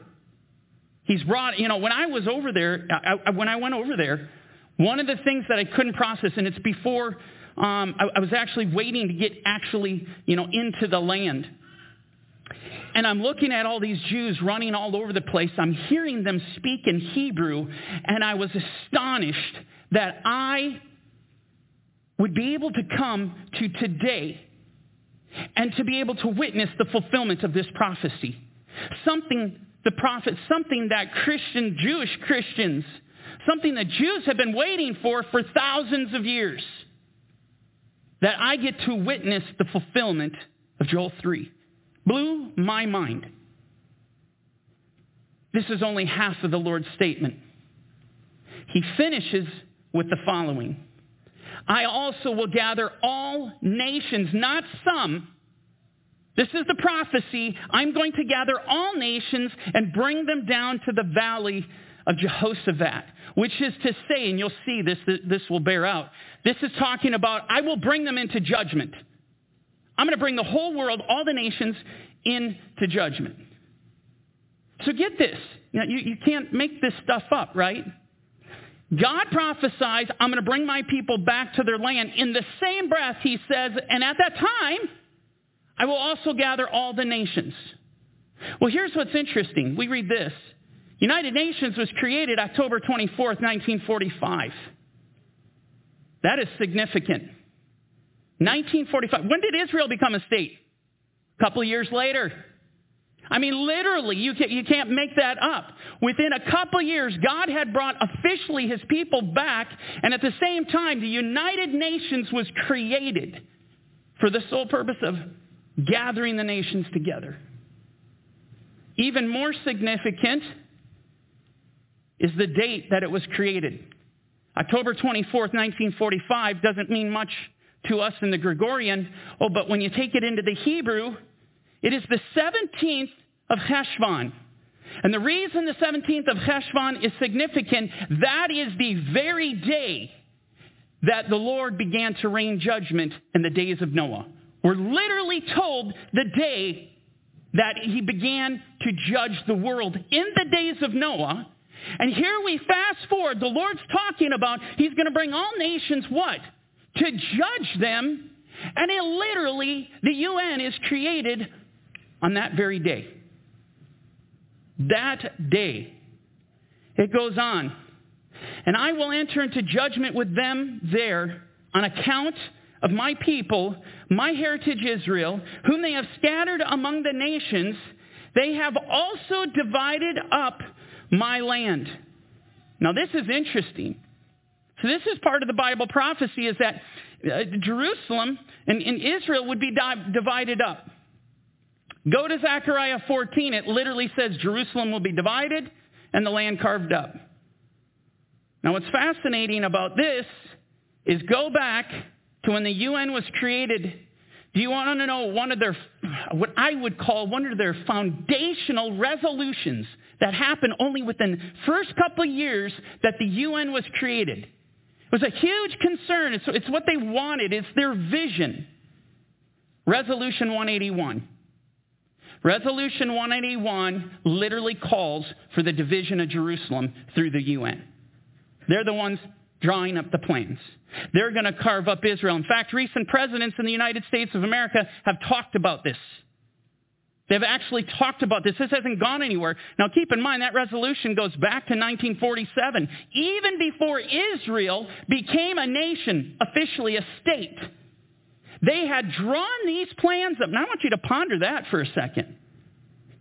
He's 1.03 1.23
brought, 1.23 1.59
you 1.59 1.67
know, 1.67 1.77
when 1.77 1.91
I 1.91 2.05
was 2.05 2.27
over 2.27 2.51
there, 2.53 2.87
I, 2.91 3.31
when 3.31 3.49
I 3.49 3.55
went 3.55 3.73
over 3.73 3.97
there, 3.97 4.29
one 4.77 4.99
of 4.99 5.07
the 5.07 5.17
things 5.23 5.45
that 5.49 5.59
I 5.59 5.65
couldn't 5.65 5.93
process, 5.93 6.31
and 6.37 6.47
it's 6.47 6.59
before 6.59 7.17
um, 7.57 7.95
I, 7.99 8.07
I 8.15 8.19
was 8.19 8.33
actually 8.33 8.67
waiting 8.67 9.07
to 9.07 9.13
get 9.13 9.33
actually, 9.45 10.07
you 10.25 10.35
know, 10.35 10.47
into 10.51 10.87
the 10.87 10.99
land. 10.99 11.47
And 12.93 13.07
I'm 13.07 13.21
looking 13.21 13.51
at 13.51 13.65
all 13.65 13.79
these 13.79 13.99
Jews 14.09 14.41
running 14.41 14.75
all 14.75 14.95
over 14.95 15.13
the 15.13 15.21
place. 15.21 15.51
I'm 15.57 15.73
hearing 15.73 16.23
them 16.23 16.41
speak 16.57 16.81
in 16.85 16.99
Hebrew, 16.99 17.67
and 18.05 18.23
I 18.23 18.33
was 18.33 18.49
astonished 18.51 19.55
that 19.91 20.21
I 20.25 20.81
would 22.17 22.33
be 22.33 22.53
able 22.53 22.71
to 22.71 22.81
come 22.97 23.35
to 23.59 23.69
today 23.69 24.41
and 25.55 25.73
to 25.75 25.83
be 25.83 25.99
able 25.99 26.15
to 26.15 26.27
witness 26.27 26.69
the 26.77 26.85
fulfillment 26.85 27.43
of 27.43 27.53
this 27.53 27.65
prophecy. 27.75 28.37
Something, 29.05 29.57
the 29.83 29.91
prophet, 29.91 30.35
something 30.49 30.89
that 30.89 31.13
Christian, 31.23 31.77
Jewish 31.79 32.09
Christians, 32.25 32.83
something 33.47 33.75
that 33.75 33.87
Jews 33.87 34.25
have 34.25 34.37
been 34.37 34.53
waiting 34.53 34.97
for 35.01 35.23
for 35.31 35.41
thousands 35.43 36.13
of 36.13 36.25
years. 36.25 36.61
That 38.21 38.35
I 38.39 38.57
get 38.57 38.79
to 38.81 38.95
witness 38.95 39.43
the 39.57 39.65
fulfillment 39.71 40.33
of 40.79 40.87
Joel 40.87 41.11
3 41.21 41.51
blew 42.05 42.51
my 42.57 42.85
mind. 42.85 43.27
This 45.53 45.65
is 45.69 45.83
only 45.83 46.05
half 46.05 46.37
of 46.43 46.51
the 46.51 46.57
Lord's 46.57 46.87
statement. 46.95 47.35
He 48.67 48.81
finishes 48.97 49.47
with 49.93 50.09
the 50.09 50.17
following 50.25 50.77
I 51.67 51.85
also 51.85 52.31
will 52.31 52.47
gather 52.47 52.91
all 53.03 53.51
nations, 53.61 54.29
not 54.33 54.63
some. 54.83 55.27
This 56.35 56.47
is 56.53 56.65
the 56.67 56.75
prophecy. 56.79 57.55
I'm 57.69 57.93
going 57.93 58.13
to 58.13 58.23
gather 58.23 58.59
all 58.67 58.95
nations 58.95 59.51
and 59.73 59.93
bring 59.93 60.25
them 60.25 60.45
down 60.45 60.79
to 60.85 60.91
the 60.91 61.03
valley 61.03 61.65
of 62.07 62.17
Jehoshaphat, 62.17 63.03
which 63.35 63.51
is 63.61 63.73
to 63.83 63.93
say, 64.09 64.29
and 64.29 64.39
you'll 64.39 64.51
see 64.65 64.81
this, 64.81 64.97
this 65.27 65.41
will 65.49 65.59
bear 65.59 65.85
out. 65.85 66.07
This 66.43 66.55
is 66.61 66.71
talking 66.79 67.13
about, 67.13 67.43
I 67.49 67.61
will 67.61 67.77
bring 67.77 68.05
them 68.05 68.17
into 68.17 68.39
judgment. 68.39 68.93
I'm 70.01 70.07
going 70.07 70.17
to 70.17 70.19
bring 70.19 70.35
the 70.35 70.43
whole 70.43 70.73
world, 70.73 70.99
all 71.07 71.23
the 71.23 71.33
nations, 71.33 71.75
into 72.25 72.87
judgment. 72.87 73.35
So 74.83 74.93
get 74.93 75.19
this. 75.19 75.37
You, 75.71 75.79
know, 75.79 75.85
you, 75.87 75.97
you 75.99 76.15
can't 76.25 76.51
make 76.51 76.81
this 76.81 76.93
stuff 77.03 77.21
up, 77.31 77.51
right? 77.53 77.85
God 78.99 79.25
prophesies, 79.31 80.07
I'm 80.19 80.31
going 80.31 80.43
to 80.43 80.49
bring 80.49 80.65
my 80.65 80.81
people 80.89 81.19
back 81.19 81.53
to 81.53 81.63
their 81.63 81.77
land. 81.77 82.13
In 82.17 82.33
the 82.33 82.43
same 82.59 82.89
breath, 82.89 83.17
he 83.21 83.37
says, 83.47 83.73
and 83.89 84.03
at 84.03 84.15
that 84.17 84.39
time, 84.39 84.89
I 85.77 85.85
will 85.85 85.93
also 85.93 86.33
gather 86.33 86.67
all 86.67 86.95
the 86.95 87.05
nations. 87.05 87.53
Well, 88.59 88.71
here's 88.71 88.95
what's 88.95 89.13
interesting. 89.13 89.75
We 89.77 89.87
read 89.87 90.09
this. 90.09 90.33
United 90.97 91.35
Nations 91.35 91.77
was 91.77 91.89
created 91.99 92.39
October 92.39 92.79
24th, 92.79 93.39
1945. 93.39 94.49
That 96.23 96.39
is 96.39 96.47
significant. 96.57 97.29
1945. 98.41 99.25
When 99.29 99.39
did 99.39 99.53
Israel 99.55 99.87
become 99.87 100.15
a 100.15 100.25
state? 100.25 100.57
A 101.39 101.43
couple 101.43 101.63
years 101.63 101.87
later. 101.91 102.31
I 103.29 103.37
mean, 103.37 103.65
literally, 103.67 104.17
you 104.17 104.33
can't, 104.33 104.49
you 104.49 104.63
can't 104.63 104.89
make 104.89 105.15
that 105.15 105.41
up. 105.41 105.67
Within 106.01 106.31
a 106.33 106.51
couple 106.51 106.81
years, 106.81 107.13
God 107.23 107.49
had 107.49 107.71
brought 107.71 107.95
officially 108.01 108.67
his 108.67 108.81
people 108.89 109.21
back, 109.21 109.67
and 110.01 110.13
at 110.13 110.21
the 110.21 110.33
same 110.41 110.65
time, 110.65 110.99
the 111.01 111.07
United 111.07 111.71
Nations 111.73 112.31
was 112.33 112.47
created 112.67 113.41
for 114.19 114.31
the 114.31 114.39
sole 114.49 114.65
purpose 114.65 114.97
of 115.03 115.15
gathering 115.85 116.35
the 116.35 116.43
nations 116.43 116.87
together. 116.93 117.37
Even 118.97 119.27
more 119.27 119.53
significant 119.65 120.43
is 122.19 122.31
the 122.37 122.47
date 122.47 122.89
that 122.89 123.03
it 123.03 123.09
was 123.09 123.21
created. 123.35 123.79
October 124.57 124.93
24th, 124.93 125.53
1945 125.53 126.61
doesn't 126.61 126.89
mean 126.89 127.09
much 127.09 127.31
to 127.87 127.99
us 127.99 128.13
in 128.21 128.31
the 128.31 128.37
Gregorian. 128.37 129.09
Oh, 129.39 129.49
but 129.49 129.69
when 129.69 129.81
you 129.81 129.89
take 129.89 130.15
it 130.15 130.23
into 130.23 130.41
the 130.41 130.55
Hebrew, 130.55 131.15
it 131.81 131.93
is 131.93 132.03
the 132.09 132.19
17th 132.35 133.09
of 133.49 133.59
Heshvan. 133.59 134.31
And 135.03 135.13
the 135.13 135.19
reason 135.19 135.65
the 135.65 135.73
17th 135.73 136.27
of 136.27 136.37
Heshvan 136.37 137.03
is 137.03 137.11
significant, 137.19 137.91
that 138.21 138.51
is 138.51 138.73
the 138.77 138.95
very 139.13 139.53
day 139.53 140.11
that 141.03 141.29
the 141.29 141.35
Lord 141.35 141.77
began 141.77 142.13
to 142.15 142.29
rain 142.29 142.59
judgment 142.59 143.13
in 143.33 143.41
the 143.41 143.49
days 143.49 143.81
of 143.81 143.93
Noah. 143.93 144.27
We're 144.63 144.75
literally 144.75 145.43
told 145.55 145.93
the 146.13 146.25
day 146.37 146.91
that 147.53 147.77
he 147.81 148.01
began 148.01 148.61
to 148.81 148.91
judge 149.11 149.37
the 149.47 149.55
world 149.55 149.95
in 149.95 150.25
the 150.35 150.45
days 150.51 150.75
of 150.81 150.93
Noah. 150.93 151.47
And 151.99 152.13
here 152.13 152.39
we 152.45 152.59
fast 152.59 153.09
forward. 153.09 153.39
The 153.39 153.47
Lord's 153.47 153.79
talking 153.91 154.31
about 154.33 154.59
he's 154.77 154.93
going 154.93 155.07
to 155.07 155.11
bring 155.11 155.33
all 155.33 155.51
nations 155.57 156.05
what? 156.09 156.39
To 156.97 157.11
judge 157.11 157.79
them. 157.79 158.29
And 158.75 158.91
it 158.91 159.03
literally, 159.03 159.89
the 160.03 160.11
UN 160.11 160.61
is 160.61 160.73
created 160.87 161.47
on 162.21 162.35
that 162.35 162.53
very 162.55 162.79
day. 162.79 163.07
That 164.79 165.49
day. 165.49 165.93
It 166.95 167.11
goes 167.11 167.37
on. 167.37 167.75
And 168.65 168.75
I 168.75 168.93
will 168.93 169.11
enter 169.11 169.41
into 169.41 169.61
judgment 169.61 170.15
with 170.15 170.35
them 170.35 170.81
there 170.91 171.43
on 171.73 171.83
account 171.83 172.35
of 172.81 172.91
my 172.91 173.15
people, 173.23 173.75
my 174.09 174.31
heritage 174.31 174.83
Israel, 174.83 175.39
whom 175.65 175.81
they 175.81 175.93
have 175.93 176.05
scattered 176.17 176.61
among 176.61 177.03
the 177.03 177.13
nations. 177.13 177.75
They 178.35 178.53
have 178.53 178.75
also 178.89 179.45
divided 179.51 180.17
up 180.31 180.59
my 181.11 181.39
land. 181.39 181.87
Now 182.79 182.93
this 182.93 183.09
is 183.13 183.29
interesting. 183.29 183.99
So 184.81 184.87
this 184.87 185.01
is 185.11 185.19
part 185.19 185.43
of 185.43 185.47
the 185.47 185.53
Bible 185.53 185.87
prophecy 185.87 186.47
is 186.47 186.55
that 186.59 186.81
uh, 187.23 187.43
Jerusalem 187.59 188.39
and, 188.67 188.81
and, 188.81 188.99
Israel 188.99 189.47
would 189.47 189.59
be 189.59 189.71
di- 189.73 190.11
divided 190.11 190.59
up. 190.59 190.87
Go 192.11 192.27
to 192.27 192.39
Zechariah 192.39 192.99
14. 193.07 193.53
It 193.53 193.67
literally 193.67 194.11
says 194.17 194.31
Jerusalem 194.37 194.91
will 194.91 195.01
be 195.01 195.11
divided 195.11 195.69
and 196.13 196.25
the 196.25 196.31
land 196.31 196.59
carved 196.59 196.91
up. 196.91 197.13
Now 198.63 198.73
what's 198.73 198.89
fascinating 198.91 199.63
about 199.63 199.95
this 199.95 200.25
is 201.05 201.21
go 201.23 201.51
back 201.51 201.85
to 202.45 202.51
when 202.51 202.63
the 202.63 202.71
UN 202.71 203.13
was 203.13 203.23
created. 203.39 203.99
Do 204.53 204.59
you 204.59 204.71
want 204.71 204.99
to 204.99 205.05
know 205.05 205.25
one 205.25 205.51
of 205.51 205.59
their, 205.59 205.77
what 206.33 206.51
I 206.57 206.73
would 206.73 206.97
call 206.97 207.27
one 207.27 207.45
of 207.45 207.57
their 207.57 207.75
foundational 207.85 208.97
resolutions 208.97 209.85
that 210.19 210.33
happened 210.33 210.73
only 210.79 211.03
within 211.03 211.39
first 211.67 211.95
couple 211.95 212.23
of 212.23 212.29
years 212.29 212.73
that 213.03 213.15
the 213.19 213.25
UN 213.25 213.71
was 213.71 213.83
created? 213.99 214.47
It 215.11 215.21
was 215.21 215.23
a 215.23 215.39
huge 215.39 215.77
concern. 215.79 216.33
It's, 216.33 216.45
it's 216.47 216.69
what 216.69 216.83
they 216.87 216.97
wanted. 216.97 217.51
It's 217.53 217.67
their 217.75 217.93
vision. 217.93 218.67
Resolution 219.85 220.49
181. 220.49 221.27
Resolution 222.43 223.09
181 223.13 224.19
literally 224.23 224.75
calls 224.75 225.25
for 225.53 225.63
the 225.63 225.73
division 225.73 226.19
of 226.19 226.29
Jerusalem 226.29 226.93
through 227.13 227.31
the 227.31 227.41
UN. 227.41 227.83
They're 228.67 228.85
the 228.85 228.93
ones 228.93 229.19
drawing 229.61 229.97
up 229.97 230.11
the 230.11 230.17
plans. 230.17 230.57
They're 231.13 231.31
going 231.31 231.45
to 231.45 231.53
carve 231.53 231.87
up 231.87 232.03
Israel. 232.03 232.35
In 232.35 232.43
fact, 232.43 232.73
recent 232.73 233.07
presidents 233.07 233.55
in 233.59 233.65
the 233.65 233.71
United 233.71 234.03
States 234.07 234.31
of 234.33 234.43
America 234.43 234.87
have 235.05 235.17
talked 235.27 235.55
about 235.55 235.83
this. 235.83 235.97
They've 237.31 237.41
actually 237.43 237.85
talked 237.97 238.23
about 238.23 238.43
this. 238.43 238.55
This 238.59 238.69
hasn't 238.71 238.99
gone 238.99 239.23
anywhere. 239.23 239.55
Now 239.79 239.87
keep 239.87 240.11
in 240.11 240.21
mind 240.21 240.41
that 240.41 240.53
resolution 240.53 241.15
goes 241.15 241.33
back 241.37 241.65
to 241.67 241.75
1947, 241.75 242.89
even 243.13 243.57
before 243.57 244.01
Israel 244.01 244.85
became 245.07 245.57
a 245.57 245.65
nation, 245.65 246.37
officially 246.41 246.97
a 246.97 247.05
state. 247.21 247.57
They 248.61 248.85
had 248.85 249.13
drawn 249.13 249.65
these 249.65 249.87
plans 249.97 250.39
up. 250.43 250.49
Now 250.49 250.63
I 250.63 250.65
want 250.65 250.81
you 250.83 250.89
to 250.89 250.97
ponder 250.97 251.39
that 251.39 251.67
for 251.71 251.79
a 251.79 251.85
second. 251.93 252.35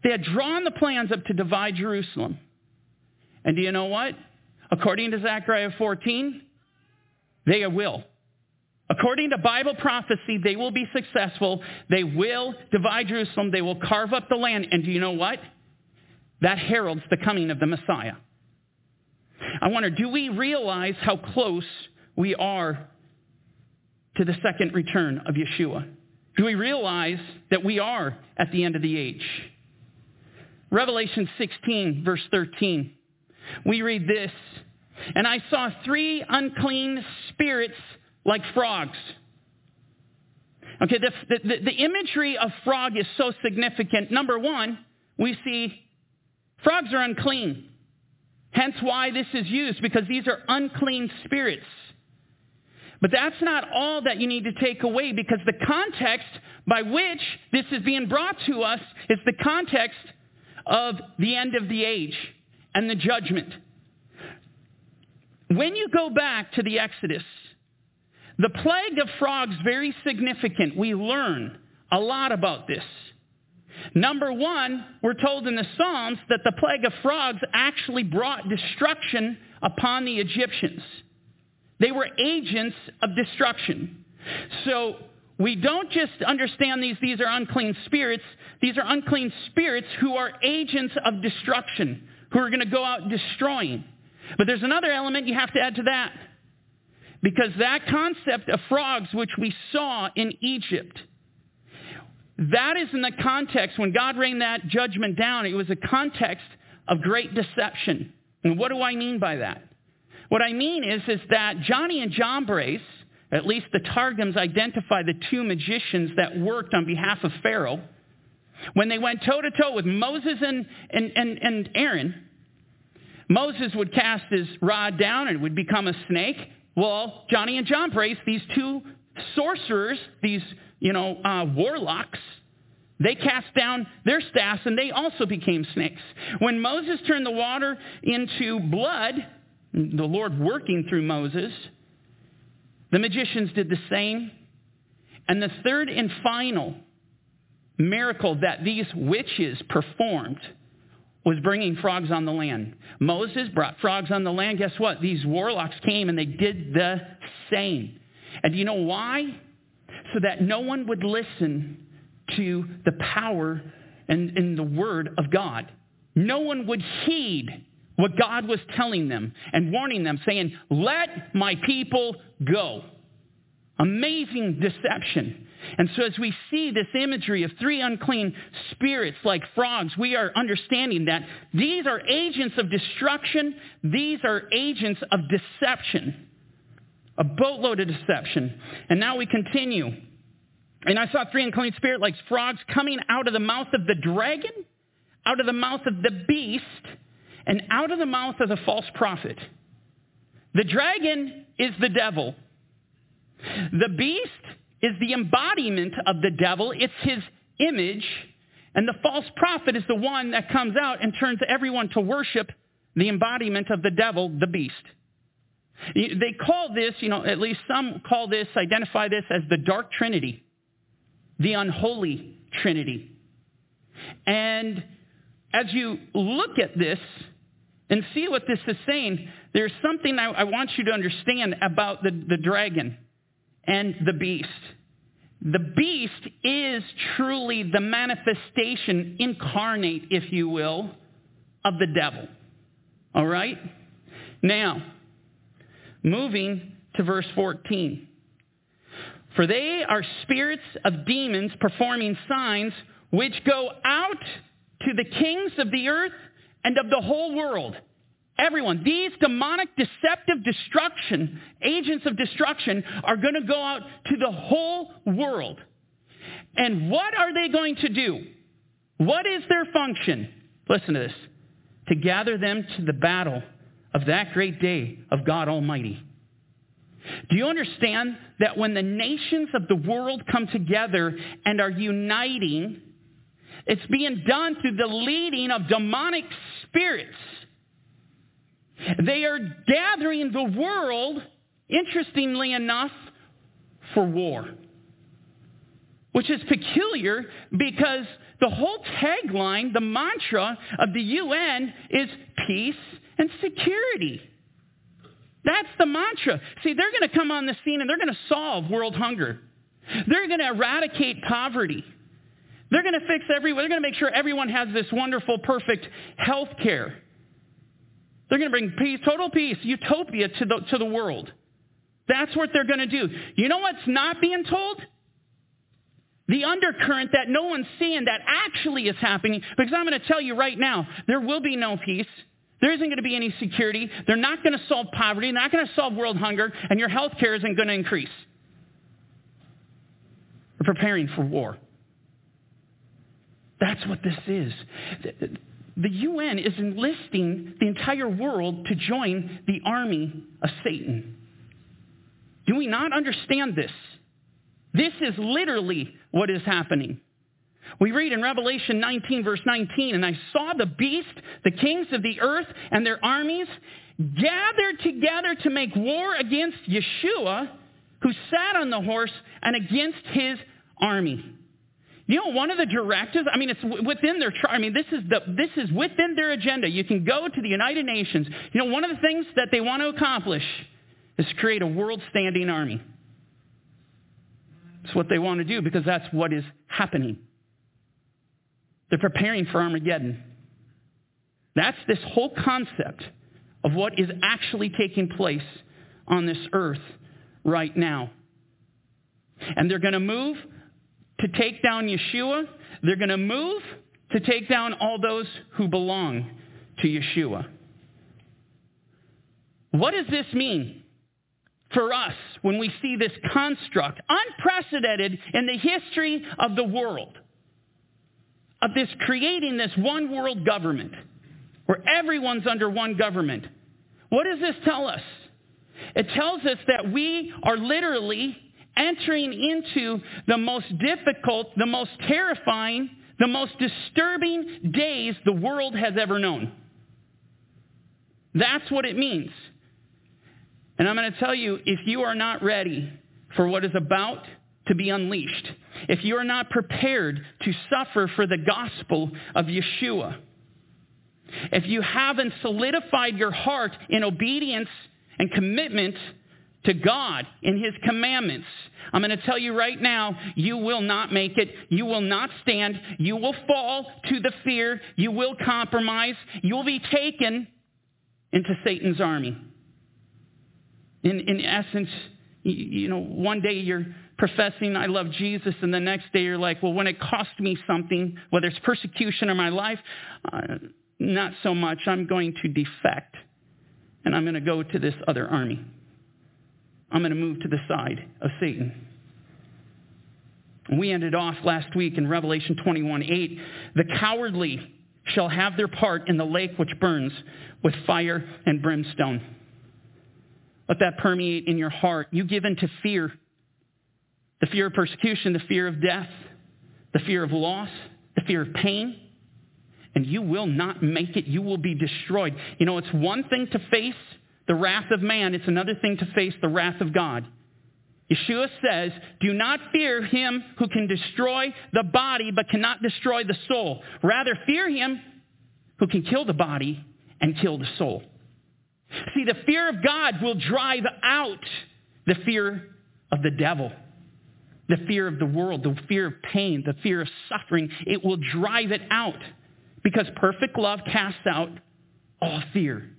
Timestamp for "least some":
217.39-218.03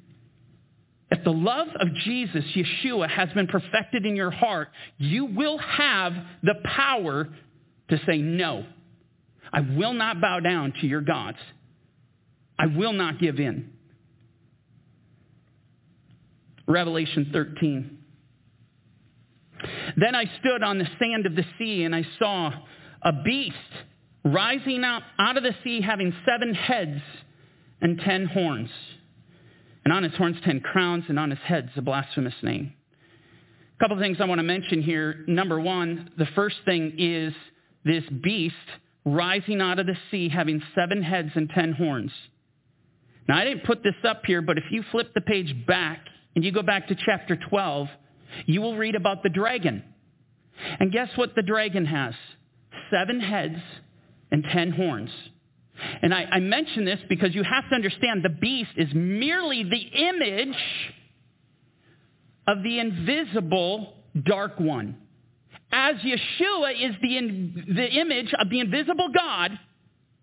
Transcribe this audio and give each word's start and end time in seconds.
If 1.11 1.25
the 1.25 1.31
love 1.31 1.67
of 1.77 1.93
Jesus, 2.05 2.45
Yeshua, 2.55 3.09
has 3.09 3.29
been 3.33 3.47
perfected 3.47 4.05
in 4.05 4.15
your 4.15 4.31
heart, 4.31 4.69
you 4.97 5.25
will 5.25 5.57
have 5.57 6.13
the 6.41 6.55
power 6.63 7.27
to 7.89 7.99
say, 8.05 8.19
No, 8.19 8.65
I 9.51 9.59
will 9.59 9.93
not 9.93 10.21
bow 10.21 10.39
down 10.39 10.73
to 10.79 10.87
your 10.87 11.01
gods. 11.01 11.37
I 12.57 12.67
will 12.67 12.93
not 12.93 13.19
give 13.19 13.39
in. 13.39 13.73
Revelation 16.65 17.29
13. 17.33 17.97
Then 19.97 20.15
I 20.15 20.25
stood 20.39 20.63
on 20.63 20.77
the 20.77 20.87
sand 20.97 21.25
of 21.25 21.35
the 21.35 21.43
sea 21.59 21.83
and 21.83 21.93
I 21.93 22.05
saw 22.17 22.51
a 23.01 23.11
beast 23.23 23.55
rising 24.23 24.85
up 24.85 25.03
out 25.19 25.35
of 25.35 25.43
the 25.43 25.53
sea 25.63 25.81
having 25.81 26.13
seven 26.25 26.53
heads 26.53 27.01
and 27.81 27.99
ten 27.99 28.27
horns 28.27 28.69
and 29.83 29.93
on 29.93 30.03
his 30.03 30.13
horns 30.13 30.37
ten 30.43 30.59
crowns, 30.59 31.05
and 31.09 31.19
on 31.19 31.29
his 31.29 31.39
heads 31.39 31.69
a 31.75 31.81
blasphemous 31.81 32.35
name. 32.43 32.73
A 33.77 33.83
couple 33.83 33.97
of 33.97 34.01
things 34.01 34.17
I 34.19 34.25
want 34.25 34.39
to 34.39 34.43
mention 34.43 34.81
here. 34.81 35.23
Number 35.27 35.59
one, 35.59 36.11
the 36.17 36.27
first 36.35 36.57
thing 36.65 36.95
is 36.97 37.33
this 37.83 38.03
beast 38.21 38.55
rising 39.05 39.61
out 39.61 39.79
of 39.79 39.87
the 39.87 39.97
sea 40.11 40.29
having 40.29 40.61
seven 40.75 41.01
heads 41.01 41.31
and 41.35 41.49
ten 41.49 41.73
horns. 41.73 42.11
Now, 43.27 43.37
I 43.37 43.43
didn't 43.43 43.65
put 43.65 43.83
this 43.83 43.95
up 44.07 44.23
here, 44.25 44.41
but 44.41 44.57
if 44.57 44.65
you 44.71 44.83
flip 44.91 45.13
the 45.13 45.21
page 45.21 45.55
back 45.65 46.05
and 46.35 46.43
you 46.43 46.51
go 46.51 46.63
back 46.63 46.87
to 46.87 46.95
chapter 46.95 47.35
12, 47.49 47.87
you 48.45 48.61
will 48.61 48.77
read 48.77 48.95
about 48.95 49.23
the 49.23 49.29
dragon. 49.29 49.83
And 50.79 50.91
guess 50.91 51.09
what 51.15 51.35
the 51.35 51.41
dragon 51.41 51.85
has? 51.85 52.13
Seven 52.91 53.19
heads 53.19 53.59
and 54.31 54.43
ten 54.43 54.71
horns. 54.71 55.09
And 56.01 56.13
I, 56.13 56.23
I 56.31 56.39
mention 56.39 56.85
this 56.85 56.99
because 57.09 57.33
you 57.33 57.43
have 57.43 57.69
to 57.69 57.75
understand 57.75 58.23
the 58.23 58.29
beast 58.29 58.71
is 58.77 58.89
merely 58.93 59.63
the 59.63 60.07
image 60.09 60.57
of 62.47 62.63
the 62.63 62.79
invisible 62.79 63.93
dark 64.23 64.59
one. 64.59 64.97
As 65.71 65.95
Yeshua 65.97 66.73
is 66.73 66.95
the, 67.01 67.17
in, 67.17 67.65
the 67.75 67.87
image 67.87 68.33
of 68.39 68.49
the 68.49 68.59
invisible 68.59 69.09
God, 69.15 69.51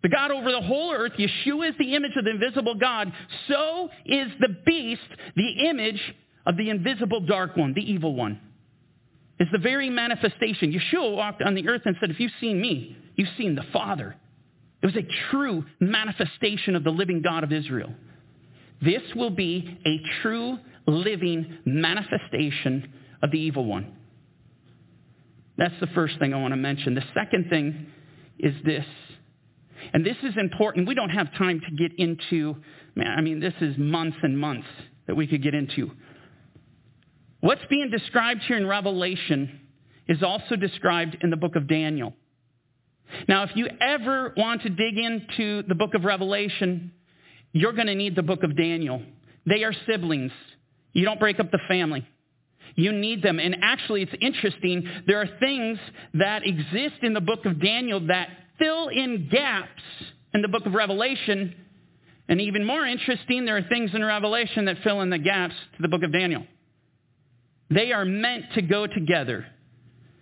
the 0.02 0.08
God 0.08 0.30
over 0.30 0.50
the 0.50 0.60
whole 0.60 0.92
earth, 0.92 1.12
Yeshua 1.18 1.70
is 1.70 1.74
the 1.78 1.94
image 1.94 2.12
of 2.16 2.24
the 2.24 2.30
invisible 2.30 2.74
God, 2.74 3.12
so 3.48 3.88
is 4.04 4.28
the 4.40 4.56
beast 4.66 5.00
the 5.36 5.68
image 5.68 6.00
of 6.46 6.56
the 6.56 6.70
invisible 6.70 7.20
dark 7.20 7.56
one, 7.56 7.74
the 7.74 7.80
evil 7.80 8.14
one. 8.14 8.40
It's 9.38 9.50
the 9.52 9.58
very 9.58 9.88
manifestation. 9.88 10.72
Yeshua 10.72 11.14
walked 11.14 11.42
on 11.42 11.54
the 11.54 11.68
earth 11.68 11.82
and 11.84 11.96
said, 12.00 12.10
If 12.10 12.20
you've 12.20 12.32
seen 12.40 12.60
me, 12.60 12.96
you've 13.14 13.28
seen 13.36 13.54
the 13.54 13.64
Father. 13.72 14.16
It 14.82 14.86
was 14.86 14.96
a 14.96 15.06
true 15.30 15.64
manifestation 15.80 16.76
of 16.76 16.84
the 16.84 16.90
living 16.90 17.22
God 17.22 17.44
of 17.44 17.52
Israel. 17.52 17.92
This 18.80 19.02
will 19.16 19.30
be 19.30 19.78
a 19.84 20.22
true 20.22 20.58
living 20.86 21.58
manifestation 21.64 22.92
of 23.22 23.30
the 23.30 23.38
evil 23.38 23.64
one. 23.64 23.94
That's 25.56 25.74
the 25.80 25.88
first 25.88 26.18
thing 26.20 26.32
I 26.32 26.40
want 26.40 26.52
to 26.52 26.56
mention. 26.56 26.94
The 26.94 27.04
second 27.12 27.50
thing 27.50 27.88
is 28.38 28.54
this. 28.64 28.84
And 29.92 30.06
this 30.06 30.16
is 30.22 30.34
important. 30.36 30.86
We 30.86 30.94
don't 30.94 31.10
have 31.10 31.32
time 31.34 31.60
to 31.60 31.76
get 31.76 31.98
into, 31.98 32.56
I 32.96 33.20
mean, 33.20 33.40
this 33.40 33.54
is 33.60 33.76
months 33.76 34.18
and 34.22 34.38
months 34.38 34.68
that 35.06 35.16
we 35.16 35.26
could 35.26 35.42
get 35.42 35.54
into. 35.54 35.90
What's 37.40 37.62
being 37.68 37.90
described 37.90 38.42
here 38.46 38.56
in 38.56 38.66
Revelation 38.66 39.60
is 40.08 40.22
also 40.22 40.56
described 40.56 41.16
in 41.22 41.30
the 41.30 41.36
book 41.36 41.56
of 41.56 41.68
Daniel. 41.68 42.14
Now, 43.28 43.42
if 43.44 43.50
you 43.54 43.68
ever 43.80 44.32
want 44.36 44.62
to 44.62 44.70
dig 44.70 44.98
into 44.98 45.62
the 45.62 45.74
book 45.74 45.94
of 45.94 46.04
Revelation, 46.04 46.92
you're 47.52 47.72
going 47.72 47.86
to 47.86 47.94
need 47.94 48.16
the 48.16 48.22
book 48.22 48.42
of 48.42 48.56
Daniel. 48.56 49.02
They 49.46 49.64
are 49.64 49.72
siblings. 49.86 50.32
You 50.92 51.04
don't 51.04 51.20
break 51.20 51.40
up 51.40 51.50
the 51.50 51.60
family. 51.68 52.06
You 52.74 52.92
need 52.92 53.22
them. 53.22 53.40
And 53.40 53.56
actually, 53.62 54.02
it's 54.02 54.14
interesting. 54.20 54.88
There 55.06 55.20
are 55.20 55.28
things 55.40 55.78
that 56.14 56.46
exist 56.46 57.02
in 57.02 57.14
the 57.14 57.20
book 57.20 57.44
of 57.44 57.60
Daniel 57.60 58.06
that 58.06 58.28
fill 58.58 58.88
in 58.88 59.28
gaps 59.30 59.82
in 60.34 60.42
the 60.42 60.48
book 60.48 60.66
of 60.66 60.74
Revelation. 60.74 61.54
And 62.28 62.40
even 62.40 62.64
more 62.64 62.86
interesting, 62.86 63.46
there 63.46 63.56
are 63.56 63.62
things 63.62 63.90
in 63.94 64.04
Revelation 64.04 64.66
that 64.66 64.76
fill 64.84 65.00
in 65.00 65.10
the 65.10 65.18
gaps 65.18 65.54
to 65.76 65.82
the 65.82 65.88
book 65.88 66.02
of 66.02 66.12
Daniel. 66.12 66.44
They 67.70 67.92
are 67.92 68.04
meant 68.04 68.44
to 68.54 68.62
go 68.62 68.86
together 68.86 69.46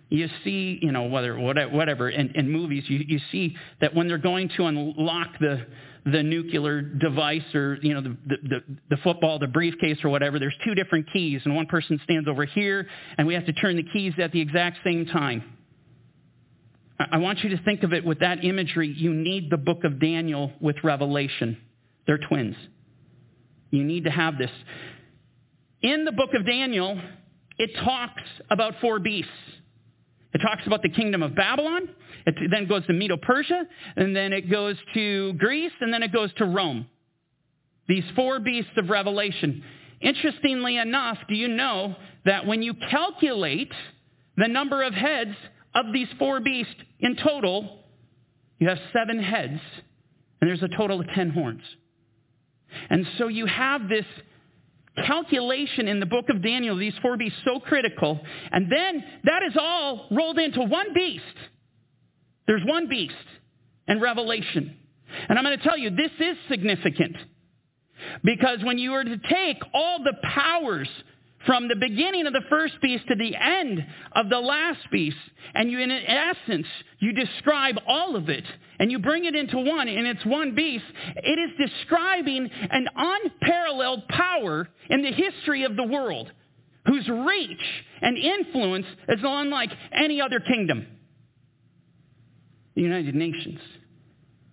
you 0.09 0.29
see, 0.43 0.79
you 0.81 0.91
know, 0.91 1.03
whether 1.03 1.37
whatever, 1.37 2.09
in, 2.09 2.31
in 2.35 2.49
movies, 2.49 2.85
you, 2.87 3.03
you 3.05 3.19
see 3.31 3.55
that 3.81 3.93
when 3.93 4.07
they're 4.07 4.17
going 4.17 4.49
to 4.55 4.65
unlock 4.65 5.37
the, 5.39 5.65
the 6.05 6.23
nuclear 6.23 6.81
device 6.81 7.43
or 7.53 7.77
you 7.81 7.93
know 7.93 8.01
the, 8.01 8.17
the, 8.25 8.63
the 8.89 8.97
football, 8.97 9.39
the 9.39 9.47
briefcase 9.47 9.97
or 10.03 10.09
whatever. 10.09 10.39
There's 10.39 10.55
two 10.63 10.75
different 10.75 11.11
keys, 11.11 11.41
and 11.43 11.55
one 11.55 11.65
person 11.65 11.99
stands 12.05 12.29
over 12.29 12.45
here, 12.45 12.87
and 13.17 13.27
we 13.27 13.33
have 13.33 13.45
to 13.47 13.53
turn 13.53 13.75
the 13.75 13.83
keys 13.83 14.13
at 14.17 14.31
the 14.31 14.39
exact 14.39 14.77
same 14.83 15.05
time. 15.07 15.43
I 16.99 17.17
want 17.17 17.39
you 17.43 17.49
to 17.49 17.61
think 17.63 17.83
of 17.83 17.93
it 17.93 18.05
with 18.05 18.19
that 18.21 18.43
imagery. 18.43 18.87
You 18.87 19.13
need 19.13 19.51
the 19.51 19.57
book 19.57 19.83
of 19.83 19.99
Daniel 19.99 20.51
with 20.59 20.77
Revelation. 20.83 21.57
They're 22.07 22.17
twins. 22.17 22.55
You 23.69 23.83
need 23.83 24.05
to 24.05 24.09
have 24.09 24.37
this. 24.37 24.49
In 25.81 26.05
the 26.05 26.11
book 26.11 26.31
of 26.33 26.45
Daniel, 26.45 26.99
it 27.59 27.71
talks 27.83 28.23
about 28.49 28.75
four 28.81 28.99
beasts. 28.99 29.29
It 30.37 30.41
talks 30.41 30.67
about 30.67 30.83
the 30.83 30.89
kingdom 30.89 31.23
of 31.23 31.33
Babylon. 31.33 31.89
It 32.27 32.51
then 32.51 32.67
goes 32.67 32.85
to 32.85 32.93
Medo-Persia, 32.93 33.63
and 33.95 34.15
then 34.15 34.33
it 34.33 34.51
goes 34.51 34.75
to 34.93 35.33
Greece, 35.33 35.71
and 35.81 35.91
then 35.91 36.03
it 36.03 36.13
goes 36.13 36.31
to 36.37 36.45
Rome. 36.45 36.85
These 37.87 38.03
four 38.15 38.39
beasts 38.39 38.69
of 38.77 38.91
Revelation. 38.91 39.63
Interestingly 39.99 40.77
enough, 40.77 41.17
do 41.27 41.33
you 41.33 41.47
know 41.47 41.95
that 42.25 42.45
when 42.45 42.61
you 42.61 42.75
calculate 42.75 43.71
the 44.35 44.47
number 44.47 44.83
of 44.83 44.93
heads 44.93 45.33
of 45.73 45.85
these 45.91 46.07
four 46.19 46.39
beasts 46.39 46.75
in 46.99 47.15
total, 47.15 47.79
you 48.59 48.69
have 48.69 48.77
seven 48.93 49.17
heads, 49.17 49.59
and 50.39 50.47
there's 50.47 50.61
a 50.61 50.77
total 50.77 50.99
of 51.01 51.07
ten 51.15 51.31
horns. 51.31 51.63
And 52.91 53.07
so 53.17 53.27
you 53.27 53.47
have 53.47 53.89
this 53.89 54.05
calculation 55.05 55.87
in 55.87 55.99
the 55.99 56.05
book 56.05 56.25
of 56.29 56.41
Daniel, 56.41 56.77
these 56.77 56.93
four 57.01 57.17
beasts 57.17 57.39
so 57.45 57.59
critical, 57.59 58.19
and 58.51 58.71
then 58.71 59.03
that 59.23 59.43
is 59.43 59.53
all 59.59 60.07
rolled 60.11 60.39
into 60.39 60.61
one 60.61 60.93
beast. 60.93 61.23
There's 62.47 62.63
one 62.65 62.87
beast 62.87 63.13
in 63.87 63.99
Revelation. 63.99 64.75
And 65.29 65.37
I'm 65.37 65.43
going 65.43 65.57
to 65.57 65.63
tell 65.63 65.77
you, 65.77 65.89
this 65.89 66.11
is 66.19 66.37
significant. 66.49 67.15
Because 68.23 68.63
when 68.63 68.77
you 68.77 68.91
were 68.91 69.03
to 69.03 69.17
take 69.17 69.57
all 69.73 70.03
the 70.03 70.13
powers 70.23 70.89
from 71.47 71.69
the 71.69 71.75
beginning 71.75 72.27
of 72.27 72.33
the 72.33 72.43
first 72.49 72.75
beast 72.81 73.07
to 73.07 73.15
the 73.15 73.33
end 73.35 73.83
of 74.11 74.29
the 74.29 74.37
last 74.37 74.79
beast, 74.91 75.17
and 75.55 75.71
you, 75.71 75.79
in 75.79 75.89
essence, 75.89 76.67
you 76.99 77.13
describe 77.13 77.77
all 77.87 78.15
of 78.15 78.29
it, 78.29 78.43
and 78.79 78.91
you 78.91 78.99
bring 78.99 79.25
it 79.25 79.33
into 79.33 79.57
one, 79.57 79.87
and 79.87 80.05
it's 80.05 80.25
one 80.25 80.53
beast, 80.53 80.83
it 81.15 81.39
is 81.39 81.69
describing 81.69 82.49
an 82.69 82.85
unparalleled 82.95 84.07
power 84.09 84.67
in 84.89 85.01
the 85.01 85.11
history 85.11 85.63
of 85.63 85.75
the 85.77 85.83
world, 85.83 86.29
whose 86.85 87.07
reach 87.07 87.83
and 88.01 88.17
influence 88.17 88.85
is 89.07 89.19
unlike 89.23 89.71
any 89.93 90.21
other 90.21 90.41
kingdom. 90.41 90.85
The 92.75 92.81
United 92.81 93.15
Nations 93.15 93.59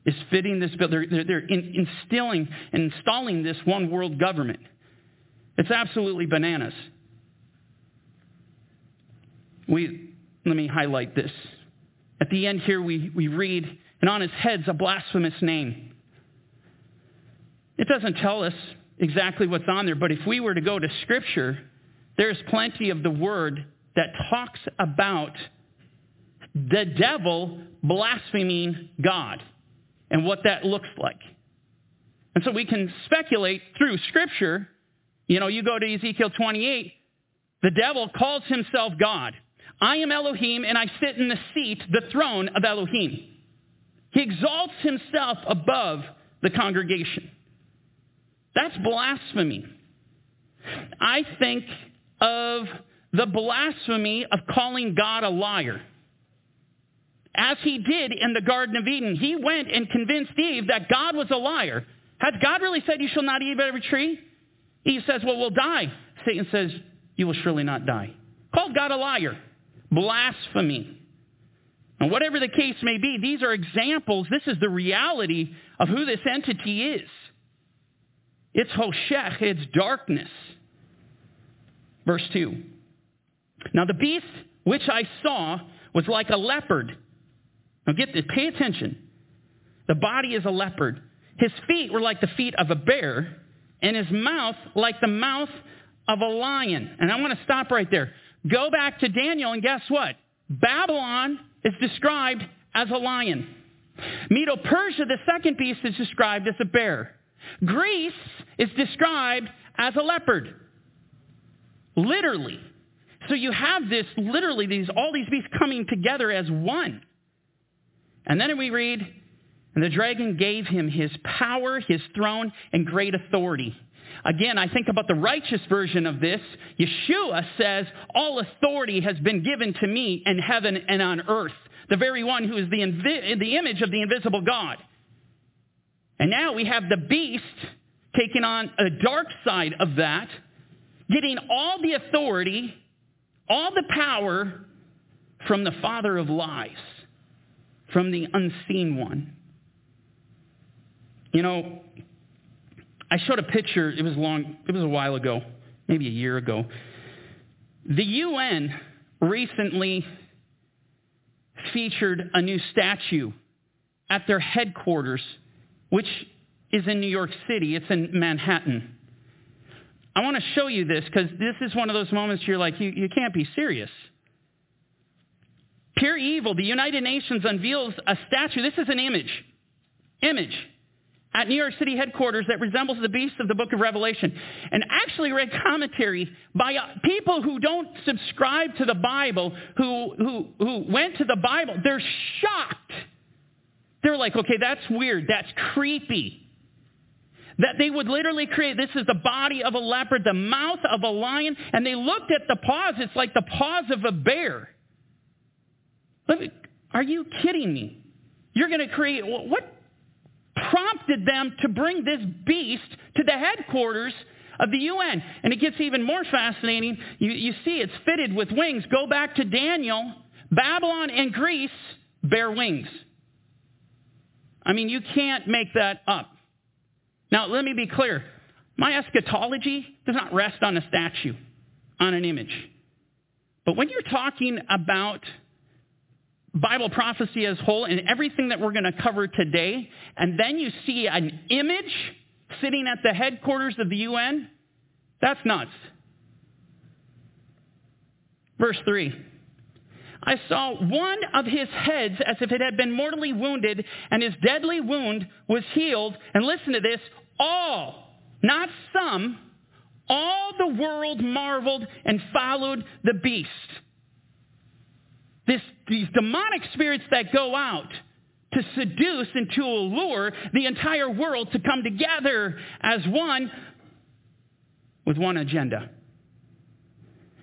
is 0.07 0.15
fitting 0.31 0.61
this 0.61 0.75
bill. 0.77 0.89
They're, 0.89 1.07
they're, 1.11 1.25
they're 1.25 1.47
instilling 1.47 2.49
and 2.73 2.93
installing 2.93 3.43
this 3.43 3.57
one 3.65 3.91
world 3.91 4.19
government. 4.19 4.61
It's 5.57 5.71
absolutely 5.71 6.27
bananas. 6.27 6.75
We, 9.69 10.15
let 10.45 10.57
me 10.57 10.67
highlight 10.67 11.15
this. 11.15 11.31
At 12.21 12.31
the 12.31 12.47
end 12.47 12.61
here, 12.63 12.83
we, 12.83 13.11
we 13.15 13.29
read, 13.29 13.79
and 14.01 14.11
on 14.11 14.21
his 14.21 14.31
head's 14.39 14.65
a 14.67 14.73
blasphemous 14.73 15.35
name. 15.41 15.95
It 17.79 17.89
doesn't 17.89 18.15
tell 18.15 18.45
us 18.45 18.55
exactly 18.99 19.47
what's 19.47 19.65
on 19.69 19.87
there, 19.87 19.95
but 19.95 20.13
if 20.13 20.27
we 20.27 20.41
were 20.41 20.55
to 20.55 20.61
go 20.61 20.79
to 20.79 20.89
Scripture, 21.03 21.59
there's 22.17 22.37
plenty 22.49 22.91
of 22.91 23.03
the 23.03 23.11
word 23.11 23.67
that 23.97 24.09
talks 24.31 24.61
about 24.79 25.33
the 26.55 26.85
devil 26.99 27.59
blaspheming 27.83 28.91
God 29.03 29.43
and 30.11 30.25
what 30.25 30.41
that 30.45 30.65
looks 30.65 30.89
like. 30.97 31.21
And 32.35 32.45
so 32.45 32.51
we 32.53 32.65
can 32.65 32.93
speculate 33.07 33.63
through 33.77 33.99
Scripture 34.09 34.69
you 35.27 35.41
know, 35.41 35.47
you 35.47 35.63
go 35.63 35.79
to 35.79 35.95
Ezekiel 35.95 36.31
28, 36.31 36.93
the 37.63 37.71
devil 37.71 38.11
calls 38.17 38.43
himself 38.47 38.93
God. 38.99 39.35
I 39.81 39.97
am 39.97 40.13
Elohim 40.13 40.65
and 40.65 40.77
I 40.77 40.87
sit 41.01 41.17
in 41.17 41.29
the 41.29 41.39
seat, 41.55 41.83
the 41.91 42.03
throne 42.13 42.49
of 42.49 42.65
Elohim. 42.65 43.29
He 44.11 44.23
exalts 44.23 44.75
himself 44.81 45.39
above 45.47 46.01
the 46.43 46.51
congregation. 46.51 47.31
That's 48.55 48.77
blasphemy. 48.79 49.67
I 51.01 51.23
think 51.39 51.65
of 52.21 52.67
the 53.13 53.27
blasphemy 53.27 54.27
of 54.31 54.41
calling 54.51 54.95
God 54.95 55.25
a 55.25 55.29
liar. 55.29 55.81
As 57.35 57.57
he 57.63 57.79
did 57.79 58.13
in 58.13 58.33
the 58.33 58.41
Garden 58.41 58.77
of 58.77 58.87
Eden, 58.87 59.17
he 59.17 59.37
went 59.37 59.71
and 59.73 59.91
convinced 59.91 60.39
Eve 60.39 60.69
that 60.69 60.89
God 60.89 61.17
was 61.17 61.27
a 61.31 61.37
liar. 61.37 61.85
Has 62.19 62.35
God 62.41 62.63
really 62.63 62.83
said 62.87 63.01
you 63.01 63.09
shall 63.13 63.25
not 63.25 63.43
eat 63.43 63.53
of 63.53 63.61
every 63.61 63.81
tree? 63.81 64.21
Eve 64.85 65.03
says, 65.07 65.23
well, 65.25 65.39
we'll 65.39 65.51
die. 65.51 65.93
Satan 66.27 66.47
says, 66.51 66.71
you 67.17 67.27
will 67.27 67.35
surely 67.35 67.65
not 67.65 67.87
die. 67.87 68.15
Called 68.55 68.75
God 68.75 68.91
a 68.91 68.97
liar. 68.97 69.39
Blasphemy. 69.91 71.01
And 72.01 72.11
whatever 72.11 72.41
the 72.41 72.49
case 72.49 72.77
may 72.83 72.99
be, 72.99 73.19
these 73.21 73.43
are 73.43 73.53
examples. 73.53 74.27
This 74.31 74.43
is 74.47 74.61
the 74.61 74.69
reality 74.69 75.55
of 75.79 75.89
who 75.89 76.05
this 76.05 76.21
entity 76.31 76.83
is. 76.83 77.09
It's 78.53 78.71
Hoshech. 78.73 79.41
It's 79.41 79.61
darkness. 79.75 80.29
Verse 82.07 82.23
2. 82.33 82.63
Now 83.73 83.85
the 83.85 83.95
beast 83.95 84.27
which 84.65 84.83
I 84.89 85.09
saw 85.23 85.59
was 85.95 86.07
like 86.09 86.31
a 86.31 86.37
leopard. 86.37 86.97
Now 87.87 87.93
get 87.93 88.13
this. 88.13 88.25
Pay 88.35 88.49
attention. 88.49 88.99
The 89.89 89.95
body 89.95 90.35
is 90.35 90.45
a 90.45 90.51
leopard. 90.51 91.01
His 91.39 91.53
feet 91.67 91.93
were 91.93 92.01
like 92.01 92.21
the 92.21 92.29
feet 92.37 92.55
of 92.57 92.71
a 92.71 92.77
bear 92.77 93.37
and 93.83 93.97
his 93.97 94.07
mouth 94.11 94.57
like 94.75 95.01
the 95.01 95.09
mouth 95.09 95.51
of 96.09 96.21
a 96.21 96.27
lion. 96.29 96.97
And 96.99 97.11
I 97.11 97.21
want 97.21 97.37
to 97.37 97.45
stop 97.45 97.71
right 97.71 97.91
there. 97.91 98.13
Go 98.47 98.71
back 98.71 99.01
to 99.01 99.09
Daniel, 99.09 99.53
and 99.53 99.63
guess 99.63 99.81
what? 99.89 100.17
Babylon 100.51 101.41
is 101.65 101.73
described 101.81 102.43
as 102.75 102.91
a 102.91 102.97
lion. 102.97 103.49
Medo 104.31 104.57
Persia, 104.57 105.05
the 105.07 105.19
second 105.25 105.57
beast, 105.57 105.81
is 105.85 105.97
described 105.97 106.49
as 106.49 106.55
a 106.61 106.65
bear. 106.65 107.15
Greece 107.65 108.13
is 108.59 108.69
described 108.77 109.49
as 109.79 109.95
a 109.97 110.03
leopard. 110.03 110.55
Literally. 111.97 112.61
So 113.29 113.35
you 113.35 113.53
have 113.53 113.89
this, 113.89 114.05
literally, 114.17 114.67
these 114.67 114.89
all 114.95 115.13
these 115.13 115.29
beasts 115.31 115.49
coming 115.59 115.87
together 115.89 116.31
as 116.31 116.51
one. 116.51 117.03
And 118.27 118.41
then 118.41 118.57
we 118.59 118.71
read, 118.71 119.01
and 119.75 119.83
the 119.83 119.89
dragon 119.89 120.37
gave 120.37 120.67
him 120.67 120.89
his 120.89 121.11
power, 121.25 121.81
his 121.81 122.01
throne, 122.15 122.53
and 122.73 122.87
great 122.87 123.15
authority. 123.15 123.77
Again, 124.25 124.57
I 124.57 124.69
think 124.69 124.89
about 124.89 125.09
the 125.09 125.15
righteous 125.15 125.61
version 125.69 126.07
of 126.07 126.21
this. 126.21 126.41
Yeshua 126.79 127.45
says, 127.59 127.87
All 128.15 128.39
authority 128.39 129.01
has 129.01 129.19
been 129.19 129.43
given 129.43 129.75
to 129.75 129.87
me 129.87 130.23
in 130.25 130.39
heaven 130.39 130.77
and 130.77 131.03
on 131.03 131.23
earth. 131.29 131.53
The 131.91 131.97
very 131.97 132.25
one 132.25 132.45
who 132.45 132.57
is 132.57 132.71
the, 132.71 132.79
invi- 132.79 133.39
the 133.39 133.57
image 133.57 133.83
of 133.83 133.91
the 133.91 134.01
invisible 134.01 134.41
God. 134.41 134.79
And 136.19 136.31
now 136.31 136.53
we 136.53 136.65
have 136.67 136.85
the 136.89 136.97
beast 136.97 137.45
taking 138.17 138.45
on 138.45 138.71
a 138.79 138.91
dark 139.03 139.27
side 139.45 139.75
of 139.81 139.97
that, 139.97 140.29
getting 141.11 141.37
all 141.51 141.83
the 141.83 141.95
authority, 141.95 142.73
all 143.49 143.73
the 143.75 143.85
power 143.91 144.65
from 145.47 145.65
the 145.65 145.73
father 145.83 146.17
of 146.17 146.31
lies, 146.31 146.71
from 147.93 148.11
the 148.11 148.27
unseen 148.33 148.97
one. 148.97 149.35
You 151.35 151.43
know, 151.43 151.81
I 153.11 153.19
showed 153.19 153.41
a 153.41 153.43
picture, 153.43 153.91
it 153.91 154.03
was 154.03 154.17
long, 154.17 154.57
it 154.69 154.73
was 154.73 154.85
a 154.85 154.89
while 154.89 155.17
ago, 155.17 155.43
maybe 155.89 156.07
a 156.07 156.11
year 156.11 156.37
ago. 156.37 156.65
The 157.85 158.05
UN 158.05 158.73
recently 159.21 160.07
featured 161.73 162.31
a 162.33 162.41
new 162.41 162.61
statue 162.71 163.33
at 164.09 164.23
their 164.29 164.39
headquarters, 164.39 165.21
which 165.89 166.07
is 166.71 166.87
in 166.87 167.01
New 167.01 167.09
York 167.09 167.31
City. 167.49 167.75
It's 167.75 167.91
in 167.91 168.11
Manhattan. 168.13 168.95
I 170.15 170.23
want 170.23 170.37
to 170.37 170.43
show 170.55 170.69
you 170.69 170.85
this 170.85 171.05
because 171.05 171.31
this 171.41 171.57
is 171.63 171.75
one 171.75 171.91
of 171.91 171.95
those 171.95 172.13
moments 172.13 172.45
you're 172.47 172.59
like, 172.59 172.79
you, 172.79 172.91
you 172.91 173.09
can't 173.09 173.35
be 173.35 173.49
serious. 173.57 173.91
Pure 175.97 176.17
evil. 176.17 176.55
The 176.55 176.63
United 176.63 177.03
Nations 177.03 177.43
unveils 177.45 177.95
a 178.07 178.17
statue. 178.29 178.63
This 178.63 178.75
is 178.79 178.89
an 178.89 179.01
image. 179.01 179.45
Image 180.23 180.57
at 181.35 181.49
New 181.49 181.57
York 181.57 181.75
City 181.79 181.97
headquarters 181.97 182.47
that 182.49 182.61
resembles 182.61 182.99
the 183.03 183.09
beast 183.09 183.35
of 183.41 183.49
the 183.49 183.55
book 183.55 183.73
of 183.73 183.81
Revelation. 183.81 184.33
And 184.71 184.85
actually 184.89 185.33
read 185.33 185.51
commentary 185.65 186.31
by 186.55 186.77
uh, 186.77 186.99
people 187.03 187.43
who 187.43 187.59
don't 187.59 187.89
subscribe 188.07 188.77
to 188.77 188.85
the 188.85 188.95
Bible, 188.95 189.53
who, 189.77 190.15
who, 190.17 190.47
who 190.59 190.85
went 190.89 191.17
to 191.19 191.25
the 191.25 191.37
Bible. 191.37 191.75
They're 191.83 192.03
shocked. 192.41 192.93
They're 194.03 194.17
like, 194.17 194.37
okay, 194.37 194.59
that's 194.61 194.83
weird. 194.91 195.27
That's 195.29 195.49
creepy. 195.73 196.41
That 197.59 197.77
they 197.79 197.91
would 197.91 198.09
literally 198.09 198.47
create, 198.47 198.77
this 198.77 198.91
is 198.95 199.07
the 199.07 199.15
body 199.15 199.63
of 199.63 199.75
a 199.75 199.79
leopard, 199.79 200.23
the 200.25 200.35
mouth 200.35 200.81
of 200.91 201.03
a 201.03 201.09
lion, 201.09 201.57
and 201.73 201.87
they 201.87 201.95
looked 201.95 202.31
at 202.31 202.43
the 202.49 202.57
paws. 202.57 202.95
It's 202.99 203.15
like 203.15 203.33
the 203.35 203.43
paws 203.43 203.85
of 203.91 204.05
a 204.05 204.13
bear. 204.13 204.69
Me, 206.29 206.51
are 206.93 207.03
you 207.03 207.27
kidding 207.43 207.73
me? 207.73 208.05
You're 208.55 208.69
going 208.69 208.81
to 208.81 208.89
create, 208.89 209.25
what 209.27 209.74
prompted 210.57 211.27
them 211.27 211.55
to 211.61 211.69
bring 211.69 212.05
this 212.05 212.21
beast 212.47 212.83
to 213.17 213.25
the 213.25 213.33
headquarters 213.33 214.13
of 214.61 214.71
the 214.71 214.79
UN. 214.79 215.23
And 215.43 215.53
it 215.53 215.61
gets 215.61 215.81
even 215.81 216.03
more 216.03 216.25
fascinating. 216.25 216.97
You, 217.19 217.33
you 217.33 217.53
see 217.65 217.77
it's 217.81 217.93
fitted 218.05 218.35
with 218.35 218.51
wings. 218.51 218.85
Go 218.91 219.07
back 219.07 219.37
to 219.37 219.45
Daniel. 219.45 220.15
Babylon 220.51 221.11
and 221.11 221.33
Greece 221.33 221.71
bear 222.23 222.51
wings. 222.51 222.89
I 224.65 224.73
mean, 224.73 224.89
you 224.89 225.01
can't 225.15 225.47
make 225.47 225.69
that 225.75 226.01
up. 226.07 226.31
Now, 227.31 227.47
let 227.47 227.65
me 227.65 227.75
be 227.75 227.87
clear. 227.87 228.25
My 228.77 228.97
eschatology 228.97 229.87
does 230.07 230.15
not 230.15 230.33
rest 230.33 230.63
on 230.63 230.77
a 230.77 230.89
statue, 230.89 231.35
on 232.01 232.15
an 232.15 232.25
image. 232.25 232.53
But 233.67 233.77
when 233.77 233.89
you're 233.89 234.03
talking 234.03 234.59
about 234.69 235.21
Bible 236.55 236.89
prophecy 236.89 237.47
as 237.47 237.59
whole 237.59 237.85
and 237.85 238.09
everything 238.09 238.51
that 238.51 238.61
we're 238.61 238.73
going 238.73 238.85
to 238.85 239.03
cover 239.03 239.27
today, 239.27 239.89
and 240.17 240.39
then 240.39 240.59
you 240.59 240.71
see 240.87 241.09
an 241.09 241.41
image 241.51 242.15
sitting 242.61 242.87
at 242.87 242.99
the 243.03 243.13
headquarters 243.13 243.75
of 243.79 243.91
the 243.91 243.97
UN, 243.97 244.49
that's 245.21 245.41
nuts. 245.45 245.71
Verse 248.59 248.79
3. 248.85 249.13
I 250.23 250.41
saw 250.49 250.75
one 250.81 251.19
of 251.35 251.45
his 251.45 251.69
heads 251.69 252.15
as 252.25 252.37
if 252.41 252.51
it 252.51 252.61
had 252.61 252.77
been 252.77 252.93
mortally 252.93 253.33
wounded, 253.33 253.85
and 254.11 254.23
his 254.23 254.33
deadly 254.43 254.81
wound 254.81 255.27
was 255.49 255.65
healed. 255.73 256.17
And 256.33 256.45
listen 256.45 256.73
to 256.73 256.81
this 256.81 257.01
all, 257.39 258.11
not 258.43 258.69
some, 258.93 259.39
all 260.09 260.53
the 260.57 260.67
world 260.67 261.23
marveled 261.23 261.87
and 262.05 262.23
followed 262.33 262.85
the 263.03 263.15
beast. 263.15 263.51
This, 265.47 265.61
these 265.89 266.07
demonic 266.15 266.63
spirits 266.73 267.05
that 267.11 267.33
go 267.33 267.55
out 267.55 267.93
to 268.55 268.63
seduce 268.77 269.29
and 269.35 269.51
to 269.57 269.63
allure 269.63 270.33
the 270.53 270.67
entire 270.67 271.11
world 271.11 271.51
to 271.53 271.59
come 271.59 271.83
together 271.83 272.57
as 272.81 273.01
one 273.07 273.51
with 275.05 275.19
one 275.19 275.37
agenda. 275.37 275.91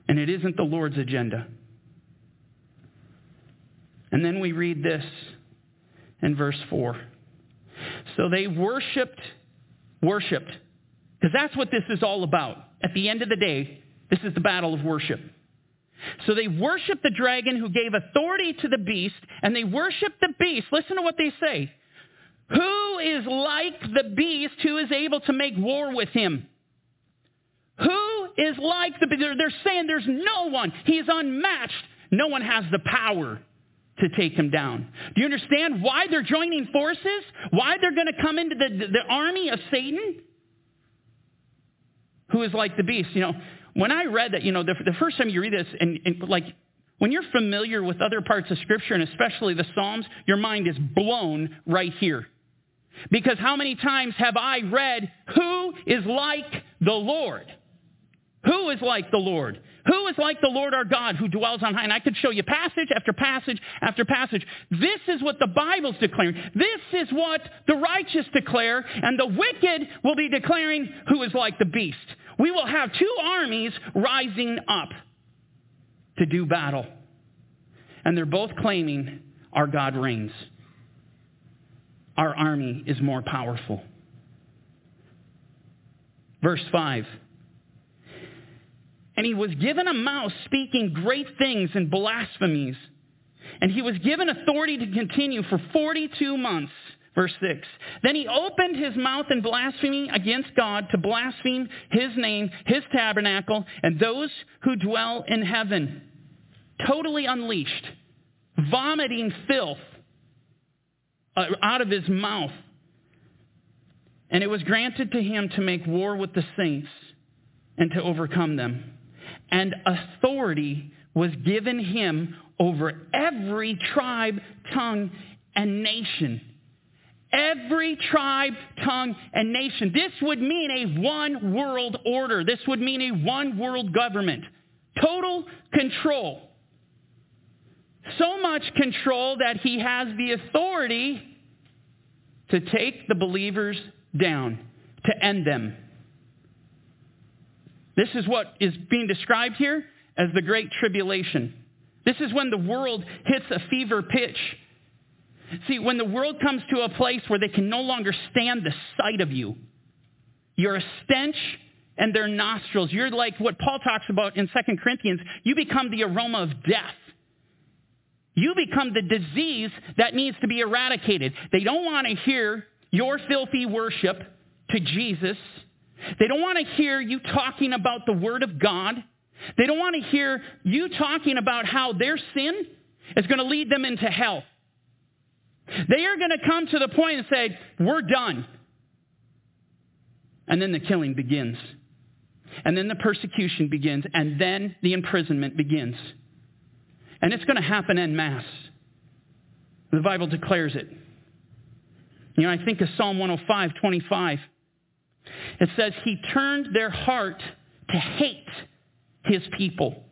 And 0.08 0.18
it 0.18 0.30
isn't 0.30 0.58
the 0.58 0.64
Lord's 0.64 0.98
agenda. 0.98 1.48
And 4.12 4.26
then 4.26 4.40
we 4.40 4.52
read 4.52 4.84
this 4.84 5.06
in 6.22 6.36
verse 6.36 6.58
4. 6.70 7.00
So 8.18 8.30
they 8.30 8.48
worshiped, 8.48 9.22
worshiped, 10.02 10.52
because 11.20 11.34
that's 11.34 11.56
what 11.56 11.70
this 11.72 11.84
is 11.90 12.04
all 12.04 12.24
about. 12.24 12.58
At 12.84 12.94
the 12.94 13.10
end 13.10 13.22
of 13.22 13.30
the 13.30 13.36
day, 13.36 13.84
this 14.10 14.20
is 14.24 14.34
the 14.34 14.42
battle 14.42 14.74
of 14.74 14.84
worship. 14.84 15.20
So 16.26 16.34
they 16.34 16.48
worship 16.48 17.02
the 17.02 17.10
dragon 17.10 17.58
who 17.58 17.70
gave 17.70 17.94
authority 17.94 18.54
to 18.54 18.68
the 18.68 18.78
beast, 18.78 19.16
and 19.42 19.56
they 19.56 19.64
worship 19.64 20.14
the 20.20 20.34
beast. 20.40 20.68
Listen 20.72 20.98
to 20.98 21.02
what 21.02 21.16
they 21.18 21.32
say. 21.42 21.72
Who 22.50 23.00
is 23.00 23.26
like 23.26 23.80
the 23.94 24.12
beast 24.16 24.56
who 24.62 24.78
is 24.78 24.92
able 24.92 25.22
to 25.22 25.34
make 25.34 25.54
war 25.58 25.96
with 25.96 26.10
him? 26.10 26.48
Who 27.80 28.26
is 28.38 28.58
like 28.58 29.00
the 29.00 29.08
beast? 29.08 29.24
They're 29.38 29.54
saying 29.64 29.88
there's 29.88 30.08
no 30.08 30.50
one. 30.50 30.74
He 30.86 30.98
is 30.98 31.08
unmatched. 31.10 31.74
No 32.12 32.28
one 32.28 32.42
has 32.42 32.66
the 32.72 32.80
power 32.80 33.40
to 34.00 34.10
take 34.10 34.34
him 34.34 34.50
down. 34.50 34.90
Do 35.16 35.22
you 35.22 35.26
understand 35.26 35.82
why 35.82 36.08
they're 36.10 36.24
joining 36.24 36.68
forces? 36.74 37.24
Why 37.52 37.78
they're 37.80 37.96
going 37.96 38.08
to 38.08 38.22
come 38.22 38.38
into 38.38 38.56
the, 38.56 38.88
the 38.88 39.04
army 39.10 39.50
of 39.50 39.60
Satan? 39.72 40.22
Who 42.32 42.44
is 42.44 42.54
like 42.54 42.76
the 42.78 42.84
beast? 42.84 43.10
You 43.14 43.22
know, 43.22 43.34
when 43.74 43.92
I 43.92 44.06
read 44.06 44.34
that, 44.34 44.44
you 44.44 44.52
know, 44.52 44.64
the, 44.64 44.76
the 44.86 44.94
first 45.00 45.18
time 45.18 45.30
you 45.30 45.42
read 45.42 45.54
this, 45.54 45.68
and, 45.80 46.00
and 46.06 46.30
like 46.30 46.46
when 46.98 47.12
you're 47.12 47.24
familiar 47.32 47.84
with 47.84 48.02
other 48.02 48.22
parts 48.22 48.52
of 48.52 48.58
Scripture, 48.60 48.94
and 48.94 49.04
especially 49.04 49.54
the 49.54 49.66
Psalms, 49.74 50.06
your 50.28 50.38
mind 50.38 50.68
is 50.68 50.78
blown 50.78 51.58
right 51.66 51.94
here. 52.00 52.28
Because 53.10 53.38
how 53.40 53.56
many 53.56 53.76
times 53.76 54.14
have 54.18 54.38
I 54.38 54.60
read, 54.60 55.12
Who 55.36 55.74
is 55.88 56.06
like 56.06 56.64
the 56.82 56.92
Lord? 56.92 57.46
Who 58.46 58.70
is 58.72 58.82
like 58.82 59.12
the 59.12 59.18
Lord? 59.18 59.62
Who 59.88 60.08
is 60.08 60.16
like 60.18 60.42
the 60.42 60.48
Lord 60.48 60.74
our 60.74 60.86
God 60.86 61.16
who 61.16 61.28
dwells 61.28 61.62
on 61.64 61.74
high? 61.74 61.84
And 61.84 61.94
I 61.94 62.00
could 62.00 62.16
show 62.18 62.30
you 62.30 62.44
passage 62.44 62.90
after 62.96 63.14
passage 63.14 63.60
after 63.82 64.06
passage. 64.06 64.46
This 64.70 65.00
is 65.08 65.24
what 65.24 65.40
the 65.40 65.48
Bible's 65.48 65.96
declaring. 66.00 66.36
This 66.54 67.02
is 67.02 67.12
what 67.12 67.42
the 67.68 67.76
righteous 67.76 68.26
declare, 68.34 68.86
and 69.02 69.20
the 69.20 69.28
wicked 69.28 69.88
will 70.04 70.16
be 70.16 70.30
declaring 70.30 70.88
who 71.08 71.24
is 71.24 71.34
like 71.34 71.58
the 71.58 71.66
beast. 71.66 71.98
We 72.40 72.52
will 72.52 72.66
have 72.66 72.92
two 72.94 73.16
armies 73.22 73.72
rising 73.96 74.60
up 74.68 74.90
to 76.18 76.26
do 76.26 76.46
battle. 76.46 76.86
And 78.04 78.18
they're 78.18 78.26
both 78.26 78.52
claiming 78.58 79.22
our 79.54 79.68
God 79.68 79.96
reigns. 79.96 80.32
Our 82.18 82.36
army 82.36 82.84
is 82.86 83.00
more 83.02 83.22
powerful. 83.22 83.82
Verse 86.42 86.62
5. 86.72 87.06
And 89.18 89.26
he 89.26 89.34
was 89.34 89.54
given 89.56 89.88
a 89.88 89.94
mouth 89.94 90.32
speaking 90.46 90.94
great 90.94 91.28
things 91.38 91.70
and 91.74 91.92
blasphemies. 91.92 92.76
And 93.60 93.72
he 93.72 93.82
was 93.82 93.98
given 94.00 94.30
authority 94.30 94.78
to 94.78 94.92
continue 94.92 95.44
for 95.44 95.62
42 95.74 96.38
months. 96.38 96.72
Verse 97.14 97.34
6. 97.42 97.68
Then 98.04 98.16
he 98.16 98.28
opened 98.28 98.78
his 98.78 98.96
mouth 98.96 99.26
in 99.30 99.42
blasphemy 99.42 100.10
against 100.14 100.56
God 100.56 100.88
to 100.92 100.98
blaspheme 100.98 101.68
his 101.92 102.12
name, 102.16 102.50
his 102.66 102.84
tabernacle, 102.94 103.66
and 103.84 104.00
those 104.00 104.30
who 104.64 104.76
dwell 104.78 105.26
in 105.28 105.42
heaven. 105.42 106.04
Totally 106.88 107.26
unleashed, 107.26 107.86
vomiting 108.70 109.34
filth 109.48 109.78
uh, 111.36 111.48
out 111.62 111.82
of 111.82 111.90
his 111.90 112.08
mouth. 112.08 112.52
And 114.30 114.44
it 114.44 114.48
was 114.48 114.64
granted 114.64 115.12
to 115.12 115.22
him 115.22 115.50
to 115.56 115.62
make 115.62 115.86
war 115.86 116.16
with 116.16 116.34
the 116.34 116.46
saints 116.56 116.88
and 117.78 117.92
to 117.92 118.02
overcome 118.02 118.56
them 118.56 118.98
and 119.52 119.76
authority 119.86 120.92
was 121.14 121.32
given 121.46 121.80
him 121.80 122.36
over 122.60 123.02
every 123.14 123.78
tribe, 123.94 124.40
tongue, 124.74 125.12
and 125.56 125.84
nation. 125.84 126.42
Every 127.34 127.96
tribe, 127.96 128.54
tongue, 128.84 129.16
and 129.34 129.54
nation. 129.54 129.92
This 129.94 130.12
would 130.22 130.42
mean 130.42 130.72
a 130.72 131.02
one 131.02 131.54
world 131.54 131.98
order. 132.06 132.44
This 132.44 132.60
would 132.68 132.82
mean 132.82 133.02
a 133.02 133.12
one 133.26 133.58
world 133.58 133.94
government. 133.94 134.44
Total 135.02 135.46
control. 135.74 136.50
So 138.18 138.42
much 138.42 138.64
control 138.76 139.38
that 139.38 139.62
he 139.62 139.80
has 139.80 140.08
the 140.18 140.34
authority 140.34 141.22
to 142.50 142.60
take 142.60 143.08
the 143.08 143.16
believers 143.16 143.78
down, 144.20 144.60
to 145.06 145.26
end 145.26 145.48
them. 145.48 145.78
This 147.96 148.10
is 148.16 148.28
what 148.28 148.54
is 148.60 148.74
being 148.90 149.08
described 149.08 149.56
here 149.56 149.86
as 150.18 150.28
the 150.34 150.42
Great 150.42 150.70
Tribulation. 150.80 151.54
This 152.06 152.18
is 152.20 152.34
when 152.34 152.50
the 152.50 152.58
world 152.58 153.06
hits 153.26 153.46
a 153.52 153.60
fever 153.70 154.02
pitch. 154.02 154.38
See, 155.68 155.80
when 155.80 155.98
the 155.98 156.06
world 156.06 156.38
comes 156.42 156.62
to 156.74 156.82
a 156.82 156.90
place 156.90 157.22
where 157.28 157.40
they 157.40 157.48
can 157.48 157.70
no 157.70 157.82
longer 157.82 158.14
stand 158.32 158.64
the 158.66 158.74
sight 158.98 159.22
of 159.22 159.32
you, 159.32 159.56
you're 160.56 160.76
a 160.76 160.84
stench 161.04 161.36
and 161.98 162.16
their 162.16 162.28
nostrils. 162.28 162.92
You're 162.92 163.12
like 163.12 163.40
what 163.40 163.60
Paul 163.60 163.80
talks 163.80 164.06
about 164.10 164.38
in 164.38 164.48
2 164.48 164.78
Corinthians. 164.84 165.20
You 165.44 165.56
become 165.56 165.92
the 165.92 166.04
aroma 166.04 166.44
of 166.44 166.64
death. 166.64 166.96
You 168.34 168.54
become 168.56 168.94
the 168.94 169.02
disease 169.02 169.72
that 169.98 170.16
needs 170.16 170.38
to 170.42 170.48
be 170.48 170.62
eradicated. 170.62 171.34
They 171.52 171.62
don't 171.62 171.86
want 171.86 172.08
to 172.08 172.16
hear 172.16 172.66
your 172.92 173.20
filthy 173.28 173.66
worship 173.66 174.22
to 174.70 174.80
Jesus. 174.80 175.38
They 176.18 176.28
don't 176.28 176.42
want 176.42 176.58
to 176.58 176.66
hear 176.76 177.00
you 177.00 177.20
talking 177.20 177.74
about 177.74 178.06
the 178.06 178.14
Word 178.14 178.44
of 178.44 178.58
God. 178.58 179.04
They 179.58 179.68
don't 179.68 179.80
want 179.80 179.96
to 179.96 180.02
hear 180.10 180.42
you 180.64 180.90
talking 180.98 181.38
about 181.38 181.66
how 181.66 181.94
their 181.94 182.18
sin 182.34 182.66
is 183.18 183.28
going 183.28 183.40
to 183.40 183.46
lead 183.46 183.70
them 183.70 183.86
into 183.86 184.06
hell. 184.06 184.44
They 185.90 186.06
are 186.06 186.18
going 186.18 186.32
to 186.32 186.46
come 186.46 186.68
to 186.68 186.80
the 186.80 186.90
point 186.90 187.20
and 187.20 187.28
say, 187.32 187.58
we're 187.80 188.02
done. 188.02 188.46
And 190.48 190.62
then 190.62 190.72
the 190.72 190.80
killing 190.80 191.14
begins. 191.14 191.58
And 192.66 192.78
then 192.78 192.88
the 192.88 192.96
persecution 192.96 193.70
begins. 193.70 194.04
And 194.14 194.40
then 194.40 194.76
the 194.82 194.94
imprisonment 194.94 195.56
begins. 195.56 195.96
And 197.22 197.34
it's 197.34 197.46
going 197.46 197.56
to 197.56 197.62
happen 197.62 197.98
en 197.98 198.16
masse. 198.16 198.44
The 199.92 200.02
Bible 200.02 200.28
declares 200.28 200.76
it. 200.76 200.90
You 202.36 202.44
know, 202.44 202.50
I 202.50 202.64
think 202.64 202.82
of 202.82 202.88
Psalm 202.98 203.20
105, 203.20 203.72
25. 203.80 204.40
It 205.60 205.70
says, 205.76 205.94
He 206.04 206.18
turned 206.34 206.74
their 206.74 206.90
heart 206.90 207.42
to 207.90 207.98
hate 207.98 208.48
His 209.26 209.42
people. 209.58 210.04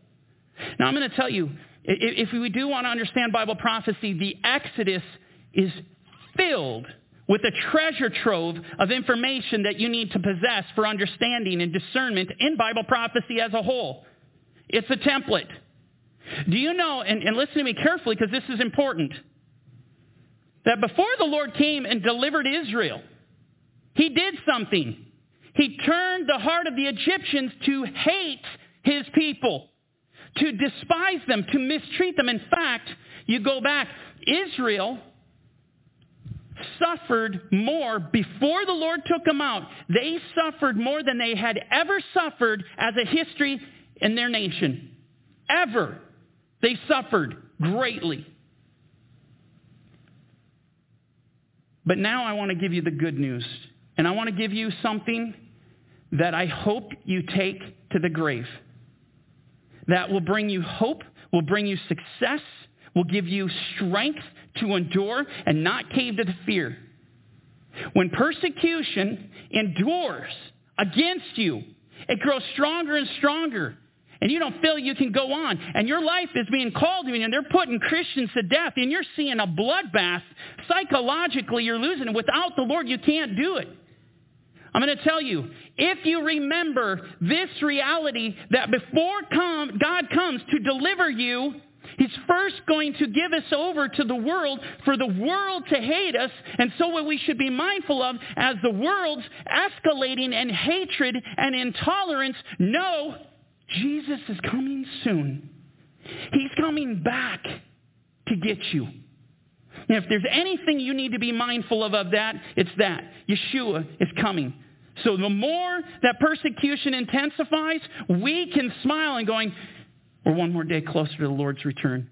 Now, 0.78 0.88
I'm 0.88 0.96
going 0.96 1.10
to 1.10 1.16
tell 1.16 1.30
you, 1.30 1.50
if 1.86 2.32
we 2.34 2.50
do 2.50 2.68
want 2.68 2.86
to 2.86 2.90
understand 2.90 3.32
Bible 3.32 3.56
prophecy, 3.56 4.14
the 4.14 4.36
Exodus 4.44 5.02
is 5.53 5.72
filled 6.38 6.88
with 7.28 7.42
a 7.44 7.52
treasure 7.72 8.10
trove 8.10 8.56
of 8.80 8.92
information 8.92 9.64
that 9.64 9.80
you 9.80 9.90
need 9.90 10.11
to 10.11 10.19
possess 10.19 10.64
for 10.76 10.88
understanding 10.88 11.61
and 11.61 11.72
discernment 11.72 12.32
in 12.40 12.58
Bible 12.58 12.84
prophecy 12.84 13.40
as 13.42 13.53
a 13.53 13.61
whole. 13.61 14.03
It's 14.68 14.90
a 14.90 14.95
template. 14.95 15.50
Do 16.50 16.58
you 16.58 16.74
know, 16.74 17.02
and, 17.02 17.24
and 17.24 17.38
listen 17.38 17.56
to 17.56 17.64
me 17.64 17.74
carefully 17.74 18.16
because 18.16 18.32
this 18.32 18.44
is 18.53 18.61
important. 18.61 19.14
that 20.66 20.82
before 20.82 21.08
the 21.18 21.26
Lord 21.26 21.53
came 21.56 21.86
and 21.86 22.03
delivered 22.03 22.45
Israel, 22.48 23.02
he 23.95 24.10
did 24.10 24.36
something. 24.52 25.06
He 25.56 25.78
turned 25.78 26.28
the 26.28 26.40
heart 26.40 26.68
of 26.68 26.76
the 26.76 26.86
Egyptians 26.86 27.52
to 27.66 27.86
hate 27.86 28.42
his 28.84 29.03
people, 29.14 29.68
to 30.38 30.52
despise 30.52 31.22
them, 31.28 31.45
to 31.52 31.60
mistreat 31.60 32.16
them. 32.18 32.30
In 32.30 32.42
fact, 32.50 32.90
you 33.26 33.40
go 33.44 33.61
back, 33.61 33.88
Israel 34.28 35.00
suffered 36.78 37.42
more 37.52 38.00
before 38.00 38.66
the 38.66 38.74
Lord 38.74 39.02
took 39.06 39.24
them 39.24 39.42
out. 39.42 39.64
They 39.88 40.18
suffered 40.36 40.78
more 40.78 41.04
than 41.04 41.18
they 41.18 41.36
had 41.36 41.60
ever 41.72 42.00
suffered 42.14 42.64
as 42.78 42.94
a 43.02 43.06
history 43.06 43.60
in 43.98 44.16
their 44.16 44.30
nation. 44.30 44.96
Ever. 45.50 46.00
They 46.62 46.78
suffered 46.88 47.36
greatly. 47.62 48.26
But 51.86 51.98
now 51.98 52.24
I 52.24 52.34
want 52.34 52.50
to 52.50 52.56
give 52.56 52.74
you 52.74 52.82
the 52.82 52.92
good 52.92 53.18
news. 53.18 53.46
And 53.98 54.08
I 54.08 54.12
want 54.12 54.30
to 54.30 54.36
give 54.36 54.54
you 54.54 54.70
something 54.82 55.34
that 56.12 56.34
I 56.34 56.46
hope 56.46 56.92
you 57.04 57.24
take 57.24 57.90
to 57.92 58.00
the 58.00 58.10
grave. 58.10 58.46
That 59.88 60.10
will 60.10 60.22
bring 60.22 60.50
you 60.50 60.62
hope, 60.62 61.04
will 61.34 61.42
bring 61.42 61.66
you 61.66 61.78
success, 61.88 62.42
will 63.00 63.06
give 63.06 63.30
you 63.30 63.50
strength 63.76 64.19
to 64.58 64.76
endure 64.76 65.26
and 65.45 65.64
not 65.64 65.90
cave 65.92 66.18
to 66.18 66.26
the 66.26 66.36
fear. 66.45 66.78
When 67.94 68.10
persecution 68.10 69.30
endures 69.52 70.30
against 70.78 71.38
you, 71.38 71.64
it 72.10 72.19
grows 72.19 72.42
stronger 72.56 72.98
and 72.98 73.08
stronger. 73.18 73.78
And 74.19 74.30
you 74.30 74.38
don't 74.38 74.60
feel 74.61 74.78
you 74.78 74.95
can 74.95 75.14
go 75.14 75.32
on. 75.32 75.58
And 75.76 75.88
your 75.88 76.02
life 76.02 76.28
is 76.36 76.45
being 76.52 76.74
called 76.74 77.06
to 77.06 77.16
you, 77.16 77.24
and 77.24 77.32
they're 77.32 77.42
putting 77.42 77.80
Christians 77.80 78.32
to 78.34 78.44
death, 78.44 78.74
and 78.76 78.92
you're 78.92 79.02
seeing 79.16 79.40
a 79.40 79.48
bloodbath. 79.48 80.24
Psychologically, 80.68 81.64
you're 81.64 81.80
losing 81.80 82.10
it. 82.10 82.14
Without 82.14 82.58
the 82.58 82.64
Lord, 82.64 82.90
you 82.90 82.98
can't 82.98 83.38
do 83.38 83.56
it. 83.56 83.69
I'm 84.74 84.82
going 84.82 84.98
to 84.98 85.03
tell 85.06 85.22
you, 85.22 85.50
if 85.78 86.06
you 86.06 86.22
remember 86.22 87.08
this 87.22 87.50
reality 87.61 88.36
that 88.52 88.69
before 88.69 89.22
come, 89.32 89.78
God 89.82 90.10
comes 90.14 90.42
to 90.52 90.60
deliver 90.60 91.10
you, 91.10 91.61
He's 92.00 92.10
first 92.28 92.56
going 92.66 92.94
to 92.94 93.08
give 93.08 93.34
us 93.34 93.44
over 93.56 93.90
to 93.90 94.03
the 94.06 94.16
world 94.16 94.61
for 94.86 94.95
the 94.95 95.06
world 95.06 95.66
to 95.69 95.76
hate 95.76 96.16
us. 96.16 96.32
And 96.58 96.72
so 96.78 96.88
what 96.88 97.06
we 97.06 97.18
should 97.18 97.38
be 97.38 97.50
mindful 97.50 98.02
of 98.02 98.16
as 98.38 98.56
the 98.64 98.72
world's 98.72 99.26
escalating 99.48 100.34
and 100.34 100.50
hatred 100.50 101.18
and 101.38 101.53
intolerance, 101.53 102.38
no, 102.58 103.18
Jesus 103.82 104.19
is 104.30 104.38
coming 104.50 104.86
soon. 105.03 105.50
He's 106.32 106.52
coming 106.58 107.03
back 107.03 107.44
to 108.30 108.36
get 108.38 108.60
you. 108.72 108.86
And 108.86 109.98
if 109.98 110.06
there's 110.08 110.26
anything 110.32 110.80
you 110.80 110.94
need 110.94 111.11
to 111.11 111.19
be 111.19 111.34
mindful 111.34 111.84
of 111.84 111.94
of 111.94 112.11
that, 112.11 112.36
it's 112.56 112.69
that. 112.78 113.03
Yeshua 113.28 113.86
is 114.00 114.08
coming. 114.22 114.53
So 115.03 115.18
the 115.18 115.30
more 115.30 115.82
that 116.02 116.19
persecution 116.19 116.94
intensifies, 116.94 117.82
we 118.10 118.52
can 118.52 118.72
smile 118.84 119.18
and 119.18 119.28
going, 119.28 119.53
we're 120.26 120.34
one 120.34 120.52
more 120.54 120.64
day 120.64 120.82
closer 120.82 121.16
to 121.18 121.24
the 121.24 121.30
Lord's 121.30 121.64
return. 121.66 122.10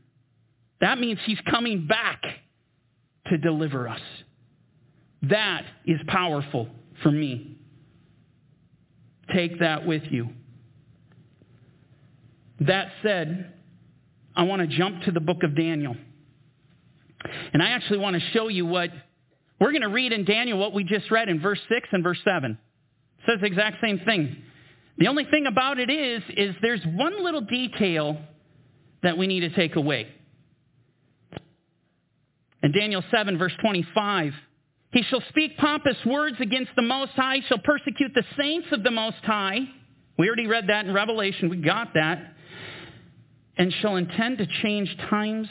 That 0.81 0.99
means 0.99 1.19
he's 1.25 1.39
coming 1.49 1.87
back 1.87 2.23
to 3.27 3.37
deliver 3.37 3.87
us. 3.87 4.01
That 5.23 5.65
is 5.85 5.99
powerful 6.07 6.69
for 7.03 7.11
me. 7.11 7.57
Take 9.33 9.59
that 9.59 9.85
with 9.85 10.03
you. 10.09 10.29
That 12.61 12.89
said, 13.03 13.53
I 14.35 14.43
want 14.43 14.61
to 14.61 14.67
jump 14.67 15.03
to 15.03 15.11
the 15.11 15.19
book 15.19 15.43
of 15.43 15.55
Daniel. 15.55 15.95
And 17.53 17.61
I 17.61 17.69
actually 17.69 17.99
want 17.99 18.15
to 18.15 18.21
show 18.31 18.47
you 18.47 18.65
what 18.65 18.89
we're 19.59 19.71
going 19.71 19.81
to 19.81 19.89
read 19.89 20.13
in 20.13 20.23
Daniel 20.23 20.59
what 20.59 20.73
we 20.73 20.83
just 20.83 21.09
read 21.09 21.29
in 21.29 21.41
verse 21.41 21.59
6 21.67 21.89
and 21.91 22.03
verse 22.03 22.19
7. 22.23 22.51
It 22.51 23.23
says 23.27 23.41
the 23.41 23.47
exact 23.47 23.77
same 23.81 23.99
thing. 24.05 24.43
The 24.97 25.07
only 25.07 25.25
thing 25.25 25.45
about 25.45 25.79
it 25.79 25.89
is, 25.89 26.23
is 26.35 26.55
there's 26.61 26.83
one 26.85 27.23
little 27.23 27.41
detail 27.41 28.17
that 29.03 29.17
we 29.17 29.27
need 29.27 29.41
to 29.41 29.49
take 29.49 29.75
away. 29.75 30.07
In 32.63 32.71
Daniel 32.71 33.03
7, 33.11 33.37
verse 33.37 33.53
25, 33.61 34.33
he 34.91 35.03
shall 35.03 35.21
speak 35.29 35.57
pompous 35.57 35.97
words 36.05 36.37
against 36.39 36.71
the 36.75 36.81
Most 36.81 37.11
High, 37.11 37.41
shall 37.47 37.59
persecute 37.59 38.11
the 38.15 38.23
saints 38.37 38.67
of 38.71 38.83
the 38.83 38.89
Most 38.89 39.23
High. 39.23 39.59
We 40.17 40.27
already 40.27 40.47
read 40.47 40.67
that 40.67 40.85
in 40.85 40.93
Revelation. 40.93 41.49
We 41.49 41.57
got 41.57 41.93
that. 41.93 42.33
And 43.57 43.71
shall 43.81 43.97
intend 43.97 44.39
to 44.39 44.47
change 44.63 44.95
times 45.09 45.47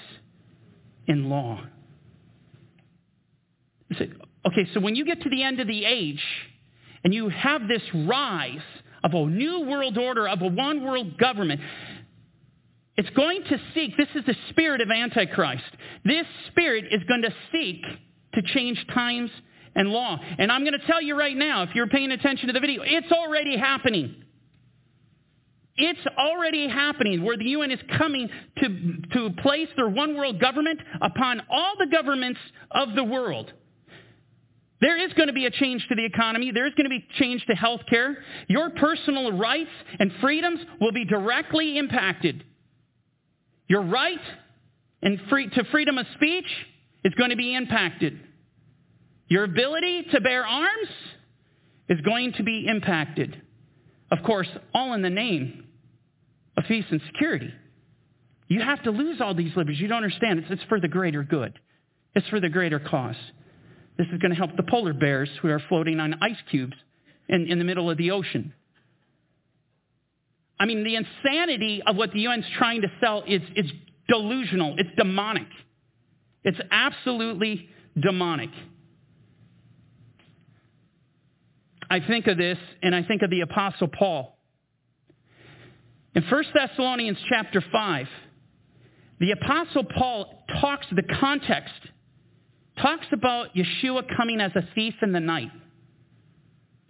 in 1.07 1.29
law. 1.29 1.61
Okay, 3.93 4.69
so 4.75 4.81
when 4.81 4.97
you 4.97 5.05
get 5.05 5.23
to 5.23 5.31
the 5.31 5.43
end 5.43 5.61
of 5.61 5.69
the 5.69 5.85
age 5.85 6.23
and 7.05 7.15
you 7.15 7.29
have 7.29 7.69
this 7.69 7.83
rise 7.95 8.59
of 9.05 9.15
a 9.15 9.27
new 9.27 9.61
world 9.61 9.99
order, 9.99 10.29
of 10.29 10.43
a 10.43 10.49
one 10.49 10.85
world 10.85 11.19
government. 11.19 11.61
It's 12.97 13.11
going 13.11 13.43
to 13.45 13.59
seek, 13.75 13.97
this 13.97 14.09
is 14.15 14.25
the 14.25 14.37
spirit 14.51 14.81
of 14.81 14.91
Antichrist. 14.91 15.65
This 16.05 16.27
spirit 16.49 16.87
is 16.91 17.03
going 17.05 17.23
to 17.23 17.35
seek 17.53 17.83
to 18.35 18.43
change 18.55 18.85
times 18.95 19.31
and 19.75 19.91
law. 19.91 20.19
And 20.39 20.51
I'm 20.51 20.63
going 20.63 20.79
to 20.79 20.87
tell 20.87 21.03
you 21.03 21.17
right 21.17 21.37
now, 21.37 21.63
if 21.63 21.71
you're 21.75 21.89
paying 21.89 22.11
attention 22.11 22.47
to 22.47 22.53
the 22.55 22.61
video, 22.61 22.83
it's 22.85 23.13
already 23.13 23.59
happening. 23.59 24.23
It's 25.77 26.01
already 26.19 26.69
happening 26.69 27.23
where 27.23 27.37
the 27.37 27.45
UN 27.45 27.71
is 27.71 27.81
coming 27.99 28.31
to, 28.59 28.69
to 29.13 29.31
place 29.43 29.69
their 29.77 29.89
one 29.89 30.17
world 30.17 30.41
government 30.41 30.81
upon 31.03 31.43
all 31.51 31.75
the 31.79 31.87
governments 31.87 32.41
of 32.71 32.95
the 32.95 33.05
world. 33.05 33.53
There 34.81 35.03
is 35.03 35.13
going 35.15 35.29
to 35.29 35.33
be 35.33 35.47
a 35.47 35.51
change 35.51 35.87
to 35.89 35.95
the 35.95 36.05
economy. 36.05 36.51
There 36.53 36.67
is 36.67 36.75
going 36.75 36.85
to 36.85 36.91
be 36.91 37.05
change 37.19 37.45
to 37.47 37.55
health 37.55 37.81
care. 37.89 38.19
Your 38.49 38.71
personal 38.71 39.33
rights 39.33 39.71
and 39.99 40.13
freedoms 40.21 40.61
will 40.81 40.93
be 40.93 41.05
directly 41.05 41.79
impacted. 41.79 42.45
Your 43.69 43.83
right 43.83 44.21
and 45.03 45.19
free, 45.31 45.49
to 45.49 45.65
freedom 45.71 45.99
of 45.99 46.07
speech 46.15 46.47
is 47.05 47.15
going 47.15 47.31
to 47.31 47.37
be 47.37 47.55
impacted. 47.55 48.19
Your 49.29 49.45
ability 49.45 50.05
to 50.13 50.21
bear 50.21 50.47
arms 50.47 50.89
is 51.89 52.01
going 52.03 52.35
to 52.35 52.43
be 52.43 52.67
impacted. 52.69 53.41
Of 54.11 54.19
course, 54.25 54.49
all 54.75 54.93
in 54.93 55.03
the 55.03 55.11
name 55.11 55.65
of 56.57 56.65
peace 56.65 56.85
and 56.91 57.01
security. 57.13 57.53
You 58.49 58.61
have 58.61 58.83
to 58.85 58.91
lose 58.91 59.21
all 59.21 59.35
these 59.35 59.57
liberties. 59.57 59.81
You 59.81 59.89
don't 59.89 60.05
understand. 60.05 60.41
It's, 60.41 60.49
it's 60.51 60.63
for 60.69 60.81
the 60.81 60.89
greater 60.89 61.23
good. 61.23 61.59
It's 62.15 62.29
for 62.29 62.41
the 62.41 62.49
greater 62.49 62.79
cause. 62.79 63.17
This 63.99 64.07
is 64.13 64.19
going 64.19 64.31
to 64.31 64.37
help 64.37 64.57
the 64.57 64.63
polar 64.63 64.93
bears 64.93 65.31
who 65.41 65.49
are 65.49 65.61
floating 65.69 66.01
on 66.01 66.15
ice 66.23 66.37
cubes 66.51 66.77
in, 67.29 67.47
in 67.47 67.59
the 67.59 67.65
middle 67.65 67.91
of 67.91 67.97
the 67.97 68.11
ocean. 68.11 68.53
I 70.59 70.67
mean, 70.67 70.85
the 70.85 70.97
insanity 70.97 71.83
of 71.87 71.97
what 71.97 72.13
the 72.13 72.27
UN's 72.27 72.47
trying 72.57 72.83
to 72.83 72.89
sell 73.01 73.23
is, 73.27 73.43
is 73.55 73.71
delusional. 74.09 74.75
It's 74.79 74.91
demonic. 74.97 75.49
It's 76.45 76.59
absolutely 76.71 77.69
demonic. 77.99 78.51
I 81.89 82.01
think 82.01 82.27
of 82.27 82.37
this 82.37 82.59
and 82.83 82.95
I 82.95 83.03
think 83.03 83.23
of 83.23 83.31
the 83.31 83.41
Apostle 83.41 83.89
Paul. 83.89 84.37
In 86.15 86.23
1 86.23 86.45
Thessalonians 86.55 87.19
chapter 87.29 87.63
5, 87.73 88.07
the 89.21 89.33
Apostle 89.33 89.85
Paul 89.85 90.45
talks 90.61 90.87
the 90.91 91.03
context 91.21 91.75
talks 92.81 93.07
about 93.13 93.55
Yeshua 93.55 94.05
coming 94.17 94.41
as 94.41 94.53
a 94.55 94.69
thief 94.75 94.95
in 95.03 95.13
the 95.13 95.21
night. 95.21 95.51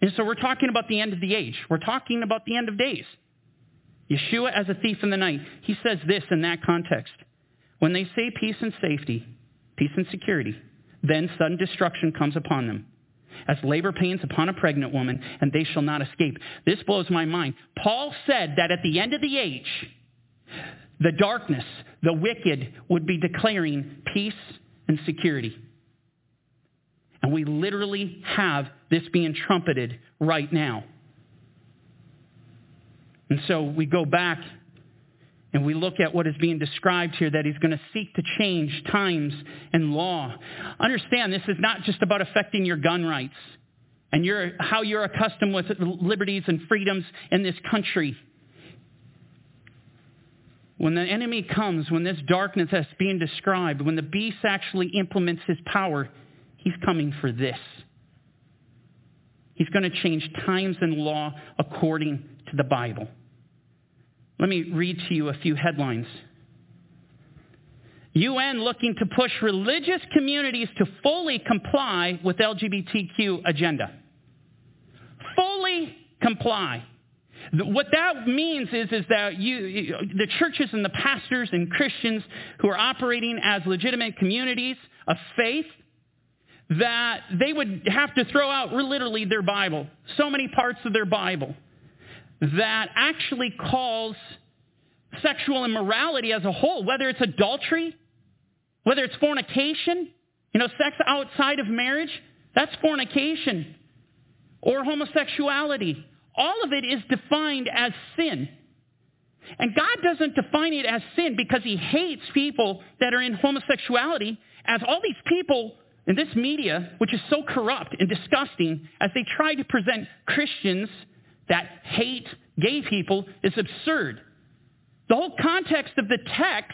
And 0.02 0.12
so 0.16 0.24
we're 0.24 0.34
talking 0.34 0.68
about 0.68 0.88
the 0.88 1.00
end 1.00 1.12
of 1.12 1.20
the 1.20 1.34
age. 1.34 1.56
We're 1.70 1.78
talking 1.78 2.22
about 2.22 2.44
the 2.44 2.56
end 2.56 2.68
of 2.68 2.78
days. 2.78 3.04
Yeshua 4.10 4.52
as 4.52 4.68
a 4.68 4.74
thief 4.74 4.98
in 5.02 5.10
the 5.10 5.16
night. 5.16 5.40
He 5.62 5.76
says 5.82 5.98
this 6.06 6.22
in 6.30 6.42
that 6.42 6.62
context. 6.62 7.12
When 7.78 7.92
they 7.92 8.04
say 8.16 8.30
peace 8.38 8.56
and 8.60 8.72
safety, 8.80 9.26
peace 9.76 9.90
and 9.96 10.06
security, 10.10 10.54
then 11.02 11.30
sudden 11.38 11.56
destruction 11.56 12.12
comes 12.12 12.36
upon 12.36 12.66
them. 12.66 12.86
As 13.48 13.58
labor 13.62 13.92
pains 13.92 14.20
upon 14.22 14.48
a 14.48 14.54
pregnant 14.54 14.94
woman, 14.94 15.22
and 15.40 15.52
they 15.52 15.64
shall 15.64 15.82
not 15.82 16.00
escape. 16.00 16.38
This 16.64 16.82
blows 16.86 17.10
my 17.10 17.26
mind. 17.26 17.54
Paul 17.82 18.14
said 18.26 18.54
that 18.56 18.70
at 18.70 18.78
the 18.82 18.98
end 18.98 19.12
of 19.12 19.20
the 19.20 19.38
age, 19.38 19.90
the 21.00 21.12
darkness, 21.12 21.64
the 22.02 22.14
wicked 22.14 22.72
would 22.88 23.06
be 23.06 23.18
declaring 23.18 24.02
peace 24.14 24.32
and 24.88 24.98
security. 25.04 25.54
And 27.22 27.32
we 27.32 27.44
literally 27.44 28.22
have 28.24 28.66
this 28.90 29.02
being 29.12 29.34
trumpeted 29.34 29.98
right 30.20 30.52
now. 30.52 30.84
And 33.28 33.40
so 33.48 33.62
we 33.62 33.86
go 33.86 34.04
back 34.04 34.38
and 35.52 35.64
we 35.64 35.74
look 35.74 36.00
at 36.00 36.14
what 36.14 36.26
is 36.26 36.34
being 36.40 36.58
described 36.58 37.16
here 37.16 37.30
that 37.30 37.44
he's 37.44 37.58
going 37.58 37.70
to 37.70 37.80
seek 37.92 38.14
to 38.14 38.22
change 38.38 38.84
times 38.90 39.32
and 39.72 39.92
law. 39.92 40.34
Understand, 40.78 41.32
this 41.32 41.42
is 41.48 41.56
not 41.58 41.82
just 41.82 42.02
about 42.02 42.20
affecting 42.20 42.64
your 42.64 42.76
gun 42.76 43.04
rights 43.04 43.34
and 44.12 44.24
your, 44.24 44.52
how 44.60 44.82
you're 44.82 45.04
accustomed 45.04 45.54
with 45.54 45.66
liberties 45.80 46.42
and 46.46 46.60
freedoms 46.68 47.04
in 47.30 47.42
this 47.42 47.56
country. 47.70 48.16
when 50.78 50.94
the 50.94 51.02
enemy 51.02 51.42
comes, 51.42 51.90
when 51.90 52.04
this 52.04 52.18
darkness 52.28 52.68
that's 52.70 52.86
being 52.98 53.18
described, 53.18 53.80
when 53.80 53.96
the 53.96 54.02
beast 54.02 54.38
actually 54.44 54.88
implements 54.88 55.42
his 55.46 55.56
power, 55.64 56.08
he's 56.66 56.74
coming 56.84 57.14
for 57.20 57.30
this. 57.30 57.58
He's 59.54 59.68
going 59.68 59.84
to 59.84 60.02
change 60.02 60.28
times 60.44 60.76
and 60.80 60.94
law 60.94 61.32
according 61.60 62.28
to 62.50 62.56
the 62.56 62.64
Bible. 62.64 63.06
Let 64.40 64.48
me 64.48 64.72
read 64.72 64.98
to 65.08 65.14
you 65.14 65.28
a 65.28 65.34
few 65.34 65.54
headlines. 65.54 66.08
UN 68.14 68.64
looking 68.64 68.96
to 68.98 69.06
push 69.14 69.30
religious 69.42 70.00
communities 70.12 70.66
to 70.78 70.86
fully 71.04 71.38
comply 71.38 72.18
with 72.24 72.38
LGBTQ 72.38 73.42
agenda. 73.46 73.92
Fully 75.36 75.94
comply. 76.20 76.82
What 77.52 77.86
that 77.92 78.26
means 78.26 78.70
is, 78.72 78.88
is 78.90 79.04
that 79.08 79.38
you, 79.38 79.94
the 80.16 80.26
churches 80.40 80.70
and 80.72 80.84
the 80.84 80.90
pastors 80.90 81.48
and 81.52 81.70
Christians 81.70 82.24
who 82.58 82.68
are 82.68 82.76
operating 82.78 83.38
as 83.40 83.62
legitimate 83.66 84.16
communities 84.16 84.76
of 85.06 85.16
faith, 85.36 85.66
that 86.68 87.20
they 87.38 87.52
would 87.52 87.82
have 87.86 88.14
to 88.14 88.24
throw 88.26 88.50
out 88.50 88.72
literally 88.72 89.24
their 89.24 89.42
Bible, 89.42 89.86
so 90.16 90.28
many 90.30 90.48
parts 90.48 90.78
of 90.84 90.92
their 90.92 91.06
Bible, 91.06 91.54
that 92.40 92.88
actually 92.94 93.54
calls 93.70 94.16
sexual 95.22 95.64
immorality 95.64 96.32
as 96.32 96.44
a 96.44 96.52
whole, 96.52 96.84
whether 96.84 97.08
it's 97.08 97.20
adultery, 97.20 97.94
whether 98.82 99.04
it's 99.04 99.16
fornication, 99.16 100.08
you 100.52 100.60
know, 100.60 100.68
sex 100.78 100.96
outside 101.06 101.60
of 101.60 101.66
marriage, 101.66 102.10
that's 102.54 102.74
fornication, 102.80 103.74
or 104.60 104.84
homosexuality. 104.84 106.04
All 106.36 106.62
of 106.64 106.72
it 106.72 106.84
is 106.84 107.00
defined 107.08 107.68
as 107.72 107.92
sin. 108.16 108.48
And 109.58 109.74
God 109.74 109.98
doesn't 110.02 110.34
define 110.34 110.72
it 110.72 110.86
as 110.86 111.00
sin 111.14 111.36
because 111.36 111.62
he 111.62 111.76
hates 111.76 112.22
people 112.34 112.82
that 113.00 113.14
are 113.14 113.22
in 113.22 113.34
homosexuality, 113.34 114.38
as 114.66 114.80
all 114.86 115.00
these 115.02 115.16
people 115.26 115.72
in 116.06 116.14
this 116.14 116.34
media, 116.36 116.92
which 116.98 117.12
is 117.12 117.20
so 117.28 117.42
corrupt 117.42 117.96
and 117.98 118.08
disgusting, 118.08 118.88
as 119.00 119.10
they 119.14 119.24
try 119.36 119.54
to 119.54 119.64
present 119.64 120.06
Christians 120.26 120.88
that 121.48 121.66
hate 121.82 122.26
gay 122.60 122.82
people, 122.88 123.24
is 123.42 123.52
absurd. 123.56 124.20
The 125.08 125.16
whole 125.16 125.34
context 125.40 125.94
of 125.98 126.08
the 126.08 126.18
text 126.36 126.72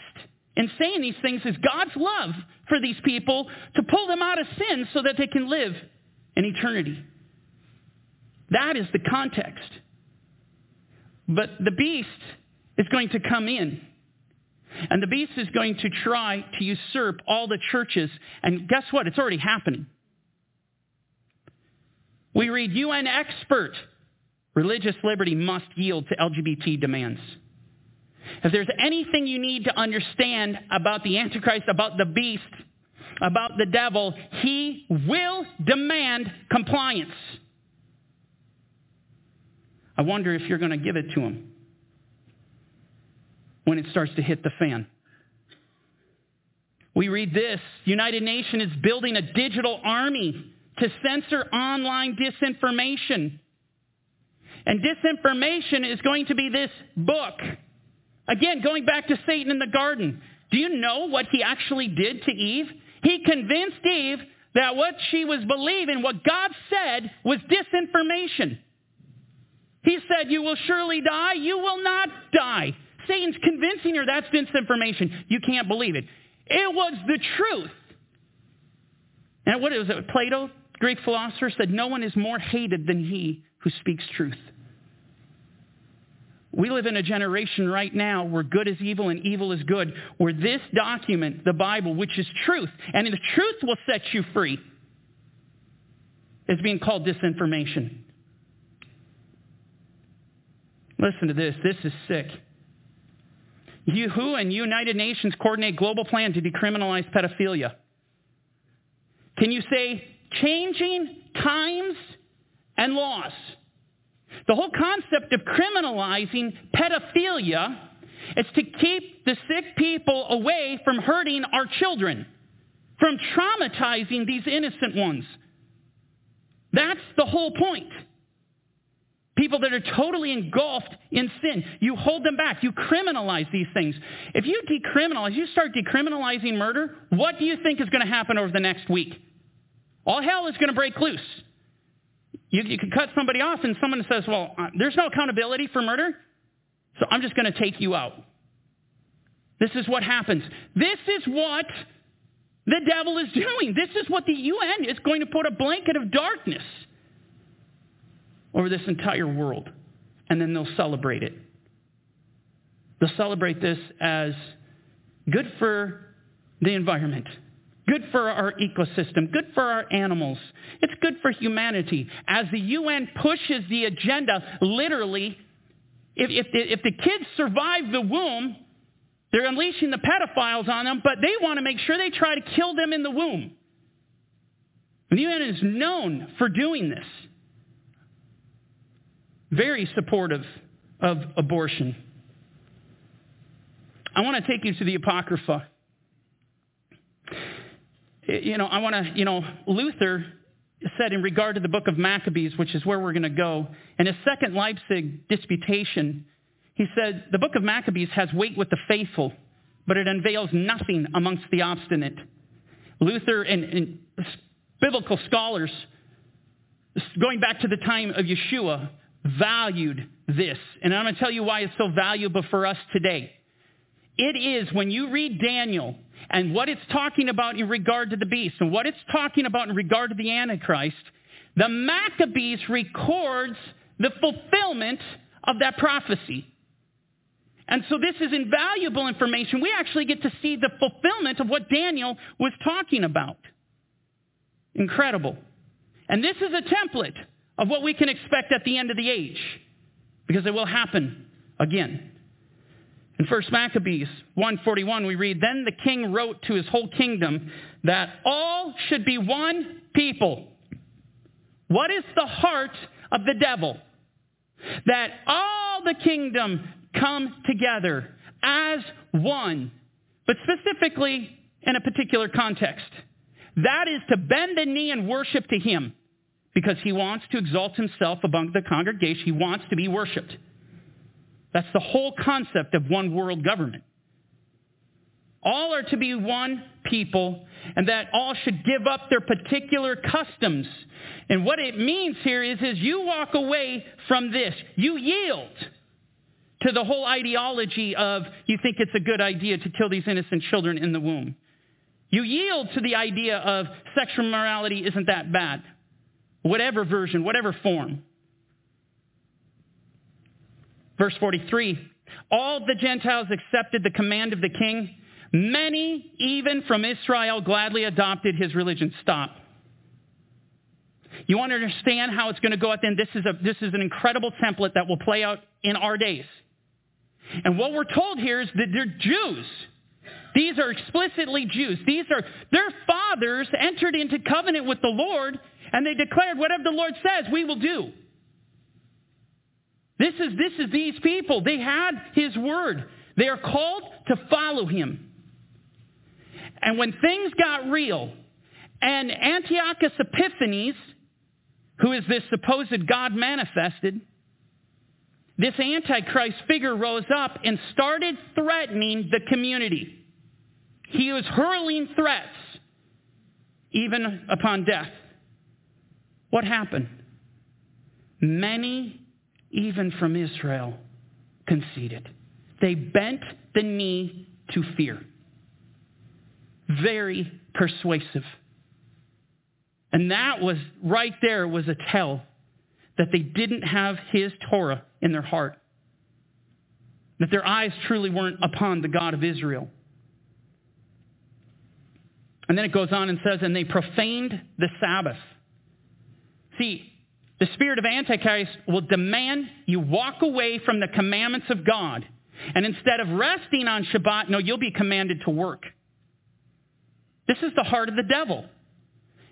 in 0.55 0.69
saying 0.79 1.01
these 1.01 1.15
things 1.21 1.41
is 1.45 1.55
God's 1.57 1.95
love 1.95 2.31
for 2.67 2.79
these 2.79 2.95
people 3.03 3.47
to 3.75 3.83
pull 3.83 4.07
them 4.07 4.21
out 4.21 4.39
of 4.39 4.47
sin 4.57 4.87
so 4.93 5.01
that 5.01 5.15
they 5.17 5.27
can 5.27 5.49
live 5.49 5.73
in 6.35 6.45
eternity. 6.45 7.03
That 8.51 8.77
is 8.77 8.85
the 8.93 8.99
context. 8.99 9.69
But 11.27 11.49
the 11.63 11.71
beast 11.71 12.07
is 12.77 12.87
going 12.89 13.09
to 13.09 13.19
come 13.19 13.47
in. 13.47 13.81
And 14.89 15.01
the 15.01 15.07
beast 15.07 15.33
is 15.37 15.47
going 15.49 15.77
to 15.77 15.89
try 15.89 16.43
to 16.57 16.63
usurp 16.63 17.21
all 17.27 17.47
the 17.47 17.59
churches. 17.71 18.09
And 18.41 18.67
guess 18.67 18.83
what? 18.91 19.07
It's 19.07 19.17
already 19.17 19.37
happening. 19.37 19.87
We 22.33 22.49
read 22.49 22.71
UN 22.71 23.07
expert 23.07 23.73
religious 24.55 24.95
liberty 25.03 25.35
must 25.35 25.65
yield 25.75 26.07
to 26.09 26.15
LGBT 26.15 26.79
demands. 26.79 27.19
If 28.43 28.51
there's 28.51 28.67
anything 28.79 29.27
you 29.27 29.39
need 29.39 29.65
to 29.65 29.77
understand 29.77 30.57
about 30.71 31.03
the 31.03 31.17
Antichrist, 31.17 31.65
about 31.67 31.97
the 31.97 32.05
beast, 32.05 32.43
about 33.21 33.51
the 33.57 33.65
devil, 33.65 34.13
he 34.41 34.85
will 34.89 35.45
demand 35.63 36.31
compliance. 36.49 37.11
I 39.97 40.01
wonder 40.01 40.33
if 40.33 40.43
you're 40.43 40.57
going 40.57 40.71
to 40.71 40.77
give 40.77 40.95
it 40.95 41.11
to 41.13 41.19
him 41.19 41.52
when 43.65 43.77
it 43.77 43.85
starts 43.91 44.11
to 44.15 44.21
hit 44.21 44.43
the 44.43 44.51
fan. 44.59 44.87
We 46.95 47.09
read 47.09 47.33
this 47.33 47.59
United 47.85 48.23
Nations 48.23 48.71
is 48.71 48.81
building 48.81 49.15
a 49.15 49.33
digital 49.33 49.79
army 49.83 50.53
to 50.77 50.89
censor 51.05 51.43
online 51.53 52.15
disinformation. 52.17 53.39
And 54.65 54.79
disinformation 54.81 55.91
is 55.91 55.99
going 56.01 56.27
to 56.27 56.35
be 56.35 56.49
this 56.49 56.69
book. 56.95 57.33
Again, 58.27 58.61
going 58.61 58.85
back 58.85 59.07
to 59.07 59.17
Satan 59.25 59.51
in 59.51 59.59
the 59.59 59.67
garden. 59.67 60.21
Do 60.51 60.57
you 60.57 60.69
know 60.69 61.07
what 61.09 61.25
he 61.31 61.41
actually 61.41 61.87
did 61.87 62.23
to 62.23 62.31
Eve? 62.31 62.67
He 63.01 63.23
convinced 63.25 63.85
Eve 63.85 64.19
that 64.55 64.75
what 64.75 64.93
she 65.09 65.25
was 65.25 65.43
believing, 65.45 66.01
what 66.01 66.23
God 66.23 66.51
said, 66.69 67.11
was 67.25 67.39
disinformation. 67.49 68.59
He 69.83 69.97
said, 70.07 70.31
You 70.31 70.43
will 70.43 70.55
surely 70.67 71.01
die. 71.01 71.33
You 71.33 71.57
will 71.57 71.83
not 71.83 72.09
die. 72.33 72.77
Satan's 73.07 73.35
convincing 73.43 73.95
her 73.95 74.05
that's 74.05 74.27
disinformation. 74.27 75.11
You 75.27 75.39
can't 75.39 75.67
believe 75.67 75.95
it. 75.95 76.05
It 76.45 76.73
was 76.73 76.93
the 77.07 77.19
truth. 77.37 77.71
And 79.45 79.61
what 79.61 79.73
is 79.73 79.89
it? 79.89 80.07
Plato, 80.09 80.49
Greek 80.79 80.99
philosopher, 81.03 81.51
said, 81.57 81.69
No 81.69 81.87
one 81.87 82.03
is 82.03 82.15
more 82.15 82.39
hated 82.39 82.87
than 82.87 83.03
he 83.03 83.43
who 83.59 83.69
speaks 83.81 84.03
truth. 84.15 84.37
We 86.55 86.69
live 86.69 86.85
in 86.85 86.95
a 86.95 87.01
generation 87.01 87.67
right 87.67 87.93
now 87.93 88.25
where 88.25 88.43
good 88.43 88.67
is 88.67 88.79
evil 88.79 89.09
and 89.09 89.19
evil 89.25 89.51
is 89.53 89.63
good, 89.63 89.93
where 90.17 90.33
this 90.33 90.61
document, 90.73 91.43
the 91.45 91.53
Bible, 91.53 91.95
which 91.95 92.17
is 92.19 92.27
truth, 92.45 92.69
and 92.93 93.07
the 93.07 93.17
truth 93.33 93.55
will 93.63 93.77
set 93.87 94.01
you 94.13 94.23
free, 94.33 94.59
is 96.47 96.59
being 96.61 96.77
called 96.77 97.07
disinformation. 97.07 97.97
Listen 100.99 101.27
to 101.27 101.33
this. 101.33 101.55
This 101.63 101.75
is 101.83 101.91
sick. 102.07 102.27
WHO 103.85 104.35
and 104.35 104.51
United 104.53 104.95
Nations 104.95 105.33
coordinate 105.39 105.75
global 105.75 106.05
plan 106.05 106.33
to 106.33 106.41
decriminalize 106.41 107.11
pedophilia. 107.13 107.73
Can 109.37 109.51
you 109.51 109.61
say 109.69 110.03
changing 110.41 111.23
times 111.41 111.95
and 112.77 112.93
laws? 112.93 113.31
The 114.47 114.55
whole 114.55 114.71
concept 114.71 115.33
of 115.33 115.41
criminalizing 115.41 116.53
pedophilia 116.75 117.77
is 118.37 118.45
to 118.55 118.63
keep 118.63 119.25
the 119.25 119.35
sick 119.47 119.75
people 119.77 120.27
away 120.29 120.79
from 120.83 120.97
hurting 120.97 121.43
our 121.53 121.65
children, 121.79 122.25
from 122.99 123.17
traumatizing 123.35 124.25
these 124.25 124.43
innocent 124.47 124.95
ones. 124.95 125.25
That's 126.71 126.99
the 127.17 127.25
whole 127.25 127.51
point. 127.51 127.89
People 129.35 129.59
that 129.59 129.73
are 129.73 129.81
totally 129.95 130.31
engulfed 130.31 130.95
in 131.11 131.29
sin. 131.41 131.63
You 131.79 131.95
hold 131.95 132.23
them 132.23 132.37
back. 132.37 132.61
You 132.61 132.71
criminalize 132.71 133.51
these 133.51 133.65
things. 133.73 133.95
If 134.35 134.45
you 134.45 134.61
decriminalize, 134.69 135.33
you 135.33 135.47
start 135.47 135.71
decriminalizing 135.73 136.55
murder, 136.55 136.95
what 137.09 137.39
do 137.39 137.45
you 137.45 137.57
think 137.63 137.81
is 137.81 137.89
going 137.89 138.05
to 138.05 138.11
happen 138.11 138.37
over 138.37 138.51
the 138.51 138.59
next 138.59 138.89
week? 138.89 139.19
All 140.05 140.21
hell 140.21 140.47
is 140.47 140.55
going 140.57 140.67
to 140.67 140.75
break 140.75 140.99
loose. 140.99 141.19
You, 142.49 142.61
you 142.63 142.77
can 142.77 142.91
cut 142.91 143.09
somebody 143.15 143.41
off 143.41 143.59
and 143.63 143.75
someone 143.81 144.05
says, 144.07 144.23
well, 144.27 144.53
uh, 144.57 144.67
there's 144.77 144.95
no 144.95 145.07
accountability 145.07 145.67
for 145.73 145.81
murder, 145.81 146.11
so 146.99 147.07
I'm 147.09 147.21
just 147.21 147.35
going 147.35 147.51
to 147.51 147.59
take 147.59 147.81
you 147.81 147.95
out. 147.95 148.13
This 149.59 149.71
is 149.73 149.87
what 149.87 150.03
happens. 150.03 150.43
This 150.75 150.99
is 151.07 151.23
what 151.25 151.65
the 152.67 152.81
devil 152.87 153.17
is 153.17 153.27
doing. 153.33 153.73
This 153.75 153.89
is 153.99 154.09
what 154.09 154.25
the 154.25 154.33
UN 154.33 154.85
is 154.87 154.99
going 154.99 155.21
to 155.21 155.25
put 155.25 155.47
a 155.47 155.51
blanket 155.51 155.95
of 155.95 156.11
darkness 156.11 156.61
over 158.53 158.69
this 158.69 158.81
entire 158.87 159.27
world. 159.27 159.69
And 160.29 160.39
then 160.39 160.53
they'll 160.53 160.75
celebrate 160.77 161.23
it. 161.23 161.33
They'll 162.99 163.15
celebrate 163.17 163.61
this 163.61 163.77
as 163.99 164.33
good 165.29 165.51
for 165.59 165.99
the 166.61 166.73
environment, 166.73 167.27
good 167.87 168.03
for 168.11 168.29
our 168.29 168.53
ecosystem, 168.53 169.31
good 169.31 169.51
for 169.53 169.63
our 169.63 169.91
animals. 169.91 170.37
It's 170.81 170.93
good 171.01 171.15
for 171.21 171.31
humanity. 171.31 172.07
As 172.27 172.45
the 172.51 172.59
UN 172.59 173.09
pushes 173.21 173.63
the 173.69 173.85
agenda, 173.85 174.59
literally, 174.61 175.37
if, 176.15 176.29
if, 176.29 176.51
the, 176.53 176.73
if 176.73 176.81
the 176.83 176.91
kids 176.91 177.25
survive 177.35 177.91
the 177.91 178.01
womb, 178.01 178.55
they're 179.31 179.45
unleashing 179.47 179.89
the 179.89 179.97
pedophiles 179.97 180.69
on 180.69 180.85
them, 180.85 181.01
but 181.03 181.15
they 181.21 181.33
want 181.41 181.57
to 181.57 181.63
make 181.63 181.79
sure 181.79 181.97
they 181.97 182.11
try 182.11 182.35
to 182.35 182.41
kill 182.55 182.75
them 182.75 182.93
in 182.93 183.03
the 183.03 183.11
womb. 183.11 183.51
And 185.09 185.19
the 185.19 185.23
UN 185.23 185.41
is 185.41 185.57
known 185.61 186.33
for 186.37 186.49
doing 186.49 186.89
this 186.89 187.05
very 189.55 189.89
supportive 189.95 190.45
of 190.99 191.19
abortion. 191.37 191.95
I 194.15 194.21
want 194.21 194.43
to 194.43 194.51
take 194.51 194.63
you 194.63 194.73
to 194.73 194.83
the 194.83 194.95
Apocrypha. 194.95 195.67
You 198.27 198.57
know, 198.57 198.65
I 198.65 198.79
want 198.79 198.95
to, 198.95 199.11
you 199.15 199.25
know, 199.25 199.41
Luther 199.67 200.25
said 200.97 201.13
in 201.13 201.21
regard 201.21 201.55
to 201.55 201.61
the 201.61 201.67
book 201.67 201.87
of 201.87 201.97
Maccabees, 201.97 202.57
which 202.57 202.75
is 202.75 202.85
where 202.85 202.99
we're 202.99 203.13
going 203.13 203.23
to 203.23 203.29
go, 203.29 203.67
in 203.99 204.05
his 204.05 204.15
second 204.25 204.53
Leipzig 204.53 205.27
disputation, 205.27 206.25
he 206.75 206.85
said, 206.95 207.25
the 207.31 207.39
book 207.39 207.55
of 207.55 207.63
Maccabees 207.63 208.09
has 208.13 208.31
weight 208.33 208.57
with 208.57 208.69
the 208.69 208.77
faithful, 208.87 209.33
but 209.87 209.97
it 209.97 210.07
unveils 210.07 210.49
nothing 210.53 211.07
amongst 211.13 211.43
the 211.51 211.61
obstinate. 211.61 212.15
Luther 212.99 213.43
and, 213.43 213.63
and 213.63 213.99
biblical 214.81 215.19
scholars, 215.27 215.71
going 217.19 217.39
back 217.39 217.59
to 217.61 217.67
the 217.67 217.77
time 217.77 218.11
of 218.11 218.25
Yeshua, 218.25 218.89
valued 219.25 220.07
this. 220.27 220.57
And 220.81 220.93
I'm 220.93 221.05
going 221.05 221.15
to 221.15 221.19
tell 221.19 221.31
you 221.31 221.43
why 221.43 221.61
it's 221.61 221.73
so 221.77 221.89
valuable 221.89 222.43
for 222.49 222.65
us 222.65 222.77
today. 222.91 223.31
It 224.17 224.37
is 224.37 224.71
when 224.73 224.91
you 224.91 225.09
read 225.09 225.39
Daniel 225.41 225.95
and 226.29 226.53
what 226.53 226.69
it's 226.69 226.81
talking 226.91 227.29
about 227.29 227.57
in 227.57 227.67
regard 227.67 228.11
to 228.11 228.15
the 228.15 228.25
beast 228.25 228.55
and 228.59 228.71
what 228.71 228.85
it's 228.85 228.97
talking 229.11 229.45
about 229.45 229.69
in 229.69 229.75
regard 229.75 230.11
to 230.11 230.15
the 230.15 230.31
Antichrist, 230.31 230.95
the 231.55 231.67
Maccabees 231.69 232.59
records 232.69 233.57
the 233.99 234.11
fulfillment 234.19 234.99
of 235.43 235.59
that 235.59 235.77
prophecy. 235.77 236.47
And 237.67 237.83
so 237.89 237.97
this 237.97 238.15
is 238.19 238.33
invaluable 238.33 239.07
information. 239.07 239.61
We 239.61 239.73
actually 239.77 240.05
get 240.05 240.21
to 240.23 240.31
see 240.41 240.57
the 240.57 240.69
fulfillment 240.79 241.39
of 241.39 241.47
what 241.47 241.69
Daniel 241.69 242.17
was 242.39 242.51
talking 242.63 243.03
about. 243.03 243.37
Incredible. 244.75 245.37
And 246.09 246.23
this 246.23 246.35
is 246.37 246.51
a 246.51 246.61
template 246.61 247.15
of 247.57 247.67
what 247.67 247.83
we 247.83 247.93
can 247.93 248.09
expect 248.09 248.51
at 248.51 248.63
the 248.65 248.77
end 248.77 248.91
of 248.91 248.97
the 248.97 249.09
age, 249.09 249.39
because 250.27 250.45
it 250.45 250.53
will 250.53 250.65
happen 250.65 251.25
again. 251.59 252.11
In 253.19 253.27
1 253.27 253.41
Maccabees 253.51 254.07
141 254.35 255.05
we 255.05 255.15
read, 255.15 255.39
Then 255.39 255.65
the 255.65 255.71
king 255.71 256.11
wrote 256.11 256.41
to 256.43 256.55
his 256.55 256.67
whole 256.67 256.87
kingdom 256.89 257.51
that 257.83 258.09
all 258.25 258.73
should 258.87 259.05
be 259.05 259.17
one 259.17 259.81
people. 259.93 260.47
What 261.67 261.91
is 261.91 262.03
the 262.15 262.25
heart 262.25 262.75
of 263.11 263.25
the 263.25 263.35
devil? 263.35 263.77
That 264.87 265.11
all 265.27 265.83
the 265.83 265.93
kingdom 266.03 266.67
come 266.99 267.35
together 267.45 268.09
as 268.41 268.79
one, 269.11 269.71
but 270.25 270.37
specifically 270.43 271.37
in 271.61 271.75
a 271.75 271.81
particular 271.81 272.29
context. 272.29 272.85
That 273.57 273.87
is 273.87 274.01
to 274.09 274.17
bend 274.17 274.57
the 274.57 274.65
knee 274.65 274.91
and 274.91 275.07
worship 275.07 275.47
to 275.47 275.59
him 275.59 275.93
because 276.53 276.77
he 276.83 276.91
wants 276.91 277.25
to 277.31 277.37
exalt 277.37 277.75
himself 277.75 278.19
among 278.23 278.51
the 278.53 278.61
congregation. 278.61 279.23
He 279.25 279.31
wants 279.31 279.65
to 279.69 279.75
be 279.75 279.87
worshiped. 279.87 280.35
That's 281.53 281.67
the 281.73 281.79
whole 281.79 282.13
concept 282.13 282.73
of 282.73 282.89
one 282.89 283.13
world 283.13 283.43
government. 283.43 283.83
All 285.43 285.73
are 285.73 285.83
to 285.83 285.97
be 285.97 286.15
one 286.15 286.63
people, 286.85 287.45
and 287.75 287.87
that 287.89 288.07
all 288.13 288.33
should 288.43 288.63
give 288.63 288.87
up 288.87 289.09
their 289.09 289.19
particular 289.19 289.95
customs. 289.95 290.67
And 291.29 291.45
what 291.45 291.59
it 291.59 291.77
means 291.77 292.15
here 292.23 292.43
is, 292.43 292.59
is 292.61 292.77
you 292.79 293.05
walk 293.05 293.33
away 293.33 293.85
from 294.07 294.31
this. 294.31 294.53
You 294.75 294.97
yield 294.97 295.51
to 296.61 296.71
the 296.71 296.83
whole 296.83 297.05
ideology 297.05 297.95
of 297.95 298.23
you 298.45 298.57
think 298.61 298.77
it's 298.79 298.95
a 298.95 298.99
good 298.99 299.19
idea 299.19 299.57
to 299.57 299.69
kill 299.69 299.89
these 299.89 300.03
innocent 300.07 300.43
children 300.49 300.77
in 300.77 300.93
the 300.93 300.99
womb. 300.99 301.35
You 302.09 302.23
yield 302.23 302.69
to 302.75 302.81
the 302.81 302.95
idea 302.95 303.37
of 303.37 303.65
sexual 303.97 304.29
morality 304.29 304.85
isn't 304.85 305.07
that 305.07 305.31
bad. 305.33 305.63
Whatever 306.43 306.85
version, 306.85 307.23
whatever 307.23 307.55
form. 307.63 308.03
Verse 310.97 311.15
43, 311.19 311.79
all 312.31 312.59
the 312.65 312.75
Gentiles 312.75 313.27
accepted 313.31 313.83
the 313.83 313.89
command 313.89 314.33
of 314.33 314.41
the 314.41 314.49
king. 314.49 314.95
Many, 315.31 316.11
even 316.19 316.63
from 316.67 316.85
Israel, 316.85 317.41
gladly 317.41 317.85
adopted 317.85 318.35
his 318.35 318.53
religion. 318.53 318.93
Stop. 319.01 319.31
You 321.25 321.37
want 321.37 321.51
to 321.51 321.55
understand 321.55 322.11
how 322.11 322.29
it's 322.29 322.39
going 322.39 322.51
to 322.51 322.57
go 322.57 322.71
out 322.71 322.79
then? 322.81 322.95
This 322.95 323.07
is, 323.15 323.25
a, 323.25 323.33
this 323.43 323.57
is 323.61 323.73
an 323.73 323.81
incredible 323.81 324.31
template 324.43 324.73
that 324.75 324.87
will 324.87 324.97
play 324.97 325.23
out 325.23 325.39
in 325.63 325.75
our 325.75 325.97
days. 325.97 326.25
And 327.43 327.57
what 327.57 327.71
we're 327.71 327.85
told 327.85 328.19
here 328.19 328.41
is 328.41 328.49
that 328.55 328.67
they're 328.71 328.85
Jews. 328.85 329.45
These 330.35 330.57
are 330.59 330.71
explicitly 330.71 331.45
Jews. 331.45 331.79
These 331.85 332.05
are 332.11 332.23
their 332.51 332.69
fathers 332.87 333.47
entered 333.57 333.95
into 333.95 334.19
covenant 334.19 334.65
with 334.65 334.81
the 334.81 334.89
Lord 334.89 335.39
and 335.73 335.85
they 335.85 335.95
declared 335.95 336.37
whatever 336.37 336.63
the 336.63 336.69
Lord 336.69 336.93
says 337.01 337.25
we 337.31 337.43
will 337.43 337.59
do. 337.59 337.91
This 339.99 340.13
is 340.13 340.37
this 340.37 340.53
is 340.59 340.71
these 340.71 340.95
people. 341.01 341.43
They 341.43 341.59
had 341.59 341.91
his 342.13 342.35
word. 342.37 342.85
They 343.17 343.27
are 343.27 343.37
called 343.37 343.83
to 344.07 344.15
follow 344.29 344.65
him. 344.65 345.09
And 346.61 346.77
when 346.77 346.93
things 347.01 347.33
got 347.37 347.69
real 347.69 348.11
and 348.81 349.11
Antiochus 349.11 349.91
Epiphanes, 349.99 350.75
who 351.79 351.91
is 351.91 352.03
this 352.07 352.23
supposed 352.29 352.87
God 352.87 353.13
manifested, 353.13 354.01
this 355.37 355.53
Antichrist 355.59 356.37
figure 356.47 356.75
rose 356.75 357.05
up 357.15 357.39
and 357.43 357.59
started 357.73 358.15
threatening 358.35 359.09
the 359.11 359.21
community. 359.27 360.05
He 360.89 361.11
was 361.11 361.25
hurling 361.25 361.89
threats, 361.95 362.27
even 363.71 364.27
upon 364.29 364.65
death. 364.65 364.89
What 366.33 366.45
happened? 366.45 366.89
Many, 368.19 368.99
even 369.51 369.91
from 369.99 370.15
Israel, 370.15 370.73
conceded. 371.45 372.09
They 372.59 372.73
bent 372.73 373.21
the 373.53 373.61
knee 373.61 374.27
to 374.55 374.63
fear. 374.75 374.99
Very 376.67 377.31
persuasive. 377.53 378.23
And 379.91 380.09
that 380.09 380.41
was 380.41 380.57
right 380.83 381.13
there 381.21 381.47
was 381.47 381.67
a 381.67 381.75
tell 381.91 382.23
that 382.97 383.09
they 383.11 383.19
didn't 383.19 383.61
have 383.61 383.97
his 384.11 384.31
Torah 384.49 384.85
in 385.03 385.11
their 385.11 385.21
heart, 385.21 385.59
that 387.19 387.29
their 387.29 387.45
eyes 387.45 387.73
truly 387.85 388.09
weren't 388.09 388.39
upon 388.41 388.81
the 388.81 388.87
God 388.87 389.13
of 389.13 389.23
Israel. 389.23 389.69
And 392.49 392.57
then 392.57 392.65
it 392.65 392.71
goes 392.71 392.91
on 392.91 393.09
and 393.09 393.19
says, 393.23 393.41
and 393.43 393.55
they 393.55 393.65
profaned 393.65 394.41
the 394.57 394.69
Sabbath. 394.81 395.17
See, 396.57 396.91
the 397.39 397.47
spirit 397.53 397.79
of 397.79 397.85
Antichrist 397.85 398.51
will 398.67 398.81
demand 398.81 399.45
you 399.65 399.79
walk 399.79 400.21
away 400.21 400.59
from 400.59 400.79
the 400.79 400.87
commandments 400.87 401.47
of 401.49 401.65
God. 401.65 402.05
And 402.55 402.65
instead 402.65 402.99
of 402.99 403.09
resting 403.09 403.67
on 403.67 403.85
Shabbat, 403.85 404.29
no, 404.29 404.37
you'll 404.37 404.57
be 404.57 404.71
commanded 404.71 405.21
to 405.25 405.31
work. 405.31 405.63
This 407.27 407.37
is 407.41 407.51
the 407.55 407.63
heart 407.63 407.89
of 407.89 407.95
the 407.95 408.03
devil. 408.03 408.45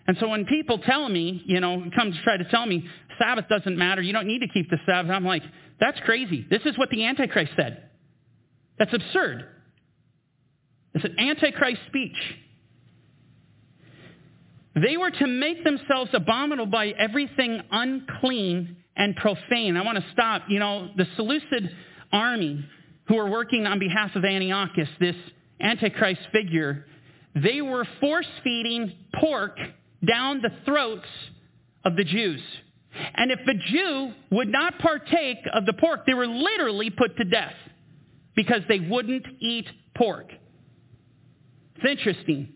And 0.08 0.17
so 0.19 0.27
when 0.27 0.45
people 0.45 0.80
tell 0.80 1.08
me, 1.08 1.43
you 1.45 1.59
know, 1.59 1.83
come 1.95 2.11
to 2.11 2.24
try 2.24 2.38
to 2.38 2.45
tell 2.50 2.66
me 2.66 2.88
Sabbath 3.19 3.45
doesn't 3.50 3.77
matter, 3.77 4.01
you 4.01 4.14
don't 4.14 4.27
need 4.27 4.40
to 4.40 4.48
keep 4.48 4.69
the 4.69 4.77
Sabbath, 4.85 5.11
I'm 5.11 5.25
like, 5.25 5.43
that's 5.80 6.00
crazy. 6.01 6.45
This 6.50 6.61
is 6.66 6.77
what 6.77 6.90
the 6.90 7.06
Antichrist 7.06 7.51
said. 7.56 7.90
That's 8.80 8.93
absurd. 8.93 9.45
It's 10.93 11.06
an 11.06 11.19
Antichrist 11.19 11.82
speech. 11.88 12.17
They 14.75 14.95
were 14.98 15.11
to 15.11 15.27
make 15.27 15.64
themselves 15.64 16.11
abominable 16.14 16.67
by 16.67 16.90
everything 16.90 17.61
unclean 17.72 18.77
and 18.95 19.16
profane. 19.16 19.75
I 19.75 19.83
want 19.83 19.98
to 19.98 20.06
stop. 20.14 20.43
You 20.48 20.59
know, 20.59 20.90
the 20.95 21.06
Seleucid 21.16 21.69
army 22.11 22.66
who 23.08 23.16
were 23.16 23.30
working 23.30 23.66
on 23.66 23.80
behalf 23.80 24.16
of 24.16 24.24
Antiochus, 24.24 24.88
this 25.00 25.16
Antichrist 25.59 26.22
figure, 26.32 26.85
they 27.35 27.61
were 27.61 27.85
force 28.00 28.27
feeding 28.43 28.93
pork 29.19 29.58
down 30.08 30.41
the 30.41 30.51
throats 30.66 31.08
of 31.83 31.95
the 31.95 32.03
Jews. 32.03 32.41
And 33.14 33.32
if 33.32 33.40
a 33.40 33.72
Jew 33.72 34.14
would 34.32 34.50
not 34.50 34.80
partake 34.80 35.38
of 35.53 35.66
the 35.66 35.74
pork, 35.74 36.06
they 36.06 36.14
were 36.14 36.27
literally 36.27 36.90
put 36.90 37.16
to 37.17 37.24
death 37.24 37.53
because 38.35 38.61
they 38.67 38.80
wouldn't 38.80 39.25
eat 39.40 39.67
pork. 39.95 40.27
It's 41.75 42.00
interesting. 42.00 42.53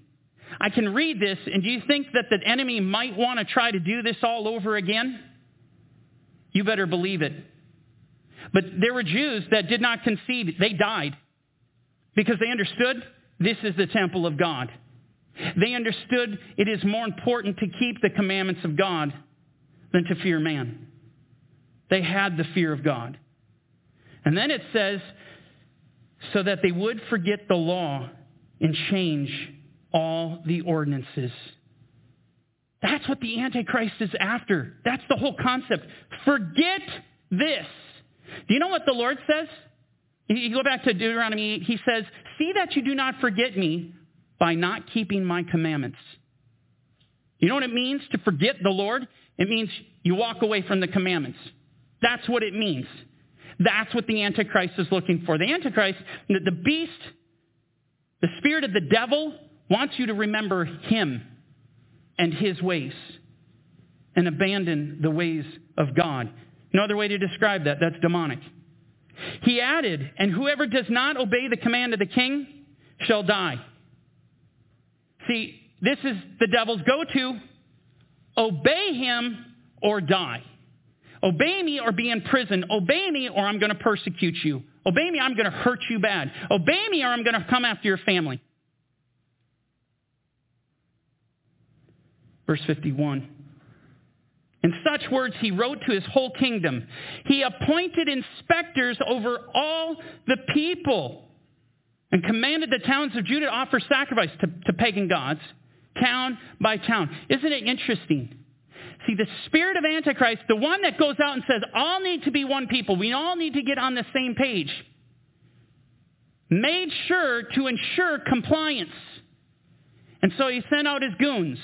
I 0.60 0.70
can 0.70 0.94
read 0.94 1.20
this, 1.20 1.38
and 1.46 1.64
do 1.64 1.70
you 1.70 1.82
think 1.88 2.08
that 2.14 2.26
the 2.30 2.40
enemy 2.46 2.80
might 2.80 3.16
want 3.16 3.40
to 3.40 3.46
try 3.46 3.72
to 3.72 3.80
do 3.80 4.02
this 4.02 4.18
all 4.24 4.48
over 4.48 4.76
again? 4.76 5.20
You 6.52 6.64
better 6.64 6.86
believe 6.86 7.22
it. 7.22 7.34
But 8.54 8.64
there 8.80 8.94
were 8.94 9.04
Jews 9.04 9.44
that 9.52 9.68
did 9.68 9.82
not 9.82 10.04
concede. 10.04 10.56
They 10.60 10.74
died 10.74 11.18
because 12.16 12.36
they 12.40 12.50
understood 12.50 13.04
this 13.40 13.58
is 13.64 13.76
the 13.76 13.88
temple 13.88 14.26
of 14.26 14.38
God. 14.38 14.72
They 15.60 15.74
understood 15.74 16.40
it 16.58 16.70
is 16.70 16.84
more 16.86 17.06
important 17.06 17.58
to 17.58 17.68
keep 17.68 18.02
the 18.02 18.10
commandments 18.10 18.62
of 18.64 18.78
God 18.78 19.14
than 19.92 20.06
to 20.06 20.16
fear 20.24 20.40
man. 20.40 20.88
They 21.90 22.02
had 22.02 22.38
the 22.38 22.46
fear 22.54 22.72
of 22.72 22.84
God. 22.84 23.18
And 24.24 24.38
then 24.38 24.50
it 24.50 24.62
says, 24.72 25.02
so 26.34 26.42
that 26.42 26.60
they 26.64 26.72
would 26.72 27.02
forget 27.10 27.48
the 27.48 27.56
law 27.56 28.10
and 28.62 28.76
change 28.90 29.30
all 29.96 30.44
the 30.46 30.62
ordinances. 30.62 31.32
That's 32.82 33.08
what 33.08 33.22
the 33.22 33.40
Antichrist 33.40 33.96
is 34.02 34.12
after. 34.20 34.74
That's 34.84 35.02
the 35.10 35.16
whole 35.16 35.36
concept. 35.42 35.88
Forget 36.26 36.82
this. 37.32 37.66
Do 38.48 38.54
you 38.54 38.60
know 38.60 38.68
what 38.68 38.84
the 38.86 38.92
Lord 38.92 39.18
says? 39.26 39.48
You 40.28 40.54
go 40.54 40.64
back 40.64 40.84
to 40.84 40.94
Deuteronomy 40.94 41.54
8, 41.56 41.64
he 41.64 41.80
says, 41.88 42.04
See 42.38 42.52
that 42.56 42.76
you 42.76 42.84
do 42.84 42.94
not 42.94 43.16
forget 43.22 43.58
me 43.58 43.94
by 44.38 44.54
not 44.56 44.92
keeping 44.92 45.24
my 45.24 45.44
commandments. 45.44 45.98
You 47.40 47.48
know 47.48 47.56
what 47.56 47.64
it 47.64 47.74
means 47.74 48.02
to 48.12 48.18
forget 48.20 48.56
the 48.62 48.70
Lord? 48.70 49.08
It 49.38 49.48
means 49.48 49.70
you 50.04 50.16
walk 50.16 50.42
away 50.42 50.62
from 50.62 50.82
the 50.82 50.88
commandments. 50.88 51.40
That's 52.02 52.28
what 52.28 52.44
it 52.44 52.54
means. 52.54 52.88
That's 53.60 53.94
what 53.96 54.08
the 54.08 54.24
Antichrist 54.24 54.74
is 54.78 54.88
looking 54.92 55.24
for. 55.26 55.38
The 55.38 55.54
Antichrist, 55.54 56.00
the 56.28 56.52
beast, 56.52 56.92
the 58.22 58.28
spirit 58.40 58.64
of 58.64 58.74
the 58.74 58.82
devil 58.82 59.34
wants 59.70 59.96
you 59.98 60.08
to 60.08 60.14
remember 60.14 60.66
him 60.66 61.22
and 62.18 62.34
his 62.34 62.62
ways 62.62 62.94
and 64.16 64.28
abandon 64.28 65.00
the 65.02 65.10
ways 65.10 65.46
of 65.78 65.96
God. 65.96 66.32
No 66.74 66.84
other 66.84 66.96
way 66.96 67.08
to 67.08 67.18
describe 67.18 67.66
that. 67.66 67.78
That's 67.80 68.00
demonic. 68.02 68.40
He 69.44 69.62
added, 69.62 70.12
And 70.18 70.32
whoever 70.32 70.68
does 70.68 70.86
not 70.90 71.18
obey 71.18 71.48
the 71.50 71.58
command 71.58 71.94
of 71.94 72.00
the 72.00 72.06
king 72.06 72.48
shall 73.02 73.24
die. 73.24 73.56
See, 75.28 75.60
this 75.82 75.98
is 76.04 76.18
the 76.40 76.48
devil's 76.48 76.82
go-to. 76.82 77.40
Obey 78.38 78.94
him 78.94 79.46
or 79.82 80.02
die. 80.02 80.44
Obey 81.24 81.64
me 81.64 81.80
or 81.80 81.92
be 81.92 82.10
in 82.10 82.22
prison. 82.22 82.66
Obey 82.70 83.10
me 83.10 83.30
or 83.30 83.46
I'm 83.46 83.60
going 83.60 83.72
to 83.72 83.84
persecute 83.84 84.36
you. 84.44 84.62
Obey 84.86 85.10
me, 85.10 85.20
I'm 85.20 85.34
going 85.34 85.50
to 85.50 85.58
hurt 85.58 85.80
you 85.90 86.00
bad. 86.00 86.32
Obey 86.52 86.88
me 86.90 87.04
or 87.04 87.08
I'm 87.08 87.24
going 87.24 87.34
to 87.34 87.46
come 87.50 87.66
after 87.66 87.88
your 87.88 87.98
family. 88.00 88.40
Verse 92.48 92.62
51. 92.68 93.30
In 94.64 94.74
such 94.84 95.12
words, 95.12 95.36
he 95.42 95.52
wrote 95.52 95.80
to 95.88 95.94
his 95.94 96.04
whole 96.12 96.32
kingdom. 96.32 96.88
He 97.26 97.44
appointed 97.44 98.08
inspectors 98.08 98.98
over 99.08 99.42
all 99.54 99.98
the 100.26 100.38
people 100.54 101.26
and 102.12 102.24
commanded 102.24 102.72
the 102.72 102.80
towns 102.80 103.16
of 103.16 103.26
Judah 103.26 103.46
to 103.46 103.52
offer 103.52 103.80
sacrifice 103.80 104.30
to, 104.42 104.48
to 104.66 104.74
pagan 104.74 105.08
gods, 105.08 105.42
town 106.02 106.38
by 106.60 106.78
town. 106.78 107.16
Isn't 107.30 107.52
it 107.52 107.68
interesting? 107.68 108.36
See, 109.06 109.14
the 109.16 109.28
spirit 109.46 109.78
of 109.78 109.84
Antichrist, 109.86 110.44
the 110.48 110.56
one 110.56 110.82
that 110.82 110.98
goes 110.98 111.16
out 111.24 111.34
and 111.34 111.44
says, 111.48 111.62
all 111.76 112.00
need 112.00 112.24
to 112.24 112.32
be 112.32 112.44
one 112.44 112.68
people, 112.68 112.96
we 112.96 113.14
all 113.14 113.36
need 113.36 113.54
to 113.54 113.62
get 113.62 113.78
on 113.78 113.94
the 113.94 114.06
same 114.16 114.34
page, 114.36 114.72
made 116.50 116.90
sure 117.08 117.44
to 117.44 117.68
ensure 117.68 118.20
compliance. 118.20 118.90
And 120.24 120.32
so 120.38 120.48
he 120.48 120.64
sent 120.74 120.88
out 120.88 121.04
his 121.04 121.14
goons. 121.20 121.60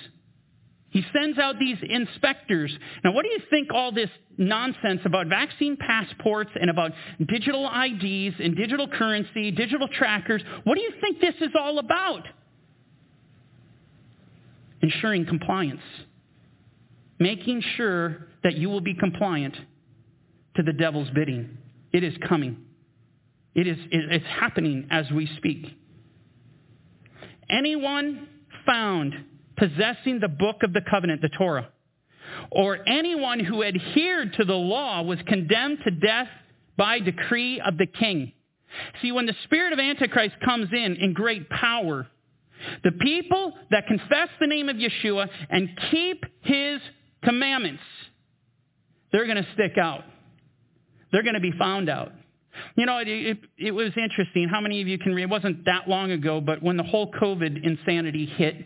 He 0.92 1.03
sends 1.14 1.38
out 1.40 1.58
these 1.60 1.78
inspectors. 1.82 2.72
Now, 3.03 3.14
what 3.14 3.24
do 3.24 3.30
you 3.30 3.40
think 3.50 3.70
all 3.74 3.92
this 3.92 4.10
nonsense 4.38 5.02
about 5.06 5.28
vaccine 5.28 5.78
passports 5.78 6.52
and 6.60 6.70
about 6.70 6.92
digital 7.28 7.66
IDs 7.66 8.36
and 8.40 8.56
digital 8.56 8.88
currency, 8.88 9.52
digital 9.52 9.88
trackers, 9.88 10.44
what 10.64 10.76
do 10.76 10.82
you 10.82 10.92
think 11.02 11.20
this 11.20 11.36
is 11.42 11.52
all 11.58 11.80
about? 11.80 12.28
Ensuring 14.82 15.26
compliance 15.26 15.82
making 17.22 17.61
sure 17.78 18.28
that 18.44 18.56
you 18.56 18.68
will 18.68 18.82
be 18.82 18.95
compliant 18.95 19.56
to 20.56 20.64
the 20.64 20.74
devil's 20.74 21.10
bidding. 21.11 21.56
It 21.94 22.03
is 22.03 22.16
coming. 22.28 22.58
It 23.53 23.68
is, 23.68 23.78
it's 23.92 24.26
happening 24.26 24.88
as 24.90 25.06
we 25.11 25.30
speak. 25.38 25.68
Anyone 27.48 28.28
found 28.66 29.14
possessing 29.61 30.19
the 30.19 30.27
book 30.27 30.64
of 30.64 30.73
the 30.73 30.81
covenant, 30.81 31.22
the 31.22 31.30
Torah, 31.30 31.69
or 32.49 32.80
anyone 32.88 33.40
who 33.40 33.64
adhered 33.64 34.33
to 34.33 34.43
the 34.43 34.56
law 34.56 35.03
was 35.03 35.19
condemned 35.27 35.77
to 35.83 35.91
death 35.91 36.27
by 36.77 36.99
decree 36.99 37.61
of 37.61 37.77
the 37.77 37.85
king. 37.85 38.31
See, 39.01 39.11
when 39.11 39.27
the 39.27 39.35
spirit 39.43 39.72
of 39.72 39.77
Antichrist 39.77 40.35
comes 40.43 40.69
in 40.72 40.95
in 40.95 41.14
great 41.14 41.48
power, 41.49 42.07
the 42.83 42.91
people 42.91 43.53
that 43.69 43.85
confess 43.85 44.30
the 44.40 44.48
name 44.48 44.67
of 44.67 44.77
Yeshua 44.77 45.30
and 45.51 45.69
keep 45.91 46.25
his 46.41 46.81
commandments, 47.23 47.83
they're 49.11 49.25
going 49.25 49.43
to 49.43 49.48
stick 49.53 49.77
out. 49.77 50.03
They're 51.11 51.23
going 51.23 51.35
to 51.35 51.41
be 51.41 51.53
found 51.59 51.88
out. 51.88 52.14
You 52.75 52.88
know, 52.88 52.98
it, 52.98 53.07
it, 53.07 53.38
it, 53.57 53.72
was 53.72 53.91
interesting. 53.95 54.48
How 54.49 54.59
many 54.59 54.81
of 54.81 54.88
you 54.88 54.98
can 54.98 55.14
read? 55.14 55.23
It 55.23 55.30
wasn't 55.30 55.65
that 55.65 55.88
long 55.88 56.11
ago, 56.11 56.41
but 56.41 56.64
when 56.64 56.77
the 56.77 56.83
whole 56.83 57.11
COVID 57.11 57.64
insanity 57.64 58.25
hit, 58.25 58.65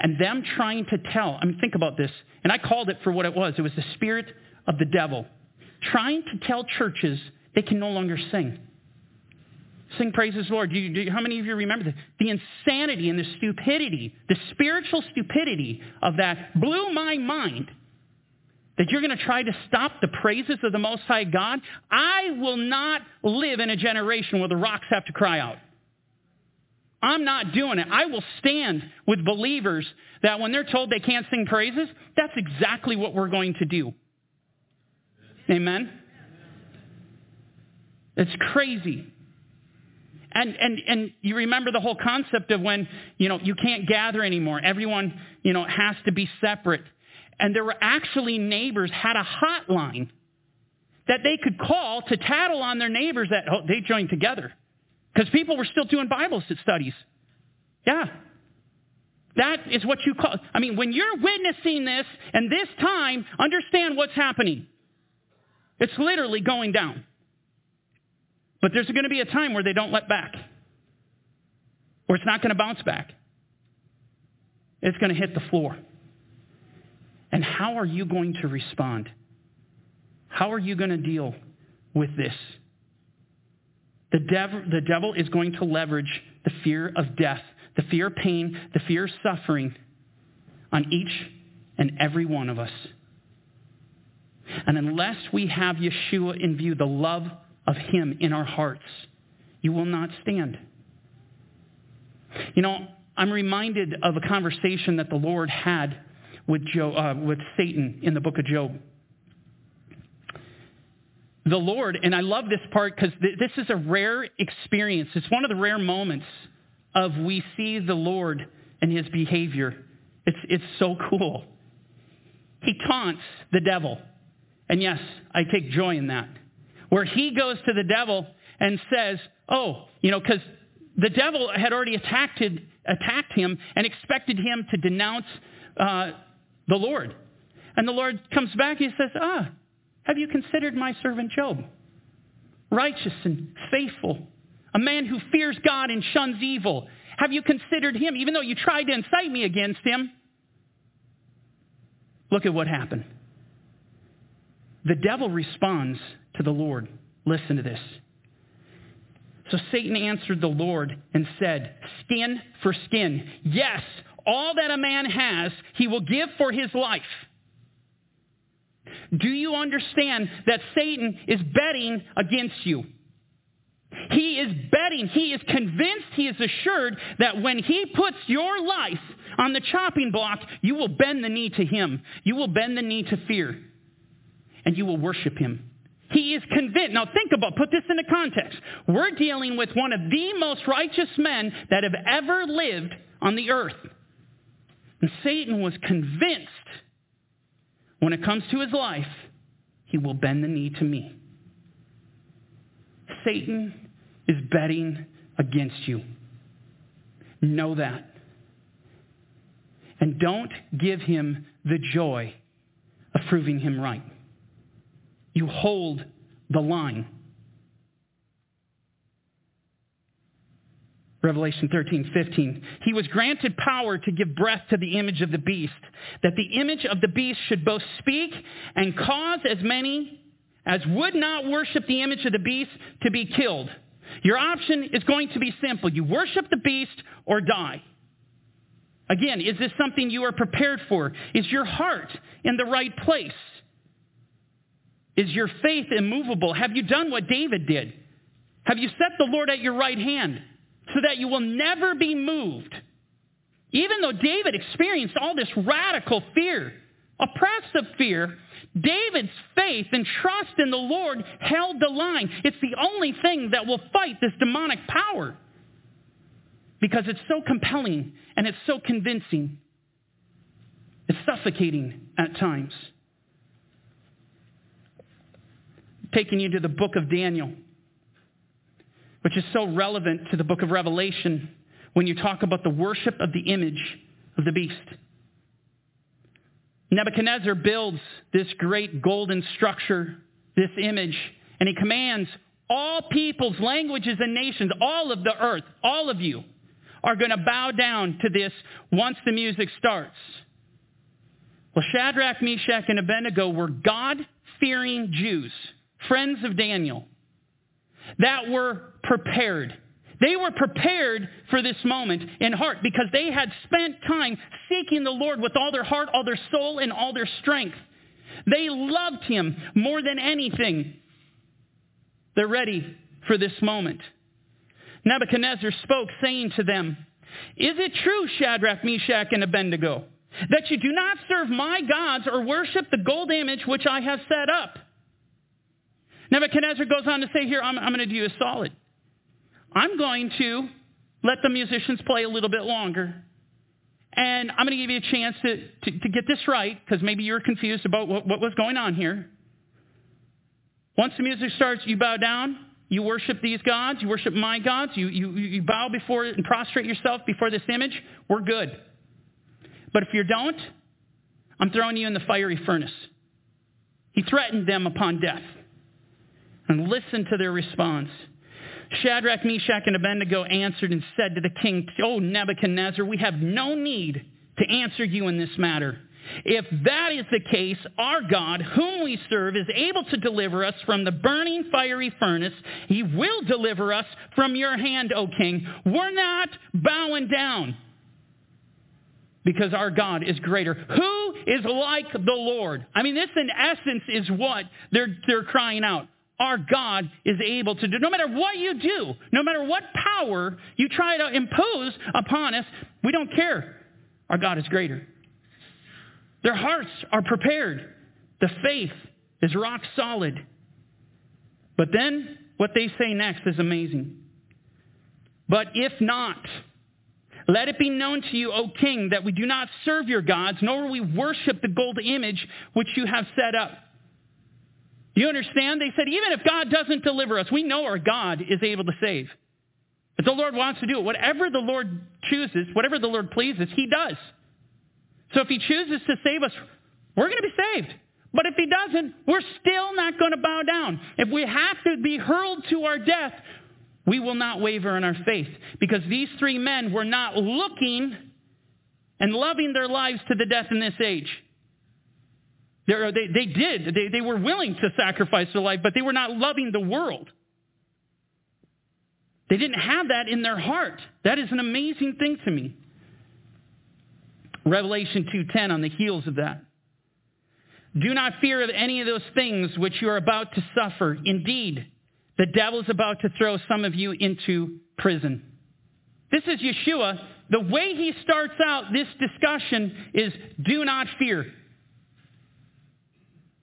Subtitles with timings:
[0.00, 2.10] and them trying to tell, I mean, think about this.
[2.44, 3.54] And I called it for what it was.
[3.58, 4.26] It was the spirit
[4.66, 5.26] of the devil
[5.82, 7.18] trying to tell churches
[7.54, 8.58] they can no longer sing.
[9.96, 10.70] Sing praises Lord.
[10.70, 11.94] Do you, do, how many of you remember this?
[12.18, 17.70] The insanity and the stupidity, the spiritual stupidity of that blew my mind.
[18.76, 21.60] That you're going to try to stop the praises of the Most High God?
[21.90, 25.56] I will not live in a generation where the rocks have to cry out.
[27.00, 27.86] I'm not doing it.
[27.90, 29.86] I will stand with believers
[30.22, 33.94] that when they're told they can't sing praises, that's exactly what we're going to do.
[35.48, 35.90] Amen?
[38.16, 39.06] It's crazy.
[40.32, 44.22] And, and, and you remember the whole concept of when, you know, you can't gather
[44.22, 44.60] anymore.
[44.62, 46.82] Everyone, you know, has to be separate.
[47.38, 50.10] And there were actually neighbors had a hotline
[51.06, 54.52] that they could call to tattle on their neighbors that oh, they joined together.
[55.18, 56.92] Because people were still doing Bible studies.
[57.84, 58.04] Yeah.
[59.34, 63.96] That is what you call, I mean, when you're witnessing this and this time, understand
[63.96, 64.68] what's happening.
[65.80, 67.02] It's literally going down.
[68.62, 70.36] But there's going to be a time where they don't let back.
[72.08, 73.10] Or it's not going to bounce back.
[74.82, 75.76] It's going to hit the floor.
[77.32, 79.10] And how are you going to respond?
[80.28, 81.34] How are you going to deal
[81.92, 82.34] with this?
[84.12, 87.42] The devil, the devil is going to leverage the fear of death,
[87.76, 89.74] the fear of pain, the fear of suffering
[90.72, 91.30] on each
[91.76, 92.70] and every one of us.
[94.66, 97.24] And unless we have Yeshua in view, the love
[97.66, 98.82] of him in our hearts,
[99.60, 100.58] you will not stand.
[102.54, 106.00] You know, I'm reminded of a conversation that the Lord had
[106.46, 108.78] with, Job, uh, with Satan in the book of Job.
[111.46, 115.08] The Lord, and I love this part because th- this is a rare experience.
[115.14, 116.26] It's one of the rare moments
[116.94, 118.46] of we see the Lord
[118.82, 119.84] and his behavior.
[120.26, 121.44] It's, it's so cool.
[122.62, 123.98] He taunts the devil.
[124.68, 124.98] And yes,
[125.32, 126.28] I take joy in that
[126.88, 128.26] where he goes to the devil
[128.60, 129.18] and says,
[129.48, 130.40] oh, you know, because
[130.96, 132.42] the devil had already attacked,
[132.86, 135.26] attacked him and expected him to denounce
[135.76, 136.12] uh,
[136.66, 137.14] the Lord.
[137.76, 139.50] And the Lord comes back and he says, ah,
[140.08, 141.62] have you considered my servant Job?
[142.70, 144.26] Righteous and faithful,
[144.74, 146.88] a man who fears God and shuns evil.
[147.18, 150.10] Have you considered him, even though you tried to incite me against him?
[152.30, 153.04] Look at what happened.
[154.84, 155.98] The devil responds
[156.36, 156.88] to the Lord.
[157.26, 157.80] Listen to this.
[159.50, 163.28] So Satan answered the Lord and said, Skin for skin.
[163.44, 163.82] Yes,
[164.26, 167.02] all that a man has, he will give for his life.
[169.16, 172.84] Do you understand that Satan is betting against you?
[174.10, 179.00] He is betting, he is convinced, he is assured that when he puts your life
[179.38, 182.02] on the chopping block, you will bend the knee to him.
[182.22, 183.58] You will bend the knee to fear
[184.64, 185.70] and you will worship him.
[186.10, 186.92] He is convinced.
[186.92, 188.58] Now think about, put this into context.
[188.86, 193.50] We're dealing with one of the most righteous men that have ever lived on the
[193.50, 193.76] earth.
[195.00, 196.48] And Satan was convinced
[198.00, 199.06] when it comes to his life,
[199.86, 201.14] he will bend the knee to me.
[203.24, 203.88] Satan
[204.26, 205.06] is betting
[205.38, 206.02] against you.
[207.40, 208.04] Know that.
[210.00, 212.34] And don't give him the joy
[213.14, 214.02] of proving him right.
[215.34, 216.04] You hold
[216.50, 217.06] the line.
[221.22, 222.62] Revelation 13, 15.
[222.84, 225.72] He was granted power to give breath to the image of the beast,
[226.22, 228.30] that the image of the beast should both speak
[228.76, 230.20] and cause as many
[230.64, 232.70] as would not worship the image of the beast
[233.02, 233.68] to be killed.
[234.22, 235.90] Your option is going to be simple.
[235.90, 237.82] You worship the beast or die.
[239.10, 241.12] Again, is this something you are prepared for?
[241.34, 242.10] Is your heart
[242.44, 243.32] in the right place?
[245.16, 246.52] Is your faith immovable?
[246.52, 247.92] Have you done what David did?
[248.64, 250.42] Have you set the Lord at your right hand
[250.94, 252.74] so that you will never be moved?
[253.70, 256.72] Even though David experienced all this radical fear,
[257.20, 258.36] oppressive fear,
[258.78, 262.30] David's faith and trust in the Lord held the line.
[262.44, 265.36] It's the only thing that will fight this demonic power
[266.80, 269.58] because it's so compelling and it's so convincing.
[271.08, 272.72] It's suffocating at times.
[276.14, 277.52] Taking you to the book of Daniel,
[279.28, 281.50] which is so relevant to the book of Revelation
[281.92, 283.98] when you talk about the worship of the image
[284.38, 284.72] of the beast.
[286.90, 287.98] Nebuchadnezzar builds
[288.32, 290.16] this great golden structure,
[290.56, 291.14] this image,
[291.60, 292.30] and he commands
[292.70, 296.42] all peoples, languages, and nations, all of the earth, all of you,
[297.04, 298.52] are going to bow down to this
[298.90, 300.16] once the music starts.
[301.76, 305.52] Well, Shadrach, Meshach, and Abednego were God-fearing Jews,
[306.08, 307.04] friends of Daniel,
[308.18, 309.76] that were prepared.
[310.20, 314.36] They were prepared for this moment in heart because they had spent time
[314.68, 317.76] seeking the Lord with all their heart, all their soul, and all their strength.
[318.46, 320.94] They loved him more than anything.
[322.34, 322.96] They're ready
[323.26, 324.00] for this moment.
[325.04, 326.96] Nebuchadnezzar spoke, saying to them,
[327.56, 330.04] Is it true, Shadrach, Meshach, and Abednego,
[330.50, 334.20] that you do not serve my gods or worship the gold image which I have
[334.28, 334.78] set up?
[336.30, 338.72] Nebuchadnezzar goes on to say here, I'm, I'm going to do you a solid.
[339.72, 340.68] I'm going to
[341.24, 343.14] let the musicians play a little bit longer.
[344.12, 347.02] And I'm going to give you a chance to, to, to get this right, because
[347.02, 349.28] maybe you're confused about what, what was going on here.
[350.96, 352.58] Once the music starts, you bow down.
[352.88, 354.00] You worship these gods.
[354.02, 354.92] You worship my gods.
[354.94, 357.92] You, you, you bow before it and prostrate yourself before this image.
[358.28, 358.80] We're good.
[359.92, 360.56] But if you don't,
[361.60, 362.90] I'm throwing you in the fiery furnace.
[364.12, 365.42] He threatened them upon death.
[366.68, 368.10] And listen to their response.
[369.02, 373.74] Shadrach, Meshach, and Abednego answered and said to the king, O Nebuchadnezzar, we have no
[373.74, 374.24] need
[374.58, 375.98] to answer you in this matter.
[376.44, 380.74] If that is the case, our God, whom we serve, is able to deliver us
[380.84, 382.52] from the burning fiery furnace.
[382.88, 385.66] He will deliver us from your hand, O king.
[385.86, 387.76] We're not bowing down
[389.44, 390.74] because our God is greater.
[390.74, 392.84] Who is like the Lord?
[392.94, 396.08] I mean, this in essence is what they're, they're crying out
[396.38, 397.98] our God is able to do.
[397.98, 402.64] No matter what you do, no matter what power you try to impose upon us,
[403.02, 403.76] we don't care.
[404.30, 405.06] Our God is greater.
[406.42, 407.94] Their hearts are prepared.
[408.40, 408.92] The faith
[409.42, 410.38] is rock solid.
[411.76, 414.16] But then what they say next is amazing.
[415.48, 416.36] But if not,
[417.48, 420.58] let it be known to you, O king, that we do not serve your gods,
[420.60, 423.70] nor will we worship the gold image which you have set up.
[425.18, 425.80] You understand?
[425.80, 428.92] They said, even if God doesn't deliver us, we know our God is able to
[429.00, 429.28] save.
[430.16, 433.68] If the Lord wants to do it, whatever the Lord chooses, whatever the Lord pleases,
[433.74, 434.14] he does.
[435.34, 436.52] So if he chooses to save us,
[437.16, 437.94] we're going to be saved.
[438.32, 441.00] But if he doesn't, we're still not going to bow down.
[441.16, 443.32] If we have to be hurled to our death,
[444.06, 445.48] we will not waver in our faith.
[445.80, 448.16] Because these three men were not looking
[449.18, 451.28] and loving their lives to the death in this age.
[452.88, 453.94] They, they did.
[453.94, 457.28] They, they were willing to sacrifice their life, but they were not loving the world.
[459.50, 461.00] They didn't have that in their heart.
[461.22, 462.76] That is an amazing thing to me.
[464.64, 466.62] Revelation 2.10 on the heels of that.
[467.98, 471.16] Do not fear of any of those things which you are about to suffer.
[471.24, 471.86] Indeed,
[472.36, 475.42] the devil is about to throw some of you into prison.
[476.30, 477.18] This is Yeshua.
[477.50, 480.32] The way he starts out this discussion is
[480.64, 481.46] do not fear.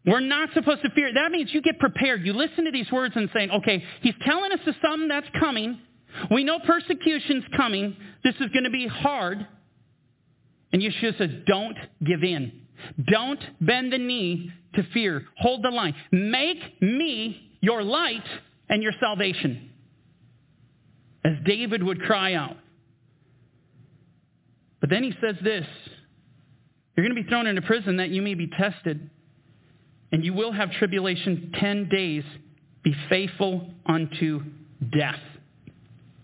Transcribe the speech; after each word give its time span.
We're 0.05 0.19
not 0.19 0.49
supposed 0.53 0.83
to 0.83 0.89
fear. 0.91 1.11
That 1.13 1.31
means 1.31 1.53
you 1.53 1.61
get 1.61 1.79
prepared. 1.79 2.25
You 2.25 2.33
listen 2.33 2.65
to 2.65 2.71
these 2.71 2.91
words 2.91 3.15
and 3.15 3.29
saying, 3.33 3.49
okay, 3.51 3.83
he's 4.01 4.13
telling 4.21 4.51
us 4.51 4.59
of 4.67 4.75
something 4.81 5.07
that's 5.07 5.27
coming. 5.39 5.79
We 6.31 6.43
know 6.43 6.59
persecution's 6.59 7.43
coming. 7.57 7.95
This 8.23 8.35
is 8.35 8.49
going 8.51 8.65
to 8.65 8.69
be 8.69 8.87
hard. 8.87 9.45
And 10.71 10.81
Yeshua 10.81 11.17
says, 11.17 11.29
don't 11.47 11.77
give 12.05 12.23
in. 12.23 12.51
Don't 13.07 13.39
bend 13.61 13.93
the 13.93 13.97
knee 13.97 14.51
to 14.75 14.83
fear. 14.93 15.25
Hold 15.37 15.63
the 15.63 15.69
line. 15.69 15.95
Make 16.11 16.81
me 16.81 17.51
your 17.61 17.81
light 17.81 18.25
and 18.69 18.83
your 18.83 18.93
salvation. 18.99 19.71
As 21.23 21.33
David 21.45 21.81
would 21.81 22.01
cry 22.01 22.33
out. 22.33 22.57
But 24.81 24.89
then 24.91 25.03
he 25.03 25.13
says 25.19 25.35
this 25.43 25.65
You're 26.95 27.05
going 27.05 27.15
to 27.15 27.23
be 27.23 27.27
thrown 27.27 27.47
into 27.47 27.63
prison 27.63 27.97
that 27.97 28.09
you 28.09 28.21
may 28.21 28.35
be 28.35 28.47
tested, 28.47 29.09
and 30.15 30.23
you 30.23 30.33
will 30.33 30.53
have 30.53 30.71
tribulation 30.71 31.51
10 31.59 31.89
days. 31.89 32.23
Be 32.83 32.95
faithful 33.09 33.67
unto 33.85 34.43
death. 34.97 35.19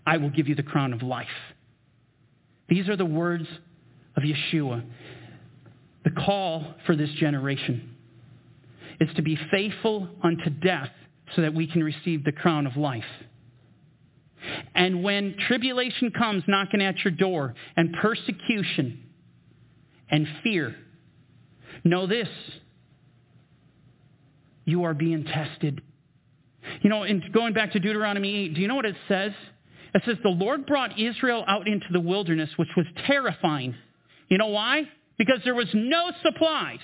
I 0.06 0.16
will 0.16 0.30
give 0.30 0.48
you 0.48 0.54
the 0.54 0.62
crown 0.62 0.94
of 0.94 1.02
life. 1.02 1.26
These 2.70 2.88
are 2.88 2.96
the 2.96 3.04
words 3.04 3.46
of 4.16 4.22
Yeshua. 4.22 4.82
The 6.04 6.10
call 6.10 6.74
for 6.86 6.96
this 6.96 7.10
generation 7.20 7.94
is 8.98 9.10
to 9.16 9.20
be 9.20 9.38
faithful 9.50 10.08
unto 10.22 10.48
death 10.48 10.88
so 11.36 11.42
that 11.42 11.52
we 11.52 11.66
can 11.66 11.84
receive 11.84 12.24
the 12.24 12.32
crown 12.32 12.66
of 12.66 12.78
life. 12.78 13.04
And 14.74 15.02
when 15.04 15.36
tribulation 15.48 16.12
comes 16.12 16.44
knocking 16.48 16.80
at 16.80 17.04
your 17.04 17.12
door 17.12 17.54
and 17.76 17.94
persecution 18.00 19.04
and 20.10 20.26
fear, 20.42 20.74
know 21.84 22.06
this 22.06 22.28
you 24.64 24.84
are 24.84 24.94
being 24.94 25.24
tested. 25.24 25.82
You 26.82 26.90
know, 26.90 27.02
in 27.02 27.22
going 27.32 27.54
back 27.54 27.72
to 27.72 27.80
Deuteronomy 27.80 28.44
8, 28.46 28.54
do 28.54 28.60
you 28.60 28.68
know 28.68 28.76
what 28.76 28.86
it 28.86 28.96
says? 29.08 29.32
It 29.94 30.02
says, 30.06 30.16
The 30.22 30.28
Lord 30.30 30.66
brought 30.66 30.98
Israel 30.98 31.44
out 31.46 31.66
into 31.68 31.86
the 31.92 32.00
wilderness, 32.00 32.50
which 32.56 32.68
was 32.76 32.86
terrifying. 33.06 33.74
You 34.28 34.38
know 34.38 34.48
why? 34.48 34.88
Because 35.18 35.40
there 35.44 35.54
was 35.54 35.68
no 35.74 36.10
supplies. 36.22 36.78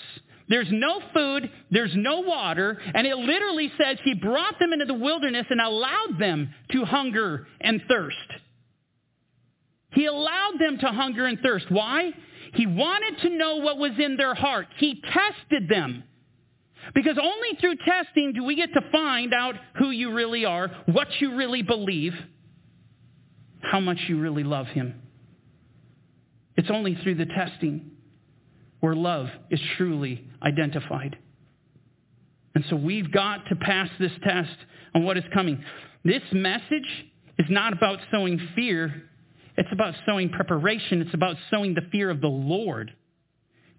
There's 0.48 0.68
no 0.70 1.00
food, 1.12 1.50
there's 1.70 1.92
no 1.94 2.20
water, 2.20 2.78
and 2.94 3.06
it 3.06 3.16
literally 3.16 3.70
says 3.78 3.98
he 4.02 4.14
brought 4.14 4.58
them 4.58 4.72
into 4.72 4.86
the 4.86 4.94
wilderness 4.94 5.46
and 5.50 5.60
allowed 5.60 6.18
them 6.18 6.54
to 6.72 6.84
hunger 6.86 7.46
and 7.60 7.82
thirst. 7.86 8.16
He 9.90 10.06
allowed 10.06 10.54
them 10.58 10.78
to 10.78 10.86
hunger 10.86 11.26
and 11.26 11.38
thirst. 11.40 11.66
Why? 11.70 12.12
He 12.54 12.66
wanted 12.66 13.20
to 13.22 13.36
know 13.36 13.56
what 13.56 13.76
was 13.76 13.92
in 13.98 14.16
their 14.16 14.34
heart. 14.34 14.68
He 14.78 15.02
tested 15.02 15.68
them. 15.68 16.04
Because 16.94 17.18
only 17.20 17.48
through 17.60 17.76
testing 17.76 18.32
do 18.32 18.44
we 18.44 18.56
get 18.56 18.72
to 18.72 18.80
find 18.90 19.34
out 19.34 19.54
who 19.78 19.90
you 19.90 20.12
really 20.12 20.44
are, 20.44 20.68
what 20.86 21.08
you 21.20 21.36
really 21.36 21.62
believe, 21.62 22.14
how 23.60 23.80
much 23.80 23.98
you 24.08 24.18
really 24.18 24.44
love 24.44 24.66
him. 24.66 25.02
It's 26.56 26.70
only 26.70 26.96
through 27.02 27.16
the 27.16 27.26
testing 27.26 27.92
where 28.80 28.94
love 28.94 29.28
is 29.50 29.60
truly 29.76 30.24
identified. 30.42 31.16
And 32.54 32.64
so 32.70 32.76
we've 32.76 33.12
got 33.12 33.46
to 33.48 33.56
pass 33.56 33.88
this 34.00 34.12
test 34.24 34.56
on 34.94 35.04
what 35.04 35.16
is 35.16 35.24
coming. 35.32 35.62
This 36.04 36.22
message 36.32 37.06
is 37.38 37.46
not 37.48 37.72
about 37.72 37.98
sowing 38.10 38.40
fear. 38.56 39.04
It's 39.56 39.68
about 39.72 39.94
sowing 40.06 40.30
preparation. 40.30 41.02
It's 41.02 41.14
about 41.14 41.36
sowing 41.50 41.74
the 41.74 41.82
fear 41.92 42.10
of 42.10 42.20
the 42.20 42.28
Lord. 42.28 42.92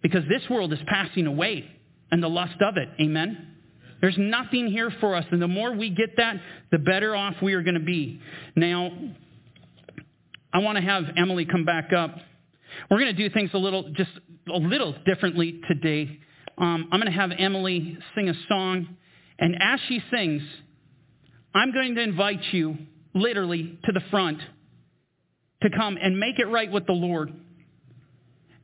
Because 0.01 0.23
this 0.29 0.43
world 0.49 0.71
is 0.71 0.79
passing 0.87 1.27
away 1.27 1.69
and 2.11 2.21
the 2.21 2.27
lust 2.27 2.61
of 2.61 2.77
it. 2.77 2.89
Amen? 3.01 3.55
There's 4.01 4.17
nothing 4.17 4.67
here 4.67 4.91
for 4.99 5.15
us. 5.15 5.25
And 5.31 5.41
the 5.41 5.47
more 5.47 5.73
we 5.73 5.89
get 5.89 6.15
that, 6.17 6.35
the 6.71 6.77
better 6.77 7.15
off 7.15 7.35
we 7.41 7.53
are 7.53 7.61
going 7.61 7.75
to 7.75 7.85
be. 7.85 8.21
Now, 8.55 8.91
I 10.53 10.59
want 10.59 10.77
to 10.77 10.83
have 10.83 11.03
Emily 11.17 11.45
come 11.45 11.65
back 11.65 11.91
up. 11.93 12.15
We're 12.89 12.99
going 12.99 13.15
to 13.15 13.29
do 13.29 13.33
things 13.33 13.49
a 13.53 13.57
little, 13.57 13.91
just 13.93 14.11
a 14.47 14.57
little 14.57 14.95
differently 15.05 15.59
today. 15.67 16.19
Um, 16.57 16.87
I'm 16.91 16.99
going 16.99 17.11
to 17.11 17.19
have 17.19 17.31
Emily 17.37 17.97
sing 18.15 18.29
a 18.29 18.33
song. 18.47 18.87
And 19.37 19.55
as 19.61 19.79
she 19.87 20.01
sings, 20.11 20.41
I'm 21.53 21.73
going 21.73 21.95
to 21.95 22.01
invite 22.01 22.41
you 22.51 22.77
literally 23.13 23.79
to 23.85 23.91
the 23.91 24.01
front 24.11 24.39
to 25.63 25.69
come 25.75 25.97
and 26.01 26.19
make 26.19 26.39
it 26.39 26.45
right 26.45 26.71
with 26.71 26.85
the 26.85 26.93
Lord 26.93 27.33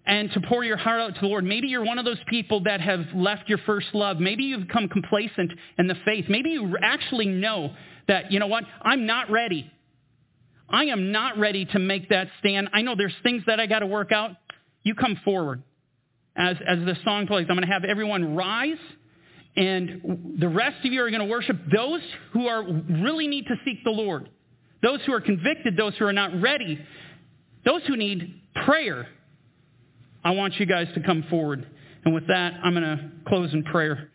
and 0.06 0.32
to 0.34 0.42
pour 0.42 0.64
your 0.64 0.78
heart 0.78 1.02
out 1.02 1.16
to 1.16 1.22
the 1.22 1.28
Lord. 1.28 1.44
Maybe 1.44 1.68
you're 1.68 1.84
one 1.84 1.98
of 1.98 2.06
those 2.06 2.20
people 2.28 2.62
that 2.64 2.82
have 2.82 3.06
left 3.14 3.50
your 3.50 3.58
first 3.60 3.88
love. 3.94 4.20
Maybe 4.20 4.44
you've 4.44 4.68
become 4.68 4.88
complacent 4.88 5.52
in 5.78 5.88
the 5.88 5.96
faith. 6.06 6.26
Maybe 6.30 6.52
you 6.52 6.76
actually 6.82 7.26
know 7.28 7.74
that, 8.08 8.32
you 8.32 8.40
know 8.40 8.48
what, 8.48 8.64
I'm 8.82 9.06
not 9.06 9.32
ready. 9.32 9.72
I 10.70 10.86
am 10.86 11.12
not 11.12 11.38
ready 11.38 11.66
to 11.66 11.80
make 11.80 12.10
that 12.10 12.28
stand. 12.40 12.70
I 12.74 12.82
know 12.82 12.96
there's 12.96 13.14
things 13.24 13.44
that 13.48 13.60
I 13.60 13.66
got 13.68 13.80
to 13.80 13.88
work 13.88 14.12
out. 14.12 14.32
You 14.84 14.96
come 14.96 15.20
forward. 15.24 15.64
As, 16.36 16.58
as 16.68 16.80
the 16.80 16.98
song 17.04 17.28
plays, 17.28 17.48
I'm 17.50 17.56
going 17.56 17.66
to 17.66 17.74
have 17.74 17.86
everyone 17.86 18.36
rise, 18.36 18.78
and 19.56 20.36
the 20.38 20.50
rest 20.50 20.86
of 20.86 20.92
you 20.92 21.02
are 21.02 21.10
going 21.10 21.22
to 21.22 21.30
worship 21.32 21.58
those 21.74 22.02
who 22.34 22.48
are 22.48 22.62
really 22.62 23.28
need 23.28 23.46
to 23.48 23.56
seek 23.64 23.84
the 23.86 23.92
Lord, 23.92 24.30
those 24.84 25.00
who 25.06 25.14
are 25.14 25.22
convicted, 25.22 25.78
those 25.78 25.96
who 25.98 26.06
are 26.06 26.14
not 26.14 26.42
ready, 26.42 26.78
those 27.64 27.84
who 27.88 27.96
need 27.96 28.42
prayer. 28.66 29.08
I 30.26 30.32
want 30.32 30.56
you 30.60 30.66
guys 30.66 30.88
to 30.96 31.02
come 31.02 31.24
forward. 31.30 31.66
And 32.04 32.14
with 32.14 32.28
that, 32.28 32.54
I'm 32.64 32.74
going 32.74 32.84
to 32.84 33.12
close 33.28 33.54
in 33.54 33.64
prayer. 33.64 34.10